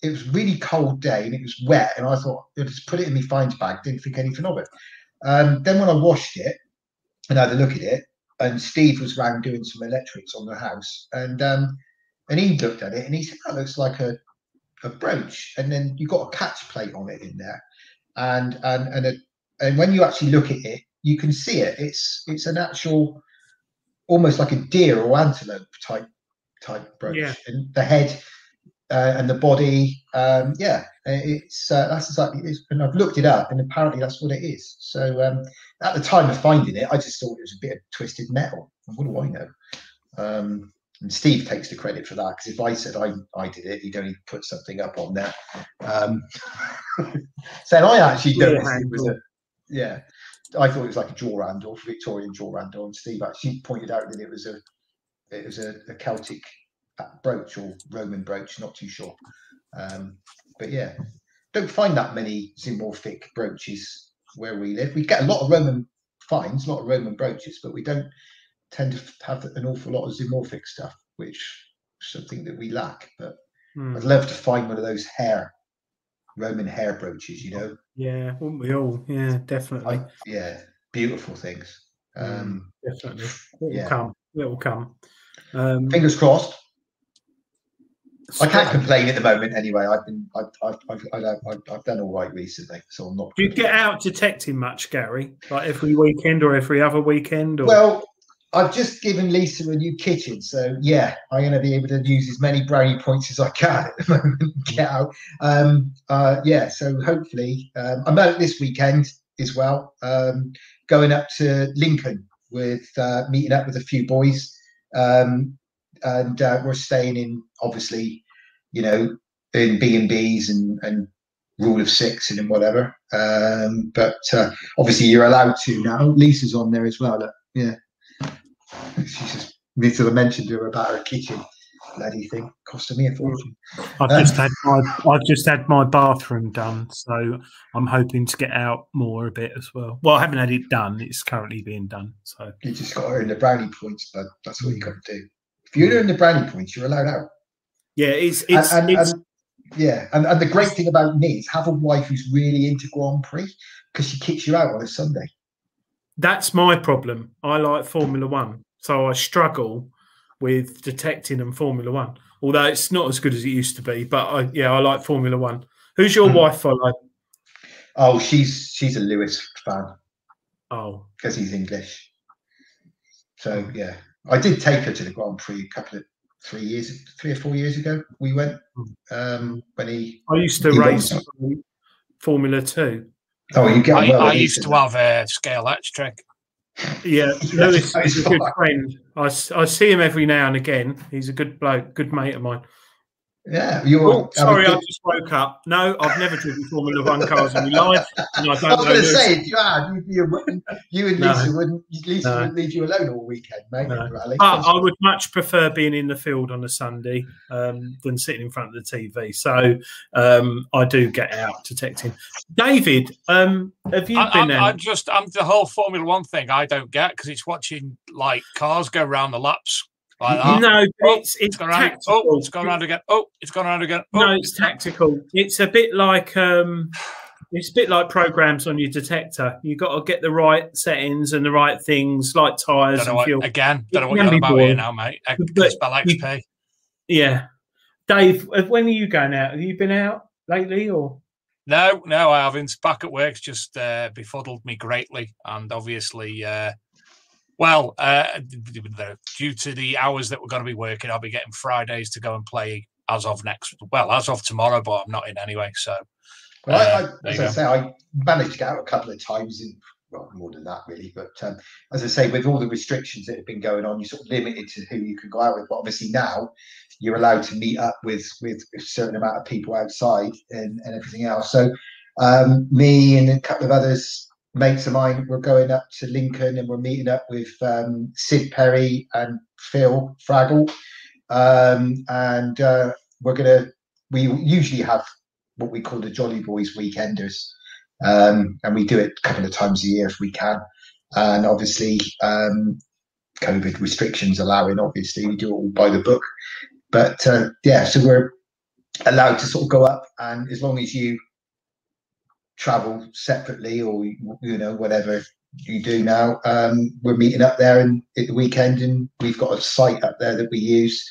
it 0.02 0.10
was 0.10 0.28
really 0.30 0.57
cold 0.57 1.02
day 1.02 1.26
and 1.26 1.34
it 1.34 1.41
was 1.41 1.61
wet, 1.68 1.94
and 1.98 2.07
I 2.07 2.15
thought 2.15 2.45
I'll 2.57 2.65
just 2.65 2.88
put 2.88 2.99
it 2.99 3.07
in 3.07 3.14
my 3.14 3.22
finds 3.22 3.56
bag. 3.56 3.84
Didn't 3.84 3.99
think 4.02 4.18
anything 4.18 4.45
of 4.45 4.57
it. 4.57 4.68
Um, 5.23 5.61
then 5.64 5.80
when 5.80 5.90
I 5.90 5.94
washed 5.94 6.38
it 6.38 6.57
and 7.30 7.38
I 7.40 7.48
had 7.48 7.56
a 7.56 7.60
look 7.60 7.72
at 7.72 7.82
it, 7.82 8.03
and 8.40 8.60
Steve 8.60 8.99
was 8.99 9.18
round 9.18 9.44
doing 9.44 9.64
some 9.64 9.84
electrics 9.88 10.34
on 10.36 10.45
the 10.45 10.56
house, 10.56 11.07
and 11.14 11.41
um, 11.41 11.78
and 12.30 12.40
he 12.40 12.57
looked 12.57 12.82
at 12.82 12.94
it 12.94 13.06
and 13.06 13.14
he 13.14 13.23
said 13.23 13.38
that 13.45 13.56
looks 13.56 13.78
like 13.78 13.99
a 13.99 14.15
a 14.84 14.90
brooch, 14.90 15.53
and 15.57 15.72
then 15.72 15.95
you 15.98 16.07
got 16.07 16.28
a 16.34 16.38
catch 16.38 16.68
plate 16.69 16.94
on 16.95 17.10
it 17.10 17.22
in 17.22 17.38
there, 17.38 17.64
and 18.15 18.60
and 18.64 18.88
and 18.94 19.06
a, 19.06 19.14
and 19.60 19.78
when 19.78 19.94
you 19.94 20.03
actually 20.03 20.32
look 20.32 20.49
at 20.49 20.65
it, 20.65 20.82
you 21.03 21.18
can 21.18 21.32
see 21.32 21.60
it. 21.61 21.76
It's 21.78 22.23
it's 22.28 22.48
an 22.48 22.57
actual 22.57 23.22
almost 24.07 24.40
like 24.40 24.52
a 24.52 24.56
deer 24.56 24.99
or 24.99 25.18
antelope 25.19 25.68
type 25.86 26.07
type 26.64 26.99
brooch, 26.99 27.18
Yeah. 27.18 27.34
and 27.48 27.72
the 27.76 27.84
head 27.84 28.22
uh, 28.91 29.15
and 29.18 29.30
the 29.30 29.35
body. 29.35 30.03
Um, 30.13 30.53
yeah, 30.59 30.84
it's 31.05 31.72
uh, 31.72 31.88
that's 31.88 32.09
exactly. 32.09 32.41
It's, 32.43 32.65
and 32.69 32.84
I've 32.84 32.95
looked 32.95 33.18
it 33.18 33.26
up, 33.26 33.51
and 33.51 33.61
apparently 33.61 33.99
that's 33.99 34.22
what 34.22 34.31
it 34.31 34.43
is. 34.43 34.76
So 34.80 35.22
um, 35.23 35.43
at 35.81 35.95
the 35.95 36.01
time 36.01 36.30
of 36.30 36.39
finding 36.39 36.76
it, 36.76 36.88
I 36.91 36.97
just 36.97 37.19
thought 37.19 37.38
it 37.38 37.41
was 37.41 37.57
a 37.57 37.65
bit 37.65 37.73
of 37.73 37.80
twisted 37.95 38.30
metal. 38.30 38.72
What 38.95 39.05
do 39.05 39.19
I 39.19 39.27
know? 39.30 39.47
Um, 40.18 40.73
and 41.01 41.11
Steve 41.11 41.47
takes 41.47 41.69
the 41.69 41.76
credit 41.76 42.05
for 42.05 42.15
that 42.15 42.35
because 42.38 42.53
if 42.53 42.59
I 42.59 42.73
said 42.73 42.95
I, 42.95 43.13
I 43.39 43.47
did 43.47 43.65
it, 43.65 43.81
he'd 43.81 43.95
only 43.95 44.15
put 44.27 44.45
something 44.45 44.81
up 44.81 44.97
on 44.97 45.13
there. 45.15 45.34
Um, 45.80 46.22
so 47.65 47.77
I 47.77 47.97
actually 47.97 48.35
Yeah, 48.35 48.47
noticed 48.47 48.81
it 48.81 48.89
was 48.91 49.07
a 49.07 49.15
yeah. 49.69 50.01
I 50.59 50.68
thought 50.68 50.84
it 50.84 50.88
was 50.88 50.97
like 50.97 51.09
a 51.09 51.15
jaw 51.15 51.47
handle, 51.47 51.80
Victorian 51.85 52.34
jaw 52.34 52.57
handle, 52.57 52.85
and 52.85 52.95
Steve 52.95 53.22
actually 53.22 53.61
pointed 53.63 53.89
out 53.89 54.11
that 54.11 54.19
it 54.19 54.30
was 54.30 54.45
a 54.45 54.55
it 55.35 55.45
was 55.45 55.59
a, 55.59 55.76
a 55.89 55.95
Celtic 55.95 56.43
uh, 57.02 57.10
brooch 57.23 57.57
or 57.57 57.76
Roman 57.90 58.23
brooch, 58.23 58.60
not 58.60 58.76
too 58.76 58.88
sure. 58.88 59.15
Um, 59.78 60.18
but 60.60 60.69
yeah, 60.69 60.94
don't 61.53 61.69
find 61.69 61.95
that 61.98 62.15
many 62.15 62.53
zoomorphic 62.60 63.23
brooches 63.36 64.11
where 64.36 64.60
we 64.60 64.76
live. 64.76 64.95
We 64.95 65.06
get 65.06 65.23
a 65.23 65.26
lot 65.26 65.41
of 65.41 65.52
Roman 65.52 65.88
finds, 66.30 66.68
a 66.68 66.72
lot 66.73 66.82
of 66.82 66.88
Roman 66.88 67.15
brooches, 67.15 67.60
but 67.64 67.73
we 67.73 67.84
don't 67.84 68.10
tend 68.72 68.94
to 68.94 69.26
have 69.26 69.45
an 69.56 69.65
awful 69.65 69.91
lot 69.91 70.06
of 70.06 70.15
zoomorphic 70.15 70.65
stuff, 70.65 70.95
which 71.18 71.38
is 72.02 72.11
something 72.11 72.44
that 72.45 72.57
we 72.57 72.69
lack. 72.69 73.10
But 73.19 73.36
Hmm. 73.76 73.95
I'd 73.95 74.03
love 74.03 74.28
to 74.28 74.34
find 74.34 74.68
one 74.68 74.78
of 74.78 74.84
those 74.84 75.06
hair 75.06 75.53
Roman 76.38 76.68
hair 76.68 76.94
brooches, 76.94 77.44
you 77.44 77.52
know. 77.52 77.78
Yeah, 77.95 78.36
wouldn't 78.40 78.61
we 78.61 78.73
all? 78.73 79.03
Yeah, 79.07 79.40
definitely. 79.45 79.98
I, 79.98 80.06
yeah, 80.26 80.61
beautiful 80.91 81.36
things. 81.36 81.88
Um, 82.15 82.72
definitely. 82.86 83.26
It 83.26 83.32
will 83.60 83.73
yeah. 83.73 83.90
come. 83.90 84.14
It 84.36 84.45
will 84.45 84.57
come. 84.57 84.95
Um, 85.53 85.90
fingers 85.90 86.18
crossed. 86.18 86.57
I 88.40 88.48
can't 88.48 88.70
complain 88.70 89.08
at 89.08 89.16
the 89.16 89.22
moment. 89.22 89.56
Anyway, 89.56 89.86
I've 89.86 90.06
been, 90.06 90.30
I've, 90.36 90.45
I've, 90.64 90.80
I've, 90.90 91.08
I've, 91.14 91.24
I've, 91.48 91.62
I've 91.72 91.84
done 91.84 91.99
all 91.99 92.14
right 92.14 92.32
recently, 92.34 92.82
so 92.90 93.08
I'm 93.08 93.18
not. 93.18 93.36
Do 93.36 93.44
you 93.44 93.49
get 93.49 93.74
out 93.74 94.02
detecting 94.02 94.58
much, 94.58 94.90
Gary? 94.90 95.34
Like 95.49 95.68
every 95.68 95.95
weekend 95.95 96.44
or 96.44 96.56
every 96.56 96.82
other 96.82 97.02
weekend? 97.02 97.60
Or 97.60 97.66
Well, 97.66 98.03
I've 98.53 98.74
just 98.74 99.02
given 99.02 99.32
Lisa 99.32 99.70
a 99.70 99.76
new 99.76 99.95
kitchen, 99.95 100.41
so 100.41 100.76
yeah, 100.82 101.16
I'm 101.32 101.41
going 101.41 101.53
to 101.53 101.60
be 101.60 101.74
able 101.74 101.88
to 101.88 102.02
use 102.03 102.30
as 102.30 102.41
many 102.41 102.64
brownie 102.64 102.99
points 102.99 103.32
as 103.32 103.40
I 103.40 103.49
can 103.52 103.86
at 103.86 104.06
the 104.06 104.14
moment. 104.24 104.44
Get 104.66 104.90
out, 104.90 105.16
um, 105.40 105.94
uh, 106.10 106.41
yeah. 106.44 106.68
So 106.68 107.02
hopefully, 107.02 107.72
um, 107.76 108.03
I'm 108.06 108.20
out 108.20 108.40
this 108.40 108.60
weekend 108.60 109.08
as 109.40 109.56
well. 109.56 109.94
Um, 110.03 110.52
going 110.88 111.14
up 111.14 111.28
to 111.38 111.72
Lincoln 111.76 112.28
with 112.49 112.88
uh, 112.98 113.24
meeting 113.30 113.53
up 113.53 113.68
with 113.68 113.78
a 113.78 113.82
few 113.82 114.06
boys, 114.06 114.53
um, 114.95 115.58
and 116.03 116.41
uh, 116.41 116.61
we're 116.64 116.73
staying 116.73 117.18
in 117.18 117.44
obviously, 117.61 118.23
you 118.72 118.82
know, 118.82 119.18
in 119.53 119.80
B 119.80 119.95
and 119.95 120.10
B's 120.10 120.49
and 120.49 120.80
and 120.84 121.07
rule 121.60 121.82
of 121.82 121.90
six 121.90 122.30
and 122.32 122.40
in 122.40 122.48
whatever. 122.48 122.95
Um, 123.14 123.91
but 123.94 124.18
uh, 124.34 124.52
obviously, 124.78 125.07
you're 125.07 125.26
allowed 125.26 125.56
to 125.64 125.84
now. 125.84 126.03
Lisa's 126.03 126.56
on 126.56 126.72
there 126.72 126.86
as 126.86 126.99
well. 126.99 127.19
Look, 127.19 127.34
yeah. 127.53 127.76
She 128.98 129.26
just 129.26 129.60
needs 129.76 129.98
to 129.98 130.10
mention 130.11 130.48
to 130.48 130.57
her 130.57 130.68
about 130.68 130.90
her 130.90 131.03
kitchen 131.03 131.44
bloody 131.98 132.28
thing 132.28 132.52
costing 132.68 132.98
me 132.98 133.07
a 133.07 133.15
fortune. 133.15 133.56
I've 133.99 134.10
just 134.10 134.36
had 134.36 134.52
my 134.64 134.82
I've 135.10 135.23
just 135.26 135.48
had 135.48 135.68
my 135.68 135.84
bathroom 135.84 136.52
done, 136.52 136.88
so 136.91 137.40
I'm 137.76 137.88
hoping 137.88 138.26
to 138.26 138.38
get 138.38 138.52
out 138.52 138.88
more 138.94 139.28
a 139.28 139.32
bit 139.32 139.52
as 139.57 139.69
well. 139.73 139.99
Well, 140.03 140.15
I 140.15 140.22
haven't 140.22 140.38
had 140.38 140.52
it 140.52 140.69
done; 140.69 141.02
it's 141.02 141.23
currently 141.23 141.61
being 141.61 141.88
done. 141.88 142.14
So 142.23 142.52
You 142.64 142.72
just 142.72 142.95
got 142.95 143.02
to 143.02 143.07
earn 143.07 143.28
the 143.28 143.36
brownie 143.36 143.69
points, 143.69 144.11
but 144.14 144.26
that's 144.45 144.64
what 144.64 144.76
you 144.76 144.80
got 144.80 144.95
to 145.03 145.14
do. 145.14 145.28
If 145.73 145.77
you 145.77 145.91
earn 145.91 146.07
the 146.07 146.14
brownie 146.14 146.49
points, 146.49 146.76
you're 146.76 146.85
allowed 146.85 147.07
out. 147.07 147.30
yeah, 147.95 148.10
it's 148.10 148.43
it's, 148.49 148.73
and, 148.73 148.89
it's 148.89 149.11
and- 149.11 149.26
yeah, 149.77 150.07
and, 150.14 150.26
and 150.26 150.39
the 150.39 150.45
great 150.45 150.69
thing 150.69 150.88
about 150.88 151.18
me 151.18 151.39
is 151.39 151.48
have 151.48 151.68
a 151.68 151.72
wife 151.72 152.07
who's 152.07 152.30
really 152.34 152.68
into 152.68 152.88
Grand 152.91 153.23
Prix 153.23 153.48
because 153.91 154.10
she 154.10 154.19
kicks 154.19 154.45
you 154.45 154.56
out 154.56 154.73
on 154.76 154.81
a 154.81 154.88
Sunday. 154.88 155.26
that's 156.18 156.53
my 156.53 156.76
problem. 156.76 157.31
I 157.43 157.57
like 157.57 157.85
Formula 157.85 158.27
One, 158.27 158.64
so 158.80 159.07
I 159.07 159.14
struggle 159.14 159.89
with 160.41 160.81
detecting 160.81 161.39
and 161.39 161.56
Formula 161.56 161.89
One. 161.91 162.18
Although 162.41 162.65
it's 162.65 162.91
not 162.91 163.07
as 163.07 163.19
good 163.19 163.34
as 163.34 163.45
it 163.45 163.49
used 163.49 163.76
to 163.77 163.81
be, 163.81 164.03
but 164.03 164.26
I, 164.26 164.49
yeah, 164.53 164.72
I 164.72 164.80
like 164.80 165.03
Formula 165.03 165.38
One. 165.38 165.64
Who's 165.95 166.15
your 166.15 166.30
hmm. 166.30 166.35
wife 166.35 166.57
follow? 166.60 166.91
Oh, 167.95 168.19
she's 168.19 168.72
she's 168.73 168.98
a 168.98 168.99
Lewis 168.99 169.48
fan 169.64 169.93
Oh, 170.72 171.06
because 171.18 171.35
he's 171.35 171.53
English. 171.53 172.11
So 173.38 173.65
oh. 173.68 173.72
yeah, 173.73 173.95
I 174.30 174.38
did 174.39 174.61
take 174.61 174.84
her 174.84 174.93
to 174.93 175.03
the 175.03 175.11
Grand 175.11 175.38
Prix 175.39 175.61
a 175.64 175.68
couple 175.73 175.99
of 175.99 176.06
three 176.43 176.61
years, 176.61 177.03
three 177.19 177.31
or 177.31 177.35
four 177.35 177.56
years 177.56 177.77
ago. 177.77 178.03
We 178.19 178.34
went 178.34 178.60
um, 179.10 179.64
when 179.76 179.88
he. 179.88 180.22
I 180.30 180.35
used 180.35 180.61
to 180.64 180.72
race 180.73 181.14
Formula 182.19 182.61
Two. 182.61 183.07
Oh, 183.56 183.68
you 183.68 183.81
get 183.84 183.98
I, 183.98 184.10
well. 184.10 184.22
I 184.22 184.34
used 184.34 184.57
Lisa 184.57 184.69
to 184.69 184.76
have 184.76 184.95
a 184.95 185.27
scale 185.27 185.61
electric. 185.61 186.18
Yeah, 187.03 187.34
Lewis 187.53 187.93
is 187.95 188.18
is 188.18 188.26
a 188.26 188.30
good 188.30 188.39
fine. 188.39 188.53
friend. 188.56 188.99
I, 189.18 189.26
s- 189.26 189.52
I 189.52 189.65
see 189.65 189.91
him 189.91 189.99
every 189.99 190.26
now 190.26 190.48
and 190.48 190.56
again. 190.56 190.95
He's 191.11 191.27
a 191.27 191.34
good 191.34 191.60
bloke, 191.60 191.93
good 191.93 192.14
mate 192.14 192.34
of 192.34 192.41
mine. 192.41 192.61
Yeah, 193.47 193.84
you're. 193.84 194.13
Oh, 194.13 194.30
sorry, 194.34 194.68
I 194.68 194.76
just 194.76 195.01
woke 195.03 195.34
up. 195.34 195.61
No, 195.65 195.95
I've 195.99 196.19
never 196.19 196.35
driven 196.35 196.63
Formula 196.65 197.03
One 197.03 197.26
cars 197.26 197.55
in 197.55 197.72
my 197.72 197.80
life, 197.88 198.05
and 198.15 198.27
I 198.38 198.43
I 198.45 198.47
was 198.49 198.61
don't 198.61 198.69
know. 198.69 198.84
going 198.84 198.95
to 199.01 199.03
say, 199.03 199.34
if 199.34 199.47
you 199.47 199.57
had, 199.57 199.91
you'd 199.95 200.07
be 200.07 200.19
a, 200.19 200.81
you 200.91 201.07
and 201.07 201.19
No. 201.19 201.31
Lisa 201.34 201.51
wouldn't. 201.57 201.84
Lisa 202.05 202.30
No. 202.30 202.35
wouldn't 202.35 202.55
leave 202.55 202.73
you 202.73 202.85
alone 202.85 203.09
all 203.09 203.26
weekend, 203.26 203.63
mate. 203.72 203.88
No. 203.88 204.07
Rally. 204.11 204.35
But 204.38 204.61
I 204.68 204.80
would 204.80 204.93
much 205.01 205.31
prefer 205.31 205.72
being 205.72 205.95
in 205.95 206.07
the 206.07 206.15
field 206.15 206.51
on 206.51 206.63
a 206.63 206.69
Sunday 206.69 207.26
um, 207.49 207.97
than 208.03 208.15
sitting 208.15 208.43
in 208.43 208.51
front 208.51 208.76
of 208.76 208.85
the 208.85 208.97
TV. 208.97 209.34
So 209.34 209.76
um, 210.13 210.68
I 210.73 210.85
do 210.85 211.09
get 211.09 211.34
out 211.34 211.63
detecting. 211.63 212.13
David, 212.55 213.18
um, 213.27 213.73
have 213.91 214.07
you 214.07 214.19
I, 214.19 214.31
been 214.34 214.51
I'm. 214.51 214.63
I'm 214.63 214.77
just 214.77 215.09
I'm 215.09 215.26
the 215.34 215.43
whole 215.43 215.65
Formula 215.65 216.05
One 216.05 216.23
thing 216.26 216.51
I 216.51 216.68
don't 216.68 216.91
get 216.91 217.11
because 217.11 217.27
it's 217.30 217.47
watching 217.47 217.97
like 218.13 218.43
cars 218.55 218.89
go 218.89 219.03
round 219.03 219.34
the 219.34 219.39
laps 219.39 219.88
like 220.22 220.43
that. 220.43 220.61
No, 220.61 220.85
oh, 221.03 221.15
it's 221.19 221.35
it's 221.39 221.57
gone 221.57 221.69
around, 221.69 221.81
tactical. 221.81 222.23
oh, 222.26 222.38
it's 222.38 222.49
gone 222.49 222.65
around 222.68 222.84
again. 222.84 222.99
Oh, 223.10 223.26
it's 223.41 223.52
gone 223.52 223.65
around 223.65 223.81
again. 223.81 224.03
Oh, 224.14 224.19
No, 224.19 224.31
it's 224.34 224.56
tactical. 224.57 225.19
It's 225.34 225.60
a 225.60 225.68
bit 225.68 225.93
like 225.93 226.35
um, 226.38 226.89
it's 227.52 227.69
a 227.69 227.73
bit 227.73 227.89
like 227.89 228.07
programs 228.10 228.68
on 228.68 228.80
your 228.80 228.89
detector. 228.89 229.60
You 229.64 229.76
got 229.76 229.95
to 229.95 230.03
get 230.03 230.22
the 230.22 230.31
right 230.31 230.76
settings 230.77 231.34
and 231.34 231.45
the 231.45 231.52
right 231.52 231.81
things, 231.84 232.34
like 232.35 232.53
tires 232.57 233.06
and 233.07 233.15
what, 233.15 233.26
fuel. 233.26 233.43
again. 233.43 233.85
Don't 233.91 234.02
know 234.03 234.07
It 234.07 234.10
what 234.11 234.18
you're 234.26 234.35
about 234.38 234.49
boring. 234.52 234.68
here 234.68 234.76
now, 234.76 234.91
mate. 234.91 235.19
But 235.27 235.38
It's 235.68 235.76
you- 236.06 236.19
XP. 236.19 236.41
Yeah, 237.07 237.48
Dave, 238.07 238.48
when 238.48 238.85
are 238.85 238.89
you 238.89 239.07
going 239.07 239.34
out? 239.34 239.52
Have 239.52 239.61
you 239.61 239.76
been 239.77 239.91
out 239.91 240.27
lately, 240.48 240.89
or 240.89 241.19
No, 241.68 242.02
no, 242.06 242.31
I 242.31 242.39
haven't. 242.43 242.72
Back 242.81 243.03
at 243.03 243.11
work's 243.11 243.41
just 243.41 243.76
uh, 243.76 244.11
befuddled 244.14 244.64
me 244.64 244.76
greatly, 244.77 245.34
and 245.45 245.72
obviously, 245.73 246.43
uh, 246.45 246.72
well, 247.61 247.93
uh, 247.99 248.39
due 249.38 249.53
to 249.53 249.71
the 249.73 249.95
hours 249.95 250.29
that 250.29 250.41
we're 250.41 250.47
going 250.47 250.63
to 250.63 250.65
be 250.65 250.73
working, 250.73 251.11
I'll 251.11 251.19
be 251.19 251.29
getting 251.29 251.51
Fridays 251.51 252.09
to 252.09 252.19
go 252.19 252.33
and 252.33 252.43
play 252.43 252.88
as 253.07 253.23
of 253.23 253.45
next, 253.45 253.75
well, 253.91 254.11
as 254.11 254.29
of 254.29 254.41
tomorrow, 254.41 254.81
but 254.81 255.03
I'm 255.05 255.11
not 255.11 255.29
in 255.29 255.38
anyway. 255.38 255.69
So, 255.75 255.95
Well, 256.65 256.81
uh, 256.81 257.07
I, 257.23 257.29
as 257.29 257.39
I 257.39 257.45
go. 257.45 257.51
say, 257.51 257.63
I 257.63 257.93
managed 258.15 258.53
to 258.53 258.57
get 258.57 258.69
out 258.69 258.79
a 258.79 258.83
couple 258.83 259.11
of 259.11 259.23
times 259.23 259.61
in, 259.61 259.77
well, 260.09 260.27
more 260.33 260.49
than 260.51 260.63
that, 260.63 260.81
really. 260.88 261.13
But 261.15 261.33
um, 261.43 261.59
as 261.93 262.03
I 262.03 262.07
say, 262.07 262.31
with 262.31 262.47
all 262.47 262.57
the 262.57 262.67
restrictions 262.67 263.27
that 263.27 263.38
have 263.38 263.45
been 263.45 263.61
going 263.61 263.85
on, 263.85 263.99
you're 263.99 264.07
sort 264.07 264.23
of 264.23 264.29
limited 264.29 264.67
to 264.69 264.85
who 264.89 264.97
you 264.97 265.15
can 265.15 265.29
go 265.29 265.41
out 265.41 265.53
with. 265.53 265.67
But 265.69 265.77
obviously 265.77 266.09
now 266.09 266.49
you're 266.99 267.17
allowed 267.17 267.43
to 267.43 267.55
meet 267.55 267.77
up 267.77 267.99
with 268.03 268.27
with 268.41 268.63
a 268.75 268.81
certain 268.81 269.17
amount 269.17 269.38
of 269.38 269.45
people 269.45 269.75
outside 269.75 270.31
and, 270.49 270.79
and 270.83 270.95
everything 270.95 271.25
else. 271.25 271.51
So 271.51 271.71
um, 272.19 272.67
me 272.71 273.19
and 273.19 273.29
a 273.29 273.39
couple 273.39 273.65
of 273.65 273.71
others, 273.71 274.31
mates 274.53 274.88
of 274.88 274.94
mine, 274.94 275.26
we're 275.30 275.40
going 275.40 275.72
up 275.72 275.86
to 275.99 276.07
Lincoln 276.07 276.57
and 276.57 276.68
we're 276.68 276.78
meeting 276.78 277.07
up 277.07 277.26
with 277.30 277.49
um, 277.61 278.11
Sid 278.15 278.52
Perry 278.52 279.07
and 279.14 279.40
Phil 279.60 280.15
Fraggle. 280.28 280.69
Um, 281.30 282.03
and 282.10 282.60
uh, 282.60 282.91
we're 283.22 283.34
gonna 283.34 283.68
we 284.11 284.23
usually 284.23 284.82
have 284.82 285.06
what 285.56 285.72
we 285.72 285.82
call 285.82 285.99
the 285.99 286.10
Jolly 286.10 286.41
Boys 286.41 286.76
weekenders, 286.76 287.48
um, 288.03 288.60
and 288.64 288.76
we 288.76 288.86
do 288.86 288.99
it 288.99 289.14
a 289.18 289.28
couple 289.28 289.45
of 289.45 289.52
times 289.52 289.84
a 289.84 289.88
year 289.88 290.07
if 290.07 290.19
we 290.19 290.32
can. 290.32 290.60
And 291.15 291.45
obviously, 291.45 291.99
um, 292.22 292.80
COVID 293.41 293.80
restrictions 293.80 294.40
allowing, 294.40 294.80
obviously, 294.80 295.26
we 295.26 295.36
do 295.38 295.49
it 295.49 295.53
all 295.53 295.69
by 295.69 295.90
the 295.90 295.99
book. 295.99 296.23
But 296.91 297.26
uh, 297.26 297.49
yeah, 297.64 297.86
so 297.86 298.06
we're 298.06 298.32
allowed 299.06 299.40
to 299.40 299.45
sort 299.45 299.64
of 299.64 299.69
go 299.69 299.86
up, 299.86 300.03
and 300.19 300.52
as 300.52 300.61
long 300.61 300.80
as 300.80 300.94
you 300.94 301.18
travel 302.61 303.09
separately 303.13 303.81
or 303.81 304.05
you 304.05 304.57
know 304.57 304.75
whatever 304.75 305.23
you 305.63 305.81
do 305.83 306.01
now, 306.01 306.39
um, 306.45 306.91
we're 307.01 307.17
meeting 307.17 307.41
up 307.41 307.57
there 307.57 307.81
and 307.81 308.01
at 308.17 308.27
the 308.27 308.33
weekend, 308.33 308.81
and 308.81 309.09
we've 309.19 309.38
got 309.38 309.57
a 309.57 309.61
site 309.61 310.01
up 310.03 310.15
there 310.19 310.38
that 310.38 310.49
we 310.49 310.59
use. 310.59 311.05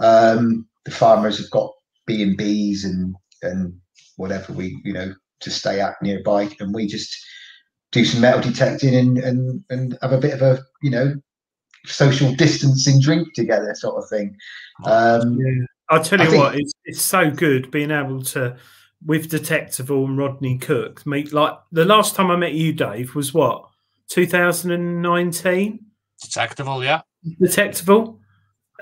Um, 0.00 0.66
the 0.84 0.90
farmers 0.90 1.38
have 1.38 1.50
got 1.50 1.70
B 2.06 2.22
and 2.22 2.36
B's 2.36 2.84
and 2.84 3.14
and 3.42 3.74
whatever 4.16 4.52
we 4.52 4.80
you 4.84 4.92
know 4.92 5.14
to 5.40 5.50
stay 5.50 5.80
at 5.80 6.00
nearby, 6.02 6.48
and 6.58 6.74
we 6.74 6.86
just 6.86 7.14
do 7.92 8.04
some 8.04 8.22
metal 8.22 8.40
detecting 8.40 8.96
and 8.96 9.18
and 9.18 9.62
and 9.70 9.98
have 10.02 10.12
a 10.12 10.18
bit 10.18 10.34
of 10.34 10.42
a 10.42 10.62
you 10.82 10.90
know 10.90 11.14
social 11.86 12.34
distancing 12.34 13.00
drink 13.00 13.28
together 13.34 13.74
sort 13.74 14.02
of 14.02 14.08
thing. 14.08 14.34
Um, 14.86 15.38
Yeah. 15.38 15.66
I'll 15.90 16.02
tell 16.02 16.18
you 16.18 16.30
think- 16.30 16.42
what, 16.42 16.54
it's 16.56 16.72
it's 16.86 17.02
so 17.02 17.30
good 17.30 17.70
being 17.70 17.90
able 17.90 18.22
to 18.22 18.56
with 19.04 19.30
Detectival 19.30 20.04
and 20.06 20.16
Rodney 20.18 20.56
Cook 20.58 21.04
meet 21.06 21.32
like 21.32 21.52
the 21.72 21.84
last 21.84 22.14
time 22.14 22.30
I 22.30 22.36
met 22.36 22.54
you, 22.54 22.72
Dave, 22.72 23.14
was 23.14 23.34
what 23.34 23.66
2019. 24.08 25.78
Detectable, 26.22 26.82
yeah. 26.84 27.02
Detectival. 27.40 28.18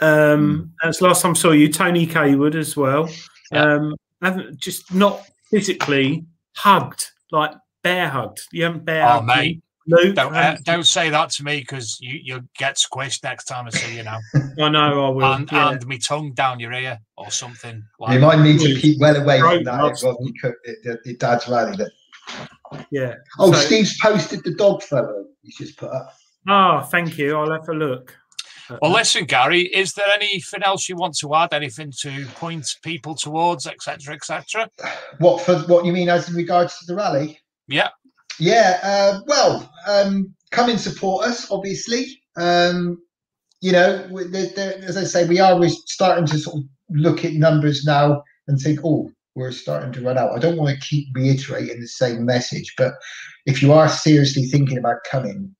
Um, 0.01 0.73
that's 0.83 0.99
the 0.99 1.05
last 1.07 1.23
time 1.23 1.33
I 1.33 1.35
saw 1.35 1.51
you, 1.51 1.73
Tony 1.73 2.07
Kaywood 2.07 2.55
as 2.55 2.77
well. 2.77 3.09
Um, 3.53 3.95
I 4.21 4.29
haven't 4.29 4.59
just 4.59 4.93
not 4.95 5.23
physically 5.51 6.25
hugged, 6.57 7.11
like 7.31 7.53
bear 7.83 8.09
hugged. 8.09 8.41
You 8.53 8.65
haven't 8.65 8.85
bear 8.85 9.05
Oh, 9.05 9.09
hugged 9.09 9.27
me. 9.27 9.35
mate. 9.35 9.63
Luke, 9.87 10.15
Don't, 10.15 10.35
uh, 10.35 10.57
don't 10.65 10.87
say 10.87 11.11
that 11.11 11.31
to 11.31 11.45
me 11.45 11.61
because 11.61 11.99
you, 12.01 12.21
you'll 12.23 12.49
get 12.57 12.77
squished 12.77 13.25
next 13.25 13.45
time 13.45 13.67
I 13.67 13.71
see 13.71 13.97
you 13.97 14.05
now. 14.05 14.19
I 14.61 14.69
know 14.69 15.07
I 15.07 15.09
will. 15.11 15.25
and, 15.25 15.51
yeah. 15.51 15.71
and 15.73 15.87
me 15.87 15.99
tongue 15.99 16.33
down 16.33 16.61
your 16.61 16.73
ear 16.73 16.99
or 17.17 17.31
something. 17.31 17.83
Like 17.99 18.15
Remind 18.15 18.43
me 18.45 18.59
to 18.59 18.81
keep 18.81 19.01
well 19.01 19.17
away 19.17 19.41
from 19.41 19.65
that. 19.65 19.77
that's- 19.83 20.03
It 20.03 20.07
was 20.07 20.33
because 20.33 20.55
the, 20.85 20.99
the 21.05 21.17
dad's 21.17 21.49
rally. 21.49 21.77
That 21.77 21.91
yeah. 22.91 23.15
oh, 23.39 23.53
So- 23.53 23.59
Steve's 23.59 23.99
posted 23.99 24.45
the 24.45 24.55
dog 24.55 24.83
photo. 24.83 25.25
He's 25.43 25.57
just 25.57 25.77
put 25.77 25.91
up. 25.91 26.15
Ah, 26.49 26.83
thank 26.83 27.19
you. 27.19 27.37
I'll 27.37 27.51
have 27.51 27.69
a 27.69 27.75
look. 27.75 28.17
Well, 28.81 28.93
listen, 28.93 29.25
Gary, 29.27 29.63
is 29.63 29.93
there 29.93 30.07
anything 30.15 30.63
else 30.63 30.89
you 30.89 30.97
want 30.97 31.17
to 31.19 31.35
add? 31.35 31.53
Anything 31.53 31.93
to 32.01 32.27
point 32.37 32.67
people 32.83 33.15
towards, 33.15 33.67
etc., 33.67 34.15
etc.? 34.15 34.69
What 35.19 35.43
for? 35.43 35.59
What 35.63 35.85
you 35.85 35.93
mean 35.93 36.09
as 36.09 36.29
in 36.29 36.37
regards 36.37 36.79
to 36.79 36.87
the 36.87 36.95
rally? 36.95 37.39
Yeah. 37.69 37.89
Yeah, 38.43 38.81
uh, 38.83 39.21
well, 39.29 39.73
um, 39.87 40.35
come 40.51 40.69
and 40.69 40.81
support 40.81 41.27
us, 41.27 41.49
obviously. 41.49 42.21
Um, 42.37 43.01
you 43.61 43.71
know, 43.71 44.09
there, 44.31 44.49
there, 44.49 44.83
as 44.83 44.97
I 44.97 45.05
say, 45.05 45.29
we 45.29 45.39
are 45.39 45.57
starting 45.87 46.27
to 46.27 46.39
sort 46.39 46.57
of 46.57 46.65
look 46.91 47.25
at 47.25 47.35
numbers 47.35 47.85
now 47.85 48.21
and 48.49 48.59
think, 48.59 48.81
oh, 48.83 49.13
we're 49.37 49.53
starting 49.53 49.93
to 49.93 50.01
run 50.01 50.19
out. 50.19 50.33
I 50.33 50.41
don't 50.41 50.57
want 50.57 50.75
to 50.77 50.85
keep 50.85 51.07
reiterating 51.15 51.79
the 51.79 51.87
same 51.87 52.27
message, 52.27 52.75
but 52.77 52.95
if 53.47 53.63
you 53.63 53.73
are 53.73 53.89
seriously 53.89 54.47
thinking 54.47 54.77
about 54.77 55.05
coming, 55.09 55.55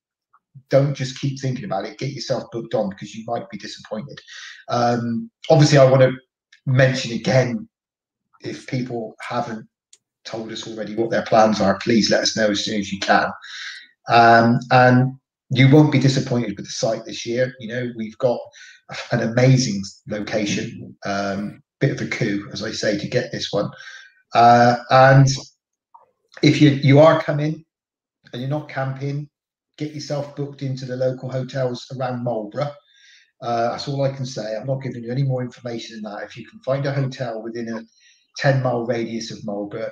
don't 0.69 0.93
just 0.93 1.21
keep 1.21 1.39
thinking 1.39 1.63
about 1.63 1.85
it. 1.85 1.97
Get 1.97 2.11
yourself 2.11 2.43
booked 2.51 2.73
on 2.73 2.89
because 2.89 3.15
you 3.15 3.23
might 3.25 3.49
be 3.49 3.57
disappointed. 3.57 4.19
Um, 4.67 5.31
obviously, 5.49 5.77
I 5.77 5.89
want 5.89 6.01
to 6.01 6.11
mention 6.65 7.13
again 7.13 7.69
if 8.41 8.67
people 8.67 9.15
haven't 9.21 9.69
told 10.25 10.51
us 10.51 10.67
already 10.67 10.95
what 10.95 11.09
their 11.09 11.25
plans 11.25 11.61
are, 11.61 11.77
please 11.79 12.09
let 12.09 12.21
us 12.21 12.37
know 12.37 12.49
as 12.51 12.65
soon 12.65 12.79
as 12.79 12.91
you 12.91 12.99
can. 12.99 13.29
Um, 14.09 14.59
and 14.71 15.13
you 15.49 15.69
won't 15.69 15.91
be 15.91 15.99
disappointed 15.99 16.55
with 16.57 16.65
the 16.65 16.71
site 16.71 17.05
this 17.05 17.25
year. 17.25 17.53
You 17.59 17.67
know, 17.67 17.91
we've 17.95 18.17
got 18.17 18.39
an 19.11 19.21
amazing 19.21 19.81
location, 20.07 20.95
um, 21.05 21.61
bit 21.79 21.91
of 21.91 22.01
a 22.01 22.09
coup, 22.09 22.49
as 22.51 22.63
I 22.63 22.71
say, 22.71 22.97
to 22.97 23.07
get 23.07 23.31
this 23.31 23.51
one. 23.51 23.69
Uh, 24.33 24.77
and 24.89 25.27
if 26.41 26.59
you 26.61 26.71
you 26.71 26.99
are 26.99 27.21
coming 27.21 27.63
and 28.31 28.41
you're 28.41 28.49
not 28.49 28.69
camping, 28.69 29.29
get 29.77 29.93
yourself 29.93 30.35
booked 30.35 30.61
into 30.61 30.85
the 30.85 30.95
local 30.95 31.29
hotels 31.29 31.85
around 31.97 32.23
Marlborough. 32.23 32.71
Uh, 33.41 33.71
that's 33.71 33.87
all 33.87 34.03
I 34.03 34.11
can 34.11 34.25
say. 34.25 34.55
I'm 34.55 34.65
not 34.65 34.81
giving 34.81 35.03
you 35.03 35.11
any 35.11 35.23
more 35.23 35.43
information 35.43 36.01
than 36.01 36.11
that. 36.11 36.23
If 36.23 36.37
you 36.37 36.47
can 36.47 36.59
find 36.61 36.85
a 36.85 36.93
hotel 36.93 37.43
within 37.43 37.69
a 37.69 37.83
10 38.37 38.63
mile 38.63 38.85
radius 38.85 39.31
of 39.31 39.45
Marlborough, 39.45 39.91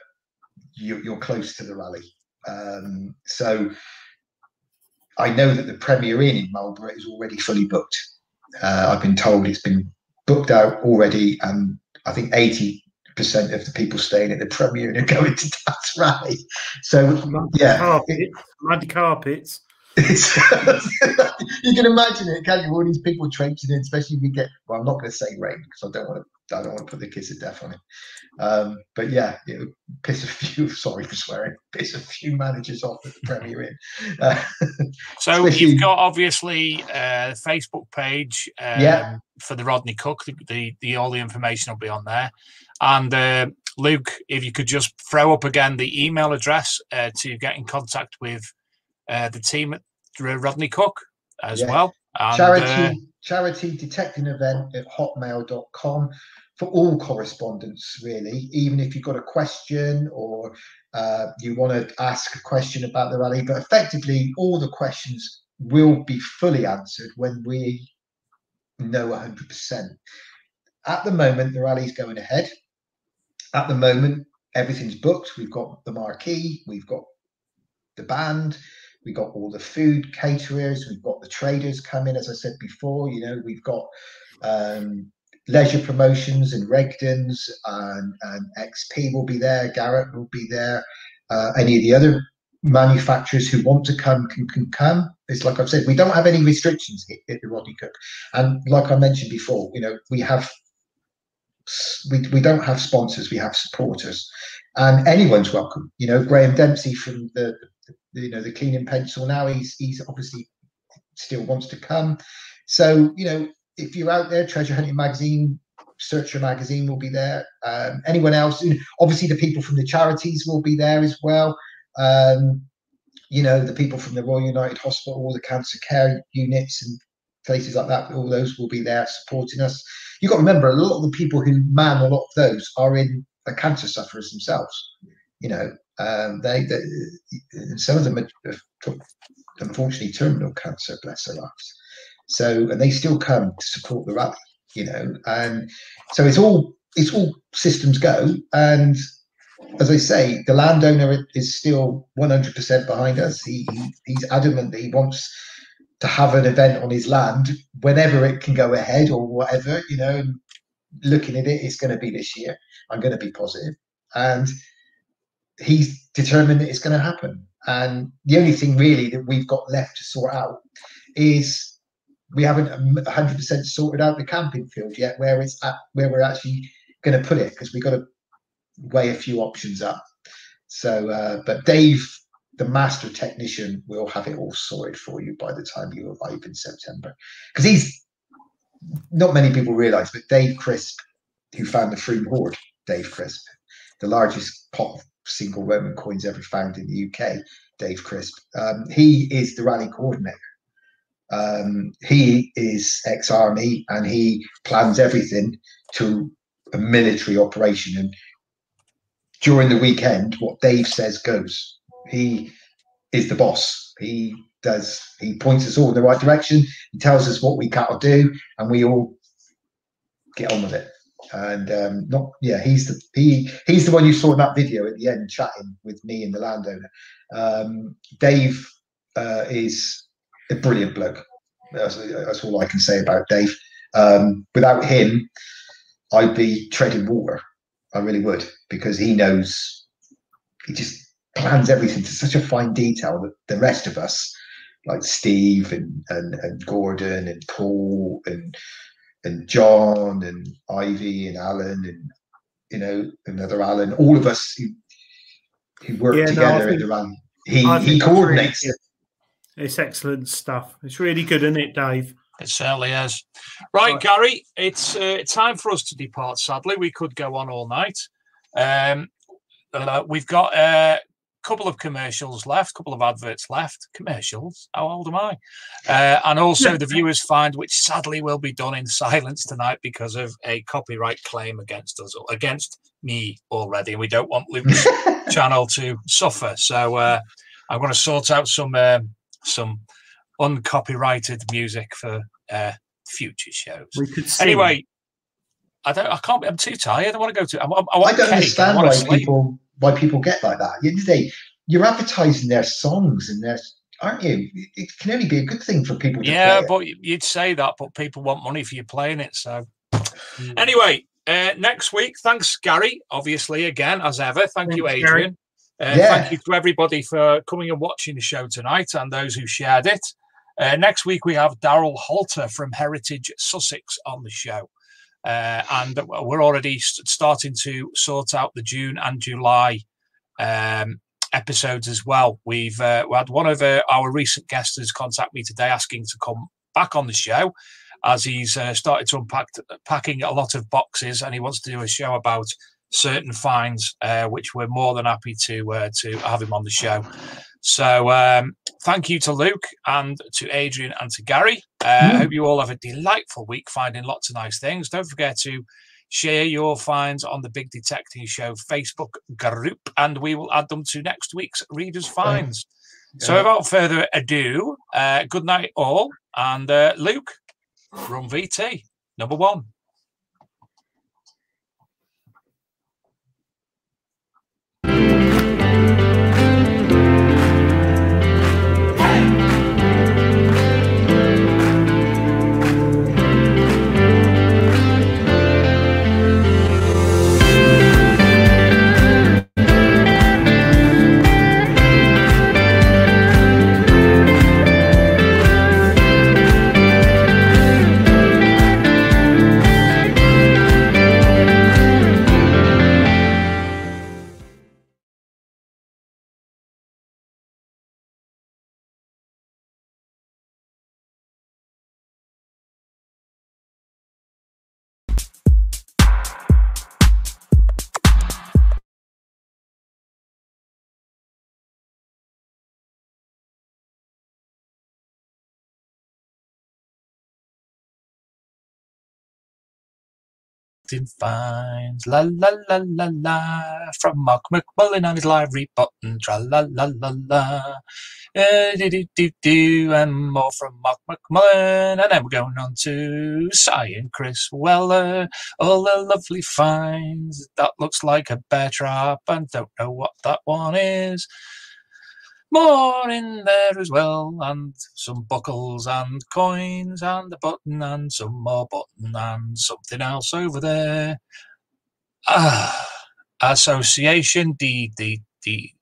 you, 0.74 0.98
you're 1.04 1.18
close 1.18 1.56
to 1.58 1.64
the 1.64 1.76
rally. 1.76 2.04
Um, 2.48 3.16
so 3.26 3.72
I 5.18 5.34
know 5.34 5.54
that 5.54 5.68
the 5.68 5.76
Premier 5.76 6.22
Inn 6.22 6.38
in 6.38 6.52
Marlborough 6.52 6.96
is 6.96 7.08
already 7.08 7.38
fully 7.38 7.66
booked. 7.66 7.98
Uh, 8.62 8.94
I've 8.94 9.02
been 9.02 9.16
told 9.16 9.48
it's 9.48 9.62
been 9.62 9.92
booked 10.26 10.52
out 10.52 10.82
already, 10.82 11.38
and 11.42 11.78
I 12.06 12.14
think 12.14 12.34
80% 12.34 12.82
of 13.54 13.66
the 13.66 13.72
people 13.76 14.00
staying 14.00 14.32
at 14.32 14.40
the 14.40 14.48
Premier 14.48 14.90
Inn 14.90 14.98
are 14.98 15.06
going 15.06 15.36
to 15.36 15.62
that 15.68 15.78
rally. 15.98 16.38
So, 16.84 17.50
yeah. 17.56 17.78
Carpet, 17.78 18.30
mud 18.62 18.90
carpets. 18.90 19.62
You 21.64 21.74
can 21.74 21.86
imagine 21.86 22.28
it, 22.30 22.46
can't 22.46 22.66
you? 22.66 22.72
All 22.72 22.86
these 22.86 23.02
people 23.02 23.30
traipsing 23.30 23.76
in, 23.76 23.82
especially 23.82 24.18
if 24.18 24.24
you 24.24 24.30
get. 24.30 24.48
Well, 24.68 24.80
I'm 24.80 24.86
not 24.86 25.00
going 25.00 25.12
to 25.12 25.18
say 25.18 25.28
rain 25.38 25.64
because 25.64 25.90
I 25.90 25.92
don't 25.92 26.10
want 26.10 26.24
to. 26.24 26.30
I 26.54 26.62
don't 26.62 26.74
want 26.74 26.88
to 26.88 26.92
put 26.92 27.00
the 27.00 27.08
kiss 27.10 27.32
of 27.32 27.40
death 27.40 27.64
on 27.64 27.74
it. 27.74 27.80
Um, 28.40 28.78
but 28.96 29.10
yeah, 29.10 29.38
it 29.48 29.60
would 29.60 29.74
piss 30.04 30.24
a 30.24 30.28
few. 30.28 30.70
Sorry 30.86 31.04
for 31.04 31.16
swearing. 31.16 31.56
Piss 31.72 31.94
a 31.96 32.00
few 32.00 32.36
managers 32.38 32.84
off 32.84 33.06
at 33.06 33.14
the 33.14 33.20
Premier 33.24 33.64
Inn. 33.64 33.78
Uh, 34.22 34.42
So 35.20 35.46
you've 35.48 35.80
got 35.80 35.98
obviously 36.00 36.82
uh, 36.84 37.30
the 37.34 37.42
Facebook 37.48 37.92
page 37.92 38.50
um, 38.60 38.82
Yeah. 38.82 39.18
for 39.42 39.56
the 39.56 39.64
Rodney 39.64 39.94
Cook. 39.94 40.24
The, 40.26 40.36
the, 40.48 40.76
the 40.82 40.96
all 40.96 41.12
the 41.12 41.20
information 41.20 41.72
will 41.72 41.78
be 41.80 41.90
on 41.90 42.04
there. 42.06 42.32
And 42.82 43.14
uh, 43.14 43.48
Luke, 43.78 44.12
if 44.28 44.44
you 44.44 44.52
could 44.52 44.68
just 44.68 44.94
throw 45.10 45.34
up 45.34 45.44
again 45.44 45.78
the 45.78 46.06
email 46.06 46.34
address 46.34 46.80
uh, 46.92 47.12
to 47.18 47.38
get 47.38 47.58
in 47.58 47.66
contact 47.66 48.18
with 48.22 48.44
uh, 49.10 49.30
the 49.30 49.40
team 49.40 49.74
at 49.74 49.82
Rodney 50.20 50.68
Cook 50.70 51.00
as 51.44 51.62
Yeah. 51.62 51.70
well. 51.70 51.94
And, 52.20 52.36
charity 52.38 52.66
uh, 52.66 52.94
charity 53.24 53.78
detecting 53.78 54.28
event 54.28 54.76
at 54.76 54.86
hotmail.com 54.88 56.10
for 56.62 56.68
all 56.68 56.96
correspondence, 57.00 58.00
really. 58.04 58.48
Even 58.52 58.80
if 58.80 58.94
you've 58.94 59.04
got 59.04 59.16
a 59.16 59.22
question 59.24 60.08
or 60.14 60.56
uh, 60.94 61.26
you 61.40 61.56
want 61.56 61.72
to 61.72 61.92
ask 62.00 62.36
a 62.36 62.42
question 62.42 62.86
about 62.86 63.12
the 63.12 63.18
rally, 63.18 63.42
but 63.42 63.58
effectively, 63.58 64.32
all 64.38 64.60
the 64.60 64.70
questions 64.70 65.42
will 65.58 66.04
be 66.04 66.20
fully 66.20 66.68
answered 66.68 67.10
when 67.16 67.42
we 67.48 67.90
know 68.78 69.08
100%. 69.08 69.90
At 70.86 71.04
the 71.04 71.10
moment, 71.10 71.56
the 71.56 71.62
rally's 71.62 71.98
going 71.98 72.20
ahead. 72.20 72.52
At 73.56 73.68
the 73.68 73.74
moment, 73.74 74.28
everything's 74.54 74.94
booked. 74.94 75.38
We've 75.38 75.50
got 75.50 75.84
the 75.86 75.94
marquee, 75.94 76.62
we've 76.68 76.86
got 76.86 77.06
the 77.98 78.04
band, 78.04 78.60
we've 79.04 79.16
got 79.16 79.32
all 79.32 79.50
the 79.50 79.58
food 79.58 80.16
caterers, 80.16 80.86
we've 80.88 81.02
got 81.02 81.22
the 81.22 81.28
traders 81.28 81.82
coming, 81.82 82.16
as 82.16 82.30
I 82.30 82.34
said 82.34 82.54
before. 82.60 83.10
You 83.10 83.22
know, 83.22 83.42
we've 83.44 83.64
got 83.64 83.88
um, 84.44 85.12
leisure 85.48 85.80
promotions 85.80 86.54
and 86.54 86.70
Regtons 86.70 87.50
and, 87.66 88.14
and 88.22 88.46
XP 88.58 89.14
will 89.14 89.26
be 89.26 89.38
there, 89.38 89.72
Garrett 89.74 90.16
will 90.16 90.30
be 90.32 90.48
there, 90.50 90.84
uh, 91.30 91.52
any 91.58 91.76
of 91.78 91.82
the 91.82 91.94
other 91.94 92.22
manufacturers 92.64 93.50
who 93.50 93.64
want 93.64 93.86
to 93.86 93.96
come 93.96 94.28
can, 94.28 94.48
can 94.48 94.70
come. 94.72 95.10
It's 95.28 95.44
like 95.44 95.60
I've 95.60 95.70
said, 95.70 95.88
we 95.88 95.96
don't 95.96 96.14
have 96.14 96.28
any 96.28 96.44
restrictions 96.44 97.06
here 97.08 97.18
at 97.30 97.42
the 97.42 97.48
Rodney 97.48 97.76
Cook. 97.80 97.94
And 98.34 98.62
like 98.68 98.92
I 98.92 98.96
mentioned 98.98 99.32
before, 99.32 99.72
you 99.74 99.82
know, 99.82 99.98
we 100.10 100.20
have 100.22 100.50
we, 102.10 102.28
we 102.34 102.42
don't 102.42 102.64
have 102.64 102.82
sponsors, 102.82 103.32
we 103.32 103.38
have 103.38 103.56
supporters. 103.56 104.30
And 104.76 105.08
anyone's 105.08 105.54
welcome. 105.54 105.92
You 105.98 106.08
know, 106.08 106.24
Graham 106.24 106.56
Dempsey 106.56 106.94
from 106.94 107.30
the, 107.36 107.56
the 108.14 108.22
you 108.22 108.30
know 108.30 108.42
the 108.42 108.52
cleaning 108.52 108.86
pencil 108.86 109.26
now, 109.26 109.48
he's 109.48 109.76
he's 109.78 110.02
obviously 110.08 110.48
still 111.16 111.44
wants 111.44 111.68
to 111.68 111.78
come. 111.78 112.18
So, 112.66 113.14
you 113.18 113.26
know, 113.26 113.50
if 113.78 113.96
you're 113.96 114.10
out 114.10 114.30
there, 114.30 114.46
Treasure 114.46 114.76
Hunting 114.76 114.96
Magazine, 114.96 115.60
Searcher 116.00 116.40
Magazine 116.40 116.88
will 116.88 116.98
be 116.98 117.10
there. 117.10 117.46
Um, 117.64 118.02
anyone 118.08 118.34
else, 118.34 118.66
obviously 119.00 119.28
the 119.28 119.36
people 119.36 119.62
from 119.62 119.76
the 119.76 119.86
charities 119.86 120.46
will 120.48 120.62
be 120.62 120.76
there 120.76 121.00
as 121.00 121.18
well. 121.24 121.58
Um, 121.98 122.62
you 123.30 123.44
know, 123.44 123.64
the 123.64 123.74
people 123.74 123.98
from 123.98 124.16
the 124.16 124.24
Royal 124.24 124.42
United 124.42 124.78
Hospital, 124.78 125.20
all 125.20 125.34
the 125.34 125.40
cancer 125.40 125.78
care 125.88 126.22
units 126.34 126.86
and 126.86 127.00
places 127.46 127.76
like 127.76 127.88
that, 127.88 128.12
all 128.12 128.30
those 128.30 128.58
will 128.58 128.68
be 128.68 128.82
there 128.82 129.08
supporting 129.08 129.62
us. 129.62 129.84
You've 130.22 130.32
got 130.32 130.38
to 130.38 130.44
remember, 130.44 130.70
a 130.70 130.76
lot 130.76 130.98
of 130.98 131.04
the 131.04 131.18
people 131.18 131.42
who 131.42 131.64
man 131.72 131.98
a 131.98 132.08
lot 132.08 132.24
of 132.24 132.30
those 132.36 132.72
are 132.78 132.98
in 132.98 133.26
are 133.48 133.56
cancer 133.56 133.88
sufferers 133.88 134.32
themselves. 134.32 134.98
You 135.40 135.50
know, 135.50 135.72
um, 135.98 136.42
they, 136.42 136.66
they 136.66 136.80
some 137.78 137.98
of 137.98 138.04
them 138.04 138.18
are, 138.18 138.28
unfortunately 139.60 140.12
terminal 140.12 140.54
cancer, 140.54 140.98
bless 141.02 141.26
their 141.26 141.36
lives. 141.36 141.81
So, 142.28 142.70
and 142.70 142.80
they 142.80 142.92
still 142.92 143.18
come 143.18 143.52
to 143.60 143.68
support 143.68 144.06
the 144.06 144.14
rally. 144.14 144.36
You 144.74 144.86
know, 144.86 145.16
and 145.26 145.70
so 146.14 146.26
it's 146.26 146.38
all 146.38 146.74
it's 146.96 147.14
all 147.14 147.36
systems 147.54 147.98
go. 147.98 148.36
And 148.54 148.96
as 149.80 149.92
I 149.92 149.98
say, 149.98 150.44
the 150.48 150.54
landowner 150.54 151.28
is 151.36 151.58
still 151.58 152.08
100% 152.20 152.88
behind 152.88 153.20
us. 153.20 153.42
He, 153.44 153.68
he 153.72 153.94
he's 154.06 154.32
adamant 154.32 154.72
that 154.72 154.82
he 154.82 154.90
wants 154.90 155.30
to 156.00 156.08
have 156.08 156.34
an 156.36 156.46
event 156.46 156.84
on 156.84 156.90
his 156.90 157.08
land 157.08 157.52
whenever 157.82 158.26
it 158.26 158.42
can 158.42 158.54
go 158.54 158.74
ahead 158.74 159.10
or 159.10 159.26
whatever. 159.26 159.82
You 159.90 159.98
know, 159.98 160.24
looking 161.04 161.38
at 161.38 161.48
it, 161.48 161.62
it's 161.62 161.78
going 161.78 161.92
to 161.92 161.98
be 161.98 162.12
this 162.12 162.38
year. 162.38 162.58
I'm 162.90 163.00
going 163.00 163.18
to 163.18 163.26
be 163.26 163.32
positive, 163.32 163.76
and 164.16 164.48
he's 165.60 166.08
determined 166.14 166.62
that 166.62 166.70
it's 166.70 166.80
going 166.80 166.98
to 166.98 167.04
happen. 167.04 167.46
And 167.68 168.12
the 168.26 168.38
only 168.38 168.54
thing 168.54 168.78
really 168.78 169.10
that 169.10 169.28
we've 169.28 169.48
got 169.48 169.72
left 169.72 169.98
to 169.98 170.04
sort 170.04 170.34
out 170.34 170.62
is 171.16 171.71
we 172.34 172.44
haven't 172.44 172.68
100% 172.70 173.66
sorted 173.66 174.02
out 174.02 174.18
the 174.18 174.26
camping 174.26 174.68
field 174.68 174.98
yet, 174.98 175.20
where 175.20 175.42
it's 175.42 175.64
at, 175.64 175.76
where 175.94 176.12
we're 176.12 176.22
actually 176.22 176.70
going 177.04 177.22
to 177.22 177.28
put 177.28 177.38
it, 177.38 177.52
because 177.52 177.74
we've 177.74 177.84
got 177.84 177.92
to 177.92 178.06
weigh 178.78 179.10
a 179.10 179.16
few 179.16 179.42
options 179.42 179.82
up. 179.82 180.04
So, 180.68 181.10
uh, 181.10 181.42
but 181.46 181.66
Dave, 181.66 182.08
the 182.58 182.66
master 182.66 183.10
technician, 183.10 183.84
will 183.88 184.08
have 184.08 184.28
it 184.28 184.38
all 184.38 184.54
sorted 184.54 184.98
for 184.98 185.22
you 185.22 185.36
by 185.40 185.52
the 185.52 185.64
time 185.64 185.92
you 185.94 186.16
arrive 186.22 186.44
in 186.46 186.56
September, 186.56 187.16
because 187.54 187.66
he's 187.66 188.06
not 189.12 189.34
many 189.34 189.54
people 189.54 189.74
realise, 189.74 190.12
but 190.12 190.22
Dave 190.30 190.58
Crisp, 190.58 191.00
who 191.56 191.66
found 191.66 191.92
the 191.92 191.98
Frome 191.98 192.26
Hoard, 192.26 192.56
Dave 192.88 193.12
Crisp, 193.12 193.46
the 194.00 194.08
largest 194.08 194.72
pot 194.72 194.96
of 194.96 195.04
single 195.26 195.66
Roman 195.66 195.96
coins 195.96 196.26
ever 196.26 196.42
found 196.42 196.78
in 196.78 196.88
the 196.88 197.06
UK, 197.06 197.38
Dave 197.78 198.04
Crisp, 198.04 198.38
um, 198.56 198.86
he 198.90 199.28
is 199.32 199.56
the 199.56 199.64
rally 199.64 199.88
coordinator. 199.90 200.38
Um, 201.32 201.94
he 202.02 202.52
is 202.56 203.02
ex-army 203.06 203.86
and 203.90 204.06
he 204.06 204.46
plans 204.66 205.00
everything 205.00 205.58
to 205.94 206.30
a 206.74 206.78
military 206.78 207.38
operation. 207.38 207.98
And 207.98 208.14
during 209.42 209.70
the 209.70 209.78
weekend, 209.78 210.36
what 210.40 210.62
Dave 210.62 210.88
says 210.88 211.18
goes. 211.18 211.80
He 212.10 212.52
is 213.12 213.30
the 213.30 213.36
boss. 213.36 213.94
He 214.00 214.36
does. 214.62 215.02
He 215.20 215.38
points 215.38 215.68
us 215.68 215.78
all 215.78 215.90
in 215.90 215.96
the 215.96 216.02
right 216.02 216.20
direction. 216.20 216.64
He 216.92 217.00
tells 217.00 217.28
us 217.28 217.42
what 217.42 217.58
we 217.58 217.70
to 217.90 217.98
do, 218.00 218.34
and 218.58 218.70
we 218.70 218.84
all 218.84 219.16
get 220.36 220.52
on 220.52 220.64
with 220.64 220.74
it. 220.74 220.90
And 221.34 221.72
um, 221.72 222.10
not 222.10 222.32
yeah, 222.42 222.62
he's 222.62 222.88
the 222.88 223.02
he 223.14 223.50
he's 223.68 223.86
the 223.86 223.92
one 223.92 224.06
you 224.06 224.14
saw 224.14 224.32
in 224.32 224.38
that 224.40 224.56
video 224.56 224.88
at 224.88 224.98
the 224.98 225.08
end 225.08 225.30
chatting 225.30 225.76
with 225.84 226.04
me 226.04 226.24
and 226.24 226.34
the 226.34 226.40
landowner. 226.40 226.90
Um, 227.34 227.96
Dave 228.20 228.68
uh, 229.16 229.46
is 229.50 230.04
a 230.52 230.56
brilliant 230.56 230.96
bloke. 230.96 231.26
That's, 231.74 231.96
that's 231.96 232.44
all 232.44 232.62
I 232.62 232.66
can 232.66 232.80
say 232.80 233.00
about 233.00 233.28
Dave. 233.30 233.56
Um, 233.94 234.46
without 234.54 234.84
him, 234.86 235.30
I'd 236.14 236.36
be 236.36 236.70
treading 236.70 237.08
water. 237.08 237.42
I 237.94 238.00
really 238.00 238.20
would 238.22 238.48
because 238.70 238.98
he 238.98 239.14
knows. 239.16 239.86
He 240.68 240.74
just 240.74 241.02
plans 241.36 241.70
everything 241.70 242.04
to 242.04 242.12
such 242.12 242.36
a 242.36 242.40
fine 242.42 242.74
detail 242.74 243.22
that 243.22 243.34
the 243.54 243.60
rest 243.60 243.88
of 243.88 243.98
us, 243.98 244.34
like 244.86 245.04
Steve 245.04 245.72
and 245.74 246.04
and, 246.10 246.36
and 246.36 246.66
Gordon 246.66 247.28
and 247.28 247.42
Paul 247.50 248.22
and 248.26 248.56
and 249.24 249.48
John 249.48 250.24
and 250.24 250.48
Ivy 250.70 251.28
and 251.28 251.38
Alan 251.38 251.84
and 251.86 252.12
you 252.72 252.78
know 252.80 253.12
another 253.28 253.62
Alan, 253.62 253.94
all 253.94 254.18
of 254.18 254.26
us 254.28 254.54
who, 254.58 254.68
who 255.86 255.98
work 255.98 256.16
Yeah, 256.16 256.26
no, 256.26 256.30
together 256.30 256.60
think- 256.70 256.74
at 256.74 256.80
the 256.80 256.88
run. 256.88 257.16
He 257.48 257.66
I 257.66 257.80
he 257.80 257.86
think 257.86 258.02
that's 258.02 258.12
really 258.12 258.16
coordinates. 258.16 258.64
It's 259.62 259.78
excellent 259.78 260.28
stuff. 260.28 260.76
It's 260.82 261.00
really 261.00 261.24
good, 261.24 261.44
isn't 261.44 261.56
it, 261.56 261.76
Dave? 261.76 262.16
It 262.40 262.50
certainly 262.50 262.90
is. 262.90 263.24
Right, 263.76 264.00
Gary, 264.00 264.44
it's 264.58 264.96
uh, 264.96 265.20
time 265.30 265.56
for 265.56 265.72
us 265.72 265.84
to 265.84 265.96
depart. 265.96 266.40
Sadly, 266.40 266.76
we 266.80 266.90
could 266.90 267.16
go 267.16 267.36
on 267.36 267.48
all 267.48 267.68
night. 267.68 268.00
Um, 268.58 269.10
uh, 269.72 270.04
we've 270.08 270.26
got 270.26 270.56
a 270.56 271.00
couple 271.44 271.68
of 271.68 271.78
commercials 271.78 272.48
left, 272.48 272.72
a 272.72 272.74
couple 272.74 272.92
of 272.92 273.04
adverts 273.04 273.52
left. 273.52 273.88
Commercials? 273.94 274.68
How 274.74 274.88
old 274.88 275.08
am 275.08 275.16
I? 275.16 275.38
Uh, 275.88 276.20
and 276.26 276.40
also 276.40 276.76
the 276.80 276.88
viewers 276.88 277.22
find, 277.22 277.56
which 277.56 277.82
sadly 277.82 278.24
will 278.24 278.40
be 278.40 278.54
done 278.54 278.74
in 278.74 278.88
silence 278.88 279.46
tonight 279.46 279.78
because 279.84 280.16
of 280.16 280.34
a 280.44 280.64
copyright 280.64 281.22
claim 281.24 281.60
against 281.60 282.00
us, 282.00 282.16
or 282.16 282.26
against 282.32 282.80
me 283.04 283.38
already, 283.52 283.92
and 283.92 284.00
we 284.00 284.08
don't 284.08 284.30
want 284.30 284.50
Luke's 284.50 284.88
channel 285.32 285.68
to 285.68 285.98
suffer. 286.08 286.56
So 286.58 286.96
uh, 286.96 287.20
I'm 287.70 287.80
going 287.80 287.94
to 287.94 287.98
sort 287.98 288.32
out 288.32 288.48
some 288.48 288.74
um, 288.74 289.14
some 289.44 289.82
uncopyrighted 290.40 291.44
music 291.52 291.96
for 291.96 292.22
uh, 292.52 292.72
future 293.08 293.52
shows. 293.52 293.88
We 293.98 294.08
could 294.08 294.30
sing. 294.30 294.48
Anyway, 294.48 294.86
I 295.86 295.94
don't. 295.94 296.08
I 296.08 296.18
can't. 296.18 296.46
I'm 296.46 296.58
too 296.58 296.76
tired. 296.76 297.16
I 297.16 297.18
want 297.18 297.34
to 297.34 297.40
go 297.40 297.46
to. 297.46 297.62
I, 297.62 297.68
want- 297.68 297.88
I, 297.94 297.98
want 297.98 298.14
I 298.14 298.18
don't 298.18 298.26
cake, 298.28 298.36
understand 298.36 298.72
I 298.72 298.76
want 298.76 298.88
why 298.88 298.94
sleep. 298.94 299.20
people 299.20 299.60
why 299.80 299.96
people 299.98 300.20
get 300.20 300.44
like 300.44 300.60
that. 300.60 300.76
At 300.76 300.82
the 300.82 300.90
end 300.90 301.00
of 301.00 301.06
the 301.06 301.12
day, 301.14 301.32
you're 301.68 301.86
advertising 301.86 302.50
their 302.50 302.64
songs 302.64 303.30
and 303.30 303.42
their 303.44 303.58
aren't 304.02 304.24
you? 304.24 304.50
It- 304.54 304.70
It 304.76 304.90
can 305.00 305.12
only 305.12 305.28
be 305.28 305.38
a 305.40 305.46
good 305.46 305.62
thing 305.64 305.86
for 305.86 305.96
people. 305.96 306.24
To 306.24 306.30
Yeah, 306.30 306.58
play 306.58 306.64
it. 306.64 306.68
but 306.68 307.06
you'd 307.06 307.24
say 307.24 307.54
that, 307.56 307.76
but 307.80 307.94
people 307.96 308.24
want 308.24 308.44
money 308.44 308.64
for 308.64 308.76
you 308.76 308.84
playing 308.84 309.20
it. 309.20 309.36
So, 309.36 309.66
anyway, 310.58 311.06
uh, 311.28 311.52
next 311.58 311.94
week, 311.94 312.16
thanks, 312.24 312.58
Gary. 312.58 313.02
Obviously, 313.12 313.66
again 313.66 314.02
as 314.02 314.20
ever, 314.20 314.48
thank 314.48 314.76
you, 314.76 314.88
Adrian. 314.88 315.06
Gary. 315.32 315.38
Uh, 315.82 315.96
Yeah. 315.98 316.08
Thank 316.20 316.32
you 316.32 316.38
to 316.38 316.54
everybody 316.54 317.02
for 317.02 317.42
coming 317.50 317.70
and 317.70 317.80
watching 317.80 318.16
the 318.16 318.22
show 318.22 318.48
tonight, 318.48 318.90
and 318.94 319.12
those 319.12 319.34
who 319.36 319.48
shared 319.48 319.88
it. 319.88 320.02
Uh, 320.60 320.76
next 320.76 321.06
week 321.06 321.26
we 321.26 321.34
have 321.34 321.60
Daryl 321.60 321.98
Halter 321.98 322.48
from 322.48 322.72
Heritage 322.74 323.32
Sussex 323.38 323.98
on 324.06 324.24
the 324.24 324.30
show, 324.30 324.70
uh, 325.26 325.64
and 325.72 326.00
we're 326.08 326.44
already 326.44 326.78
st- 326.80 327.08
starting 327.08 327.56
to 327.64 327.90
sort 327.96 328.34
out 328.34 328.52
the 328.54 328.62
June 328.62 328.98
and 329.02 329.20
July 329.20 329.80
um, 330.40 331.00
episodes 331.34 331.88
as 331.88 332.06
well. 332.06 332.40
We've 332.46 332.80
uh, 332.80 333.06
we 333.10 333.18
had 333.18 333.30
one 333.30 333.48
of 333.48 333.62
uh, 333.62 333.82
our 333.90 334.12
recent 334.12 334.48
guests 334.48 334.78
has 334.78 334.92
contact 334.92 335.34
me 335.34 335.44
today 335.44 335.70
asking 335.70 336.04
to 336.04 336.18
come 336.24 336.48
back 336.76 336.96
on 336.96 337.08
the 337.08 337.14
show 337.14 337.54
as 338.04 338.24
he's 338.24 338.58
uh, 338.58 338.74
started 338.74 339.08
to 339.08 339.18
unpack 339.18 339.48
packing 339.88 340.24
a 340.24 340.32
lot 340.32 340.56
of 340.56 340.70
boxes 340.70 341.22
and 341.22 341.34
he 341.34 341.40
wants 341.40 341.62
to 341.62 341.72
do 341.72 341.82
a 341.82 341.88
show 341.88 342.16
about 342.16 342.48
certain 342.92 343.32
finds, 343.34 343.96
uh, 344.02 344.26
which 344.28 344.54
we're 344.54 344.68
more 344.68 344.94
than 344.94 345.06
happy 345.06 345.36
to 345.46 345.72
uh, 345.74 345.90
to 346.00 346.18
have 346.20 346.42
him 346.42 346.54
on 346.54 346.64
the 346.64 346.70
show. 346.70 347.04
So 347.62 348.10
um, 348.10 348.54
thank 348.84 349.10
you 349.10 349.20
to 349.20 349.32
Luke 349.34 349.66
and 349.88 350.18
to 350.34 350.50
Adrian 350.50 350.94
and 351.00 351.10
to 351.12 351.24
Gary. 351.24 351.62
Uh, 351.84 351.88
I 351.88 352.14
Mm. 352.14 352.18
hope 352.18 352.32
you 352.32 352.46
all 352.46 352.60
have 352.60 352.70
a 352.72 352.76
delightful 352.78 353.46
week 353.48 353.70
finding 353.70 354.04
lots 354.04 354.30
of 354.30 354.36
nice 354.36 354.60
things. 354.60 354.90
Don't 354.90 355.10
forget 355.10 355.38
to 355.42 355.64
share 356.10 356.44
your 356.44 356.76
finds 356.76 357.24
on 357.24 357.42
the 357.42 357.50
Big 357.50 357.70
Detecting 357.70 358.26
Show 358.26 358.54
Facebook 358.70 359.14
group, 359.38 359.80
and 359.96 360.18
we 360.18 360.36
will 360.36 360.52
add 360.52 360.68
them 360.70 360.84
to 360.90 361.02
next 361.02 361.34
week's 361.34 361.64
Readers' 361.70 362.08
Finds. 362.08 362.66
So, 363.20 363.34
Yeah. 363.34 363.40
without 363.40 363.68
further 363.68 364.08
ado, 364.14 364.76
uh, 364.94 365.24
good 365.30 365.46
night, 365.46 365.72
all. 365.76 366.10
And 366.36 366.70
uh, 366.70 366.94
Luke, 366.98 367.32
from 368.06 368.30
VT, 368.30 368.84
number 369.18 369.36
one. 369.36 369.66
Captain 430.92 431.08
finds 431.20 432.06
la 432.06 432.22
la 432.22 432.50
la 432.68 432.82
la 432.86 433.10
la. 433.12 433.92
From 434.00 434.24
Mark 434.24 434.44
McMullen 434.52 435.08
on 435.08 435.16
his 435.16 435.26
library 435.26 435.70
button 435.76 436.18
tra 436.22 436.38
la 436.38 436.66
la 436.70 436.90
la 437.00 437.14
la. 437.30 437.62
Uh, 438.36 438.76
do 438.76 438.90
do 438.90 439.06
do 439.16 439.30
do 439.42 439.94
and 439.94 440.32
more 440.32 440.52
from 440.52 440.80
Mark 440.84 441.00
McMullen. 441.10 442.02
And 442.02 442.12
then 442.12 442.24
we're 442.24 442.30
going 442.30 442.58
on 442.60 442.74
to 442.82 443.50
Cy 443.54 443.86
and 443.96 444.12
Chris 444.12 444.50
Weller. 444.52 445.30
All 445.60 445.84
the 445.84 446.04
lovely 446.04 446.42
finds. 446.42 447.48
That 447.56 447.72
looks 447.80 448.04
like 448.04 448.30
a 448.30 448.42
bear 448.50 448.70
trap 448.70 449.20
and 449.30 449.48
don't 449.48 449.70
know 449.80 449.92
what 449.92 450.12
that 450.24 450.42
one 450.44 450.76
is 450.76 451.26
more 452.52 453.10
in 453.10 453.44
there 453.46 453.80
as 453.80 453.90
well, 453.90 454.38
and 454.42 454.74
some 454.96 455.24
buckles 455.24 455.88
and 455.88 456.22
coins 456.34 457.02
and 457.02 457.34
a 457.34 457.38
button 457.38 457.82
and 457.82 458.12
some 458.12 458.44
more 458.44 458.68
button 458.70 459.16
and 459.16 459.58
something 459.58 460.02
else 460.02 460.34
over 460.34 460.60
there. 460.60 461.20
Ah, 462.28 462.88
Association 463.42 464.52
D 464.54 464.92
D 464.96 465.22
D. 465.44 465.74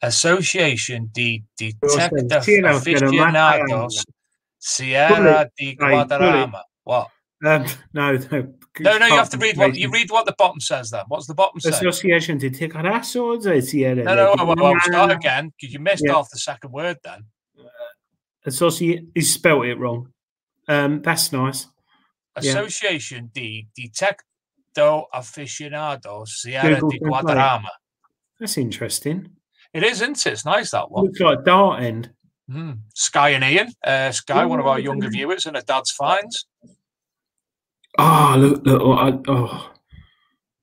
Association 0.00 1.10
D 1.12 1.42
Detective 1.56 2.30
Aficionados 2.30 4.04
Sierra. 4.58 5.50
Hey, 5.56 5.74
Guadarrama. 5.74 6.62
What? 6.84 7.10
Um, 7.44 7.64
no, 7.92 8.16
no. 8.16 8.54
No, 8.80 8.98
no, 8.98 9.06
you 9.06 9.16
have 9.16 9.30
to 9.30 9.38
read 9.38 9.56
what 9.56 9.74
you 9.76 9.90
read 9.90 10.10
what 10.10 10.26
the 10.26 10.34
bottom 10.38 10.60
says 10.60 10.90
then. 10.90 11.04
What's 11.08 11.26
the 11.26 11.34
bottom 11.34 11.60
say? 11.60 11.70
Association 11.70 12.38
de 12.38 12.50
Ticarasos, 12.50 13.62
Sierra. 13.64 14.04
No, 14.04 14.14
no, 14.14 14.44
well, 14.44 14.56
well, 14.56 14.80
start 14.82 15.10
again 15.10 15.52
because 15.56 15.72
you 15.72 15.80
missed 15.80 16.04
Yeah. 16.06 16.14
off 16.14 16.30
the 16.30 16.38
second 16.38 16.72
word 16.72 16.98
then. 17.02 17.24
Associate. 18.46 19.04
He 19.14 19.20
spelt 19.22 19.64
it 19.66 19.78
wrong. 19.78 20.12
Um, 20.68 21.02
that's 21.02 21.32
nice. 21.32 21.66
Yeah. 22.40 22.52
Association 22.52 23.30
di 23.34 23.66
Detecto 23.76 25.06
Aficionados 25.12 26.42
Sierra 26.42 26.74
Google 26.78 26.90
di 26.90 26.98
Translate. 26.98 27.36
Guadarrama. 27.36 27.68
That's 28.38 28.58
interesting. 28.58 29.28
It 29.72 29.82
is, 29.82 30.00
isn't 30.02 30.24
it? 30.24 30.32
It's 30.32 30.44
nice 30.44 30.70
that 30.70 30.90
one. 30.90 31.06
Looks 31.06 31.20
like 31.20 31.44
Dart 31.44 31.82
End. 31.82 32.10
Mm. 32.48 32.78
Sky 32.94 33.30
and 33.30 33.44
Ian. 33.44 33.72
Uh, 33.84 34.12
Sky, 34.12 34.46
one 34.46 34.60
of 34.60 34.66
our 34.66 34.78
younger 34.78 35.10
viewers, 35.10 35.46
and 35.46 35.56
a 35.56 35.62
dad's 35.62 35.90
finds. 35.90 36.46
Oh, 37.98 38.36
look, 38.38 38.64
look. 38.64 38.80
Oh, 38.80 39.22
oh. 39.28 39.72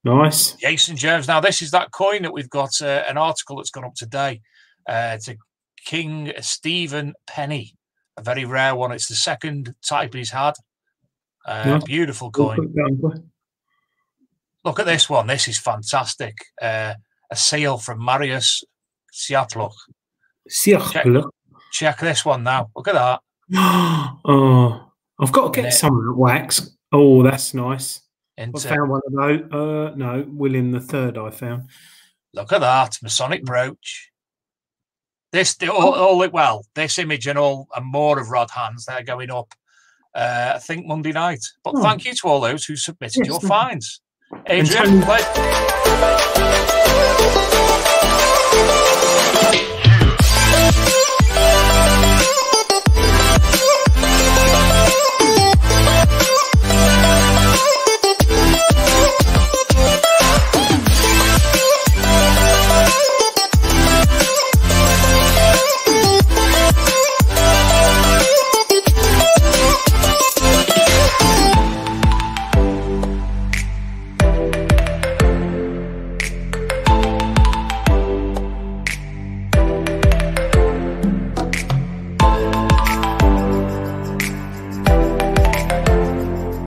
nice. 0.04 0.54
Jason 0.54 0.96
Jones. 0.96 1.28
Now, 1.28 1.42
this 1.42 1.62
is 1.62 1.72
that 1.72 1.92
coin 1.92 2.22
that 2.22 2.34
we've 2.34 2.50
got 2.50 2.82
uh, 2.82 3.04
an 3.10 3.18
article 3.18 3.58
that's 3.58 3.72
gone 3.72 3.84
up 3.84 3.96
today. 3.96 4.42
Uh, 4.88 5.12
it's 5.16 5.28
a 5.28 5.36
King 5.84 6.32
Stephen 6.40 7.14
Penny, 7.28 7.76
a 8.18 8.24
very 8.24 8.46
rare 8.46 8.76
one. 8.76 8.92
It's 8.92 9.08
the 9.08 9.16
second 9.16 9.76
type 9.88 10.14
he's 10.14 10.32
had. 10.32 10.54
Uh, 11.46 11.64
Nice. 11.66 11.84
Beautiful 11.84 12.32
coin. 12.32 12.56
put 12.56 12.74
that 12.74 12.82
on 12.82 12.98
quick. 12.98 13.22
Look 14.64 14.80
at 14.80 14.86
this 14.86 15.10
one. 15.10 15.28
This 15.28 15.48
is 15.48 15.60
fantastic. 15.60 16.38
Uh, 16.60 16.96
a 17.30 17.36
seal 17.36 17.78
from 17.78 18.04
Marius 18.04 18.64
Siapluk. 19.14 19.74
Check, 20.50 21.06
check 21.72 22.00
this 22.00 22.26
one 22.26 22.44
now. 22.44 22.70
Look 22.76 22.88
at 22.88 22.96
that. 22.96 23.20
oh, 24.26 24.92
I've 25.20 25.32
got 25.32 25.54
to 25.54 25.62
get 25.62 25.72
some 25.72 26.18
wax. 26.18 26.75
Oh, 26.98 27.22
that's 27.24 27.54
nice. 27.54 28.00
I 28.38 28.46
found 28.46 28.90
one 28.90 29.02
of 29.06 29.14
those. 29.14 29.52
Uh, 29.52 29.94
no, 29.98 30.26
William 30.30 30.72
the 30.72 30.80
Third. 30.80 31.18
I 31.18 31.30
found. 31.30 31.70
Look 32.34 32.54
at 32.54 32.62
that 32.62 32.98
Masonic 33.04 33.44
brooch. 33.44 34.12
This 35.34 35.58
all, 35.70 35.94
all 35.94 36.30
well, 36.30 36.66
this 36.74 36.98
image 36.98 37.28
and 37.28 37.38
all 37.38 37.68
and 37.76 37.86
more 37.86 38.18
of 38.18 38.30
Rod 38.30 38.50
Hands 38.50 38.86
they're 38.86 39.04
going 39.04 39.30
up. 39.30 39.54
Uh, 40.14 40.54
I 40.56 40.60
think 40.60 40.86
Monday 40.88 41.12
night. 41.12 41.44
But 41.66 41.74
Oh. 41.76 41.84
thank 41.84 42.06
you 42.06 42.14
to 42.14 42.28
all 42.30 42.40
those 42.40 42.64
who 42.64 42.78
submitted 42.78 43.18
Yes, 43.18 43.28
your 43.28 43.42
finds. 43.42 44.00
And 44.46 44.66
Adrian, 44.66 45.02